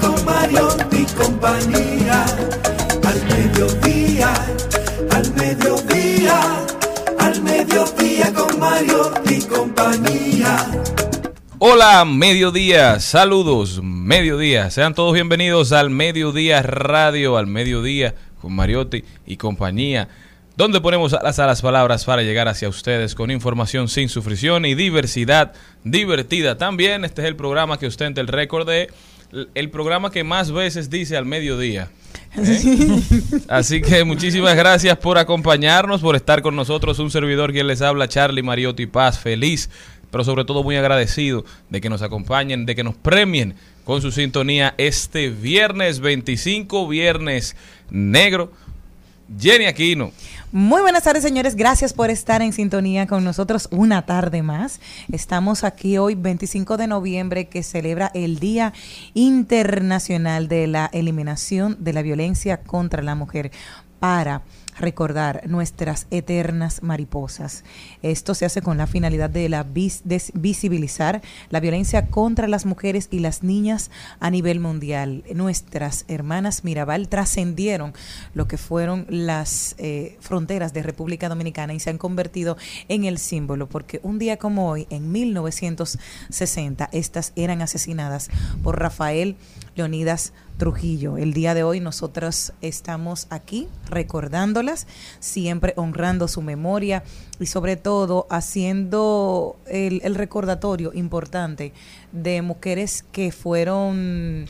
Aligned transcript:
con 0.00 0.24
Mario 0.24 0.68
y 0.92 1.04
compañía. 1.14 2.24
Al 3.06 3.22
mediodía, 3.26 4.32
al 5.10 5.34
mediodía, 5.34 6.40
al 7.18 7.42
mediodía 7.42 8.32
con 8.32 8.58
Mario 8.58 9.12
y 9.28 9.42
compañía. 9.42 10.66
Hola, 11.58 12.04
mediodía, 12.04 13.00
saludos, 13.00 13.82
mediodía. 13.82 14.70
Sean 14.70 14.94
todos 14.94 15.12
bienvenidos 15.12 15.72
al 15.72 15.90
Mediodía 15.90 16.62
Radio, 16.62 17.36
al 17.36 17.46
Mediodía 17.46 18.14
con 18.40 18.54
Mariotti 18.54 19.04
y 19.26 19.36
compañía, 19.36 20.08
donde 20.56 20.80
ponemos 20.80 21.12
alas 21.12 21.38
a 21.40 21.46
las 21.46 21.60
palabras 21.60 22.04
para 22.04 22.22
llegar 22.22 22.48
hacia 22.48 22.68
ustedes 22.68 23.14
con 23.14 23.30
información 23.30 23.88
sin 23.88 24.08
sufrición 24.08 24.64
y 24.64 24.74
diversidad 24.74 25.52
divertida. 25.84 26.56
También 26.56 27.04
este 27.04 27.22
es 27.22 27.28
el 27.28 27.36
programa 27.36 27.78
que 27.78 27.86
ostenta 27.86 28.20
el 28.20 28.28
récord 28.28 28.66
de 28.66 28.88
el 29.54 29.70
programa 29.70 30.10
que 30.10 30.24
más 30.24 30.50
veces 30.52 30.90
dice 30.90 31.16
al 31.16 31.26
mediodía. 31.26 31.90
¿eh? 32.36 33.00
Así 33.48 33.80
que 33.80 34.04
muchísimas 34.04 34.56
gracias 34.56 34.96
por 34.98 35.18
acompañarnos, 35.18 36.00
por 36.00 36.16
estar 36.16 36.42
con 36.42 36.56
nosotros. 36.56 36.98
Un 36.98 37.10
servidor 37.10 37.52
quien 37.52 37.66
les 37.66 37.82
habla, 37.82 38.08
Charlie 38.08 38.42
Mariotti 38.42 38.86
Paz, 38.86 39.18
feliz 39.18 39.68
pero 40.10 40.24
sobre 40.24 40.44
todo 40.44 40.62
muy 40.62 40.76
agradecido 40.76 41.44
de 41.68 41.80
que 41.80 41.90
nos 41.90 42.02
acompañen, 42.02 42.66
de 42.66 42.74
que 42.74 42.84
nos 42.84 42.94
premien 42.94 43.54
con 43.84 44.02
su 44.02 44.10
sintonía 44.10 44.74
este 44.78 45.30
viernes 45.30 46.00
25, 46.00 46.88
viernes 46.88 47.56
negro. 47.90 48.52
Jenny 49.38 49.66
Aquino. 49.66 50.12
Muy 50.50 50.80
buenas 50.80 51.02
tardes, 51.02 51.22
señores. 51.22 51.56
Gracias 51.56 51.92
por 51.92 52.08
estar 52.08 52.40
en 52.40 52.54
sintonía 52.54 53.06
con 53.06 53.22
nosotros 53.22 53.68
una 53.70 54.06
tarde 54.06 54.42
más. 54.42 54.80
Estamos 55.12 55.62
aquí 55.62 55.98
hoy, 55.98 56.14
25 56.14 56.78
de 56.78 56.86
noviembre, 56.86 57.48
que 57.48 57.62
celebra 57.62 58.10
el 58.14 58.38
Día 58.38 58.72
Internacional 59.12 60.48
de 60.48 60.66
la 60.66 60.88
Eliminación 60.94 61.76
de 61.80 61.92
la 61.92 62.00
Violencia 62.00 62.62
contra 62.62 63.02
la 63.02 63.14
Mujer 63.14 63.50
para 64.00 64.40
recordar 64.78 65.42
nuestras 65.46 66.06
eternas 66.10 66.82
mariposas. 66.82 67.64
Esto 68.02 68.34
se 68.34 68.44
hace 68.44 68.62
con 68.62 68.78
la 68.78 68.86
finalidad 68.86 69.30
de, 69.30 69.48
la 69.48 69.66
visibilizar 70.34 71.22
la 71.50 71.60
violencia 71.60 72.06
contra 72.06 72.48
las 72.48 72.66
mujeres 72.66 73.08
y 73.10 73.18
las 73.20 73.42
niñas 73.42 73.90
a 74.20 74.30
nivel 74.30 74.60
mundial. 74.60 75.24
Nuestras 75.34 76.04
hermanas 76.08 76.64
Mirabal 76.64 77.08
trascendieron 77.08 77.92
lo 78.34 78.48
que 78.48 78.58
fueron 78.58 79.06
las 79.08 79.74
eh, 79.78 80.16
fronteras 80.20 80.72
de 80.72 80.82
República 80.82 81.28
Dominicana 81.28 81.74
y 81.74 81.80
se 81.80 81.90
han 81.90 81.98
convertido 81.98 82.56
en 82.88 83.04
el 83.04 83.18
símbolo, 83.18 83.68
porque 83.68 84.00
un 84.02 84.18
día 84.18 84.36
como 84.36 84.68
hoy, 84.70 84.86
en 84.90 85.10
1960, 85.12 86.88
estas 86.92 87.32
eran 87.36 87.62
asesinadas 87.62 88.30
por 88.62 88.78
Rafael 88.78 89.36
Leonidas 89.74 90.32
Trujillo. 90.58 91.18
El 91.18 91.34
día 91.34 91.54
de 91.54 91.62
hoy 91.62 91.78
nosotros 91.78 92.52
estamos 92.60 93.28
aquí 93.30 93.68
recordándolas, 93.88 94.88
siempre 95.20 95.72
honrando 95.76 96.26
su 96.26 96.42
memoria 96.42 97.04
y 97.38 97.46
sobre 97.46 97.76
todo 97.76 98.26
haciendo 98.28 99.56
el, 99.66 100.16
recordatorio 100.16 100.90
importante 100.94 101.72
de 102.10 102.42
mujeres 102.42 103.04
que 103.12 103.30
fueron 103.30 104.46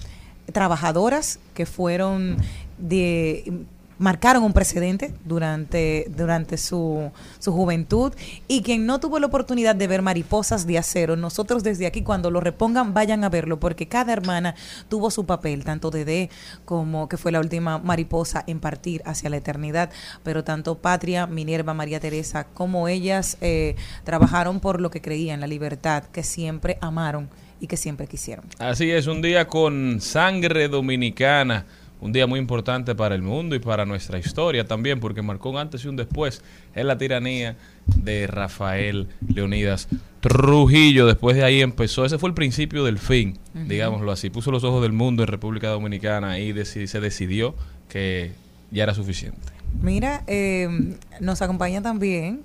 trabajadoras, 0.50 1.40
que 1.52 1.66
fueron 1.66 2.38
de 2.78 3.66
marcaron 3.98 4.42
un 4.42 4.52
precedente 4.52 5.12
durante, 5.24 6.06
durante 6.16 6.56
su, 6.56 7.10
su 7.38 7.52
juventud 7.52 8.12
y 8.46 8.62
quien 8.62 8.86
no 8.86 9.00
tuvo 9.00 9.18
la 9.18 9.26
oportunidad 9.26 9.74
de 9.74 9.86
ver 9.86 10.02
mariposas 10.02 10.66
de 10.66 10.78
acero, 10.78 11.16
nosotros 11.16 11.62
desde 11.62 11.86
aquí 11.86 12.02
cuando 12.02 12.30
lo 12.30 12.40
repongan 12.40 12.94
vayan 12.94 13.24
a 13.24 13.28
verlo 13.28 13.60
porque 13.60 13.88
cada 13.88 14.12
hermana 14.12 14.54
tuvo 14.88 15.10
su 15.10 15.26
papel, 15.26 15.64
tanto 15.64 15.90
Dede 15.90 16.30
como 16.64 17.08
que 17.08 17.16
fue 17.16 17.32
la 17.32 17.40
última 17.40 17.78
mariposa 17.78 18.44
en 18.46 18.60
partir 18.60 19.02
hacia 19.04 19.30
la 19.30 19.36
eternidad, 19.36 19.90
pero 20.22 20.44
tanto 20.44 20.78
Patria, 20.78 21.26
Minerva, 21.26 21.74
María 21.74 22.00
Teresa, 22.00 22.44
como 22.44 22.88
ellas 22.88 23.36
eh, 23.40 23.74
trabajaron 24.04 24.60
por 24.60 24.80
lo 24.80 24.90
que 24.90 25.00
creían, 25.00 25.40
la 25.40 25.46
libertad, 25.46 26.04
que 26.04 26.22
siempre 26.22 26.78
amaron 26.80 27.28
y 27.60 27.66
que 27.66 27.76
siempre 27.76 28.06
quisieron. 28.06 28.44
Así 28.58 28.90
es, 28.90 29.06
un 29.06 29.22
día 29.22 29.48
con 29.48 30.00
sangre 30.00 30.68
dominicana 30.68 31.66
un 32.00 32.12
día 32.12 32.26
muy 32.26 32.38
importante 32.38 32.94
para 32.94 33.14
el 33.14 33.22
mundo 33.22 33.56
y 33.56 33.58
para 33.58 33.84
nuestra 33.84 34.18
historia 34.18 34.66
también, 34.66 35.00
porque 35.00 35.22
marcó 35.22 35.50
un 35.50 35.58
antes 35.58 35.84
y 35.84 35.88
un 35.88 35.96
después 35.96 36.42
en 36.74 36.86
la 36.86 36.98
tiranía 36.98 37.56
de 37.86 38.26
Rafael 38.26 39.08
Leonidas 39.26 39.88
Trujillo. 40.20 41.06
Después 41.06 41.36
de 41.36 41.44
ahí 41.44 41.60
empezó, 41.60 42.04
ese 42.04 42.18
fue 42.18 42.28
el 42.28 42.34
principio 42.34 42.84
del 42.84 42.98
fin, 42.98 43.38
digámoslo 43.54 44.12
así. 44.12 44.30
Puso 44.30 44.50
los 44.50 44.64
ojos 44.64 44.82
del 44.82 44.92
mundo 44.92 45.22
en 45.22 45.28
República 45.28 45.68
Dominicana 45.68 46.38
y 46.38 46.52
se 46.64 47.00
decidió 47.00 47.54
que 47.88 48.32
ya 48.70 48.84
era 48.84 48.94
suficiente. 48.94 49.52
Mira, 49.80 50.24
eh, 50.26 50.96
nos 51.20 51.42
acompaña 51.42 51.82
también, 51.82 52.42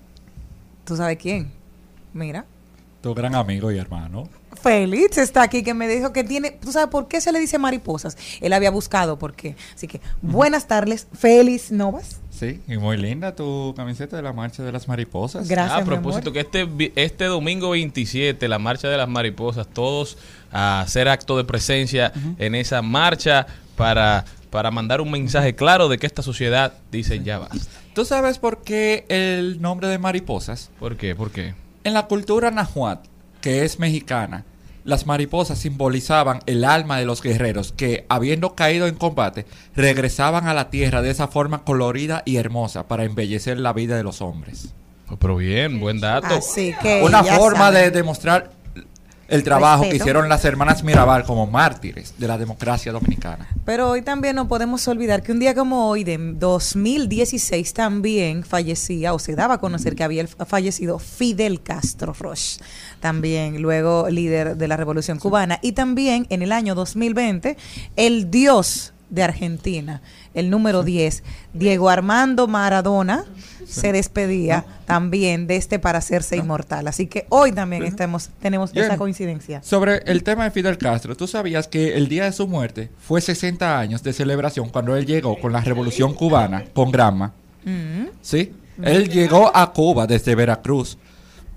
¿tú 0.85 0.95
sabes 0.95 1.17
quién? 1.17 1.51
Mira. 2.13 2.45
Tu 3.01 3.13
gran 3.13 3.35
amigo 3.35 3.71
y 3.71 3.77
hermano. 3.77 4.29
Félix 4.63 5.17
está 5.17 5.43
aquí 5.43 5.61
que 5.61 5.73
me 5.73 5.89
dijo 5.89 6.13
que 6.13 6.23
tiene, 6.23 6.51
¿tú 6.51 6.71
sabes 6.71 6.89
por 6.89 7.09
qué 7.09 7.19
se 7.19 7.33
le 7.33 7.39
dice 7.39 7.59
mariposas? 7.59 8.17
Él 8.39 8.53
había 8.53 8.71
buscado 8.71 9.19
por 9.19 9.33
qué. 9.33 9.57
Así 9.75 9.87
que 9.87 9.99
buenas 10.21 10.67
tardes, 10.67 11.05
Félix 11.13 11.71
Novas. 11.71 12.21
Sí, 12.31 12.61
y 12.67 12.77
muy 12.77 12.97
linda 12.97 13.35
tu 13.35 13.73
camiseta 13.75 14.15
de 14.15 14.23
la 14.23 14.33
Marcha 14.33 14.63
de 14.63 14.71
las 14.71 14.87
Mariposas. 14.87 15.47
Gracias. 15.47 15.81
a 15.81 15.85
propósito, 15.85 16.31
que 16.31 16.39
este, 16.39 16.67
este 16.95 17.25
domingo 17.25 17.71
27, 17.71 18.47
la 18.47 18.57
Marcha 18.57 18.87
de 18.87 18.97
las 18.97 19.09
Mariposas, 19.09 19.67
todos 19.67 20.17
a 20.51 20.81
hacer 20.81 21.09
acto 21.09 21.37
de 21.37 21.43
presencia 21.43 22.13
en 22.37 22.55
esa 22.55 22.81
marcha 22.81 23.45
para, 23.75 24.23
para 24.49 24.71
mandar 24.71 25.01
un 25.01 25.11
mensaje 25.11 25.55
claro 25.55 25.89
de 25.89 25.97
que 25.97 26.07
esta 26.07 26.21
sociedad 26.21 26.73
dice 26.91 27.21
ya 27.21 27.39
basta. 27.39 27.57
¿Tú 27.93 28.05
sabes 28.05 28.39
por 28.39 28.61
qué 28.61 29.05
el 29.09 29.61
nombre 29.61 29.87
de 29.87 29.99
mariposas? 29.99 30.71
¿Por 30.79 30.95
qué? 30.95 31.15
¿Por 31.15 31.31
qué? 31.31 31.53
En 31.83 31.93
la 31.93 32.07
cultura 32.07 32.49
nahuatl, 32.49 33.07
que 33.41 33.65
es 33.65 33.77
mexicana, 33.77 34.45
las 34.83 35.05
mariposas 35.05 35.57
simbolizaban 35.59 36.39
el 36.45 36.63
alma 36.65 36.97
de 36.99 37.05
los 37.05 37.21
guerreros 37.21 37.71
que, 37.71 38.05
habiendo 38.09 38.55
caído 38.55 38.87
en 38.87 38.95
combate, 38.95 39.45
regresaban 39.75 40.47
a 40.47 40.53
la 40.53 40.69
tierra 40.69 41.01
de 41.01 41.09
esa 41.11 41.27
forma 41.27 41.63
colorida 41.63 42.21
y 42.25 42.37
hermosa 42.37 42.87
para 42.87 43.03
embellecer 43.05 43.59
la 43.59 43.73
vida 43.73 43.95
de 43.95 44.03
los 44.03 44.21
hombres. 44.21 44.73
Oh, 45.09 45.17
pero 45.17 45.35
bien, 45.37 45.79
buen 45.79 45.99
dato. 45.99 46.27
Así 46.27 46.73
que 46.81 47.01
Una 47.03 47.23
forma 47.23 47.65
saben. 47.67 47.83
de 47.83 47.91
demostrar 47.91 48.51
el 49.27 49.43
trabajo 49.43 49.83
que 49.83 49.95
hicieron 49.95 50.29
las 50.29 50.45
hermanas 50.45 50.83
Mirabal 50.83 51.23
como 51.23 51.47
mártires 51.47 52.13
de 52.17 52.27
la 52.27 52.37
democracia 52.37 52.91
dominicana. 52.91 53.47
Pero 53.65 53.89
hoy 53.89 54.01
también 54.01 54.35
no 54.35 54.47
podemos 54.47 54.87
olvidar 54.87 55.23
que 55.23 55.31
un 55.31 55.39
día 55.39 55.55
como 55.55 55.87
hoy, 55.87 56.03
de 56.03 56.17
2016, 56.17 57.73
también 57.73 58.43
fallecía 58.43 59.13
o 59.13 59.19
se 59.19 59.35
daba 59.35 59.55
a 59.55 59.57
conocer 59.59 59.95
que 59.95 60.03
había 60.03 60.27
fallecido 60.27 60.99
Fidel 60.99 61.61
Castro 61.63 62.13
Roche, 62.13 62.59
también 62.99 63.61
luego 63.61 64.09
líder 64.09 64.57
de 64.57 64.67
la 64.67 64.77
Revolución 64.77 65.19
Cubana. 65.19 65.59
Y 65.61 65.71
también 65.71 66.27
en 66.29 66.41
el 66.41 66.51
año 66.51 66.75
2020, 66.75 67.57
el 67.95 68.29
dios 68.29 68.93
de 69.09 69.23
Argentina, 69.23 70.01
el 70.33 70.49
número 70.49 70.83
10, 70.83 71.23
Diego 71.53 71.89
Armando 71.89 72.47
Maradona, 72.47 73.25
se 73.67 73.91
despedía 73.91 74.65
también 74.85 75.47
de 75.47 75.55
este 75.55 75.79
para 75.79 75.99
hacerse 75.99 76.37
inmortal. 76.37 76.87
Así 76.87 77.07
que 77.07 77.25
hoy 77.29 77.51
también 77.51 77.83
estamos, 77.83 78.29
tenemos 78.41 78.71
Bien. 78.71 78.85
esa 78.85 78.97
coincidencia. 78.97 79.63
Sobre 79.63 79.97
el 80.05 80.23
tema 80.23 80.43
de 80.45 80.51
Fidel 80.51 80.77
Castro, 80.77 81.15
¿tú 81.15 81.27
sabías 81.27 81.67
que 81.67 81.95
el 81.95 82.07
día 82.07 82.25
de 82.25 82.31
su 82.31 82.47
muerte 82.47 82.89
fue 82.99 83.21
60 83.21 83.79
años 83.79 84.03
de 84.03 84.13
celebración 84.13 84.69
cuando 84.69 84.95
él 84.95 85.05
llegó 85.05 85.39
con 85.39 85.53
la 85.53 85.61
revolución 85.61 86.13
cubana, 86.13 86.65
con 86.73 86.91
Granma? 86.91 87.33
Mm. 87.65 88.07
¿Sí? 88.21 88.53
Él 88.81 89.09
llegó 89.09 89.55
a 89.55 89.71
Cuba 89.71 90.07
desde 90.07 90.35
Veracruz 90.35 90.97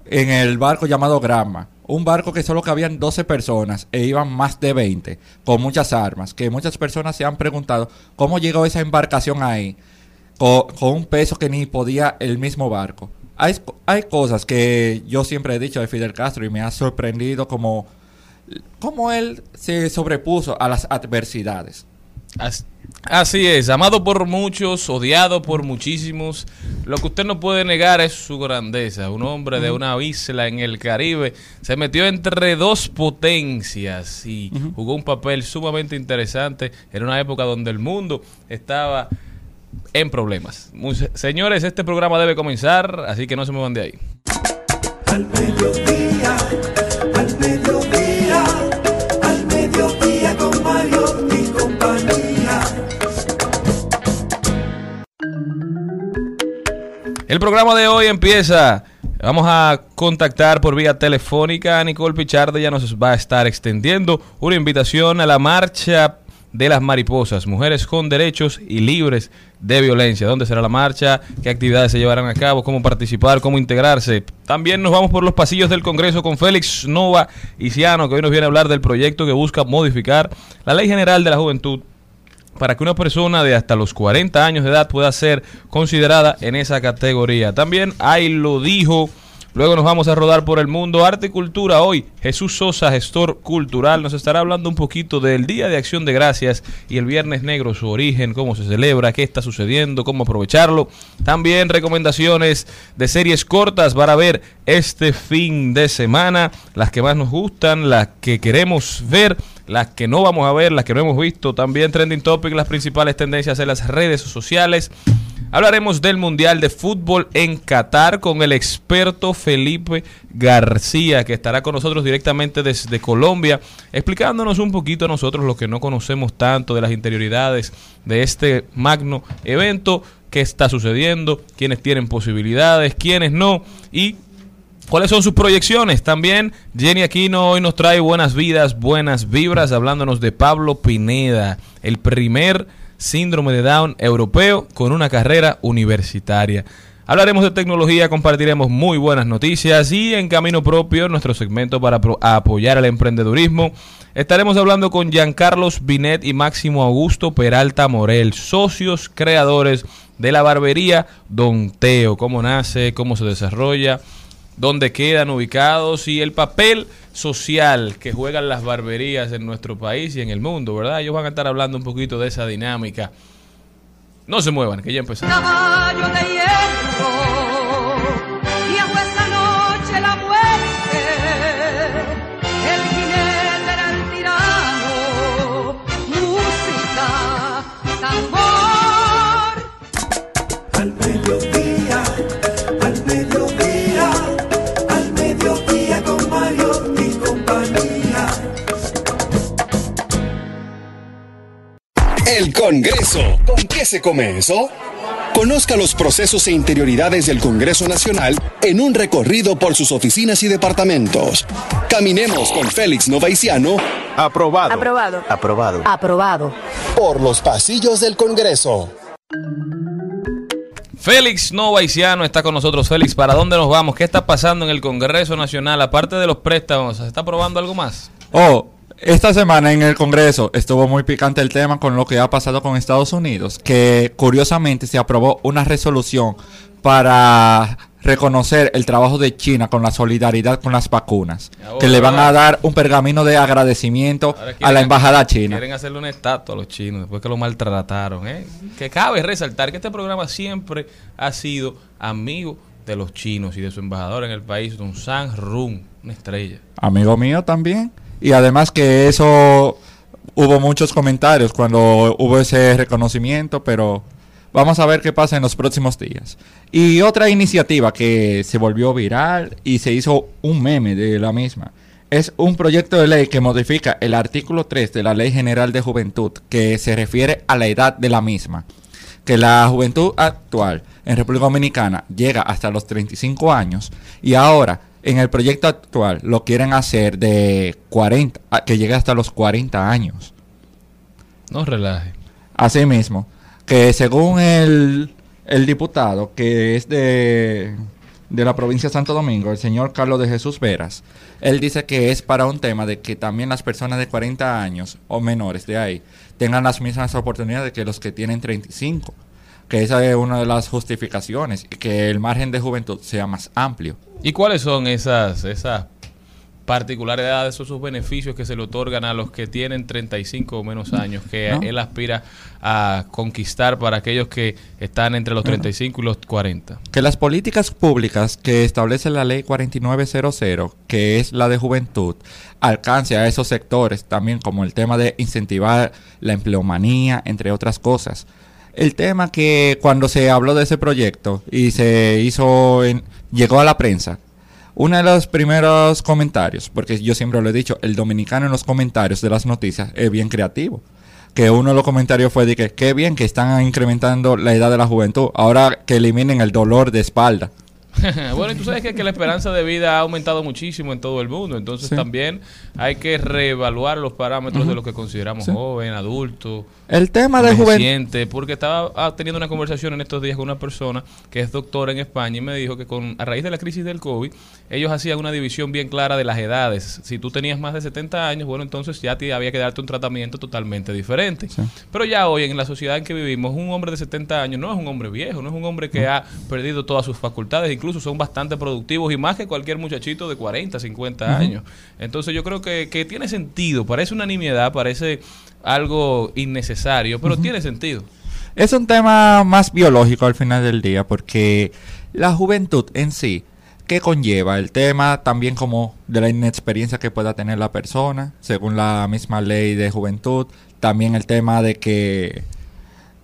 en 0.04 0.30
el 0.30 0.58
barco 0.58 0.86
llamado 0.86 1.20
Granma. 1.20 1.68
Un 1.88 2.04
barco 2.04 2.32
que 2.32 2.42
solo 2.42 2.62
cabían 2.62 2.98
12 2.98 3.24
personas 3.24 3.86
e 3.92 4.04
iban 4.04 4.28
más 4.28 4.58
de 4.58 4.72
20 4.72 5.18
con 5.44 5.62
muchas 5.62 5.92
armas. 5.92 6.34
Que 6.34 6.50
muchas 6.50 6.76
personas 6.78 7.14
se 7.14 7.24
han 7.24 7.36
preguntado 7.36 7.88
cómo 8.16 8.38
llegó 8.38 8.66
esa 8.66 8.80
embarcación 8.80 9.42
ahí 9.42 9.76
con, 10.38 10.68
con 10.78 10.94
un 10.94 11.04
peso 11.06 11.36
que 11.36 11.48
ni 11.48 11.66
podía 11.66 12.16
el 12.20 12.38
mismo 12.38 12.68
barco. 12.70 13.10
Hay, 13.36 13.54
hay 13.84 14.02
cosas 14.04 14.46
que 14.46 15.02
yo 15.06 15.24
siempre 15.24 15.54
he 15.54 15.58
dicho 15.58 15.80
de 15.80 15.88
Fidel 15.88 16.12
Castro 16.14 16.44
y 16.44 16.50
me 16.50 16.60
ha 16.62 16.70
sorprendido 16.70 17.46
como, 17.48 17.86
como 18.78 19.12
él 19.12 19.42
se 19.54 19.90
sobrepuso 19.90 20.60
a 20.60 20.68
las 20.68 20.86
adversidades. 20.90 21.86
As- 22.38 22.66
Así 23.02 23.46
es, 23.46 23.68
amado 23.68 24.02
por 24.04 24.26
muchos, 24.26 24.88
odiado 24.88 25.42
por 25.42 25.64
muchísimos. 25.64 26.46
Lo 26.84 26.96
que 26.96 27.08
usted 27.08 27.24
no 27.24 27.40
puede 27.40 27.64
negar 27.64 28.00
es 28.00 28.12
su 28.12 28.38
grandeza. 28.38 29.10
Un 29.10 29.22
hombre 29.22 29.60
de 29.60 29.70
una 29.70 30.00
isla 30.02 30.46
en 30.48 30.60
el 30.60 30.78
Caribe 30.78 31.34
se 31.62 31.76
metió 31.76 32.06
entre 32.06 32.56
dos 32.56 32.88
potencias 32.88 34.24
y 34.24 34.50
jugó 34.74 34.94
un 34.94 35.02
papel 35.02 35.42
sumamente 35.42 35.94
interesante 35.96 36.70
en 36.92 37.02
una 37.02 37.18
época 37.20 37.42
donde 37.44 37.70
el 37.70 37.78
mundo 37.78 38.22
estaba 38.48 39.08
en 39.92 40.10
problemas. 40.10 40.72
Señores, 41.14 41.64
este 41.64 41.84
programa 41.84 42.18
debe 42.18 42.34
comenzar, 42.34 43.04
así 43.08 43.26
que 43.26 43.36
no 43.36 43.46
se 43.46 43.52
muevan 43.52 43.74
de 43.74 43.80
ahí. 43.82 43.98
Al 45.06 45.26
mediodía, 45.26 46.36
al 47.14 47.38
mediodía, 47.38 48.44
al 49.22 49.46
mediodía 49.46 50.36
con 50.36 50.62
Mario 50.62 51.28
y 51.32 51.46
compañía. 51.50 52.60
El 57.28 57.40
programa 57.40 57.74
de 57.74 57.88
hoy 57.88 58.06
empieza. 58.06 58.84
Vamos 59.22 59.46
a 59.48 59.80
contactar 59.94 60.60
por 60.60 60.74
vía 60.74 60.98
telefónica 60.98 61.80
a 61.80 61.84
Nicole 61.84 62.14
Pichardo. 62.14 62.58
Ya 62.58 62.70
nos 62.70 62.96
va 62.96 63.12
a 63.12 63.14
estar 63.14 63.46
extendiendo 63.46 64.20
una 64.40 64.56
invitación 64.56 65.20
a 65.20 65.26
la 65.26 65.38
marcha 65.38 66.18
de 66.52 66.68
las 66.68 66.80
mariposas, 66.80 67.46
mujeres 67.46 67.86
con 67.86 68.08
derechos 68.08 68.60
y 68.66 68.80
libres 68.80 69.30
de 69.60 69.80
violencia. 69.80 70.26
¿Dónde 70.26 70.46
será 70.46 70.62
la 70.62 70.68
marcha? 70.68 71.20
¿Qué 71.42 71.50
actividades 71.50 71.92
se 71.92 71.98
llevarán 71.98 72.26
a 72.26 72.34
cabo? 72.34 72.62
¿Cómo 72.62 72.82
participar? 72.82 73.40
¿Cómo 73.40 73.58
integrarse? 73.58 74.24
También 74.46 74.82
nos 74.82 74.92
vamos 74.92 75.10
por 75.10 75.24
los 75.24 75.34
pasillos 75.34 75.68
del 75.68 75.82
Congreso 75.82 76.22
con 76.22 76.38
Félix 76.38 76.86
Nova 76.86 77.28
Iciano, 77.58 78.08
que 78.08 78.16
hoy 78.16 78.22
nos 78.22 78.30
viene 78.30 78.44
a 78.44 78.48
hablar 78.48 78.68
del 78.68 78.80
proyecto 78.80 79.26
que 79.26 79.32
busca 79.32 79.64
modificar 79.64 80.30
la 80.64 80.74
Ley 80.74 80.88
General 80.88 81.22
de 81.22 81.30
la 81.30 81.36
Juventud 81.36 81.80
para 82.58 82.76
que 82.76 82.82
una 82.82 82.94
persona 82.94 83.44
de 83.44 83.54
hasta 83.54 83.76
los 83.76 83.94
40 83.94 84.44
años 84.44 84.64
de 84.64 84.70
edad 84.70 84.88
pueda 84.88 85.12
ser 85.12 85.42
considerada 85.68 86.36
en 86.40 86.56
esa 86.56 86.80
categoría. 86.80 87.54
También 87.54 87.92
ahí 87.98 88.28
lo 88.28 88.60
dijo. 88.60 89.10
Luego 89.56 89.74
nos 89.74 89.86
vamos 89.86 90.06
a 90.06 90.14
rodar 90.14 90.44
por 90.44 90.58
el 90.58 90.66
mundo. 90.66 91.06
Arte 91.06 91.28
y 91.28 91.30
cultura 91.30 91.80
hoy. 91.80 92.04
Jesús 92.20 92.58
Sosa, 92.58 92.90
gestor 92.90 93.40
cultural, 93.40 94.02
nos 94.02 94.12
estará 94.12 94.40
hablando 94.40 94.68
un 94.68 94.74
poquito 94.74 95.18
del 95.18 95.46
Día 95.46 95.68
de 95.68 95.78
Acción 95.78 96.04
de 96.04 96.12
Gracias 96.12 96.62
y 96.90 96.98
el 96.98 97.06
Viernes 97.06 97.42
Negro, 97.42 97.72
su 97.72 97.88
origen, 97.88 98.34
cómo 98.34 98.54
se 98.54 98.64
celebra, 98.64 99.14
qué 99.14 99.22
está 99.22 99.40
sucediendo, 99.40 100.04
cómo 100.04 100.24
aprovecharlo. 100.24 100.90
También 101.24 101.70
recomendaciones 101.70 102.66
de 102.96 103.08
series 103.08 103.46
cortas 103.46 103.94
para 103.94 104.14
ver 104.14 104.42
este 104.66 105.14
fin 105.14 105.72
de 105.72 105.88
semana. 105.88 106.52
Las 106.74 106.90
que 106.90 107.00
más 107.00 107.16
nos 107.16 107.30
gustan, 107.30 107.88
las 107.88 108.08
que 108.20 108.40
queremos 108.40 109.04
ver 109.08 109.38
las 109.66 109.88
que 109.88 110.08
no 110.08 110.22
vamos 110.22 110.46
a 110.46 110.52
ver, 110.52 110.72
las 110.72 110.84
que 110.84 110.94
no 110.94 111.00
hemos 111.00 111.18
visto, 111.18 111.54
también 111.54 111.92
trending 111.92 112.20
topic, 112.20 112.52
las 112.54 112.68
principales 112.68 113.16
tendencias 113.16 113.58
en 113.58 113.68
las 113.68 113.86
redes 113.86 114.20
sociales. 114.20 114.90
Hablaremos 115.52 116.02
del 116.02 116.16
Mundial 116.16 116.60
de 116.60 116.70
Fútbol 116.70 117.28
en 117.32 117.56
Qatar 117.56 118.20
con 118.20 118.42
el 118.42 118.52
experto 118.52 119.32
Felipe 119.32 120.02
García, 120.30 121.24
que 121.24 121.34
estará 121.34 121.62
con 121.62 121.74
nosotros 121.74 122.04
directamente 122.04 122.62
desde 122.62 123.00
Colombia, 123.00 123.60
explicándonos 123.92 124.58
un 124.58 124.72
poquito 124.72 125.04
a 125.04 125.08
nosotros 125.08 125.44
lo 125.44 125.56
que 125.56 125.68
no 125.68 125.80
conocemos 125.80 126.32
tanto 126.32 126.74
de 126.74 126.80
las 126.80 126.90
interioridades 126.90 127.72
de 128.04 128.22
este 128.22 128.64
magno 128.74 129.22
evento, 129.44 130.02
qué 130.30 130.40
está 130.40 130.68
sucediendo, 130.68 131.40
quiénes 131.56 131.80
tienen 131.80 132.08
posibilidades, 132.08 132.94
quiénes 132.94 133.32
no, 133.32 133.62
y 133.92 134.16
¿Cuáles 134.88 135.10
son 135.10 135.20
sus 135.20 135.32
proyecciones? 135.32 136.04
También 136.04 136.52
Jenny 136.78 137.02
Aquino 137.02 137.50
hoy 137.50 137.60
nos 137.60 137.74
trae 137.74 137.98
buenas 137.98 138.34
vidas, 138.34 138.78
buenas 138.78 139.30
vibras, 139.30 139.72
hablándonos 139.72 140.20
de 140.20 140.30
Pablo 140.30 140.76
Pineda, 140.76 141.58
el 141.82 141.98
primer 141.98 142.68
síndrome 142.96 143.52
de 143.52 143.62
Down 143.62 143.96
europeo 143.98 144.68
con 144.74 144.92
una 144.92 145.08
carrera 145.08 145.58
universitaria. 145.62 146.64
Hablaremos 147.04 147.42
de 147.42 147.50
tecnología, 147.50 148.08
compartiremos 148.08 148.70
muy 148.70 148.96
buenas 148.96 149.26
noticias 149.26 149.90
y 149.90 150.14
en 150.14 150.28
camino 150.28 150.62
propio 150.62 151.08
nuestro 151.08 151.34
segmento 151.34 151.80
para 151.80 152.00
apoyar 152.20 152.78
al 152.78 152.84
emprendedurismo. 152.84 153.72
Estaremos 154.14 154.56
hablando 154.56 154.92
con 154.92 155.10
Giancarlos 155.10 155.84
Binet 155.84 156.24
y 156.24 156.32
Máximo 156.32 156.84
Augusto 156.84 157.32
Peralta 157.32 157.88
Morel, 157.88 158.34
socios 158.34 159.08
creadores 159.12 159.84
de 160.18 160.32
la 160.32 160.42
barbería 160.42 161.08
Don 161.28 161.70
Teo, 161.70 162.16
cómo 162.16 162.40
nace, 162.40 162.94
cómo 162.94 163.16
se 163.16 163.24
desarrolla, 163.24 164.00
dónde 164.56 164.92
quedan 164.92 165.30
ubicados 165.30 166.08
y 166.08 166.20
el 166.20 166.32
papel 166.32 166.86
social 167.12 167.96
que 167.98 168.12
juegan 168.12 168.48
las 168.48 168.62
barberías 168.64 169.32
en 169.32 169.46
nuestro 169.46 169.78
país 169.78 170.16
y 170.16 170.20
en 170.20 170.30
el 170.30 170.40
mundo, 170.40 170.74
¿verdad? 170.74 171.00
Ellos 171.00 171.14
van 171.14 171.24
a 171.26 171.28
estar 171.28 171.46
hablando 171.46 171.76
un 171.78 171.84
poquito 171.84 172.18
de 172.18 172.28
esa 172.28 172.46
dinámica. 172.46 173.10
No 174.26 174.42
se 174.42 174.50
muevan, 174.50 174.82
que 174.82 174.92
ya 174.92 175.00
empezamos. 175.00 175.34
caballo 175.34 176.08
de 176.08 176.32
hierro 176.32 177.25
El 202.26 202.52
Congreso. 202.52 203.38
¿Con 203.46 203.56
qué 203.68 203.84
se 203.84 204.00
come 204.00 204.38
eso? 204.38 204.68
Conozca 205.32 205.76
los 205.76 205.94
procesos 205.94 206.46
e 206.48 206.50
interioridades 206.50 207.26
del 207.26 207.38
Congreso 207.38 207.86
Nacional 207.86 208.34
en 208.62 208.80
un 208.80 208.94
recorrido 208.94 209.56
por 209.56 209.76
sus 209.76 209.92
oficinas 209.92 210.42
y 210.42 210.48
departamentos. 210.48 211.46
Caminemos 211.88 212.50
con 212.50 212.66
Félix 212.68 213.08
Novaiciano 213.08 213.76
Aprobado. 214.16 214.74
Aprobado. 214.74 215.22
Aprobado. 215.28 215.82
Aprobado. 215.84 216.54
por 216.96 217.20
los 217.20 217.40
pasillos 217.40 218.00
del 218.00 218.16
Congreso. 218.16 218.90
Félix 220.98 221.52
Novaiciano 221.52 222.24
está 222.24 222.42
con 222.42 222.54
nosotros. 222.54 222.88
Félix, 222.88 223.14
¿para 223.14 223.34
dónde 223.34 223.56
nos 223.56 223.68
vamos? 223.68 223.94
¿Qué 223.94 224.02
está 224.02 224.26
pasando 224.26 224.64
en 224.64 224.72
el 224.72 224.80
Congreso 224.80 225.36
Nacional? 225.36 225.80
Aparte 225.80 226.16
de 226.16 226.26
los 226.26 226.38
préstamos, 226.38 226.96
¿se 226.96 227.06
está 227.06 227.20
aprobando 227.20 227.60
algo 227.60 227.74
más? 227.74 228.10
Oh, 228.32 228.66
esta 228.98 229.34
semana 229.34 229.72
en 229.72 229.82
el 229.82 229.94
Congreso 229.94 230.50
estuvo 230.54 230.88
muy 230.88 231.02
picante 231.02 231.40
el 231.40 231.48
tema 231.50 231.78
con 231.78 231.96
lo 231.96 232.04
que 232.06 232.18
ha 232.18 232.30
pasado 232.30 232.62
con 232.62 232.76
Estados 232.76 233.12
Unidos, 233.12 233.58
que 233.58 234.12
curiosamente 234.16 234.86
se 234.86 234.98
aprobó 234.98 235.40
una 235.42 235.64
resolución 235.64 236.36
para 236.82 237.76
reconocer 238.02 238.70
el 238.74 238.86
trabajo 238.86 239.18
de 239.18 239.36
China 239.36 239.68
con 239.68 239.82
la 239.82 239.90
solidaridad 239.90 240.60
con 240.62 240.72
las 240.72 240.88
vacunas, 240.88 241.50
Ahora- 241.66 241.78
que 241.80 241.88
le 241.88 242.00
van 242.00 242.16
a 242.18 242.30
dar 242.30 242.60
un 242.62 242.72
pergamino 242.72 243.24
de 243.24 243.36
agradecimiento 243.36 244.36
a 244.62 244.70
la 244.72 244.80
embajada 244.80 245.26
china. 245.26 245.56
Quieren 245.56 245.72
hacerle 245.72 245.98
una 245.98 246.08
estatua 246.10 246.54
a 246.54 246.58
los 246.58 246.68
chinos 246.68 247.00
después 247.02 247.20
que 247.20 247.28
lo 247.28 247.36
maltrataron. 247.36 248.28
¿eh? 248.28 248.46
Que 248.78 248.88
cabe 248.90 249.22
resaltar 249.24 249.72
que 249.72 249.78
este 249.78 249.90
programa 249.90 250.28
siempre 250.28 250.86
ha 251.16 251.32
sido 251.32 251.74
amigo 251.98 252.56
de 252.86 252.94
los 252.94 253.12
chinos 253.12 253.56
y 253.56 253.60
de 253.60 253.72
su 253.72 253.80
embajador 253.80 254.22
en 254.22 254.30
el 254.30 254.42
país, 254.42 254.76
don 254.78 254.94
San 254.94 255.36
Run, 255.36 255.82
una 256.04 256.12
estrella. 256.12 256.58
Amigo 256.80 257.16
mío 257.16 257.42
también. 257.42 257.90
Y 258.20 258.32
además 258.32 258.70
que 258.70 259.08
eso 259.08 259.78
hubo 260.34 260.60
muchos 260.60 260.92
comentarios 260.92 261.52
cuando 261.52 262.14
hubo 262.18 262.38
ese 262.38 262.76
reconocimiento, 262.76 263.64
pero 263.64 264.02
vamos 264.52 264.78
a 264.78 264.86
ver 264.86 265.00
qué 265.00 265.12
pasa 265.12 265.36
en 265.36 265.42
los 265.42 265.56
próximos 265.56 265.98
días. 265.98 266.38
Y 266.70 267.02
otra 267.02 267.28
iniciativa 267.28 267.92
que 267.92 268.44
se 268.44 268.58
volvió 268.58 268.94
viral 268.94 269.56
y 269.64 269.78
se 269.78 269.92
hizo 269.92 270.28
un 270.42 270.62
meme 270.62 270.94
de 270.94 271.18
la 271.18 271.32
misma. 271.32 271.72
Es 272.08 272.32
un 272.36 272.54
proyecto 272.54 272.98
de 272.98 273.08
ley 273.08 273.26
que 273.26 273.40
modifica 273.40 273.98
el 274.00 274.14
artículo 274.14 274.64
3 274.64 274.92
de 274.92 275.02
la 275.02 275.14
Ley 275.14 275.32
General 275.32 275.72
de 275.72 275.80
Juventud 275.80 276.32
que 276.48 276.78
se 276.78 276.94
refiere 276.94 277.42
a 277.48 277.56
la 277.56 277.66
edad 277.66 277.96
de 277.96 278.08
la 278.08 278.20
misma. 278.20 278.64
Que 279.24 279.36
la 279.36 279.66
juventud 279.68 280.12
actual 280.16 280.84
en 281.04 281.16
República 281.16 281.46
Dominicana 281.46 282.04
llega 282.14 282.42
hasta 282.42 282.70
los 282.70 282.86
35 282.86 283.52
años 283.52 283.90
y 284.22 284.34
ahora 284.34 284.80
en 285.06 285.18
el 285.18 285.30
proyecto 285.30 285.66
actual 285.68 286.20
lo 286.22 286.44
quieren 286.44 286.72
hacer 286.72 287.18
de 287.18 287.76
40, 287.88 288.40
a- 288.50 288.64
que 288.64 288.76
llegue 288.78 288.94
hasta 288.94 289.14
los 289.14 289.30
40 289.30 289.90
años. 289.90 290.34
No 291.50 291.64
relaje. 291.64 292.12
Así 292.54 292.84
mismo, 292.86 293.26
que 293.64 293.92
según 293.92 294.40
el, 294.40 295.14
el 295.46 295.66
diputado 295.66 296.32
que 296.34 296.76
es 296.76 296.88
de, 296.88 297.76
de 298.30 298.44
la 298.44 298.56
provincia 298.56 298.88
de 298.88 298.92
Santo 298.94 299.14
Domingo, 299.14 299.50
el 299.50 299.58
señor 299.58 299.92
Carlos 299.92 300.18
de 300.20 300.28
Jesús 300.28 300.58
Veras, 300.58 301.04
él 301.40 301.60
dice 301.60 301.84
que 301.84 302.10
es 302.10 302.22
para 302.22 302.46
un 302.46 302.58
tema 302.58 302.86
de 302.86 303.00
que 303.00 303.14
también 303.14 303.48
las 303.50 303.62
personas 303.62 303.98
de 303.98 304.08
40 304.08 304.62
años 304.62 304.98
o 305.08 305.20
menores 305.20 305.66
de 305.66 305.76
ahí 305.76 306.02
tengan 306.38 306.64
las 306.64 306.80
mismas 306.80 307.14
oportunidades 307.14 307.72
que 307.72 307.84
los 307.84 308.00
que 308.00 308.10
tienen 308.12 308.40
35. 308.40 309.14
Que 309.68 309.82
esa 309.82 310.04
es 310.04 310.14
una 310.14 310.38
de 310.38 310.46
las 310.46 310.68
justificaciones 310.68 311.64
y 311.64 311.76
que 311.76 312.08
el 312.10 312.20
margen 312.20 312.50
de 312.50 312.60
juventud 312.60 313.00
sea 313.00 313.26
más 313.26 313.50
amplio. 313.54 313.96
¿Y 314.22 314.32
cuáles 314.32 314.62
son 314.62 314.86
esas, 314.86 315.44
esas 315.44 315.86
particularidades 316.66 317.58
o 317.58 317.62
esos 317.62 317.80
beneficios 317.80 318.34
que 318.34 318.44
se 318.44 318.56
le 318.56 318.64
otorgan 318.64 319.04
a 319.04 319.14
los 319.14 319.30
que 319.30 319.46
tienen 319.46 319.86
35 319.86 320.58
o 320.58 320.64
menos 320.64 320.92
años, 320.92 321.22
que 321.30 321.50
¿No? 321.50 321.62
él 321.62 321.78
aspira 321.78 322.24
a 322.60 323.06
conquistar 323.10 323.78
para 323.78 323.98
aquellos 323.98 324.28
que 324.28 324.56
están 324.80 325.14
entre 325.14 325.32
los 325.32 325.44
35 325.44 326.02
y 326.02 326.04
los 326.04 326.18
40? 326.18 326.80
que 326.90 327.02
las 327.02 327.16
políticas 327.16 327.70
públicas 327.70 328.36
que 328.36 328.64
establece 328.64 329.08
la 329.10 329.24
ley 329.24 329.44
4900, 329.44 330.74
que 330.88 331.20
es 331.20 331.32
la 331.32 331.48
de 331.48 331.56
juventud, 331.56 332.16
alcance 332.60 333.16
a 333.16 333.26
esos 333.26 333.46
sectores, 333.46 334.04
también 334.04 334.40
como 334.40 334.64
el 334.64 334.74
tema 334.74 334.98
de 334.98 335.14
incentivar 335.18 335.92
la 336.20 336.32
empleomanía, 336.32 337.22
entre 337.24 337.52
otras 337.52 337.78
cosas. 337.78 338.26
El 338.76 338.94
tema 338.94 339.32
que 339.32 339.78
cuando 339.80 340.08
se 340.08 340.30
habló 340.30 340.54
de 340.54 340.62
ese 340.64 340.78
proyecto 340.78 341.42
y 341.50 341.70
se 341.70 342.20
hizo, 342.22 342.84
en- 342.84 343.02
llegó 343.32 343.58
a 343.58 343.64
la 343.64 343.76
prensa, 343.78 344.18
uno 344.74 344.96
de 344.98 345.02
los 345.02 345.26
primeros 345.26 346.02
comentarios, 346.02 346.68
porque 346.72 347.02
yo 347.02 347.14
siempre 347.14 347.40
lo 347.40 347.48
he 347.48 347.52
dicho, 347.54 347.78
el 347.80 347.96
dominicano 347.96 348.46
en 348.46 348.52
los 348.52 348.64
comentarios 348.64 349.22
de 349.22 349.30
las 349.30 349.46
noticias 349.46 349.90
es 349.94 350.10
bien 350.10 350.28
creativo. 350.28 350.82
Que 351.32 351.50
uno 351.50 351.70
de 351.70 351.74
los 351.74 351.84
comentarios 351.84 352.32
fue 352.32 352.46
de 352.46 352.56
que 352.56 352.70
qué 352.72 352.94
bien 352.94 353.14
que 353.14 353.24
están 353.24 353.62
incrementando 353.62 354.36
la 354.38 354.54
edad 354.54 354.70
de 354.70 354.78
la 354.78 354.86
juventud. 354.86 355.28
Ahora 355.34 355.80
que 355.84 355.96
eliminen 355.96 356.40
el 356.40 356.50
dolor 356.50 356.90
de 356.90 357.00
espalda. 357.00 357.50
bueno, 358.36 358.52
y 358.52 358.56
tú 358.56 358.64
sabes 358.64 358.82
que, 358.82 358.94
que 358.94 359.02
la 359.04 359.10
esperanza 359.10 359.52
de 359.52 359.62
vida 359.64 359.96
ha 359.96 360.00
aumentado 360.00 360.42
muchísimo 360.42 360.92
en 360.92 361.00
todo 361.00 361.20
el 361.20 361.28
mundo, 361.28 361.56
entonces 361.56 361.88
Sí. 361.88 361.96
también 361.96 362.40
hay 362.76 362.96
que 362.96 363.18
reevaluar 363.18 363.98
los 363.98 364.12
parámetros 364.12 364.66
de 364.66 364.74
lo 364.74 364.82
que 364.82 364.92
consideramos 364.92 365.44
Sí. 365.44 365.52
joven, 365.52 365.92
adulto, 365.92 366.66
El 366.88 367.10
tema 367.10 367.42
de 367.42 367.54
juventud. 367.56 368.18
porque 368.30 368.52
estaba 368.54 368.92
ah, 368.96 369.14
teniendo 369.16 369.36
una 369.38 369.48
conversación 369.48 369.94
en 369.94 370.00
estos 370.00 370.22
días 370.22 370.36
con 370.36 370.44
una 370.44 370.58
persona 370.58 371.02
que 371.30 371.40
es 371.40 371.50
doctora 371.52 371.92
en 371.92 371.98
España 371.98 372.38
y 372.38 372.40
me 372.40 372.54
dijo 372.56 372.76
que 372.76 372.86
con 372.86 373.16
a 373.18 373.24
raíz 373.24 373.42
de 373.42 373.50
la 373.50 373.58
crisis 373.58 373.84
del 373.84 374.00
COVID, 374.00 374.32
ellos 374.70 374.90
hacían 374.92 375.18
una 375.18 375.30
división 375.32 375.72
bien 375.72 375.88
clara 375.88 376.16
de 376.16 376.24
las 376.24 376.38
edades. 376.38 377.00
Si 377.04 377.18
tú 377.18 377.30
tenías 377.30 377.58
más 377.58 377.72
de 377.74 377.80
70 377.80 378.28
años, 378.28 378.46
bueno, 378.46 378.62
entonces 378.64 379.00
ya 379.00 379.16
te 379.16 379.32
había 379.32 379.50
que 379.52 379.58
darte 379.58 379.80
un 379.80 379.86
tratamiento 379.86 380.38
totalmente 380.38 380.92
diferente. 380.92 381.48
Sí. 381.48 381.62
Pero 381.92 382.04
ya 382.04 382.28
hoy 382.28 382.44
en 382.44 382.56
la 382.56 382.64
sociedad 382.64 382.96
en 382.96 383.04
que 383.04 383.14
vivimos, 383.14 383.54
un 383.54 383.70
hombre 383.70 383.90
de 383.92 383.96
70 383.96 384.42
años 384.42 384.60
no 384.60 384.72
es 384.72 384.78
un 384.78 384.86
hombre 384.88 385.08
viejo, 385.08 385.40
no 385.42 385.48
es 385.48 385.54
un 385.54 385.64
hombre 385.64 385.88
que 385.90 386.06
ha 386.06 386.24
perdido 386.48 386.84
todas 386.84 387.04
sus 387.04 387.16
facultades, 387.16 387.70
incluso 387.72 387.85
son 387.92 388.18
bastante 388.18 388.56
productivos 388.56 389.12
y 389.12 389.16
más 389.16 389.36
que 389.36 389.46
cualquier 389.46 389.78
muchachito 389.78 390.28
de 390.28 390.36
40, 390.36 390.78
50 390.78 391.38
años. 391.38 391.62
Entonces 391.98 392.34
yo 392.34 392.44
creo 392.44 392.60
que, 392.60 392.88
que 392.90 393.04
tiene 393.04 393.28
sentido, 393.28 393.86
parece 393.86 394.14
una 394.14 394.26
nimiedad, 394.26 394.72
parece 394.72 395.20
algo 395.62 396.32
innecesario, 396.34 397.20
pero 397.20 397.36
tiene 397.36 397.60
sentido. 397.60 398.02
Es 398.54 398.72
un 398.72 398.86
tema 398.86 399.44
más 399.44 399.72
biológico 399.72 400.24
al 400.26 400.34
final 400.34 400.62
del 400.62 400.80
día 400.80 401.06
porque 401.06 401.72
la 402.12 402.32
juventud 402.32 402.86
en 402.94 403.12
sí, 403.12 403.44
¿qué 403.86 404.00
conlleva? 404.00 404.58
El 404.58 404.72
tema 404.72 405.22
también 405.22 405.54
como 405.54 405.94
de 406.06 406.22
la 406.22 406.28
inexperiencia 406.28 406.98
que 406.98 407.10
pueda 407.10 407.34
tener 407.34 407.58
la 407.58 407.72
persona, 407.72 408.32
según 408.40 408.76
la 408.76 409.06
misma 409.08 409.42
ley 409.42 409.74
de 409.74 409.90
juventud, 409.90 410.46
también 410.80 411.14
el 411.14 411.26
tema 411.26 411.60
de 411.62 411.74
que 411.74 412.44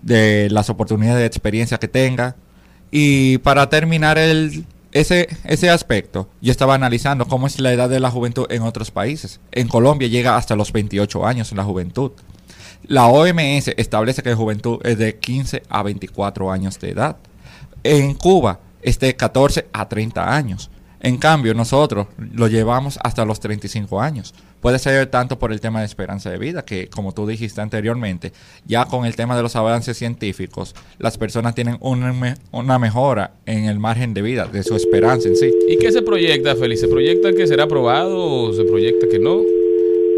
de 0.03 0.49
las 0.51 0.69
oportunidades 0.69 1.21
de 1.21 1.25
experiencia 1.25 1.79
que 1.79 1.87
tenga. 1.87 2.35
Y 2.95 3.39
para 3.39 3.69
terminar 3.69 4.19
ese, 4.19 5.27
ese 5.45 5.69
aspecto, 5.71 6.29
yo 6.41 6.51
estaba 6.51 6.75
analizando 6.75 7.27
cómo 7.27 7.47
es 7.47 7.59
la 7.59 7.73
edad 7.73 7.89
de 7.89 7.99
la 7.99 8.11
juventud 8.11 8.45
en 8.51 8.61
otros 8.61 8.91
países. 8.91 9.39
En 9.51 9.67
Colombia 9.67 10.07
llega 10.07 10.37
hasta 10.37 10.55
los 10.55 10.71
28 10.71 11.25
años 11.25 11.51
la 11.53 11.63
juventud. 11.63 12.11
La 12.85 13.07
OMS 13.07 13.69
establece 13.77 14.21
que 14.21 14.29
la 14.29 14.35
juventud 14.35 14.79
es 14.83 14.99
de 14.99 15.17
15 15.17 15.63
a 15.69 15.81
24 15.81 16.51
años 16.51 16.79
de 16.79 16.91
edad. 16.91 17.17
En 17.83 18.13
Cuba 18.13 18.59
es 18.83 18.99
de 18.99 19.15
14 19.15 19.69
a 19.73 19.89
30 19.89 20.31
años. 20.35 20.69
En 20.99 21.17
cambio, 21.17 21.55
nosotros 21.55 22.05
lo 22.19 22.47
llevamos 22.47 22.99
hasta 23.03 23.25
los 23.25 23.39
35 23.39 24.01
años. 24.01 24.35
Puede 24.63 24.79
ser 24.79 25.05
tanto 25.07 25.37
por 25.37 25.51
el 25.51 25.59
tema 25.61 25.81
de 25.81 25.85
esperanza 25.85 26.31
de 26.31 26.37
vida, 26.39 26.63
que 26.65 26.87
como 26.87 27.11
tú 27.13 27.27
dijiste 27.27 27.61
anteriormente, 27.61 28.31
ya 28.65 28.85
con 28.85 29.05
el 29.05 29.15
tema 29.15 29.35
de 29.35 29.43
los 29.43 29.55
avances 29.55 29.97
científicos, 29.97 30.73
las 30.99 31.17
personas 31.17 31.53
tienen 31.53 31.77
una, 31.81 32.13
me- 32.13 32.35
una 32.51 32.79
mejora 32.79 33.33
en 33.45 33.65
el 33.65 33.77
margen 33.77 34.13
de 34.15 34.21
vida, 34.21 34.45
de 34.47 34.63
su 34.63 34.75
esperanza 34.75 35.27
en 35.27 35.35
sí. 35.35 35.51
¿Y 35.67 35.77
qué 35.77 35.91
se 35.91 36.01
proyecta, 36.01 36.55
Félix? 36.55 36.79
¿Se 36.81 36.87
proyecta 36.87 37.33
que 37.33 37.45
será 37.45 37.65
aprobado 37.65 38.17
o 38.17 38.53
se 38.53 38.63
proyecta 38.63 39.07
que 39.07 39.19
no? 39.19 39.41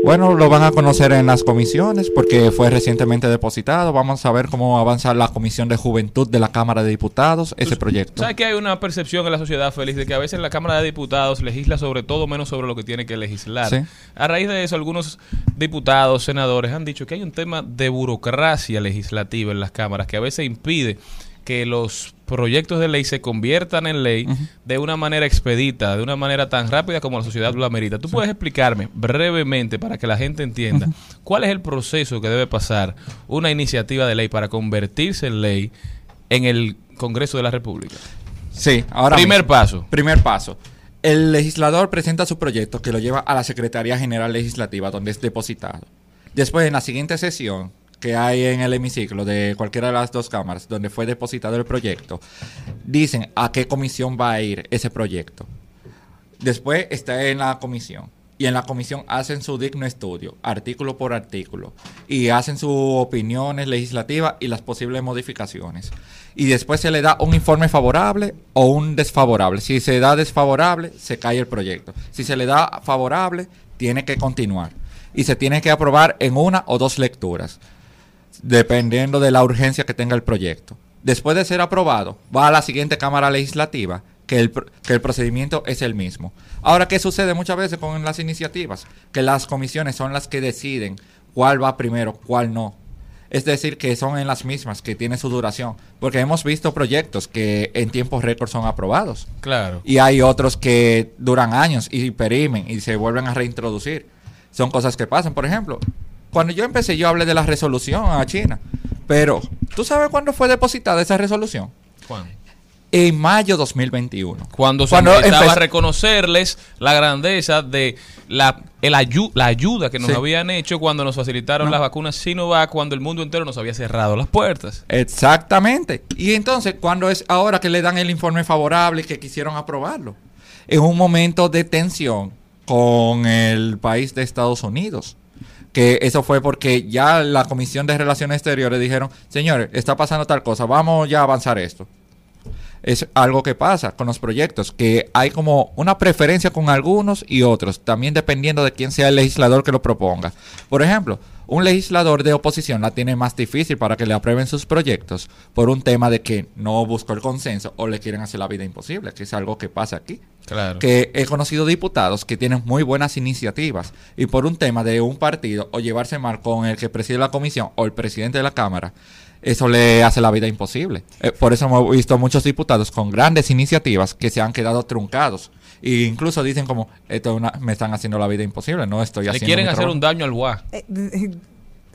Bueno, 0.06 0.36
lo 0.36 0.50
van 0.50 0.62
a 0.62 0.70
conocer 0.70 1.12
en 1.14 1.26
las 1.26 1.44
comisiones 1.44 2.12
porque 2.12 2.52
fue 2.52 2.70
recientemente 2.70 3.28
depositado. 3.28 3.92
Vamos 3.92 4.24
a 4.24 4.32
ver 4.32 4.50
cómo 4.50 4.78
avanza 4.78 5.16
la 5.16 5.30
Comisión 5.30 5.68
de 5.68 5.78
Juventud 5.78 6.30
de 6.30 6.38
la 6.38 6.50
Cámara 6.50 6.84
de 6.84 6.92
Diputados 6.92 7.56
ese 7.58 7.76
proyecto. 7.76 8.22
¿Sabes 8.22 8.36
que 8.36 8.46
hay 8.46 8.54
una 8.54 8.80
percepción 8.80 9.26
en 9.26 9.32
la 9.32 9.40
sociedad, 9.40 9.74
Félix, 9.74 9.98
de 9.98 10.06
que 10.06 10.14
a 10.14 10.20
veces 10.20 10.40
la 10.40 10.52
Cámara 10.52 10.78
de 10.78 10.84
Diputados 10.84 11.42
legisla 11.42 11.80
sobre 11.80 12.04
todo 12.04 12.28
menos 12.28 12.50
sobre 12.50 12.68
lo 12.68 12.76
que 12.76 12.84
tiene 12.84 13.08
que 13.08 13.18
legislar? 13.18 13.72
Sí. 13.72 13.78
A 14.14 14.28
raíz 14.28 14.48
de 14.48 14.64
eso, 14.64 14.76
algunos 14.76 15.18
diputados, 15.58 16.24
senadores 16.24 16.72
han 16.72 16.86
dicho 16.86 17.08
que 17.08 17.16
hay 17.16 17.24
un 17.24 17.32
tema 17.32 17.64
de 17.64 17.90
burocracia 17.90 18.82
legislativa 18.82 19.52
en 19.54 19.60
las 19.60 19.72
cámaras 19.72 20.06
que 20.06 20.18
a 20.18 20.22
veces 20.22 20.46
impide 20.46 21.00
que 21.46 21.66
los 21.66 22.14
proyectos 22.25 22.79
de 22.79 22.88
ley 22.88 23.03
se 23.03 23.22
conviertan 23.22 23.88
en 23.88 24.03
ley 24.03 24.27
de 24.65 24.77
una 24.77 24.98
manera 24.98 25.25
expedita, 25.25 25.96
de 25.96 26.03
una 26.03 26.15
manera 26.15 26.50
tan 26.50 26.70
rápida 26.70 27.00
como 27.00 27.17
la 27.17 27.24
sociedad 27.24 27.53
lo 27.53 27.65
amerita. 27.65 28.00
¿Tú 28.00 28.10
puedes 28.10 28.29
explicarme 28.29 28.89
brevemente 28.94 29.79
para 29.79 29.98
que 29.98 30.08
la 30.08 30.17
gente 30.17 30.44
entienda 30.44 30.88
cuál 31.24 31.44
es 31.44 31.51
el 31.51 31.62
proceso 31.62 32.22
que 32.22 32.29
debe 32.29 32.48
pasar 32.48 32.96
una 33.27 33.51
iniciativa 33.51 34.05
de 34.08 34.15
ley 34.15 34.27
para 34.27 34.50
convertirse 34.50 35.27
en 35.27 35.41
ley 35.41 35.72
en 36.29 36.46
el 36.46 36.75
Congreso 36.98 37.38
de 37.38 37.44
la 37.44 37.51
República? 37.51 37.96
Sí, 38.51 38.84
ahora 38.89 39.15
Primer 39.17 39.39
mismo. 39.39 39.48
paso. 39.48 39.86
Primer 39.89 40.24
paso. 40.24 40.58
El 41.03 41.32
legislador 41.32 41.89
presenta 41.89 42.25
su 42.25 42.39
proyecto 42.39 42.82
que 42.82 42.91
lo 42.91 43.00
lleva 43.00 43.20
a 43.20 43.36
la 43.36 43.44
Secretaría 43.44 43.98
General 44.00 44.32
Legislativa 44.34 44.89
donde 44.89 45.12
es 45.12 45.22
depositado. 45.22 45.82
Después, 46.34 46.65
en 46.65 46.74
la 46.74 46.82
siguiente 46.82 47.17
sesión 47.17 47.72
que 48.06 48.16
hay 48.16 48.46
en 48.46 48.62
el 48.62 48.72
hemiciclo 48.72 49.26
de 49.26 49.56
cualquiera 49.58 49.88
de 49.88 49.94
las 49.94 50.12
dos 50.12 50.30
cámaras 50.30 50.68
donde 50.68 50.92
fue 50.92 51.08
depositado 51.08 51.56
el 51.56 51.66
proyecto, 51.66 52.20
dicen 52.84 53.32
a 53.34 53.52
qué 53.52 53.68
comisión 53.68 54.16
va 54.16 54.34
a 54.34 54.42
ir 54.44 54.68
ese 54.70 54.92
proyecto. 54.92 55.48
Después 56.38 56.86
está 56.92 57.26
en 57.26 57.40
la 57.40 57.58
comisión. 57.58 58.12
Y 58.38 58.46
en 58.46 58.54
la 58.54 58.62
comisión 58.62 59.06
hacen 59.08 59.42
su 59.42 59.58
digno 59.58 59.88
estudio, 59.88 60.36
artículo 60.44 61.00
por 61.00 61.14
artículo, 61.14 61.74
y 62.08 62.30
hacen 62.30 62.60
sus 62.60 62.70
opiniones 62.70 63.68
legislativas 63.68 64.36
y 64.40 64.50
las 64.50 64.62
posibles 64.62 65.02
modificaciones. 65.02 65.90
Y 66.36 66.46
después 66.46 66.82
se 66.82 66.92
le 66.92 67.02
da 67.02 67.18
un 67.20 67.34
informe 67.34 67.70
favorable 67.70 68.36
o 68.54 68.68
un 68.68 68.96
desfavorable. 68.96 69.62
Si 69.62 69.80
se 69.80 70.00
da 70.00 70.16
desfavorable, 70.16 70.92
se 71.00 71.18
cae 71.18 71.40
el 71.40 71.48
proyecto. 71.48 71.92
Si 72.12 72.24
se 72.24 72.36
le 72.36 72.46
da 72.46 72.82
favorable, 72.84 73.48
tiene 73.78 74.06
que 74.06 74.18
continuar. 74.18 74.74
Y 75.16 75.24
se 75.24 75.36
tiene 75.36 75.62
que 75.62 75.72
aprobar 75.72 76.18
en 76.20 76.38
una 76.38 76.66
o 76.68 76.78
dos 76.78 77.00
lecturas, 77.00 77.60
dependiendo 78.44 79.20
de 79.20 79.32
la 79.32 79.44
urgencia 79.44 79.86
que 79.86 79.94
tenga 79.94 80.15
el 80.15 80.24
proyecto. 80.24 80.77
Después 81.04 81.36
de 81.36 81.46
ser 81.46 81.62
aprobado, 81.62 82.18
va 82.36 82.48
a 82.48 82.51
la 82.51 82.62
siguiente 82.62 82.98
Cámara 82.98 83.30
Legislativa, 83.30 84.04
que 84.25 84.39
el, 84.39 84.51
que 84.51 84.94
el 84.94 85.01
procedimiento 85.01 85.63
es 85.68 85.82
el 85.82 85.94
mismo. 85.94 86.34
Ahora, 86.62 86.88
¿qué 86.88 86.98
sucede 87.00 87.34
muchas 87.34 87.58
veces 87.58 87.77
con 87.77 88.04
las 88.04 88.20
iniciativas? 88.20 88.88
Que 89.12 89.22
las 89.22 89.46
comisiones 89.46 89.96
son 89.96 90.13
las 90.13 90.27
que 90.27 90.42
deciden 90.42 90.96
cuál 91.34 91.63
va 91.63 91.77
primero, 91.77 92.13
cuál 92.13 92.54
no. 92.54 92.75
Es 93.30 93.44
decir, 93.44 93.77
que 93.77 93.96
son 93.96 94.18
en 94.18 94.27
las 94.27 94.46
mismas, 94.46 94.82
que 94.82 94.96
tiene 94.96 95.18
su 95.18 95.30
duración. 95.30 95.75
Porque 96.00 96.20
hemos 96.20 96.44
visto 96.44 96.74
proyectos 96.74 97.27
que 97.27 97.72
en 97.74 97.89
tiempos 97.89 98.24
récord 98.24 98.50
son 98.50 98.65
aprobados. 98.65 99.27
Claro. 99.42 99.82
Y 99.84 99.98
hay 99.98 100.22
otros 100.22 100.58
que 100.58 101.13
duran 101.18 101.54
años 101.54 101.88
y 101.92 102.12
perimen 102.12 102.65
y 102.70 102.80
se 102.80 102.96
vuelven 102.96 103.27
a 103.27 103.34
reintroducir. 103.34 104.08
Son 104.51 104.72
cosas 104.72 104.96
que 104.96 105.06
pasan. 105.06 105.34
Por 105.34 105.46
ejemplo, 105.46 105.80
cuando 106.36 106.51
yo 106.51 106.65
empecé, 106.65 106.98
yo 106.98 107.08
hablé 107.08 107.25
de 107.25 107.34
la 107.34 107.44
resolución 107.44 108.04
a 108.06 108.25
China. 108.25 108.60
Pero, 109.08 109.42
¿tú 109.74 109.86
sabes 109.86 110.10
cuándo 110.10 110.34
fue 110.34 110.50
depositada 110.50 111.01
esa 111.01 111.15
resolución? 111.15 111.70
Juan. 112.10 112.25
En 112.92 113.18
mayo 113.18 113.56
2021. 113.56 114.46
Cuando 114.51 114.86
se 114.86 114.89
Cuando 114.92 115.12
necesitaba 115.12 115.44
empezó- 115.46 115.60
reconocerles 115.62 116.58
la 116.80 116.94
grandeza 116.94 117.62
de 117.62 117.96
la, 118.27 118.62
el 118.82 118.94
ayu- 118.96 119.32
la 119.34 119.46
ayuda 119.46 119.89
que 119.89 119.98
nos 120.00 120.10
Sí. 120.10 120.15
habían 120.18 120.50
hecho 120.50 120.77
cuando 120.77 121.06
nos 121.06 121.15
facilitaron 121.15 121.68
No. 121.68 121.72
las 121.72 121.80
vacunas 121.80 122.18
Sinovac, 122.18 122.70
cuando 122.70 122.96
el 122.96 123.01
mundo 123.01 123.24
entero 123.24 123.46
nos 123.46 123.58
había 123.58 123.74
cerrado 123.74 124.18
las 124.18 124.27
puertas. 124.27 124.84
Exactamente. 124.89 126.04
Y 126.18 126.34
entonces, 126.34 126.75
cuando 126.82 127.10
es 127.10 127.24
ahora 127.30 127.62
que 127.62 127.70
le 127.70 127.82
dan 127.82 127.98
el 127.98 128.10
informe 128.10 128.44
favorable 128.44 129.01
y 129.01 129.06
que 129.06 129.20
quisieron 129.20 129.56
aprobarlo? 129.56 130.15
En 130.68 130.82
un 130.82 130.98
momento 130.98 131.48
de 131.48 131.63
tensión 131.63 132.32
con 132.65 133.25
el 133.25 133.77
país 133.77 134.13
de 134.15 134.24
Estados 134.24 134.63
Unidos. 134.63 135.15
Que 135.75 136.00
eso 136.03 136.24
fue 136.24 136.39
porque 136.39 136.88
ya 136.88 137.22
la 137.22 137.44
Comisión 137.44 137.86
de 137.86 137.98
Relaciones 137.98 138.38
Exteriores 138.38 138.79
dijeron, 138.79 139.10
señores, 139.27 139.67
está 139.74 139.98
pasando 139.98 140.25
tal 140.25 140.41
cosa, 140.41 140.65
vamos 140.65 141.10
ya 141.10 141.20
a 141.20 141.24
avanzar 141.24 141.60
esto. 141.60 141.86
Es 142.82 143.05
algo 143.13 143.44
que 143.44 143.55
pasa 143.55 143.91
con 143.91 144.08
los 144.08 144.17
proyectos, 144.17 144.72
que 144.72 145.10
hay 145.13 145.32
como 145.32 145.74
una 145.75 145.98
preferencia 145.98 146.50
con 146.50 146.70
algunos 146.70 147.25
y 147.27 147.41
otros, 147.41 147.82
también 147.82 148.13
dependiendo 148.13 148.63
de 148.63 148.72
quién 148.72 148.94
sea 148.94 149.10
el 149.10 149.17
legislador 149.17 149.65
que 149.65 149.74
lo 149.74 149.82
proponga. 149.82 150.32
Por 150.70 150.82
ejemplo, 150.82 151.20
un 151.48 151.64
legislador 151.64 152.24
de 152.24 152.34
oposición 152.34 152.82
la 152.82 152.92
tiene 152.92 153.16
más 153.16 153.36
difícil 153.36 153.78
para 153.78 153.98
que 153.98 154.06
le 154.06 154.14
aprueben 154.14 154.48
sus 154.48 154.66
proyectos 154.66 155.30
por 155.54 155.70
un 155.70 155.82
tema 155.82 156.10
de 156.10 156.22
que 156.22 156.48
no 156.56 156.86
buscó 156.86 157.14
el 157.14 157.22
consenso 157.22 157.74
o 157.78 157.88
le 157.88 158.00
quieren 158.00 158.22
hacer 158.22 158.40
la 158.40 158.48
vida 158.48 158.64
imposible, 158.64 159.14
que 159.14 159.24
es 159.24 159.34
algo 159.34 159.58
que 159.58 159.70
pasa 159.70 159.98
aquí. 159.98 160.22
Claro. 160.46 160.78
Que 160.80 161.12
he 161.16 161.25
conocido 161.25 161.66
diputados 161.66 162.24
que 162.24 162.38
tienen 162.38 162.62
muy 162.66 162.84
buenas 162.84 163.18
iniciativas 163.18 163.94
y 164.16 164.28
por 164.28 164.46
un 164.46 164.58
tema 164.58 164.84
de 164.84 165.02
un 165.02 165.18
partido 165.18 165.70
o 165.72 165.80
llevarse 165.80 166.20
mal 166.20 166.42
con 166.42 166.66
el 166.66 166.78
que 166.78 166.90
preside 166.90 167.18
la 167.18 167.32
comisión 167.32 167.72
o 167.75 167.86
el 167.86 167.94
presidente 167.94 168.38
de 168.38 168.44
la 168.44 168.52
Cámara, 168.52 168.94
eso 169.42 169.68
le 169.68 170.04
hace 170.04 170.22
la 170.22 170.32
vida 170.32 170.48
imposible. 170.48 171.04
Eh, 171.22 171.32
por 171.32 171.54
eso 171.54 171.66
hemos 171.66 171.90
visto 171.92 172.18
muchos 172.18 172.44
diputados 172.44 172.92
con 172.92 173.12
grandes 173.12 173.52
iniciativas 173.52 174.14
que 174.14 174.30
se 174.30 174.42
han 174.42 174.54
quedado 174.54 174.84
truncados. 174.84 175.52
E 175.82 176.03
incluso 176.03 176.41
dicen 176.44 176.65
como, 176.65 176.89
esto 177.10 177.32
es 177.32 177.36
una- 177.38 177.53
me 177.60 177.72
están 177.74 177.94
haciendo 177.94 178.17
la 178.17 178.27
vida 178.27 178.44
imposible, 178.44 178.88
no 178.88 179.01
estoy 179.03 179.25
Le 179.25 179.29
haciendo 179.32 179.46
quieren 179.46 179.65
mi 179.65 179.70
hacer 179.70 179.77
trabajo". 179.77 179.94
un 179.94 180.00
daño 180.00 180.25
al 180.25 180.32
GUA. 180.32 180.63
Eh, 180.72 180.84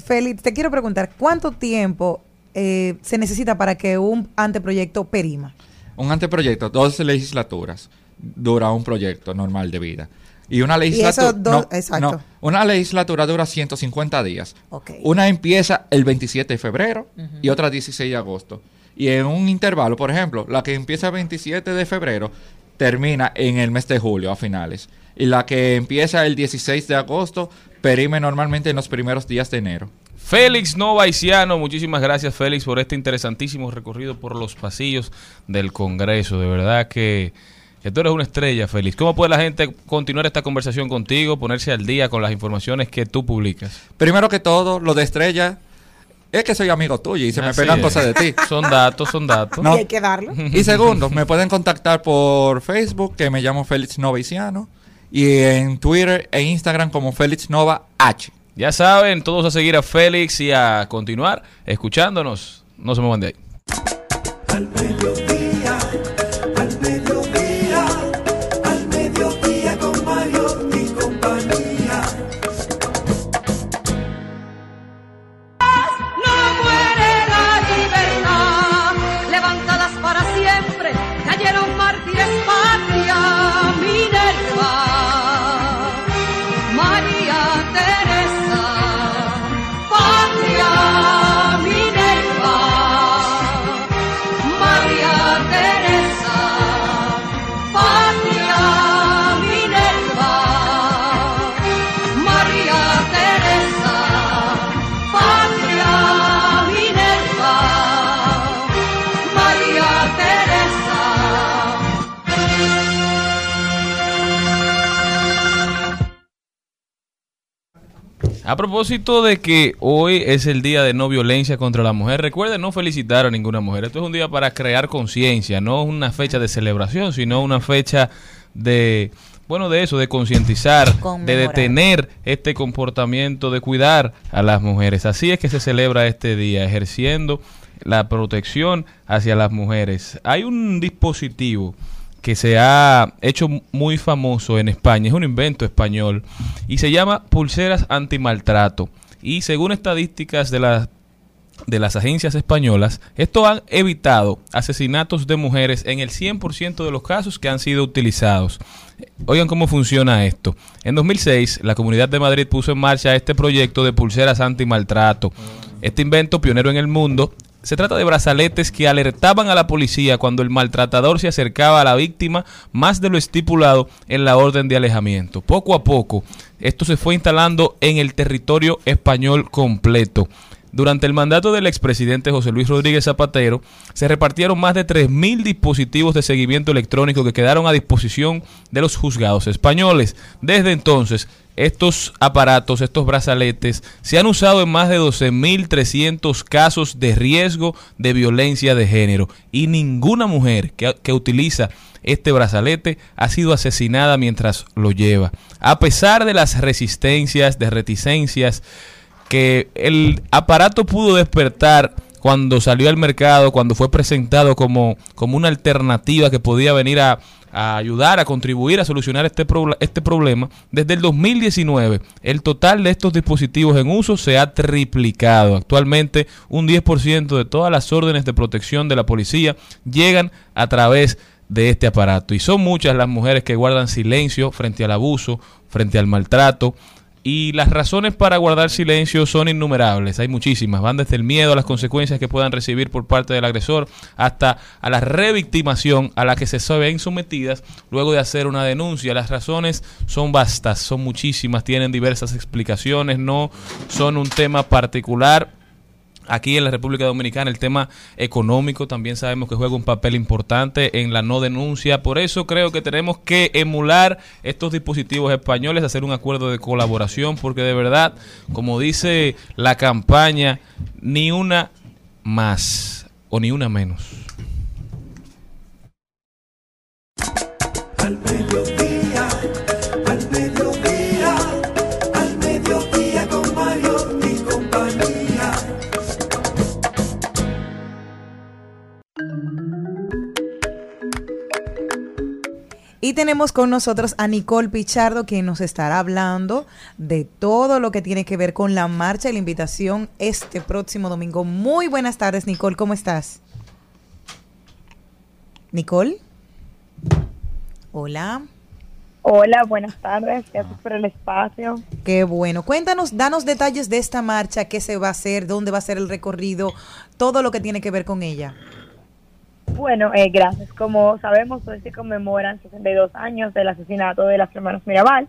Félix, 0.04 0.42
te 0.42 0.52
quiero 0.52 0.70
preguntar, 0.70 1.10
¿cuánto 1.18 1.50
tiempo 1.52 2.22
eh, 2.54 2.96
se 3.02 3.18
necesita 3.18 3.56
para 3.58 3.76
que 3.76 3.98
un 3.98 4.28
anteproyecto 4.36 5.04
perima? 5.04 5.54
Un 5.96 6.10
anteproyecto, 6.10 6.70
dos 6.70 6.98
legislaturas, 7.00 7.90
dura 8.18 8.70
un 8.72 8.82
proyecto 8.84 9.34
normal 9.34 9.70
de 9.70 9.78
vida. 9.78 10.08
Y 10.48 10.62
una 10.62 10.76
legislatura. 10.78 11.28
eso 11.28 11.32
dos- 11.38 11.66
exacto. 11.70 12.20
una 12.40 12.64
legislatura 12.64 13.24
dura 13.26 13.46
150 13.46 14.22
días. 14.24 14.56
Una 15.04 15.28
empieza 15.28 15.86
el 15.90 16.02
27 16.04 16.54
de 16.54 16.58
febrero 16.58 17.06
y 17.40 17.50
otra 17.50 17.70
16 17.70 18.10
de 18.10 18.16
agosto. 18.16 18.60
Y 18.96 19.08
en 19.08 19.26
un 19.26 19.48
intervalo, 19.48 19.94
por 19.96 20.10
ejemplo, 20.10 20.46
la 20.48 20.62
que 20.64 20.74
empieza 20.74 21.06
el 21.08 21.12
27 21.12 21.72
de 21.72 21.86
febrero 21.86 22.32
termina 22.80 23.30
en 23.34 23.58
el 23.58 23.70
mes 23.70 23.86
de 23.88 23.98
julio 23.98 24.32
a 24.32 24.36
finales. 24.36 24.88
Y 25.14 25.26
la 25.26 25.44
que 25.44 25.76
empieza 25.76 26.24
el 26.24 26.34
16 26.34 26.88
de 26.88 26.94
agosto 26.94 27.50
perime 27.82 28.20
normalmente 28.20 28.70
en 28.70 28.76
los 28.76 28.88
primeros 28.88 29.26
días 29.26 29.50
de 29.50 29.58
enero. 29.58 29.90
Félix 30.16 30.78
Novaiciano, 30.78 31.58
muchísimas 31.58 32.00
gracias 32.00 32.34
Félix 32.34 32.64
por 32.64 32.78
este 32.78 32.94
interesantísimo 32.94 33.70
recorrido 33.70 34.18
por 34.18 34.34
los 34.34 34.54
pasillos 34.54 35.12
del 35.46 35.74
Congreso. 35.74 36.40
De 36.40 36.46
verdad 36.46 36.88
que, 36.88 37.34
que 37.82 37.90
tú 37.90 38.00
eres 38.00 38.14
una 38.14 38.22
estrella, 38.22 38.66
Félix. 38.66 38.96
¿Cómo 38.96 39.14
puede 39.14 39.28
la 39.28 39.42
gente 39.42 39.74
continuar 39.84 40.24
esta 40.24 40.40
conversación 40.40 40.88
contigo, 40.88 41.38
ponerse 41.38 41.72
al 41.72 41.84
día 41.84 42.08
con 42.08 42.22
las 42.22 42.32
informaciones 42.32 42.88
que 42.88 43.04
tú 43.04 43.26
publicas? 43.26 43.78
Primero 43.98 44.30
que 44.30 44.40
todo, 44.40 44.80
lo 44.80 44.94
de 44.94 45.02
estrella 45.02 45.58
es 46.32 46.44
que 46.44 46.54
soy 46.54 46.68
amigo 46.68 46.98
tuyo 47.00 47.26
y 47.26 47.32
se 47.32 47.42
me 47.42 47.52
pegan 47.54 47.78
es. 47.78 47.84
cosas 47.84 48.06
de 48.06 48.14
ti. 48.14 48.34
Son 48.48 48.62
datos, 48.62 49.08
son 49.10 49.26
datos. 49.26 49.62
No. 49.62 49.74
Y 49.76 49.80
hay 49.80 49.86
que 49.86 50.00
darlo. 50.00 50.32
Y 50.34 50.64
segundo, 50.64 51.10
me 51.10 51.26
pueden 51.26 51.48
contactar 51.48 52.02
por 52.02 52.60
Facebook, 52.60 53.16
que 53.16 53.30
me 53.30 53.42
llamo 53.42 53.64
Félix 53.64 53.98
Noviciano, 53.98 54.68
y 55.10 55.38
en 55.38 55.78
Twitter 55.78 56.28
e 56.30 56.42
Instagram 56.42 56.90
como 56.90 57.12
Félix 57.12 57.50
Nova 57.50 57.82
H. 57.98 58.32
Ya 58.56 58.72
saben, 58.72 59.22
todos 59.22 59.44
a 59.46 59.50
seguir 59.50 59.76
a 59.76 59.82
Félix 59.82 60.40
y 60.40 60.52
a 60.52 60.86
continuar 60.88 61.42
escuchándonos. 61.66 62.64
No 62.76 62.94
se 62.94 63.00
muevan 63.00 63.20
de 63.20 63.26
ahí. 63.28 63.34
Al 64.48 64.66
A 118.50 118.56
propósito 118.56 119.22
de 119.22 119.36
que 119.36 119.76
hoy 119.78 120.24
es 120.26 120.44
el 120.46 120.60
día 120.60 120.82
de 120.82 120.92
no 120.92 121.08
violencia 121.08 121.56
contra 121.56 121.84
la 121.84 121.92
mujer, 121.92 122.20
recuerden 122.20 122.60
no 122.60 122.72
felicitar 122.72 123.24
a 123.24 123.30
ninguna 123.30 123.60
mujer. 123.60 123.84
Esto 123.84 124.00
es 124.00 124.04
un 124.04 124.10
día 124.10 124.26
para 124.26 124.50
crear 124.50 124.88
conciencia, 124.88 125.60
no 125.60 125.84
una 125.84 126.10
fecha 126.10 126.40
de 126.40 126.48
celebración, 126.48 127.12
sino 127.12 127.42
una 127.42 127.60
fecha 127.60 128.10
de, 128.54 129.12
bueno, 129.46 129.68
de 129.68 129.84
eso, 129.84 129.98
de 129.98 130.08
concientizar, 130.08 130.92
de 131.20 131.36
detener 131.36 132.08
este 132.24 132.52
comportamiento, 132.52 133.52
de 133.52 133.60
cuidar 133.60 134.14
a 134.32 134.42
las 134.42 134.60
mujeres. 134.60 135.06
Así 135.06 135.30
es 135.30 135.38
que 135.38 135.48
se 135.48 135.60
celebra 135.60 136.08
este 136.08 136.34
día, 136.34 136.64
ejerciendo 136.64 137.40
la 137.84 138.08
protección 138.08 138.84
hacia 139.06 139.36
las 139.36 139.52
mujeres. 139.52 140.18
Hay 140.24 140.42
un 140.42 140.80
dispositivo 140.80 141.76
que 142.20 142.36
se 142.36 142.58
ha 142.58 143.14
hecho 143.20 143.48
muy 143.72 143.98
famoso 143.98 144.58
en 144.58 144.68
España, 144.68 145.08
es 145.08 145.14
un 145.14 145.24
invento 145.24 145.64
español 145.64 146.22
y 146.68 146.78
se 146.78 146.90
llama 146.90 147.24
pulseras 147.24 147.86
antimaltrato. 147.88 148.88
Y 149.22 149.42
según 149.42 149.72
estadísticas 149.72 150.50
de 150.50 150.60
las 150.60 150.88
de 151.66 151.78
las 151.78 151.96
agencias 151.96 152.34
españolas, 152.34 153.00
esto 153.16 153.46
han 153.46 153.62
evitado 153.68 154.38
asesinatos 154.52 155.26
de 155.26 155.36
mujeres 155.36 155.84
en 155.86 156.00
el 156.00 156.10
100% 156.10 156.84
de 156.84 156.90
los 156.90 157.02
casos 157.02 157.38
que 157.38 157.48
han 157.48 157.58
sido 157.58 157.84
utilizados. 157.84 158.58
Oigan 159.26 159.48
cómo 159.48 159.66
funciona 159.66 160.24
esto. 160.26 160.56
En 160.84 160.94
2006, 160.94 161.60
la 161.62 161.74
Comunidad 161.74 162.08
de 162.08 162.20
Madrid 162.20 162.46
puso 162.46 162.72
en 162.72 162.78
marcha 162.78 163.14
este 163.14 163.34
proyecto 163.34 163.84
de 163.84 163.92
pulseras 163.92 164.40
antimaltrato. 164.40 165.32
Este 165.82 166.02
invento 166.02 166.40
pionero 166.40 166.70
en 166.70 166.76
el 166.76 166.86
mundo 166.86 167.34
se 167.62 167.76
trata 167.76 167.96
de 167.96 168.04
brazaletes 168.04 168.72
que 168.72 168.88
alertaban 168.88 169.48
a 169.48 169.54
la 169.54 169.66
policía 169.66 170.18
cuando 170.18 170.42
el 170.42 170.50
maltratador 170.50 171.20
se 171.20 171.28
acercaba 171.28 171.80
a 171.80 171.84
la 171.84 171.94
víctima 171.94 172.44
más 172.72 173.00
de 173.00 173.10
lo 173.10 173.18
estipulado 173.18 173.88
en 174.08 174.24
la 174.24 174.36
orden 174.36 174.68
de 174.68 174.76
alejamiento. 174.76 175.42
Poco 175.42 175.74
a 175.74 175.84
poco, 175.84 176.24
esto 176.58 176.84
se 176.84 176.96
fue 176.96 177.14
instalando 177.14 177.76
en 177.80 177.98
el 177.98 178.14
territorio 178.14 178.78
español 178.84 179.50
completo. 179.50 180.28
Durante 180.72 181.06
el 181.06 181.12
mandato 181.12 181.52
del 181.52 181.66
expresidente 181.66 182.30
José 182.30 182.52
Luis 182.52 182.68
Rodríguez 182.68 183.04
Zapatero, 183.04 183.62
se 183.92 184.08
repartieron 184.08 184.58
más 184.58 184.74
de 184.74 184.86
3.000 184.86 185.42
dispositivos 185.42 186.14
de 186.14 186.22
seguimiento 186.22 186.72
electrónico 186.72 187.24
que 187.24 187.32
quedaron 187.32 187.66
a 187.66 187.72
disposición 187.72 188.42
de 188.70 188.80
los 188.80 188.96
juzgados 188.96 189.46
españoles. 189.46 190.16
Desde 190.40 190.72
entonces, 190.72 191.28
estos 191.56 192.14
aparatos, 192.20 192.80
estos 192.80 193.04
brazaletes, 193.04 193.82
se 194.00 194.18
han 194.18 194.26
usado 194.26 194.62
en 194.62 194.68
más 194.70 194.88
de 194.88 194.98
12.300 194.98 196.44
casos 196.44 197.00
de 197.00 197.14
riesgo 197.14 197.74
de 197.98 198.12
violencia 198.12 198.74
de 198.74 198.86
género 198.86 199.28
y 199.52 199.66
ninguna 199.66 200.26
mujer 200.26 200.72
que, 200.72 200.94
que 201.02 201.12
utiliza 201.12 201.70
este 202.02 202.32
brazalete 202.32 202.98
ha 203.16 203.28
sido 203.28 203.52
asesinada 203.52 204.16
mientras 204.16 204.64
lo 204.74 204.90
lleva. 204.90 205.32
A 205.58 205.78
pesar 205.78 206.24
de 206.24 206.34
las 206.34 206.58
resistencias, 206.60 207.58
de 207.58 207.68
reticencias, 207.68 208.62
que 209.30 209.68
el 209.76 210.22
aparato 210.32 210.84
pudo 210.84 211.14
despertar 211.14 211.94
cuando 212.18 212.60
salió 212.60 212.88
al 212.90 212.96
mercado, 212.96 213.52
cuando 213.52 213.74
fue 213.76 213.90
presentado 213.90 214.56
como, 214.56 214.98
como 215.14 215.36
una 215.36 215.46
alternativa 215.48 216.30
que 216.30 216.40
podía 216.40 216.72
venir 216.72 216.98
a, 217.00 217.20
a 217.52 217.76
ayudar, 217.76 218.18
a 218.18 218.24
contribuir 218.24 218.80
a 218.80 218.84
solucionar 218.84 219.24
este, 219.24 219.46
proble- 219.46 219.76
este 219.78 220.02
problema, 220.02 220.50
desde 220.72 220.94
el 220.94 221.00
2019 221.00 222.00
el 222.22 222.42
total 222.42 222.82
de 222.82 222.90
estos 222.90 223.12
dispositivos 223.12 223.76
en 223.78 223.88
uso 223.90 224.16
se 224.16 224.36
ha 224.36 224.52
triplicado. 224.52 225.56
Actualmente 225.56 226.26
un 226.48 226.66
10% 226.68 227.36
de 227.36 227.44
todas 227.44 227.70
las 227.70 227.92
órdenes 227.92 228.24
de 228.24 228.34
protección 228.34 228.88
de 228.88 228.96
la 228.96 229.06
policía 229.06 229.54
llegan 229.90 230.32
a 230.56 230.66
través 230.68 231.18
de 231.48 231.70
este 231.70 231.86
aparato. 231.86 232.34
Y 232.34 232.40
son 232.40 232.60
muchas 232.62 232.96
las 232.96 233.08
mujeres 233.08 233.44
que 233.44 233.54
guardan 233.56 233.86
silencio 233.88 234.50
frente 234.50 234.84
al 234.84 234.90
abuso, 234.92 235.40
frente 235.68 235.98
al 235.98 236.06
maltrato. 236.08 236.74
Y 237.22 237.52
las 237.52 237.68
razones 237.68 238.14
para 238.14 238.38
guardar 238.38 238.70
silencio 238.70 239.26
son 239.26 239.48
innumerables, 239.48 240.18
hay 240.18 240.28
muchísimas, 240.28 240.80
van 240.80 240.96
desde 240.96 241.16
el 241.16 241.22
miedo 241.22 241.52
a 241.52 241.56
las 241.56 241.66
consecuencias 241.66 242.18
que 242.18 242.28
puedan 242.28 242.50
recibir 242.50 242.90
por 242.90 243.06
parte 243.06 243.34
del 243.34 243.44
agresor 243.44 243.88
hasta 244.16 244.56
a 244.80 244.88
la 244.88 245.00
revictimación 245.00 246.12
a 246.16 246.24
la 246.24 246.34
que 246.34 246.46
se 246.46 246.58
ven 246.78 246.98
sometidas 246.98 247.62
luego 247.90 248.12
de 248.12 248.20
hacer 248.20 248.46
una 248.46 248.64
denuncia. 248.64 249.12
Las 249.12 249.28
razones 249.28 249.84
son 250.06 250.32
vastas, 250.32 250.78
son 250.78 251.02
muchísimas, 251.02 251.62
tienen 251.62 251.92
diversas 251.92 252.34
explicaciones, 252.34 253.18
no 253.18 253.50
son 253.88 254.16
un 254.16 254.28
tema 254.28 254.62
particular. 254.62 255.59
Aquí 256.30 256.56
en 256.56 256.62
la 256.62 256.70
República 256.70 257.04
Dominicana 257.06 257.50
el 257.50 257.58
tema 257.58 257.88
económico 258.16 258.86
también 258.86 259.16
sabemos 259.16 259.48
que 259.48 259.56
juega 259.56 259.74
un 259.74 259.82
papel 259.82 260.14
importante 260.14 261.00
en 261.00 261.12
la 261.12 261.22
no 261.22 261.40
denuncia. 261.40 262.04
Por 262.04 262.18
eso 262.18 262.46
creo 262.46 262.70
que 262.70 262.82
tenemos 262.82 263.18
que 263.18 263.50
emular 263.52 264.18
estos 264.44 264.70
dispositivos 264.70 265.32
españoles, 265.32 265.82
hacer 265.82 266.04
un 266.04 266.12
acuerdo 266.12 266.50
de 266.52 266.60
colaboración, 266.60 267.36
porque 267.36 267.62
de 267.62 267.74
verdad, 267.74 268.14
como 268.52 268.78
dice 268.78 269.34
la 269.56 269.74
campaña, 269.74 270.60
ni 271.00 271.32
una 271.32 271.72
más 272.22 273.06
o 273.28 273.40
ni 273.40 273.50
una 273.50 273.68
menos. 273.68 274.19
Y 293.10 293.12
tenemos 293.12 293.50
con 293.50 293.70
nosotros 293.70 294.14
a 294.18 294.28
Nicole 294.28 294.68
Pichardo, 294.68 295.26
quien 295.26 295.44
nos 295.44 295.60
estará 295.60 295.98
hablando 295.98 296.64
de 296.96 297.24
todo 297.24 297.80
lo 297.80 297.90
que 297.90 298.02
tiene 298.02 298.24
que 298.24 298.36
ver 298.36 298.52
con 298.52 298.76
la 298.76 298.86
marcha 298.86 299.28
y 299.28 299.32
la 299.32 299.40
invitación 299.40 300.08
este 300.20 300.60
próximo 300.60 301.08
domingo. 301.08 301.42
Muy 301.42 301.88
buenas 301.88 302.18
tardes, 302.18 302.46
Nicole, 302.46 302.76
¿cómo 302.76 302.94
estás? 302.94 303.40
Nicole. 305.72 306.18
Hola, 307.90 308.42
Hola, 309.22 309.64
buenas 309.64 309.96
tardes. 310.00 310.44
Gracias 310.52 310.80
por 310.80 310.92
el 310.92 311.04
espacio. 311.04 311.82
qué 312.04 312.22
bueno. 312.22 312.62
Cuéntanos, 312.62 313.16
danos 313.16 313.44
detalles 313.44 313.90
de 313.90 313.98
esta 313.98 314.22
marcha, 314.22 314.66
qué 314.66 314.80
se 314.80 314.98
va 314.98 315.08
a 315.08 315.10
hacer, 315.10 315.48
dónde 315.48 315.72
va 315.72 315.78
a 315.78 315.80
ser 315.80 315.98
el 315.98 316.08
recorrido, 316.08 316.72
todo 317.16 317.42
lo 317.42 317.50
que 317.50 317.58
tiene 317.58 317.80
que 317.80 317.90
ver 317.90 318.04
con 318.04 318.22
ella. 318.22 318.54
Bueno, 319.76 320.12
eh, 320.14 320.28
gracias. 320.30 320.72
Como 320.72 321.18
sabemos, 321.18 321.66
hoy 321.66 321.80
se 321.80 321.92
conmemoran 321.92 322.60
62 322.62 323.10
años 323.14 323.54
del 323.54 323.68
asesinato 323.68 324.26
de 324.26 324.38
las 324.38 324.54
hermanas 324.54 324.82
Mirabal. 324.86 325.28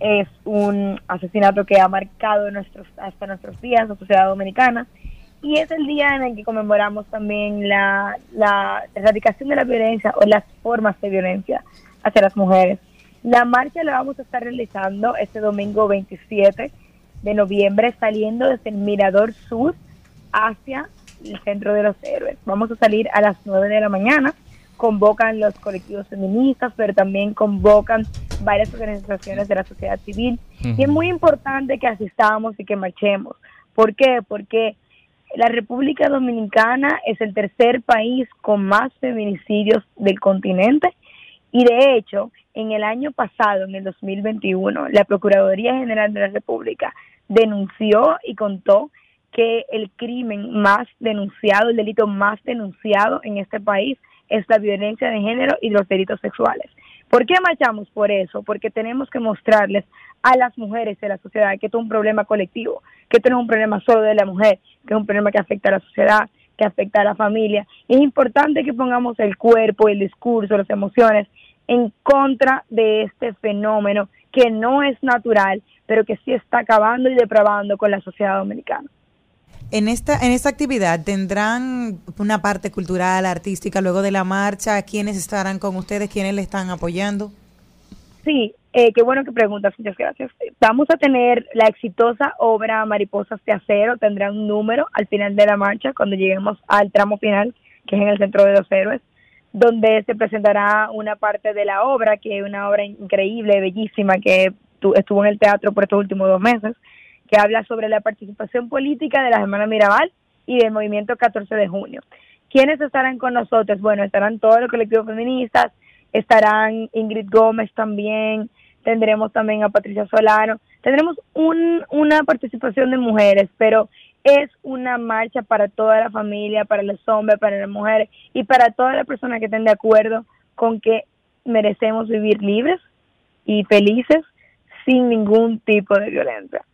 Es 0.00 0.28
un 0.44 1.00
asesinato 1.06 1.64
que 1.64 1.80
ha 1.80 1.88
marcado 1.88 2.50
nuestros, 2.50 2.86
hasta 2.96 3.26
nuestros 3.26 3.60
días 3.60 3.88
la 3.88 3.94
sociedad 3.96 4.26
dominicana. 4.26 4.86
Y 5.42 5.58
es 5.58 5.70
el 5.70 5.86
día 5.86 6.16
en 6.16 6.22
el 6.22 6.36
que 6.36 6.44
conmemoramos 6.44 7.06
también 7.06 7.68
la, 7.68 8.16
la 8.32 8.84
erradicación 8.94 9.48
de 9.50 9.56
la 9.56 9.64
violencia 9.64 10.14
o 10.16 10.26
las 10.26 10.44
formas 10.62 11.00
de 11.00 11.10
violencia 11.10 11.62
hacia 12.02 12.22
las 12.22 12.36
mujeres. 12.36 12.78
La 13.22 13.44
marcha 13.44 13.84
la 13.84 13.92
vamos 13.92 14.18
a 14.18 14.22
estar 14.22 14.42
realizando 14.42 15.16
este 15.16 15.40
domingo 15.40 15.86
27 15.88 16.70
de 17.22 17.34
noviembre, 17.34 17.94
saliendo 17.98 18.48
desde 18.48 18.70
el 18.70 18.76
Mirador 18.76 19.32
Sur 19.32 19.74
hacia 20.32 20.88
el 21.30 21.40
Centro 21.42 21.72
de 21.72 21.82
los 21.82 21.96
Héroes. 22.02 22.38
Vamos 22.44 22.70
a 22.70 22.76
salir 22.76 23.08
a 23.12 23.20
las 23.20 23.36
9 23.44 23.68
de 23.68 23.80
la 23.80 23.88
mañana. 23.88 24.34
Convocan 24.76 25.40
los 25.40 25.54
colectivos 25.60 26.06
feministas, 26.08 26.72
pero 26.76 26.94
también 26.94 27.32
convocan 27.34 28.04
varias 28.42 28.72
organizaciones 28.74 29.48
de 29.48 29.54
la 29.54 29.64
sociedad 29.64 29.98
civil. 30.00 30.38
Y 30.60 30.82
es 30.82 30.88
muy 30.88 31.08
importante 31.08 31.78
que 31.78 31.86
asistamos 31.86 32.58
y 32.58 32.64
que 32.64 32.76
marchemos. 32.76 33.36
¿Por 33.74 33.94
qué? 33.94 34.20
Porque 34.26 34.76
la 35.36 35.48
República 35.48 36.08
Dominicana 36.08 37.00
es 37.06 37.20
el 37.20 37.34
tercer 37.34 37.82
país 37.82 38.28
con 38.40 38.64
más 38.64 38.92
feminicidios 39.00 39.84
del 39.96 40.20
continente 40.20 40.94
y 41.56 41.64
de 41.64 41.94
hecho, 41.94 42.32
en 42.52 42.72
el 42.72 42.82
año 42.82 43.12
pasado, 43.12 43.66
en 43.66 43.76
el 43.76 43.84
2021, 43.84 44.88
la 44.88 45.04
Procuraduría 45.04 45.78
General 45.78 46.12
de 46.12 46.18
la 46.18 46.26
República 46.26 46.92
denunció 47.28 48.16
y 48.24 48.34
contó 48.34 48.90
que 49.34 49.66
el 49.72 49.90
crimen 49.96 50.52
más 50.52 50.86
denunciado, 51.00 51.68
el 51.68 51.76
delito 51.76 52.06
más 52.06 52.42
denunciado 52.44 53.20
en 53.24 53.38
este 53.38 53.60
país 53.60 53.98
es 54.28 54.44
la 54.48 54.58
violencia 54.58 55.10
de 55.10 55.20
género 55.20 55.58
y 55.60 55.70
los 55.70 55.86
delitos 55.88 56.20
sexuales. 56.20 56.70
¿Por 57.10 57.26
qué 57.26 57.34
marchamos 57.42 57.90
por 57.90 58.10
eso? 58.10 58.44
Porque 58.44 58.70
tenemos 58.70 59.10
que 59.10 59.18
mostrarles 59.18 59.84
a 60.22 60.36
las 60.36 60.56
mujeres 60.56 60.98
de 61.00 61.08
la 61.08 61.18
sociedad 61.18 61.58
que 61.58 61.66
esto 61.66 61.78
es 61.78 61.82
un 61.82 61.88
problema 61.88 62.24
colectivo, 62.24 62.82
que 63.08 63.16
esto 63.18 63.28
no 63.28 63.38
es 63.38 63.42
un 63.42 63.46
problema 63.48 63.80
solo 63.80 64.02
de 64.02 64.14
la 64.14 64.24
mujer, 64.24 64.60
que 64.86 64.94
es 64.94 64.96
un 64.98 65.04
problema 65.04 65.32
que 65.32 65.38
afecta 65.38 65.68
a 65.68 65.72
la 65.72 65.80
sociedad, 65.80 66.30
que 66.56 66.64
afecta 66.64 67.00
a 67.00 67.04
la 67.04 67.16
familia. 67.16 67.66
Y 67.88 67.96
es 67.96 68.00
importante 68.00 68.64
que 68.64 68.72
pongamos 68.72 69.18
el 69.18 69.36
cuerpo, 69.36 69.88
el 69.88 69.98
discurso, 69.98 70.56
las 70.56 70.70
emociones 70.70 71.26
en 71.66 71.92
contra 72.04 72.64
de 72.70 73.02
este 73.02 73.34
fenómeno 73.34 74.08
que 74.30 74.50
no 74.50 74.84
es 74.84 75.00
natural, 75.02 75.60
pero 75.86 76.04
que 76.04 76.16
sí 76.18 76.32
está 76.32 76.60
acabando 76.60 77.10
y 77.10 77.14
depravando 77.14 77.76
con 77.76 77.90
la 77.90 78.00
sociedad 78.00 78.38
dominicana. 78.38 78.88
En 79.70 79.88
esta, 79.88 80.18
en 80.24 80.32
esta 80.32 80.48
actividad 80.50 81.02
tendrán 81.04 81.98
una 82.18 82.40
parte 82.42 82.70
cultural, 82.70 83.26
artística, 83.26 83.80
luego 83.80 84.02
de 84.02 84.10
la 84.12 84.22
marcha, 84.24 84.80
¿quiénes 84.82 85.16
estarán 85.16 85.58
con 85.58 85.74
ustedes? 85.76 86.08
¿Quiénes 86.10 86.34
le 86.34 86.42
están 86.42 86.70
apoyando? 86.70 87.30
Sí, 88.24 88.54
eh, 88.72 88.92
qué 88.92 89.02
bueno 89.02 89.24
que 89.24 89.32
preguntas, 89.32 89.74
muchas 89.78 89.96
gracias. 89.96 90.30
Vamos 90.60 90.86
a 90.90 90.96
tener 90.96 91.46
la 91.54 91.66
exitosa 91.66 92.34
obra 92.38 92.84
Mariposas 92.86 93.40
de 93.44 93.52
Acero, 93.52 93.96
tendrá 93.98 94.30
un 94.30 94.46
número 94.46 94.86
al 94.92 95.06
final 95.08 95.34
de 95.36 95.46
la 95.46 95.56
marcha, 95.56 95.92
cuando 95.92 96.16
lleguemos 96.16 96.58
al 96.68 96.90
tramo 96.90 97.18
final, 97.18 97.54
que 97.86 97.96
es 97.96 98.02
en 98.02 98.08
el 98.08 98.18
Centro 98.18 98.44
de 98.44 98.52
los 98.52 98.70
Héroes, 98.70 99.02
donde 99.52 100.02
se 100.04 100.14
presentará 100.14 100.88
una 100.92 101.16
parte 101.16 101.52
de 101.52 101.64
la 101.64 101.82
obra, 101.84 102.16
que 102.16 102.38
es 102.38 102.44
una 102.44 102.68
obra 102.68 102.84
increíble, 102.84 103.60
bellísima, 103.60 104.14
que 104.18 104.52
tu- 104.78 104.94
estuvo 104.94 105.24
en 105.24 105.32
el 105.32 105.38
teatro 105.38 105.72
por 105.72 105.84
estos 105.84 105.98
últimos 105.98 106.28
dos 106.28 106.40
meses, 106.40 106.74
que 107.28 107.36
habla 107.38 107.64
sobre 107.64 107.88
la 107.88 108.00
participación 108.00 108.68
política 108.68 109.22
de 109.22 109.30
las 109.30 109.40
hermanas 109.40 109.68
Mirabal 109.68 110.12
y 110.46 110.58
del 110.58 110.72
movimiento 110.72 111.16
14 111.16 111.54
de 111.54 111.68
junio. 111.68 112.02
¿Quiénes 112.50 112.80
estarán 112.80 113.18
con 113.18 113.34
nosotros? 113.34 113.80
Bueno, 113.80 114.04
estarán 114.04 114.38
todos 114.38 114.60
los 114.60 114.70
colectivos 114.70 115.06
feministas, 115.06 115.72
estarán 116.12 116.88
Ingrid 116.92 117.28
Gómez 117.28 117.72
también, 117.74 118.48
tendremos 118.84 119.32
también 119.32 119.64
a 119.64 119.70
Patricia 119.70 120.06
Solano, 120.06 120.60
tendremos 120.82 121.18
un, 121.32 121.84
una 121.90 122.22
participación 122.22 122.90
de 122.90 122.98
mujeres, 122.98 123.48
pero 123.56 123.88
es 124.22 124.50
una 124.62 124.98
marcha 124.98 125.42
para 125.42 125.68
toda 125.68 126.00
la 126.00 126.10
familia, 126.10 126.64
para 126.64 126.82
los 126.82 127.06
hombres, 127.08 127.38
para 127.38 127.58
las 127.58 127.68
mujeres 127.68 128.08
y 128.32 128.44
para 128.44 128.70
todas 128.70 128.94
las 128.94 129.06
personas 129.06 129.38
que 129.38 129.46
estén 129.46 129.64
de 129.64 129.72
acuerdo 129.72 130.24
con 130.54 130.80
que 130.80 131.04
merecemos 131.44 132.08
vivir 132.08 132.42
libres 132.42 132.80
y 133.44 133.64
felices 133.64 134.24
sin 134.84 135.08
ningún 135.08 135.58
tipo 135.60 135.98
de 135.98 136.10
violencia. 136.10 136.64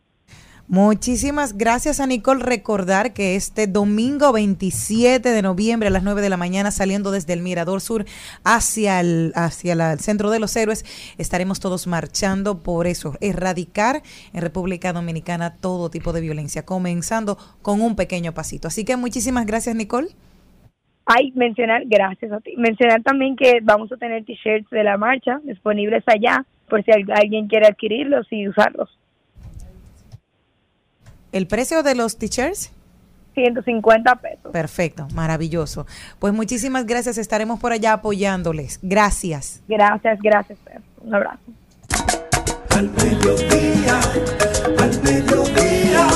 Muchísimas 0.67 1.57
gracias 1.57 1.99
a 1.99 2.07
Nicole. 2.07 2.41
Recordar 2.43 3.11
que 3.13 3.35
este 3.35 3.67
domingo 3.67 4.31
27 4.31 5.27
de 5.29 5.41
noviembre 5.41 5.87
a 5.87 5.91
las 5.91 6.03
9 6.03 6.21
de 6.21 6.29
la 6.29 6.37
mañana, 6.37 6.71
saliendo 6.71 7.11
desde 7.11 7.33
el 7.33 7.41
Mirador 7.41 7.81
Sur 7.81 8.05
hacia 8.45 9.01
el, 9.01 9.33
hacia 9.35 9.73
el 9.73 9.99
Centro 9.99 10.29
de 10.29 10.39
los 10.39 10.55
Héroes, 10.55 10.85
estaremos 11.17 11.59
todos 11.59 11.87
marchando 11.87 12.59
por 12.63 12.87
eso, 12.87 13.15
erradicar 13.19 14.01
en 14.33 14.41
República 14.41 14.93
Dominicana 14.93 15.55
todo 15.57 15.89
tipo 15.89 16.13
de 16.13 16.21
violencia, 16.21 16.63
comenzando 16.63 17.37
con 17.61 17.81
un 17.81 17.97
pequeño 17.97 18.33
pasito. 18.33 18.69
Así 18.69 18.85
que 18.85 18.95
muchísimas 18.95 19.45
gracias, 19.45 19.75
Nicole. 19.75 20.07
Hay 21.05 21.31
mencionar, 21.35 21.81
gracias 21.87 22.31
a 22.31 22.39
ti, 22.39 22.53
mencionar 22.55 23.01
también 23.03 23.35
que 23.35 23.59
vamos 23.61 23.91
a 23.91 23.97
tener 23.97 24.23
t-shirts 24.23 24.69
de 24.69 24.83
la 24.85 24.97
marcha 24.97 25.41
disponibles 25.43 26.03
allá 26.07 26.45
por 26.69 26.81
si 26.85 26.91
al- 26.91 27.11
alguien 27.13 27.47
quiere 27.49 27.67
adquirirlos 27.67 28.25
y 28.31 28.47
usarlos. 28.47 28.89
¿El 31.31 31.47
precio 31.47 31.81
de 31.81 31.95
los 31.95 32.17
t-shirts? 32.17 32.71
150 33.35 34.15
pesos. 34.15 34.51
Perfecto, 34.51 35.07
maravilloso. 35.13 35.85
Pues 36.19 36.33
muchísimas 36.33 36.85
gracias, 36.85 37.17
estaremos 37.17 37.59
por 37.59 37.71
allá 37.71 37.93
apoyándoles. 37.93 38.79
Gracias. 38.81 39.61
Gracias, 39.67 40.19
gracias. 40.21 40.59
Un 41.01 41.15
abrazo. 41.15 41.39
Al 42.75 42.89
mediodía, 42.89 43.99
al 44.79 45.01
mediodía, 45.03 46.07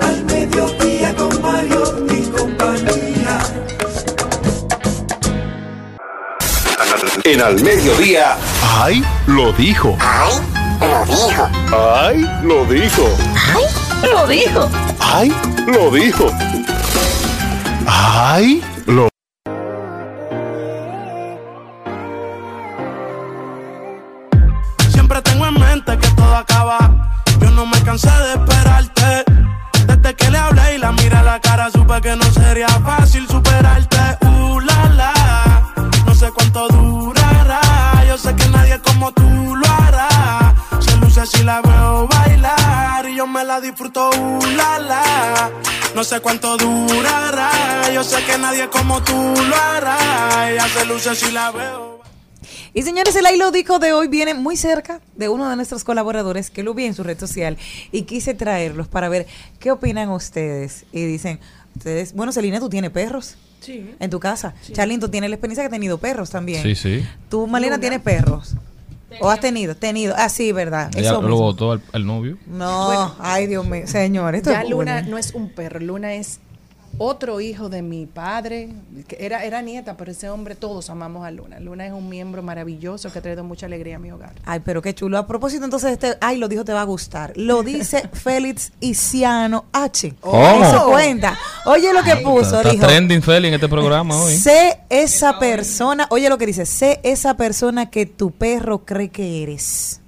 al 0.00 0.24
mediodía 0.24 1.14
con 1.16 1.42
Mario 1.42 2.06
y 2.08 2.22
compañía. 2.30 3.38
En 7.24 7.40
al 7.40 7.60
mediodía, 7.64 8.36
ay, 8.62 9.02
lo 9.26 9.52
dijo. 9.54 9.96
Ay, 10.00 10.40
lo 10.80 11.04
dijo. 11.04 11.48
Ay, 11.72 12.26
lo 12.44 12.64
dijo. 12.66 13.08
Ay. 13.34 13.85
Lo 14.02 14.26
dijo. 14.26 14.68
¡Ay! 15.00 15.32
Lo 15.66 15.90
dijo. 15.90 16.30
¡Ay! 17.86 18.62
La 43.56 43.60
disfruto. 43.60 44.10
Uh, 44.10 44.38
la, 44.56 44.78
la. 44.78 45.50
No 45.94 46.04
sé 46.04 46.20
cuánto 46.20 46.56
durará. 46.56 47.90
Yo 47.92 48.04
sé 48.04 48.22
que 48.24 48.36
nadie 48.38 48.68
como 48.68 49.02
tú 49.02 49.12
lo 49.14 49.56
hará. 49.56 50.50
Ella 50.50 50.68
se 50.68 50.84
luce 50.84 51.14
si 51.14 51.30
la 51.32 51.50
veo. 51.50 51.96
Y 52.74 52.82
señores, 52.82 53.16
el 53.16 53.24
Ahí 53.24 53.38
lo 53.38 53.50
dijo 53.50 53.78
de 53.78 53.94
hoy 53.94 54.08
viene 54.08 54.34
muy 54.34 54.56
cerca 54.58 55.00
de 55.16 55.30
uno 55.30 55.48
de 55.48 55.56
nuestros 55.56 55.82
colaboradores 55.84 56.50
que 56.50 56.62
lo 56.62 56.74
vi 56.74 56.84
en 56.84 56.92
su 56.94 57.02
red 57.02 57.18
social 57.18 57.56
y 57.90 58.02
quise 58.02 58.34
traerlos 58.34 58.88
para 58.88 59.08
ver 59.08 59.26
qué 59.58 59.70
opinan 59.70 60.10
ustedes. 60.10 60.84
Y 60.92 61.04
dicen, 61.06 61.40
ustedes, 61.74 62.12
bueno, 62.12 62.32
Celina, 62.32 62.60
tú 62.60 62.68
tienes 62.68 62.90
perros 62.90 63.36
Sí. 63.60 63.90
en 63.98 64.10
tu 64.10 64.20
casa. 64.20 64.54
Charlene, 64.72 65.00
tú 65.00 65.08
tienes 65.08 65.30
la 65.30 65.36
experiencia 65.36 65.62
que 65.62 65.66
has 65.68 65.72
tenido 65.72 65.96
perros 65.96 66.28
también. 66.28 66.62
Sí, 66.62 66.74
sí. 66.74 67.04
Tú, 67.30 67.46
Malena, 67.46 67.80
tienes 67.80 68.00
perros. 68.02 68.54
¿O 69.20 69.30
has 69.30 69.40
tenido? 69.40 69.74
Tenido. 69.76 70.14
Ah, 70.16 70.28
sí, 70.28 70.52
¿verdad? 70.52 70.90
Ella 70.96 71.10
Eso 71.12 71.22
lo 71.22 71.36
votó 71.36 71.72
al, 71.72 71.82
al 71.92 72.04
novio. 72.06 72.38
No, 72.46 72.86
Bueno. 72.86 73.14
ay, 73.20 73.46
Dios 73.46 73.64
mío. 73.66 73.86
Señor, 73.86 74.34
esto 74.34 74.50
Ya 74.50 74.62
es 74.62 74.70
Luna 74.70 75.02
no 75.02 75.16
es 75.16 75.32
un 75.34 75.48
perro, 75.48 75.78
Luna 75.80 76.14
es 76.14 76.40
otro 76.98 77.40
hijo 77.40 77.68
de 77.68 77.82
mi 77.82 78.06
padre, 78.06 78.70
que 79.06 79.16
era, 79.20 79.44
era 79.44 79.60
nieta, 79.62 79.96
pero 79.96 80.10
ese 80.10 80.30
hombre 80.30 80.54
todos 80.54 80.88
amamos 80.90 81.26
a 81.26 81.30
Luna. 81.30 81.60
Luna 81.60 81.86
es 81.86 81.92
un 81.92 82.08
miembro 82.08 82.42
maravilloso 82.42 83.12
que 83.12 83.18
ha 83.18 83.22
traído 83.22 83.44
mucha 83.44 83.66
alegría 83.66 83.96
a 83.96 83.98
mi 83.98 84.10
hogar. 84.10 84.32
Ay, 84.44 84.60
pero 84.64 84.80
qué 84.82 84.94
chulo. 84.94 85.18
A 85.18 85.26
propósito, 85.26 85.64
entonces, 85.64 85.92
este, 85.92 86.16
ay, 86.20 86.38
lo 86.38 86.48
dijo, 86.48 86.64
te 86.64 86.72
va 86.72 86.80
a 86.80 86.84
gustar. 86.84 87.32
Lo 87.36 87.62
dice 87.62 88.08
Félix 88.12 88.72
Isiano 88.80 89.66
H. 89.72 90.14
¿Cómo? 90.20 90.64
Eso 90.64 90.86
cuenta. 90.86 91.38
Oye 91.66 91.92
lo 91.92 92.02
que 92.02 92.16
puso, 92.16 92.56
Está, 92.56 92.58
está 92.60 92.70
dijo. 92.72 92.86
trending 92.86 93.22
Feli 93.22 93.48
en 93.48 93.54
este 93.54 93.68
programa 93.68 94.16
hoy. 94.22 94.36
Sé 94.36 94.80
esa 94.88 95.38
persona, 95.38 96.06
oye 96.10 96.28
lo 96.28 96.38
que 96.38 96.46
dice, 96.46 96.64
sé 96.66 97.00
esa 97.02 97.36
persona 97.36 97.90
que 97.90 98.06
tu 98.06 98.30
perro 98.30 98.84
cree 98.84 99.08
que 99.10 99.42
eres. 99.42 100.00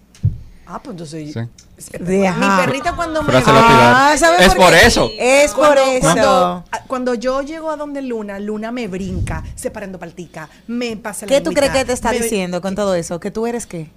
Ah, 0.67 0.81
pues 0.83 0.93
entonces... 0.95 1.33
Sí. 1.33 1.41
De- 2.01 2.33
Mi 2.33 2.47
perrita 2.65 2.97
cuando 2.97 3.23
me... 3.23 3.33
Ah, 3.37 4.15
¿sabes 4.19 4.47
Es 4.49 4.55
por 4.55 4.75
eso. 4.75 5.11
Es 5.19 5.53
por 5.53 5.67
Cuando, 5.75 5.83
eso. 5.93 6.01
cuando, 6.01 6.65
cuando 6.89 7.15
yo 7.15 7.43
llego 7.43 7.71
a 7.71 7.77
donde 7.77 8.03
Luna, 8.03 8.41
Luna 8.41 8.73
me 8.73 8.89
brinca, 8.89 9.45
separando 9.55 9.99
paltica, 9.99 10.49
me 10.67 10.97
pasa 10.97 11.25
la 11.27 11.31
¿Qué 11.31 11.41
tú 11.41 11.53
crees 11.53 11.73
que 11.73 11.85
te 11.85 11.93
está 11.93 12.11
me- 12.11 12.19
diciendo 12.21 12.61
con 12.61 12.75
todo 12.75 12.95
eso? 12.95 13.21
Que 13.21 13.31
tú 13.31 13.47
eres 13.47 13.67
qué? 13.67 13.91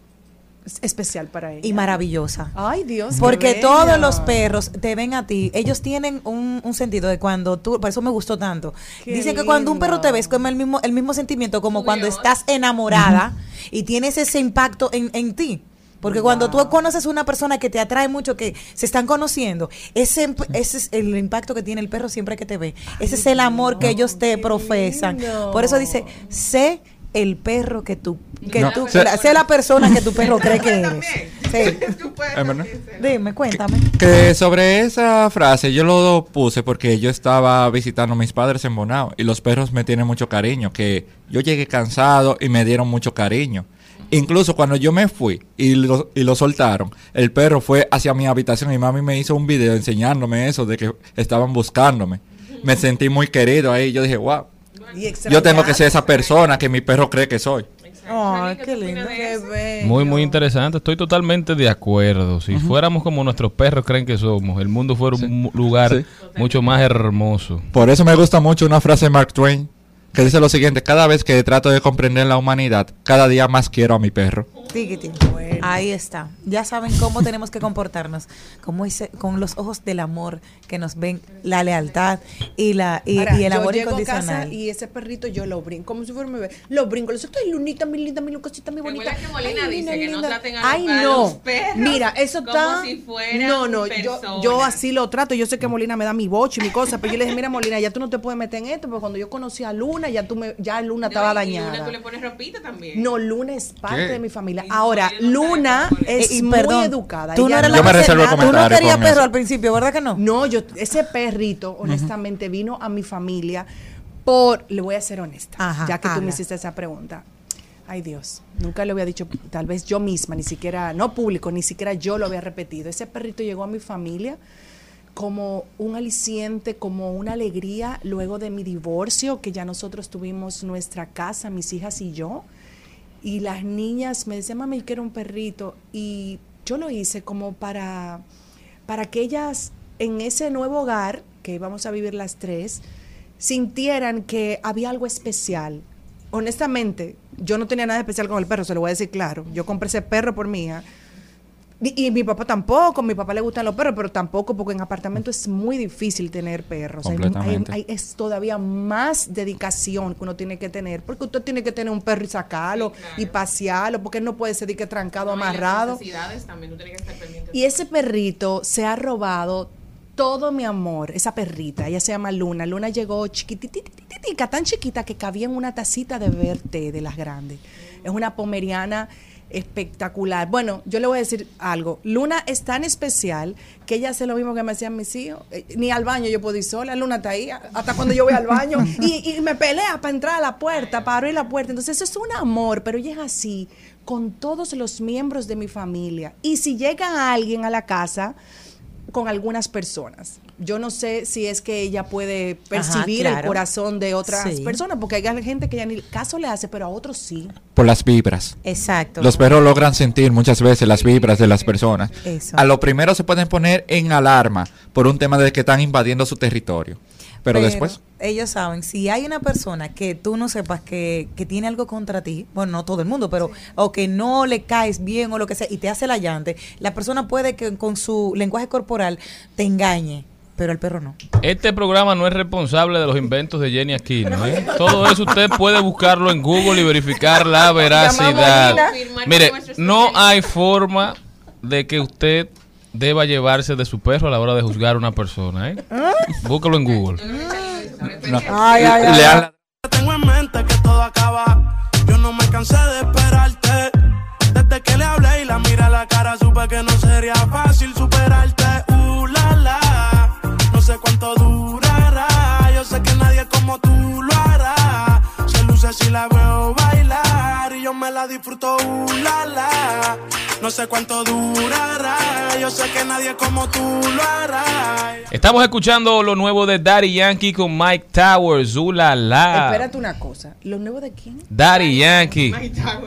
Es 0.64 0.78
especial 0.84 1.26
para 1.26 1.54
ella. 1.54 1.68
Y 1.68 1.74
maravillosa. 1.74 2.52
Ay, 2.54 2.84
Dios. 2.84 3.16
Porque 3.20 3.56
todos 3.56 3.98
los 4.00 4.20
perros 4.20 4.72
te 4.80 4.94
ven 4.94 5.16
a 5.16 5.26
ti, 5.26 5.50
ellos 5.56 5.82
tienen 5.82 6.22
un, 6.24 6.62
un 6.64 6.74
sentido 6.76 7.10
de 7.10 7.18
cuando 7.18 7.58
tú, 7.58 7.82
por 7.82 7.90
eso 7.90 8.04
me 8.04 8.12
gustó 8.12 8.38
tanto. 8.38 8.72
Qué 9.04 9.12
Dicen 9.12 9.36
que 9.36 9.44
cuando 9.44 9.72
un 9.72 9.80
perro 9.80 10.02
te 10.02 10.12
ves 10.12 10.28
como 10.28 10.48
el 10.48 10.56
mismo, 10.56 10.80
el 10.84 10.92
mismo 10.92 11.16
sentimiento 11.16 11.64
como 11.64 11.84
cuando 11.84 12.06
estás 12.06 12.44
enamorada 12.46 13.34
y 13.72 13.84
tienes 13.84 14.20
ese 14.20 14.38
impacto 14.40 14.92
en, 14.94 15.10
en 15.14 15.34
ti. 15.34 15.64
Porque 16.02 16.22
cuando 16.22 16.50
tú 16.50 16.58
conoces 16.70 17.06
una 17.06 17.24
persona 17.26 17.58
que 17.60 17.70
te 17.70 17.80
atrae 17.80 18.08
mucho, 18.08 18.36
que 18.36 18.56
se 18.74 18.86
están 18.86 19.06
conociendo, 19.06 19.70
ese, 19.94 20.36
ese 20.54 20.78
es 20.78 20.90
el 20.92 21.16
impacto 21.16 21.54
que 21.56 21.64
tiene 21.64 21.80
el 21.80 21.90
perro 21.90 22.10
siempre 22.10 22.36
que 22.36 22.46
te 22.46 22.58
ve. 22.58 22.74
Ese 23.00 23.16
es 23.16 23.26
el 23.28 23.40
amor 23.40 23.80
que 23.80 23.90
ellos 23.90 24.18
te 24.20 24.38
profesan. 24.38 25.18
lindo. 25.18 25.52
Por 25.52 25.64
eso 25.64 25.78
dice, 25.78 26.04
sé 26.30 26.82
el 27.14 27.36
perro 27.38 27.84
que 27.84 27.96
tú, 27.98 28.18
que 28.52 28.62
No, 28.62 28.72
tú, 28.72 28.88
sé- 28.88 29.04
la 29.34 29.46
persona 29.46 29.94
que 29.94 30.02
tu 30.02 30.14
perro 30.14 30.40
cree 30.40 30.60
que 30.60 30.70
eres. 30.80 31.06
Dime, 33.02 33.34
cuéntame. 33.34 33.78
Que 34.00 34.34
sobre 34.34 34.82
esa 34.82 35.30
frase 35.30 35.74
yo 35.74 35.84
lo 35.84 36.26
puse 36.32 36.64
porque 36.64 37.00
yo 37.00 37.10
estaba 37.10 37.70
visitando 37.70 38.14
a 38.14 38.18
mis 38.18 38.34
padres 38.34 38.64
en 38.66 38.76
Bonao 38.76 39.14
y 39.18 39.24
los 39.24 39.42
perros 39.42 39.72
me 39.72 39.84
tienen 39.84 40.08
mucho 40.08 40.30
cariño, 40.30 40.72
que 40.72 41.06
yo 41.30 41.42
llegué 41.42 41.68
cansado 41.68 42.38
y 42.40 42.50
me 42.50 42.64
dieron 42.66 42.88
mucho 42.88 43.14
cariño. 43.14 43.66
Incluso 44.12 44.56
cuando 44.56 44.76
yo 44.76 44.92
me 44.92 45.08
fui 45.08 45.42
y 45.58 45.76
lo, 45.76 46.12
y 46.14 46.24
lo 46.24 46.36
soltaron, 46.36 46.92
el 47.14 47.32
perro 47.32 47.62
fue 47.62 47.88
hacia 47.92 48.14
mi 48.14 48.28
habitación 48.28 48.72
y 48.74 48.78
mami 48.78 49.02
me 49.02 49.18
hizo 49.18 49.36
un 49.36 49.48
video 49.48 49.74
enseñándome 49.74 50.48
eso 50.48 50.66
de 50.66 50.78
que 50.78 50.92
estaban 51.16 51.54
buscándome. 51.54 52.20
Me 52.64 52.76
sentí 52.76 53.10
muy 53.10 53.28
querido 53.28 53.72
ahí. 53.72 53.92
Yo 53.92 54.04
dije, 54.04 54.18
wow, 54.18 54.46
Y 54.96 55.12
yo 55.30 55.42
tengo 55.42 55.64
que 55.64 55.74
ser 55.74 55.88
esa 55.88 56.06
persona 56.06 56.58
que 56.58 56.68
mi 56.70 56.82
perro 56.82 57.10
cree 57.10 57.28
que 57.28 57.40
soy. 57.40 57.66
Ay, 58.14 58.58
qué 58.66 58.76
lindo. 58.76 59.02
Qué 59.08 59.38
bello. 59.38 59.88
Muy, 59.88 60.04
muy 60.04 60.22
interesante. 60.22 60.80
Estoy 60.80 60.98
totalmente 60.98 61.56
de 61.56 61.70
acuerdo. 61.70 62.42
Si 62.42 62.58
fuéramos 62.60 63.04
como 63.04 63.24
nuestros 63.24 63.54
perros 63.54 63.86
creen 63.86 64.06
que 64.06 64.18
somos, 64.18 64.62
el 64.62 64.68
mundo 64.68 64.96
fuera 64.96 65.16
un 65.16 65.50
lugar 65.54 65.92
Sí. 65.96 66.06
mucho 66.36 66.62
más 66.62 66.82
hermoso. 66.82 67.62
Por 67.72 67.90
eso 67.90 68.04
me 68.04 68.14
gusta 68.16 68.42
mucho 68.42 68.66
una 68.66 68.82
frase 68.82 69.06
de 69.06 69.12
Mark 69.12 69.32
Twain 69.34 69.70
que 70.14 70.24
dice 70.24 70.40
lo 70.40 70.50
siguiente, 70.50 70.84
cada 70.84 71.08
vez 71.08 71.24
que 71.24 71.44
trato 71.44 71.70
de 71.70 71.82
comprender 71.82 72.28
la 72.28 72.38
humanidad, 72.38 72.90
cada 73.04 73.28
día 73.28 73.48
más 73.48 73.70
quiero 73.70 73.96
a 73.96 74.00
mi 74.00 74.12
perro. 74.12 74.48
Tiquitín. 74.72 75.12
Ahí 75.64 75.92
está. 75.92 76.30
Ya 76.46 76.64
saben 76.64 76.92
cómo 77.00 77.22
tenemos 77.24 77.52
que 77.52 77.60
comportarnos. 77.60 78.28
Como 78.64 78.86
dice, 78.86 79.10
con 79.18 79.40
los 79.40 79.58
ojos 79.58 79.84
del 79.86 80.00
amor 80.00 80.40
que 80.68 80.78
nos 80.80 80.96
ven 80.96 81.22
la 81.44 81.64
lealtad 81.64 82.20
y 82.56 82.74
la 82.74 83.04
y, 83.06 83.20
Ahora, 83.20 83.40
y 83.40 83.44
el 83.46 83.54
yo 83.54 83.60
amor 83.60 83.74
llego 83.74 83.96
a 83.96 84.04
casa 84.04 84.48
y 84.48 84.70
ese 84.70 84.88
perrito 84.88 85.28
yo 85.28 85.46
lo 85.46 85.62
brinco, 85.62 85.86
como 85.86 86.04
si 86.06 86.14
fuera 86.14 86.28
un 86.28 86.34
bebé. 86.34 86.50
Lo 86.70 86.86
brinco, 86.88 87.12
le 87.12 87.18
digo, 87.20 87.32
ay, 87.44 87.52
Lunita, 87.52 87.86
mi 87.86 87.98
linda, 88.00 88.22
mi 88.22 88.32
lucosita, 88.32 88.72
mi 88.72 88.82
bonita. 88.82 89.12
Recuerda 89.12 89.28
que 89.28 89.34
Molina 89.34 89.62
Ay, 89.66 89.70
dice 89.70 89.78
linda, 89.78 89.92
que 89.94 90.06
no 90.06 90.12
linda. 90.14 90.28
traten 90.30 90.56
a 90.56 90.62
los- 90.62 90.72
Ay, 90.72 90.88
a 90.88 91.02
no. 91.04 91.18
los 91.24 91.34
perros 91.36 91.76
Mira, 91.78 92.10
eso 92.10 92.40
como 92.40 92.52
está... 92.52 92.82
si 92.84 92.98
fueran 92.98 93.48
no, 93.48 93.68
no, 93.68 93.88
yo, 93.88 94.42
yo 94.42 94.64
así 94.64 94.92
lo 94.92 95.10
trato. 95.10 95.36
Yo 95.36 95.46
sé 95.46 95.60
que 95.60 95.68
Molina 95.68 95.98
me 95.98 96.06
da 96.06 96.14
mi 96.14 96.28
boche 96.28 96.62
y 96.62 96.64
mi 96.64 96.70
cosa, 96.72 96.98
pero 97.00 97.14
yo 97.14 97.20
le 97.20 97.26
dije, 97.26 97.36
mira, 97.36 97.50
Molina, 97.50 97.80
ya 97.80 97.92
tú 97.92 98.00
no 98.00 98.10
te 98.10 98.20
puedes 98.20 98.38
meter 98.38 98.60
en 98.64 98.68
esto, 98.70 98.88
porque 98.88 99.02
cuando 99.02 99.18
yo 99.20 99.30
conocí 99.30 99.64
a 99.64 99.74
Luna, 99.74 100.10
ya 100.10 100.28
tú 100.28 100.36
me, 100.36 100.56
ya 100.58 100.82
Luna 100.82 101.08
estaba 101.08 101.34
No, 101.34 101.42
y 101.44 101.46
dañada. 101.54 101.72
Luna 101.74 101.86
tú 101.86 101.92
le 101.92 102.00
pones 102.00 102.22
ropita 102.22 102.62
también. 102.62 103.02
No, 103.04 103.18
Luna 103.18 103.54
es 103.54 103.74
parte 103.74 104.08
¿Qué? 104.08 104.14
de 104.14 104.20
mi 104.20 104.30
familia. 104.30 104.61
Ahora, 104.70 105.12
Luna 105.20 105.90
es 106.06 106.32
Eh, 106.32 106.36
y 106.36 106.42
muy 106.44 106.52
perdón, 106.52 106.84
educada. 106.84 107.36
Tú 107.36 107.50
no 107.50 107.58
eres 107.58 107.72
la 107.72 107.78
que 107.82 108.46
Tú 108.46 108.52
no 108.52 108.70
querías 108.70 108.98
perro 108.98 109.12
eso. 109.12 109.22
al 109.24 109.32
principio, 109.32 109.74
¿verdad 109.74 109.94
que 109.94 110.02
no? 110.02 110.16
No, 110.18 110.46
yo, 110.46 110.62
ese 110.76 111.04
perrito, 111.04 111.76
honestamente, 111.80 112.50
vino 112.50 112.78
a 112.82 112.90
mi 112.90 113.04
familia 113.04 113.66
por, 114.24 114.66
le 114.70 114.82
voy 114.82 114.96
a 114.96 115.02
ser 115.02 115.22
honesta, 115.22 115.58
Ajá, 115.60 115.88
ya 115.88 116.00
que 116.00 116.10
tú 116.10 116.22
me 116.22 116.30
hiciste 116.30 116.56
esa 116.56 116.74
pregunta. 116.76 117.24
Ay 117.88 118.02
Dios, 118.02 118.42
nunca 118.60 118.86
le 118.86 118.94
había 118.94 119.04
dicho, 119.04 119.28
tal 119.50 119.66
vez 119.66 119.84
yo 119.84 120.00
misma, 120.00 120.36
ni 120.36 120.44
siquiera, 120.44 120.94
no 120.94 121.14
público, 121.14 121.52
ni 121.52 121.62
siquiera 121.62 121.94
yo 121.94 122.18
lo 122.18 122.26
había 122.28 122.40
repetido. 122.40 122.90
Ese 122.90 123.06
perrito 123.06 123.44
llegó 123.44 123.64
a 123.64 123.68
mi 123.68 123.80
familia 123.80 124.38
como 125.14 125.66
un 125.78 125.96
aliciente, 125.96 126.76
como 126.76 127.12
una 127.12 127.34
alegría 127.34 128.00
luego 128.04 128.40
de 128.40 128.50
mi 128.50 128.64
divorcio, 128.64 129.42
que 129.42 129.52
ya 129.52 129.66
nosotros 129.66 130.10
tuvimos 130.10 130.64
nuestra 130.64 131.08
casa, 131.08 131.50
mis 131.50 131.74
hijas 131.74 132.00
y 132.00 132.14
yo. 132.14 132.44
Y 133.22 133.40
las 133.40 133.64
niñas 133.64 134.28
me 134.28 134.36
decían, 134.36 134.58
mami, 134.58 134.82
quiero 134.82 135.04
un 135.04 135.12
perrito. 135.12 135.76
Y 135.94 136.40
yo 136.66 136.78
lo 136.78 136.90
hice 136.90 137.22
como 137.22 137.54
para, 137.54 138.22
para 138.86 139.06
que 139.06 139.22
ellas 139.22 139.72
en 140.00 140.22
ese 140.22 140.50
nuevo 140.50 140.82
hogar, 140.82 141.24
que 141.44 141.54
íbamos 141.54 141.86
a 141.86 141.92
vivir 141.92 142.14
las 142.14 142.36
tres, 142.36 142.82
sintieran 143.38 144.24
que 144.24 144.60
había 144.64 144.90
algo 144.90 145.06
especial. 145.06 145.82
Honestamente, 146.32 147.16
yo 147.38 147.58
no 147.58 147.68
tenía 147.68 147.86
nada 147.86 148.00
especial 148.00 148.28
con 148.28 148.40
el 148.40 148.48
perro, 148.48 148.64
se 148.64 148.74
lo 148.74 148.80
voy 148.80 148.90
a 148.90 148.94
decir 148.94 149.10
claro. 149.10 149.46
Yo 149.54 149.66
compré 149.66 149.88
ese 149.88 150.02
perro 150.02 150.34
por 150.34 150.48
mí. 150.48 150.72
¿ah? 150.72 150.84
Y, 151.84 152.06
y 152.06 152.12
mi 152.12 152.24
papá 152.24 152.46
tampoco, 152.46 153.02
a 153.02 153.04
mi 153.04 153.16
papá 153.16 153.34
le 153.34 153.42
gustan 153.42 153.66
los 153.66 153.74
perros, 153.74 153.94
pero 153.96 154.12
tampoco, 154.12 154.56
porque 154.56 154.74
en 154.74 154.82
apartamento 154.82 155.32
es 155.32 155.48
muy 155.48 155.78
difícil 155.78 156.30
tener 156.30 156.64
perros. 156.64 157.06
Hay- 157.08 157.18
hay- 157.72 157.86
es 157.88 158.14
todavía 158.16 158.60
más 158.60 159.34
dedicación 159.34 160.14
que 160.14 160.24
uno 160.24 160.36
tiene 160.36 160.60
que 160.60 160.70
tener, 160.70 161.02
porque 161.02 161.24
usted 161.26 161.42
tiene 161.42 161.64
que 161.64 161.72
tener 161.72 161.92
un 161.92 162.02
perro 162.02 162.24
y 162.24 162.28
sacarlo 162.28 162.94
y 163.18 163.26
pasearlo, 163.26 164.02
porque 164.04 164.20
él 164.20 164.24
no 164.24 164.38
puede 164.38 164.54
ser 164.54 164.68
de 164.68 164.76
que 164.76 164.86
trancado, 164.86 165.36
No, 165.36 165.42
y 165.42 165.42
amarrado. 165.48 165.94
necesidades 165.94 166.46
también, 166.46 166.72
tú 166.72 166.78
tienes 166.78 166.98
que 166.98 167.04
estar 167.04 167.16
pendiente. 167.20 167.50
Y 167.52 167.64
ese 167.64 167.88
perrito 167.88 168.62
se 168.64 168.86
ha 168.86 168.96
robado 168.96 169.70
todo 170.14 170.52
mi 170.52 170.66
amor, 170.66 171.10
esa 171.12 171.34
perrita, 171.34 171.88
ella 171.88 172.00
se 172.00 172.12
llama 172.12 172.32
Luna. 172.32 172.68
Luna 172.68 172.90
llegó 172.90 173.26
chiquitititita, 173.28 174.48
tan 174.52 174.66
chiquita 174.66 175.04
que 175.04 175.16
cabía 175.16 175.46
en 175.46 175.56
una 175.56 175.74
tacita 175.74 176.20
de 176.20 176.56
té 176.70 176.92
de 176.92 177.02
las 177.02 177.16
grandes. 177.18 177.58
Es 178.04 178.12
una 178.12 178.36
pomeriana 178.36 179.10
espectacular. 179.54 180.50
Bueno, 180.50 180.82
yo 180.86 181.00
le 181.00 181.08
voy 181.08 181.18
a 181.18 181.20
decir 181.20 181.48
algo. 181.60 182.00
Luna 182.04 182.44
es 182.48 182.64
tan 182.64 182.84
especial 182.84 183.56
que 183.86 183.96
ella 183.96 184.10
hace 184.12 184.26
lo 184.26 184.36
mismo 184.36 184.54
que 184.54 184.64
me 184.64 184.72
hacían 184.72 184.96
mis 184.96 185.16
hijos. 185.16 185.44
Eh, 185.52 185.66
Ni 185.78 185.92
al 185.92 186.04
baño 186.04 186.28
yo 186.30 186.42
puedo 186.42 186.58
ir 186.58 186.64
sola. 186.64 186.96
Luna 186.96 187.18
está 187.18 187.30
ahí 187.30 187.50
hasta 187.52 187.94
cuando 187.94 188.14
yo 188.14 188.26
voy 188.26 188.34
al 188.34 188.48
baño. 188.48 188.80
Y, 189.02 189.36
y 189.38 189.42
me 189.42 189.56
pelea 189.56 190.02
para 190.02 190.14
entrar 190.14 190.36
a 190.36 190.42
la 190.42 190.60
puerta, 190.60 191.04
para 191.04 191.18
abrir 191.18 191.34
la 191.34 191.48
puerta. 191.48 191.72
Entonces, 191.72 191.96
eso 192.02 192.04
es 192.04 192.16
un 192.18 192.36
amor, 192.36 192.84
pero 192.84 192.98
ella 192.98 193.12
es 193.12 193.20
así 193.20 193.70
con 194.06 194.32
todos 194.32 194.74
los 194.74 195.00
miembros 195.00 195.48
de 195.48 195.56
mi 195.56 195.68
familia. 195.68 196.34
Y 196.42 196.58
si 196.58 196.76
llega 196.78 197.32
alguien 197.32 197.66
a 197.66 197.70
la 197.70 197.86
casa 197.86 198.36
con 199.12 199.28
algunas 199.28 199.68
personas. 199.68 200.41
Yo 200.64 200.80
no 200.80 200.92
sé 200.92 201.26
si 201.26 201.48
es 201.48 201.62
que 201.62 201.82
ella 201.82 202.06
puede 202.06 202.56
percibir 202.70 203.26
el 203.26 203.34
claro. 203.34 203.48
corazón 203.48 204.00
de 204.00 204.14
otras 204.14 204.44
Sí. 204.56 204.62
personas, 204.62 204.98
porque 205.02 205.16
hay 205.16 205.44
gente 205.44 205.70
que 205.70 205.78
ya 205.78 205.86
ni 205.86 206.02
caso 206.02 206.38
le 206.38 206.48
hace, 206.48 206.68
pero 206.68 206.86
a 206.86 206.90
otros 206.90 207.18
sí. 207.18 207.48
Por 207.74 207.86
las 207.86 208.04
vibras. 208.04 208.58
Exacto. 208.64 209.22
Los 209.22 209.38
perros 209.38 209.64
logran 209.64 209.96
sentir 209.96 210.32
muchas 210.32 210.62
veces 210.62 210.88
las 210.88 211.04
vibras 211.04 211.40
de 211.40 211.48
las 211.48 211.64
personas. 211.64 212.12
Eso. 212.26 212.56
A 212.58 212.64
lo 212.64 212.80
primero 212.80 213.16
se 213.16 213.24
pueden 213.24 213.48
poner 213.48 213.86
en 213.88 214.12
alarma 214.12 214.66
por 214.94 215.08
un 215.08 215.18
tema 215.18 215.38
de 215.38 215.52
que 215.52 215.62
están 215.62 215.82
invadiendo 215.82 216.26
su 216.26 216.36
territorio. 216.36 216.98
Pero, 217.44 217.60
después, 217.60 218.02
Ellos 218.20 218.52
saben, 218.52 218.84
si 218.84 219.10
hay 219.10 219.26
una 219.26 219.40
persona 219.40 219.96
que 219.96 220.14
tú 220.14 220.38
no 220.38 220.48
sepas 220.48 220.80
que, 220.80 221.28
que 221.36 221.48
tiene 221.48 221.68
algo 221.68 221.88
contra 221.88 222.22
ti, 222.22 222.46
bueno, 222.54 222.72
no 222.74 222.86
todo 222.86 223.02
el 223.02 223.08
mundo, 223.08 223.32
pero, 223.32 223.50
o 223.74 223.92
que 223.92 224.08
no 224.08 224.46
le 224.46 224.62
caes 224.62 225.04
bien 225.04 225.34
o 225.34 225.40
lo 225.40 225.48
que 225.48 225.56
sea, 225.56 225.66
y 225.68 225.78
te 225.78 225.90
hace 225.90 226.06
la 226.06 226.18
llante, 226.18 226.56
la 226.78 226.94
persona 226.94 227.28
puede 227.28 227.56
que 227.56 227.76
con 227.78 227.98
su 227.98 228.34
lenguaje 228.36 228.68
corporal 228.68 229.18
te 229.56 229.64
engañe, 229.64 230.24
pero 230.62 230.74
el 230.74 230.78
perro 230.78 231.02
no. 231.02 231.16
Este 231.42 231.74
programa 231.74 232.14
no 232.14 232.28
es 232.28 232.34
responsable 232.34 233.00
de 233.00 233.08
los 233.08 233.18
inventos 233.18 233.60
de 233.60 233.72
Jenny 233.72 233.94
Aquino. 233.96 234.46
¿eh? 234.46 234.64
Todo 234.78 235.08
eso 235.08 235.24
usted 235.24 235.50
puede 235.58 235.80
buscarlo 235.80 236.30
en 236.30 236.44
Google 236.44 236.80
y 236.80 236.84
verificar 236.84 237.48
la 237.48 237.72
veracidad. 237.72 238.76
Mire, 239.26 239.52
no 239.78 240.12
hay 240.14 240.44
forma 240.44 241.16
de 241.64 241.88
que 241.88 242.00
usted 242.00 242.48
deba 242.94 243.26
llevarse 243.26 243.76
de 243.76 243.86
su 243.86 244.02
perro 244.02 244.28
a 244.28 244.30
la 244.30 244.40
hora 244.40 244.54
de 244.54 244.62
juzgar 244.62 244.94
a 244.94 245.00
una 245.00 245.14
persona. 245.14 245.72
¿eh? 245.72 245.84
Búscalo 246.44 246.78
en 246.78 246.84
Google. 246.84 247.18
Ay, 248.52 248.84
ay, 248.84 249.04
ay. 249.08 249.16
leal- 249.18 249.54
Tengo 249.90 250.14
en 250.14 250.22
mente 250.22 250.64
que 250.64 250.76
todo 250.84 251.02
acaba. 251.02 251.90
Yo 252.06 252.20
no 252.20 252.34
me 252.34 252.48
cansé 252.50 252.78
de 252.78 253.00
esperarte. 253.00 253.90
Desde 254.54 254.82
que 254.82 254.96
le 254.96 255.06
hablé 255.06 255.42
y 255.42 255.46
la 255.46 255.58
miré 255.58 255.82
a 255.82 255.90
la 255.90 256.06
cara, 256.08 256.38
supe 256.38 256.68
que 256.68 256.84
no 256.84 256.92
sería 257.00 257.34
fácil 257.34 257.92
superarte. 257.96 258.64
Como 263.62 263.80
tú 263.80 264.22
lo 264.22 264.34
hará. 264.34 265.22
Se 265.46 265.64
luce 265.64 265.94
si 265.94 266.10
la 266.10 266.28
veo 266.28 266.74
bailar 266.74 267.74
y 267.74 267.84
yo 267.84 267.94
me 267.94 268.12
la 268.12 268.28
disfruto. 268.28 268.78
Uh. 268.78 269.08
No 270.62 270.70
sé 270.70 270.88
cuánto 270.88 271.24
durará. 271.24 272.18
Yo 272.60 272.70
sé 272.70 272.90
que 272.92 273.04
nadie 273.04 273.36
como 273.36 273.68
tú 273.70 273.80
lo 273.80 274.24
hará. 274.24 274.91
Estamos 275.32 275.64
escuchando 275.64 276.22
lo 276.24 276.36
nuevo 276.36 276.66
de 276.66 276.78
Daddy 276.78 277.14
Yankee 277.14 277.54
con 277.54 277.78
Mike 277.78 278.08
Towers. 278.12 278.76
Uh, 278.76 278.92
la. 278.92 279.14
Espérate 279.68 279.98
una 279.98 280.20
cosa. 280.20 280.58
¿Lo 280.64 280.78
nuevo 280.78 281.00
de 281.00 281.14
quién? 281.14 281.42
Daddy 281.50 282.00
Yankee. 282.00 282.54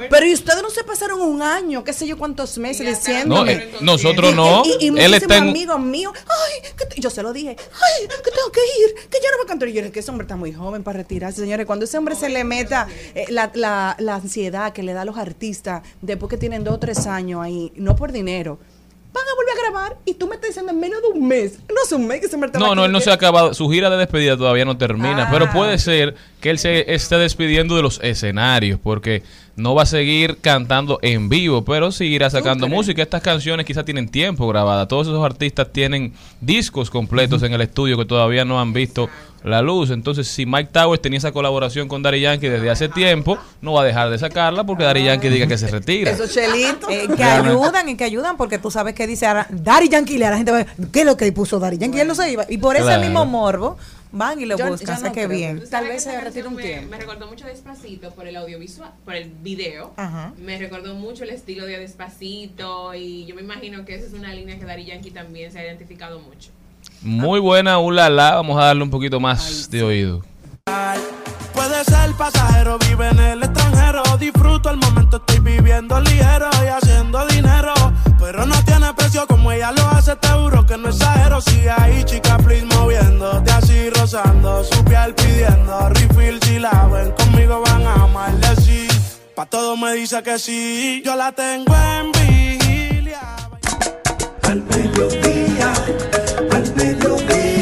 Pero 0.08 0.26
y 0.26 0.32
ustedes 0.32 0.62
no 0.62 0.70
se 0.70 0.84
pasaron 0.84 1.20
un 1.20 1.42
año, 1.42 1.84
qué 1.84 1.92
sé 1.92 2.06
yo 2.06 2.16
cuántos 2.16 2.56
meses 2.56 2.86
diciendo. 2.86 3.44
No, 3.44 3.50
eh, 3.50 3.70
nosotros 3.82 4.34
no. 4.34 4.62
Y, 4.64 4.68
y, 4.70 4.84
y 4.84 4.86
Él 4.86 4.92
muchísimos 4.92 5.16
está 5.22 5.36
en- 5.36 5.48
amigos 5.50 5.80
míos. 5.80 6.14
Ay, 6.16 6.72
que 6.94 6.98
yo 6.98 7.10
se 7.10 7.22
lo 7.22 7.34
dije. 7.34 7.50
Ay, 7.58 8.08
que 8.08 8.30
tengo 8.30 8.50
que 8.50 8.60
ir. 8.80 8.94
Que 9.10 9.18
ya 9.22 9.30
no 9.30 9.38
va 9.38 9.44
a 9.44 9.46
cantar. 9.46 9.68
Y 9.68 9.74
yo 9.74 9.80
dije 9.82 9.92
que 9.92 10.00
ese 10.00 10.10
hombre 10.10 10.24
está 10.24 10.36
muy 10.36 10.50
joven 10.54 10.82
para 10.82 10.96
retirarse. 10.96 11.42
Señores, 11.42 11.66
cuando 11.66 11.84
ese 11.84 11.98
hombre 11.98 12.14
se 12.14 12.30
le 12.30 12.42
meta 12.44 12.88
eh, 13.14 13.26
la, 13.28 13.50
la, 13.54 13.96
la 13.98 14.14
ansiedad 14.14 14.72
que 14.72 14.82
le 14.82 14.94
da 14.94 15.02
a 15.02 15.04
los 15.04 15.18
artistas 15.18 15.82
después 16.00 16.30
que 16.30 16.38
tienen 16.38 16.64
dos 16.64 16.76
o 16.76 16.78
tres 16.78 17.06
años 17.06 17.42
ahí, 17.42 17.70
no 17.76 17.94
por 17.96 18.12
dinero. 18.12 18.58
Van 19.14 19.22
a 19.22 19.34
volver 19.36 19.54
a 19.54 19.70
grabar 19.70 19.96
y 20.04 20.14
tú 20.14 20.26
me 20.26 20.34
estás 20.34 20.50
diciendo 20.50 20.72
en 20.72 20.80
menos 20.80 21.00
de 21.00 21.08
un 21.08 21.28
mes. 21.28 21.60
No 21.68 21.84
es 21.84 21.92
un 21.92 22.04
mes 22.04 22.20
que 22.20 22.34
hombre 22.34 22.48
estaba 22.48 22.66
No, 22.66 22.74
no, 22.74 22.84
él 22.84 22.90
no 22.90 23.00
se 23.00 23.10
ha 23.10 23.14
acabado. 23.14 23.54
Su 23.54 23.70
gira 23.70 23.88
de 23.88 23.96
despedida 23.96 24.36
todavía 24.36 24.64
no 24.64 24.76
termina. 24.76 25.28
Ah. 25.28 25.28
Pero 25.30 25.52
puede 25.52 25.78
ser 25.78 26.16
que 26.44 26.50
él 26.50 26.58
se 26.58 26.92
esté 26.94 27.16
despidiendo 27.16 27.74
de 27.74 27.80
los 27.80 27.98
escenarios. 28.02 28.78
Porque 28.82 29.22
no 29.56 29.74
va 29.74 29.84
a 29.84 29.86
seguir 29.86 30.36
cantando 30.42 30.98
en 31.00 31.30
vivo. 31.30 31.64
Pero 31.64 31.90
seguirá 31.90 32.28
sacando 32.28 32.68
música. 32.68 33.00
Estas 33.00 33.22
canciones 33.22 33.64
quizás 33.64 33.86
tienen 33.86 34.10
tiempo 34.10 34.46
grabada. 34.46 34.86
Todos 34.86 35.06
esos 35.06 35.24
artistas 35.24 35.72
tienen 35.72 36.12
discos 36.42 36.90
completos 36.90 37.42
en 37.44 37.54
el 37.54 37.62
estudio 37.62 37.96
que 37.96 38.04
todavía 38.04 38.44
no 38.44 38.60
han 38.60 38.74
visto 38.74 39.08
la 39.42 39.62
luz. 39.62 39.88
Entonces, 39.88 40.28
si 40.28 40.44
Mike 40.44 40.68
Towers 40.70 41.00
tenía 41.00 41.16
esa 41.16 41.32
colaboración 41.32 41.88
con 41.88 42.02
Daddy 42.02 42.20
Yankee 42.20 42.48
desde 42.48 42.68
hace 42.68 42.90
tiempo, 42.90 43.38
no 43.62 43.72
va 43.72 43.80
a 43.80 43.84
dejar 43.86 44.10
de 44.10 44.18
sacarla 44.18 44.64
porque 44.64 44.84
Daddy 44.84 45.04
Yankee 45.04 45.30
diga 45.30 45.46
que 45.46 45.56
se 45.56 45.68
retira. 45.68 46.10
Esos 46.10 46.30
chelitos. 46.30 46.90
Eh, 46.90 47.08
que 47.16 47.22
ayudan 47.24 47.88
y 47.88 47.96
que 47.96 48.04
ayudan 48.04 48.36
porque 48.36 48.58
tú 48.58 48.70
sabes 48.70 48.94
que 48.94 49.06
dice 49.06 49.24
ahora 49.24 49.46
Daddy 49.48 49.88
Yankee, 49.88 50.18
la 50.18 50.36
gente 50.36 50.50
va 50.52 50.58
a 50.60 50.64
ver, 50.64 50.74
¿qué 50.92 51.00
es 51.00 51.06
lo 51.06 51.16
que 51.16 51.32
puso 51.32 51.58
Daddy 51.58 51.78
Yankee? 51.78 52.00
Él 52.00 52.08
no 52.08 52.14
se 52.14 52.30
iba. 52.30 52.44
Y 52.50 52.58
por 52.58 52.76
ese 52.76 52.84
Claro. 52.84 53.00
mismo 53.02 53.24
morbo 53.24 53.78
van 54.14 54.40
y 54.40 54.46
lo 54.46 54.56
Yo- 54.56 54.68
buscan. 54.68 54.96
yo 54.96 55.02
no 55.08 55.12
creo. 55.12 55.28
bien. 55.28 55.62
Tal 55.70 55.86
vez 55.86 56.04
se 56.04 56.10
un 56.48 56.54
me- 56.54 56.62
tiempo. 56.62 56.90
Me 56.90 56.98
recordó 56.98 57.26
mucho 57.26 57.46
Despacito 57.46 58.10
por 58.12 58.26
el 58.26 58.36
audiovisual, 58.36 58.90
por 59.04 59.14
el 59.14 59.30
video. 59.42 59.92
Ajá. 59.96 60.32
Me 60.38 60.56
recordó 60.58 60.94
mucho 60.94 61.24
el 61.24 61.30
estilo 61.30 61.66
de 61.66 61.78
Despacito 61.78 62.94
y 62.94 63.26
yo 63.26 63.34
me 63.34 63.42
imagino 63.42 63.84
que 63.84 63.94
esa 63.94 64.06
es 64.06 64.12
una 64.12 64.32
línea 64.32 64.58
que 64.58 64.64
Daddy 64.64 64.86
Yankee 64.86 65.10
también 65.10 65.52
se 65.52 65.58
ha 65.58 65.64
identificado 65.64 66.20
mucho. 66.20 66.50
Muy 67.02 67.40
buena, 67.40 67.78
ulala. 67.78 68.34
Vamos 68.36 68.58
a 68.60 68.64
darle 68.66 68.82
un 68.82 68.90
poquito 68.90 69.20
más 69.20 69.68
de 69.70 69.82
oído. 69.82 70.22
Puede 71.52 71.84
ser 71.84 72.14
pasajero, 72.16 72.78
vive 72.78 73.08
en 73.08 73.18
el 73.18 73.42
extranjero. 73.42 74.02
Disfruto 74.18 74.70
el 74.70 74.78
momento, 74.78 75.18
estoy 75.18 75.40
viviendo 75.40 76.00
ligero 76.00 76.48
y 76.64 76.68
haciendo 76.68 77.26
dinero. 77.26 77.74
Pero 78.18 78.46
no 78.46 78.64
tiene 78.64 78.92
precio 78.94 79.26
como 79.26 79.52
ella 79.52 79.72
lo 79.72 79.86
hace, 79.88 80.16
te 80.16 80.28
juro 80.28 80.64
que 80.64 80.76
no 80.78 80.88
exagero. 80.88 81.40
Sigue 81.42 81.70
ahí, 81.70 82.02
chica, 82.04 82.38
please, 82.38 82.64
moviéndote 82.64 83.50
así, 83.52 83.90
rozando 83.90 84.64
su 84.64 84.84
piel 84.84 85.14
pidiendo 85.14 85.88
refill. 85.90 86.40
Si 86.42 86.58
la 86.58 86.88
ven 86.90 87.12
conmigo, 87.12 87.62
van 87.66 87.86
a 87.86 87.94
amarle 87.94 88.56
sí. 88.56 88.88
Pa' 89.34 89.46
todo 89.46 89.76
me 89.76 89.92
dice 89.92 90.22
que 90.22 90.38
sí, 90.38 91.02
yo 91.04 91.14
la 91.14 91.32
tengo 91.32 91.74
en 91.74 92.12
vigilia. 92.12 93.20
Al 94.42 94.62
mediodía, 94.62 95.72
al 96.52 96.74
mediodía, 96.76 97.53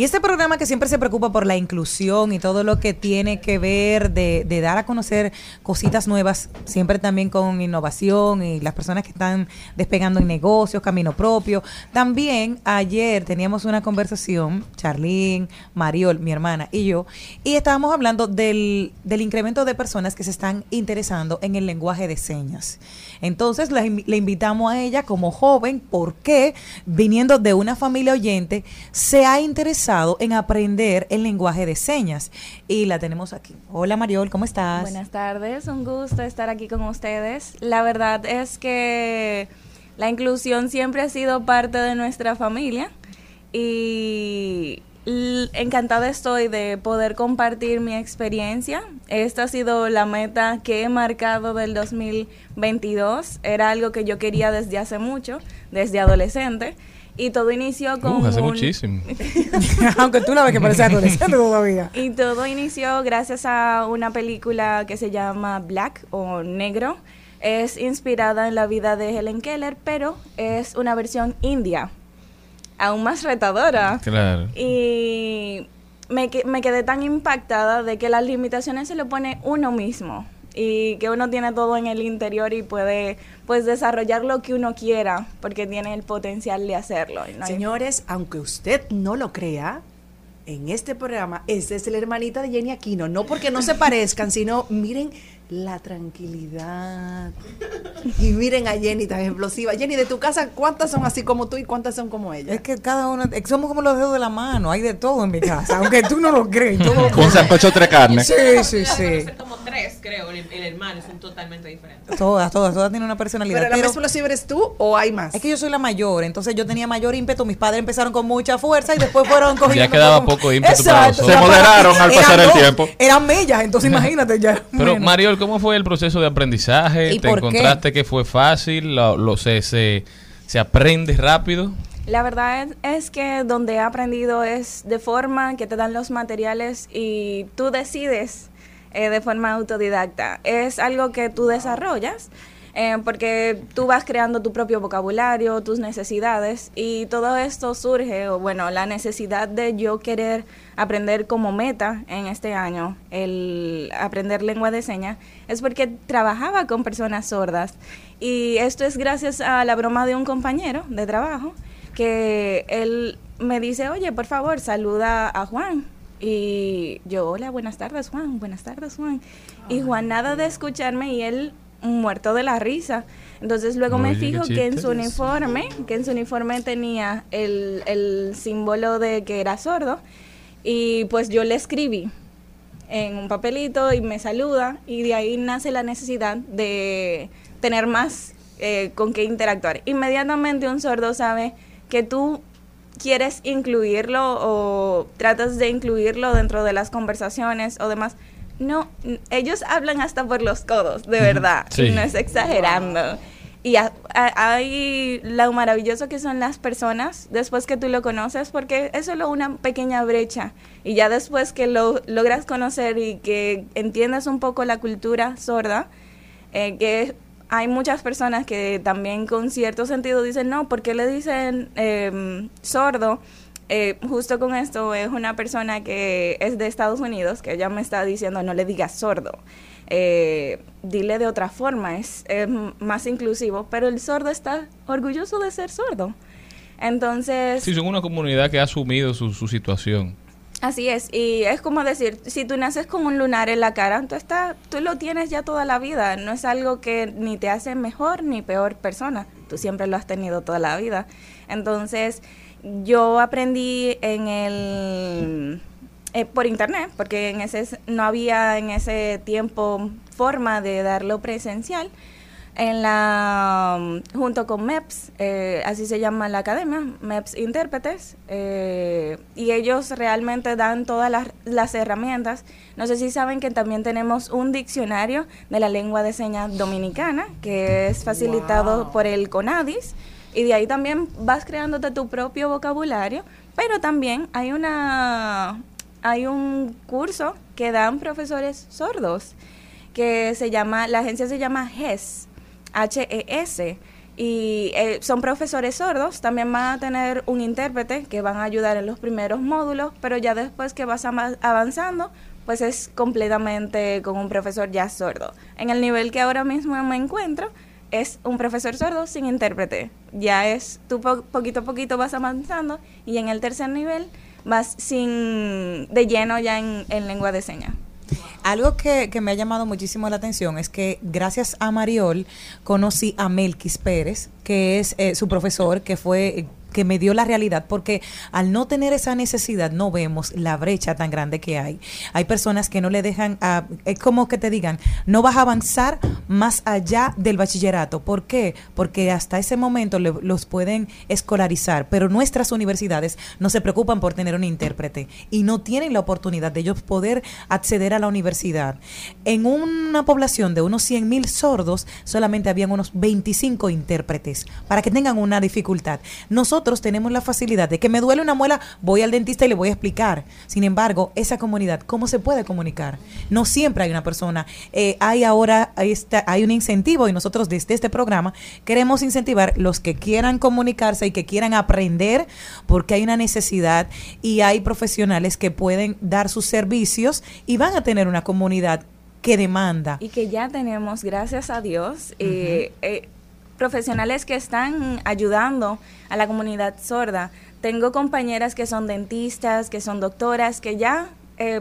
Y 0.00 0.04
este 0.04 0.18
programa 0.18 0.56
que 0.56 0.64
siempre 0.64 0.88
se 0.88 0.98
preocupa 0.98 1.30
por 1.30 1.46
la 1.46 1.58
inclusión 1.58 2.32
y 2.32 2.38
todo 2.38 2.64
lo 2.64 2.80
que 2.80 2.94
tiene 2.94 3.42
que 3.42 3.58
ver 3.58 4.12
de, 4.14 4.60
dar 4.62 4.78
a 4.78 4.86
conocer 4.86 5.30
cositas 5.62 6.08
nuevas, 6.08 6.48
siempre 6.64 6.98
también 6.98 7.28
con 7.28 7.60
innovación 7.60 8.42
y 8.42 8.60
las 8.60 8.72
personas 8.72 9.04
que 9.04 9.10
están 9.10 9.46
despegando 9.76 10.18
en 10.18 10.26
negocios, 10.26 10.82
camino 10.82 11.14
propio. 11.14 11.62
También 11.92 12.60
ayer 12.64 13.26
teníamos 13.26 13.66
una 13.66 13.82
conversación, 13.82 14.64
Charlene, 14.74 15.48
Mariol, 15.74 16.18
mi 16.18 16.32
hermana 16.32 16.70
y 16.72 16.86
yo, 16.86 17.04
y 17.44 17.56
estábamos 17.56 17.92
hablando 17.92 18.26
del, 18.26 18.94
del 19.04 19.20
incremento 19.20 19.66
de 19.66 19.74
personas 19.74 20.14
que 20.14 20.24
se 20.24 20.30
están 20.30 20.64
interesando 20.70 21.38
en 21.42 21.56
el 21.56 21.66
lenguaje 21.66 22.08
de 22.08 22.16
señas. 22.16 22.78
Entonces 23.20 23.70
invi- 23.70 24.04
le 24.06 24.16
invitamos 24.16 24.72
a 24.72 24.80
ella 24.80 25.02
como 25.02 25.30
joven, 25.30 25.82
porque 25.90 26.54
viniendo 26.86 27.38
de 27.38 27.52
una 27.52 27.76
familia 27.76 28.14
oyente, 28.14 28.64
se 28.92 29.26
ha 29.26 29.42
interesado 29.42 29.89
en 30.20 30.32
aprender 30.32 31.08
el 31.10 31.24
lenguaje 31.24 31.66
de 31.66 31.74
señas. 31.74 32.30
Y 32.68 32.84
la 32.84 33.00
tenemos 33.00 33.32
aquí. 33.32 33.56
Hola 33.72 33.96
Mariol, 33.96 34.30
¿cómo 34.30 34.44
estás? 34.44 34.82
Buenas 34.82 35.10
tardes, 35.10 35.66
un 35.66 35.84
gusto 35.84 36.22
estar 36.22 36.48
aquí 36.48 36.68
con 36.68 36.82
ustedes. 36.82 37.56
La 37.58 37.82
verdad 37.82 38.24
es 38.24 38.58
que 38.58 39.48
la 39.96 40.08
inclusión 40.08 40.70
siempre 40.70 41.02
ha 41.02 41.08
sido 41.08 41.44
parte 41.44 41.78
de 41.78 41.96
nuestra 41.96 42.36
familia 42.36 42.92
y 43.52 44.80
encantada 45.06 46.08
estoy 46.08 46.46
de 46.46 46.78
poder 46.78 47.16
compartir 47.16 47.80
mi 47.80 47.96
experiencia. 47.96 48.84
Esta 49.08 49.42
ha 49.42 49.48
sido 49.48 49.88
la 49.88 50.06
meta 50.06 50.60
que 50.62 50.84
he 50.84 50.88
marcado 50.88 51.52
del 51.52 51.74
2022. 51.74 53.40
Era 53.42 53.70
algo 53.70 53.90
que 53.90 54.04
yo 54.04 54.18
quería 54.18 54.52
desde 54.52 54.78
hace 54.78 55.00
mucho, 55.00 55.38
desde 55.72 55.98
adolescente. 55.98 56.76
Y 57.20 57.30
todo 57.30 57.50
inició 57.50 58.00
con 58.00 58.12
Uh, 58.22 58.26
hace 58.26 58.40
un- 58.40 58.46
muchísimo. 58.46 59.02
Aunque 59.98 60.20
tú 60.22 60.34
la 60.34 60.42
ves 60.44 60.52
que 60.52 60.60
parece 60.60 60.82
adolescente 60.84 61.36
todavía. 61.36 61.90
y 61.94 62.10
todo 62.10 62.46
inició 62.46 63.02
gracias 63.02 63.44
a 63.44 63.86
una 63.88 64.10
película 64.10 64.84
que 64.86 64.96
se 64.96 65.10
llama 65.10 65.58
Black 65.58 66.04
o 66.10 66.42
Negro. 66.42 66.96
Es 67.40 67.76
inspirada 67.78 68.48
en 68.48 68.54
la 68.54 68.66
vida 68.66 68.96
de 68.96 69.16
Helen 69.18 69.40
Keller, 69.40 69.76
pero 69.84 70.16
es 70.36 70.74
una 70.76 70.94
versión 70.94 71.34
india, 71.40 71.90
aún 72.78 73.02
más 73.02 73.22
retadora. 73.22 73.98
Claro. 74.02 74.48
Y 74.54 75.66
me, 76.08 76.30
me 76.46 76.60
quedé 76.60 76.82
tan 76.82 77.02
impactada 77.02 77.82
de 77.82 77.96
que 77.98 78.08
las 78.08 78.24
limitaciones 78.24 78.88
se 78.88 78.94
le 78.94 79.04
pone 79.04 79.38
uno 79.42 79.72
mismo. 79.72 80.26
Y 80.54 80.96
que 80.96 81.10
uno 81.10 81.30
tiene 81.30 81.52
todo 81.52 81.76
en 81.76 81.86
el 81.86 82.02
interior 82.02 82.52
y 82.52 82.62
puede 82.62 83.18
pues 83.46 83.64
desarrollar 83.64 84.24
lo 84.24 84.42
que 84.42 84.54
uno 84.54 84.74
quiera 84.74 85.26
porque 85.40 85.66
tiene 85.66 85.94
el 85.94 86.02
potencial 86.02 86.66
de 86.66 86.74
hacerlo. 86.74 87.22
Señores, 87.46 88.04
aunque 88.06 88.38
usted 88.38 88.82
no 88.90 89.16
lo 89.16 89.32
crea, 89.32 89.82
en 90.46 90.68
este 90.68 90.94
programa, 90.94 91.44
esta 91.46 91.76
es 91.76 91.86
la 91.86 91.98
hermanita 91.98 92.42
de 92.42 92.50
Jenny 92.50 92.72
Aquino. 92.72 93.08
No 93.08 93.24
porque 93.24 93.50
no 93.50 93.62
se 93.62 93.74
parezcan, 93.76 94.32
sino 94.32 94.66
miren 94.68 95.10
la 95.50 95.78
tranquilidad. 95.80 97.30
Y 98.18 98.30
miren 98.32 98.68
a 98.68 98.72
Jenny 98.72 99.06
tan 99.06 99.20
explosiva. 99.20 99.72
Jenny, 99.72 99.96
de 99.96 100.06
tu 100.06 100.18
casa, 100.18 100.48
¿cuántas 100.54 100.90
son 100.90 101.04
así 101.04 101.22
como 101.22 101.48
tú 101.48 101.56
y 101.56 101.64
cuántas 101.64 101.94
son 101.96 102.08
como 102.08 102.32
ella? 102.32 102.54
Es 102.54 102.60
que 102.60 102.78
cada 102.78 103.08
uno, 103.08 103.24
es 103.24 103.42
que 103.42 103.46
somos 103.48 103.68
como 103.68 103.82
los 103.82 103.96
dedos 103.96 104.12
de 104.12 104.18
la 104.20 104.28
mano, 104.28 104.70
hay 104.70 104.80
de 104.80 104.94
todo 104.94 105.24
en 105.24 105.30
mi 105.32 105.40
casa, 105.40 105.78
aunque 105.78 106.02
tú 106.04 106.18
no 106.20 106.30
lo 106.30 106.48
crees. 106.48 106.78
todo- 106.78 107.08
Un 107.20 107.30
sancocho 107.30 107.70
tres 107.72 107.88
carnes. 107.88 108.26
Sí, 108.26 108.34
sí, 108.64 108.84
sí. 108.86 109.24
Como 109.38 109.56
tres, 109.56 109.98
creo. 110.00 110.30
El, 110.30 110.38
el 110.52 110.62
hermano 110.72 111.02
son 111.02 111.18
totalmente 111.18 111.68
diferentes. 111.68 112.16
Todas, 112.16 112.50
todas, 112.50 112.72
todas 112.72 112.90
tienen 112.90 113.04
una 113.06 113.16
personalidad. 113.16 113.58
Pero 113.58 113.70
la 113.70 113.76
más 113.76 113.86
explosiva 113.86 114.26
eres 114.26 114.46
tú 114.46 114.74
o 114.78 114.96
hay 114.96 115.10
más. 115.12 115.34
Es 115.34 115.42
que 115.42 115.48
yo 115.50 115.56
soy 115.56 115.68
la 115.70 115.78
mayor, 115.78 116.22
entonces 116.24 116.54
yo 116.54 116.64
tenía 116.64 116.86
mayor 116.86 117.14
ímpetu. 117.14 117.44
Mis 117.44 117.56
padres 117.56 117.80
empezaron 117.80 118.12
con 118.12 118.24
mucha 118.26 118.56
fuerza 118.58 118.94
y 118.94 118.98
después 118.98 119.26
fueron 119.28 119.56
cogiendo. 119.56 119.84
Ya 119.84 119.90
quedaba 119.90 120.24
poco 120.24 120.52
ímpetu 120.52 120.84
para 120.84 121.08
los 121.08 121.18
otros. 121.20 121.34
Se 121.34 121.40
moderaron 121.40 121.96
al 122.00 122.12
pasar 122.12 122.40
el 122.40 122.52
tiempo. 122.52 122.88
Eran 122.98 123.26
mellas, 123.26 123.62
entonces 123.64 123.90
imagínate 123.90 124.38
ya. 124.38 124.62
Pero 124.70 124.92
Bueno. 124.92 125.00
¿Cómo 125.40 125.58
fue 125.58 125.74
el 125.74 125.82
proceso 125.82 126.20
de 126.20 126.28
aprendizaje? 126.28 127.14
¿Y 127.14 127.18
¿Te 127.18 127.28
por 127.28 127.40
qué? 127.40 127.46
encontraste 127.48 127.92
que 127.92 128.04
fue 128.04 128.24
fácil? 128.24 128.94
¿Lo, 128.94 129.16
lo- 129.16 129.36
se, 129.36 129.60
se, 129.62 130.04
se 130.46 130.58
aprende 130.60 131.16
rápido? 131.16 131.72
La 132.06 132.22
verdad 132.22 132.62
es, 132.62 132.76
es 133.04 133.10
que 133.10 133.42
donde 133.44 133.74
he 133.74 133.78
aprendido 133.80 134.44
es 134.44 134.84
de 134.86 134.98
forma 135.00 135.56
que 135.56 135.66
te 135.66 135.74
dan 135.76 135.92
los 135.92 136.10
materiales 136.12 136.88
y 136.92 137.46
tú 137.56 137.70
decides 137.72 138.48
eh, 138.92 139.10
de 139.10 139.20
forma 139.20 139.52
autodidacta. 139.52 140.40
Es 140.44 140.78
algo 140.78 141.12
que 141.12 141.28
tú 141.28 141.46
desarrollas 141.46 142.30
eh, 142.82 142.96
porque 143.04 143.62
tú 143.74 143.86
vas 143.86 144.06
creando 144.06 144.40
tu 144.40 144.54
propio 144.54 144.80
vocabulario, 144.80 145.60
tus 145.60 145.78
necesidades 145.78 146.72
y 146.74 147.04
todo 147.06 147.36
esto 147.36 147.74
surge, 147.74 148.30
o 148.30 148.38
bueno, 148.38 148.70
la 148.70 148.86
necesidad 148.86 149.48
de 149.48 149.76
yo 149.76 149.98
querer 149.98 150.46
aprender 150.76 151.26
como 151.26 151.52
meta 151.52 152.04
en 152.08 152.26
este 152.26 152.54
año, 152.54 152.96
el 153.10 153.90
aprender 154.00 154.40
lengua 154.40 154.70
de 154.70 154.80
señas, 154.80 155.18
es 155.46 155.60
porque 155.60 155.88
trabajaba 156.06 156.66
con 156.66 156.82
personas 156.82 157.26
sordas 157.26 157.74
y 158.18 158.56
esto 158.56 158.86
es 158.86 158.96
gracias 158.96 159.42
a 159.42 159.62
la 159.66 159.76
broma 159.76 160.06
de 160.06 160.16
un 160.16 160.24
compañero 160.24 160.82
de 160.88 161.06
trabajo 161.06 161.52
que 161.94 162.64
él 162.68 163.18
me 163.38 163.60
dice, 163.60 163.90
oye, 163.90 164.10
por 164.10 164.24
favor, 164.24 164.58
saluda 164.58 165.28
a 165.28 165.44
Juan. 165.44 165.84
Y 166.18 167.02
yo, 167.04 167.28
hola, 167.28 167.50
buenas 167.50 167.76
tardes, 167.76 168.08
Juan, 168.08 168.38
buenas 168.38 168.62
tardes, 168.62 168.96
Juan. 168.96 169.20
Y 169.68 169.82
Juan, 169.82 170.08
nada 170.08 170.34
de 170.36 170.46
escucharme 170.46 171.12
y 171.12 171.22
él 171.22 171.52
muerto 171.82 172.34
de 172.34 172.42
la 172.42 172.58
risa. 172.58 173.04
Entonces 173.40 173.76
luego 173.76 173.98
me 173.98 174.10
Oye, 174.10 174.18
fijo 174.18 174.42
que 174.44 174.66
en 174.66 174.80
su 174.80 174.90
uniforme, 174.90 175.68
que 175.86 175.94
en 175.94 176.04
su 176.04 176.10
uniforme 176.10 176.60
tenía 176.62 177.24
el, 177.30 177.82
el 177.86 178.32
símbolo 178.34 178.98
de 178.98 179.24
que 179.24 179.40
era 179.40 179.56
sordo. 179.56 179.98
Y 180.62 181.06
pues 181.06 181.28
yo 181.30 181.42
le 181.44 181.54
escribí 181.54 182.10
en 182.90 183.16
un 183.16 183.28
papelito 183.28 183.92
y 183.92 184.00
me 184.00 184.18
saluda 184.18 184.78
y 184.86 185.02
de 185.02 185.14
ahí 185.14 185.36
nace 185.36 185.70
la 185.70 185.82
necesidad 185.82 186.36
de 186.36 187.30
tener 187.60 187.86
más 187.86 188.34
eh, 188.58 188.92
con 188.94 189.12
qué 189.12 189.24
interactuar. 189.24 189.80
Inmediatamente 189.86 190.68
un 190.68 190.80
sordo 190.80 191.14
sabe 191.14 191.54
que 191.88 192.02
tú 192.02 192.42
quieres 192.98 193.40
incluirlo 193.42 194.38
o 194.40 195.06
tratas 195.16 195.56
de 195.56 195.68
incluirlo 195.68 196.34
dentro 196.34 196.64
de 196.64 196.72
las 196.72 196.90
conversaciones 196.90 197.78
o 197.80 197.88
demás. 197.88 198.16
No, 198.60 198.88
n- 199.02 199.18
ellos 199.30 199.64
hablan 199.66 200.00
hasta 200.00 200.24
por 200.24 200.42
los 200.42 200.64
codos, 200.64 201.02
de 201.08 201.20
verdad, 201.20 201.66
Sí. 201.70 201.86
y 201.86 201.90
no 201.90 202.02
es 202.02 202.14
exagerando. 202.14 203.18
Y 203.62 203.76
a- 203.76 203.92
a- 204.14 204.54
hay 204.54 205.20
lo 205.24 205.52
maravilloso 205.52 206.08
que 206.08 206.18
son 206.18 206.38
las 206.40 206.58
personas 206.58 207.28
después 207.30 207.66
que 207.66 207.76
tú 207.76 207.88
lo 207.88 208.00
conoces, 208.02 208.50
porque 208.50 208.90
es 208.94 209.06
solo 209.06 209.28
una 209.28 209.56
pequeña 209.56 210.02
brecha. 210.04 210.52
Y 210.84 210.94
ya 210.94 211.08
después 211.08 211.52
que 211.52 211.66
lo 211.66 212.00
logras 212.06 212.46
conocer 212.46 212.96
y 212.98 213.16
que 213.16 213.64
entiendas 213.74 214.26
un 214.26 214.40
poco 214.40 214.64
la 214.64 214.78
cultura 214.78 215.36
sorda, 215.36 215.88
eh, 216.52 216.76
que 216.78 217.14
hay 217.50 217.66
muchas 217.68 218.02
personas 218.02 218.46
que 218.46 218.80
también 218.82 219.26
con 219.26 219.50
cierto 219.50 219.84
sentido 219.84 220.22
dicen, 220.22 220.48
no, 220.48 220.68
¿por 220.68 220.82
qué 220.82 220.94
le 220.94 221.06
dicen 221.06 221.68
em, 221.76 222.48
sordo? 222.62 223.20
Eh, 223.72 223.98
justo 224.08 224.40
con 224.40 224.56
esto 224.56 224.96
es 224.96 225.06
una 225.10 225.36
persona 225.36 225.84
que 225.84 226.36
es 226.40 226.58
de 226.58 226.66
Estados 226.66 226.98
Unidos, 226.98 227.40
que 227.40 227.52
ella 227.52 227.68
me 227.68 227.80
está 227.80 228.04
diciendo, 228.04 228.42
no 228.42 228.52
le 228.52 228.64
digas 228.64 228.90
sordo. 228.90 229.38
Eh, 229.86 230.58
dile 230.82 231.20
de 231.20 231.28
otra 231.28 231.48
forma, 231.48 231.96
es, 231.96 232.24
es 232.26 232.48
más 232.80 233.06
inclusivo, 233.06 233.68
pero 233.70 233.86
el 233.86 234.00
sordo 234.00 234.28
está 234.28 234.66
orgulloso 234.88 235.38
de 235.38 235.52
ser 235.52 235.70
sordo. 235.70 236.14
Entonces, 236.80 237.62
Sí, 237.62 237.72
son 237.72 237.86
una 237.86 238.02
comunidad 238.02 238.50
que 238.50 238.58
ha 238.58 238.64
asumido 238.64 239.14
su, 239.14 239.32
su 239.32 239.46
situación. 239.46 240.16
Así 240.60 240.88
es, 240.88 241.08
y 241.12 241.44
es 241.44 241.60
como 241.60 241.84
decir, 241.84 242.18
si 242.26 242.44
tú 242.44 242.56
naces 242.56 242.88
con 242.88 243.06
un 243.06 243.18
lunar 243.18 243.48
en 243.48 243.60
la 243.60 243.72
cara, 243.72 244.04
tú, 244.08 244.16
está, 244.16 244.56
tú 244.68 244.80
lo 244.80 244.98
tienes 244.98 245.30
ya 245.30 245.42
toda 245.42 245.64
la 245.64 245.78
vida, 245.78 246.16
no 246.16 246.32
es 246.32 246.44
algo 246.44 246.80
que 246.80 247.06
ni 247.16 247.38
te 247.38 247.48
hace 247.48 247.76
mejor 247.76 248.24
ni 248.24 248.42
peor 248.42 248.74
persona, 248.74 249.28
tú 249.48 249.58
siempre 249.58 249.86
lo 249.86 249.96
has 249.96 250.08
tenido 250.08 250.40
toda 250.40 250.58
la 250.58 250.76
vida. 250.76 251.06
Entonces, 251.48 252.20
yo 252.84 253.20
aprendí 253.20 253.96
en 254.00 254.28
el 254.28 255.60
eh, 256.12 256.24
por 256.24 256.46
internet, 256.46 256.90
porque 256.96 257.30
en 257.30 257.40
ese 257.40 257.78
no 257.86 258.02
había 258.02 258.58
en 258.58 258.70
ese 258.70 259.20
tiempo 259.24 259.90
forma 260.16 260.60
de 260.60 260.82
darlo 260.82 261.20
presencial 261.20 261.90
en 262.56 262.82
la 262.82 264.00
junto 264.12 264.46
con 264.46 264.66
MEPS, 264.66 265.12
eh, 265.18 265.62
así 265.64 265.86
se 265.86 266.00
llama 266.00 266.28
la 266.28 266.38
academia, 266.38 266.82
MEPS 267.00 267.36
Intérpretes, 267.36 268.16
eh, 268.28 269.18
y 269.34 269.52
ellos 269.52 269.90
realmente 269.90 270.56
dan 270.56 270.84
todas 270.84 271.10
las, 271.10 271.28
las 271.44 271.74
herramientas. 271.74 272.44
No 272.76 272.86
sé 272.86 272.96
si 272.96 273.10
saben 273.10 273.40
que 273.40 273.50
también 273.50 273.82
tenemos 273.82 274.30
un 274.30 274.52
diccionario 274.52 275.26
de 275.48 275.60
la 275.60 275.68
lengua 275.68 276.02
de 276.02 276.12
señas 276.12 276.56
dominicana, 276.58 277.28
que 277.40 277.88
es 277.88 278.04
facilitado 278.04 278.90
por 278.90 279.06
el 279.06 279.30
CONADIS, 279.30 279.94
y 280.34 280.44
de 280.44 280.54
ahí 280.54 280.66
también 280.66 281.08
vas 281.18 281.44
creándote 281.44 281.90
tu 281.90 282.08
propio 282.08 282.48
vocabulario, 282.48 283.24
pero 283.56 283.80
también 283.80 284.28
hay 284.32 284.52
una 284.52 285.62
hay 286.02 286.26
un 286.26 286.76
curso 286.86 287.34
que 287.56 287.72
dan 287.72 287.98
profesores 287.98 288.66
sordos 288.70 289.34
que 289.92 290.34
se 290.34 290.50
llama 290.50 290.88
la 290.88 291.00
agencia 291.00 291.26
se 291.26 291.38
llama 291.38 291.70
HES 291.70 292.28
H-E-S. 292.72 293.78
Y 294.16 294.72
eh, 294.74 294.98
son 295.00 295.20
profesores 295.20 295.76
sordos, 295.76 296.20
también 296.20 296.52
van 296.52 296.74
a 296.74 296.80
tener 296.80 297.22
un 297.26 297.40
intérprete 297.40 298.04
que 298.04 298.20
van 298.20 298.36
a 298.36 298.42
ayudar 298.42 298.76
en 298.76 298.84
los 298.84 298.98
primeros 298.98 299.40
módulos, 299.40 299.92
pero 300.00 300.18
ya 300.18 300.34
después 300.34 300.74
que 300.74 300.84
vas 300.84 301.06
avanzando, 301.06 302.10
pues 302.44 302.60
es 302.60 302.90
completamente 302.94 304.02
con 304.02 304.18
un 304.18 304.28
profesor 304.28 304.70
ya 304.70 304.88
sordo. 304.90 305.32
En 305.56 305.70
el 305.70 305.80
nivel 305.80 306.10
que 306.10 306.20
ahora 306.20 306.44
mismo 306.44 306.82
me 306.82 306.96
encuentro, 306.96 307.50
es 307.90 308.18
un 308.24 308.38
profesor 308.38 308.76
sordo 308.76 309.06
sin 309.06 309.26
intérprete. 309.26 309.90
Ya 310.12 310.46
es, 310.48 310.80
tú 310.88 311.00
po- 311.00 311.22
poquito 311.22 311.60
a 311.60 311.62
poquito 311.62 311.96
vas 311.96 312.14
avanzando 312.14 312.78
y 313.06 313.18
en 313.18 313.28
el 313.28 313.40
tercer 313.40 313.68
nivel 313.68 314.06
vas 314.44 314.74
sin, 314.78 315.86
de 315.90 316.06
lleno 316.06 316.38
ya 316.38 316.58
en, 316.58 316.84
en 316.88 317.06
lengua 317.06 317.32
de 317.32 317.42
señas. 317.42 317.74
Algo 318.42 318.76
que, 318.76 319.10
que 319.10 319.20
me 319.20 319.30
ha 319.30 319.34
llamado 319.34 319.66
muchísimo 319.66 320.08
la 320.08 320.16
atención 320.16 320.58
es 320.58 320.68
que 320.68 320.98
gracias 321.02 321.56
a 321.60 321.70
Mariol 321.70 322.26
conocí 322.64 323.14
a 323.18 323.28
Melquis 323.28 323.76
Pérez, 323.78 324.30
que 324.42 324.80
es 324.80 324.94
eh, 324.98 325.14
su 325.14 325.28
profesor, 325.28 325.82
que 325.82 325.96
fue 325.96 326.46
que 326.72 326.84
me 326.84 326.98
dio 326.98 327.14
la 327.14 327.24
realidad, 327.24 327.66
porque 327.68 328.02
al 328.32 328.52
no 328.52 328.66
tener 328.66 328.92
esa 328.92 329.14
necesidad 329.14 329.70
no 329.72 329.90
vemos 329.90 330.32
la 330.36 330.56
brecha 330.56 330.94
tan 330.94 331.10
grande 331.10 331.40
que 331.40 331.58
hay. 331.58 331.80
Hay 332.12 332.24
personas 332.24 332.68
que 332.68 332.80
no 332.80 332.90
le 332.90 333.02
dejan, 333.02 333.38
a- 333.40 333.64
es 333.84 333.98
como 333.98 334.28
que 334.28 334.38
te 334.38 334.50
digan, 334.50 334.78
no 335.06 335.22
vas 335.22 335.36
a 335.36 335.42
avanzar 335.42 335.98
más 336.28 336.62
allá 336.64 337.14
del 337.16 337.36
bachillerato. 337.36 338.00
¿Por 338.00 338.24
qué? 338.24 338.54
Porque 338.74 339.10
hasta 339.10 339.38
ese 339.38 339.56
momento 339.56 339.98
le- 339.98 340.14
los 340.22 340.46
pueden 340.46 340.88
escolarizar, 341.08 341.88
pero 341.88 342.08
nuestras 342.08 342.52
universidades 342.52 343.18
no 343.38 343.50
se 343.50 343.60
preocupan 343.60 344.00
por 344.00 344.14
tener 344.14 344.34
un 344.34 344.44
intérprete 344.44 345.08
y 345.30 345.42
no 345.42 345.60
tienen 345.60 345.92
la 345.92 346.00
oportunidad 346.00 346.52
de 346.52 346.60
ellos 346.60 346.82
poder 346.82 347.22
acceder 347.48 347.94
a 347.94 347.98
la 347.98 348.08
universidad. 348.08 348.76
En 349.24 349.46
una 349.46 350.04
población 350.04 350.54
de 350.54 350.62
unos 350.62 350.82
100 350.82 351.08
mil 351.08 351.26
sordos, 351.28 351.86
solamente 352.04 352.48
habían 352.48 352.70
unos 352.72 352.90
25 352.94 353.70
intérpretes 353.70 354.46
para 354.68 354.82
que 354.82 354.90
tengan 354.90 355.18
una 355.18 355.40
dificultad. 355.40 356.00
Nosotros 356.28 356.59
tenemos 356.62 357.10
la 357.10 357.20
facilidad 357.20 357.68
de 357.68 357.78
que 357.78 357.88
me 357.88 358.00
duele 358.00 358.22
una 358.22 358.34
muela, 358.34 358.60
voy 358.82 359.02
al 359.02 359.10
dentista 359.10 359.44
y 359.44 359.48
le 359.48 359.54
voy 359.54 359.68
a 359.68 359.72
explicar. 359.72 360.24
Sin 360.46 360.64
embargo, 360.64 361.12
esa 361.14 361.38
comunidad, 361.38 361.80
¿cómo 361.80 362.06
se 362.06 362.18
puede 362.18 362.44
comunicar? 362.44 362.98
No 363.30 363.44
siempre 363.44 363.84
hay 363.84 363.90
una 363.90 364.04
persona. 364.04 364.46
Eh, 364.72 364.96
hay 365.00 365.24
ahora, 365.24 365.72
ahí 365.76 365.90
está, 365.90 366.22
hay 366.26 366.44
un 366.44 366.50
incentivo 366.50 367.08
y 367.08 367.12
nosotros 367.12 367.48
desde 367.48 367.74
este 367.74 367.90
programa 367.90 368.32
queremos 368.64 369.02
incentivar 369.02 369.54
los 369.56 369.80
que 369.80 369.94
quieran 369.94 370.38
comunicarse 370.38 371.06
y 371.06 371.10
que 371.10 371.24
quieran 371.24 371.54
aprender 371.54 372.26
porque 372.66 372.94
hay 372.94 373.02
una 373.02 373.16
necesidad 373.16 373.88
y 374.22 374.42
hay 374.42 374.60
profesionales 374.60 375.36
que 375.36 375.50
pueden 375.50 375.96
dar 376.00 376.28
sus 376.28 376.46
servicios 376.46 377.24
y 377.46 377.56
van 377.56 377.74
a 377.74 377.82
tener 377.82 378.06
una 378.06 378.22
comunidad 378.22 378.84
que 379.22 379.36
demanda. 379.36 379.98
Y 380.00 380.08
que 380.08 380.28
ya 380.28 380.48
tenemos, 380.48 381.04
gracias 381.04 381.50
a 381.50 381.60
Dios, 381.60 382.14
eh, 382.18 382.72
eh, 382.82 383.08
profesionales 383.60 384.24
que 384.24 384.36
están 384.36 385.02
ayudando 385.04 385.78
a 386.08 386.16
la 386.16 386.26
comunidad 386.26 386.76
sorda. 386.82 387.30
Tengo 387.60 387.92
compañeras 387.92 388.54
que 388.54 388.64
son 388.64 388.86
dentistas, 388.86 389.68
que 389.68 389.82
son 389.82 390.00
doctoras, 390.00 390.62
que 390.62 390.78
ya 390.78 391.10
eh, 391.36 391.60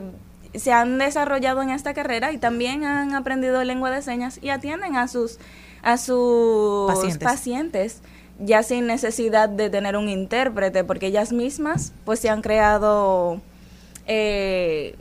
se 0.55 0.71
han 0.71 0.97
desarrollado 0.97 1.61
en 1.61 1.71
esta 1.71 1.93
carrera 1.93 2.31
y 2.31 2.37
también 2.37 2.85
han 2.85 3.15
aprendido 3.15 3.61
lengua 3.65 3.91
de 3.91 4.01
señas 4.01 4.39
y 4.41 4.47
atienden 4.49 4.95
a 4.95 5.09
sus 5.09 5.39
a 5.81 5.97
sus 5.97 6.87
Pacientes. 6.87 7.23
pacientes 7.23 8.01
ya 8.39 8.63
sin 8.63 8.87
necesidad 8.87 9.49
de 9.49 9.69
tener 9.69 9.97
un 9.97 10.07
intérprete 10.07 10.85
porque 10.85 11.07
ellas 11.07 11.33
mismas 11.33 11.91
pues 12.05 12.21
se 12.21 12.29
han 12.29 12.41
creado 12.41 13.41
eh, 14.07 14.95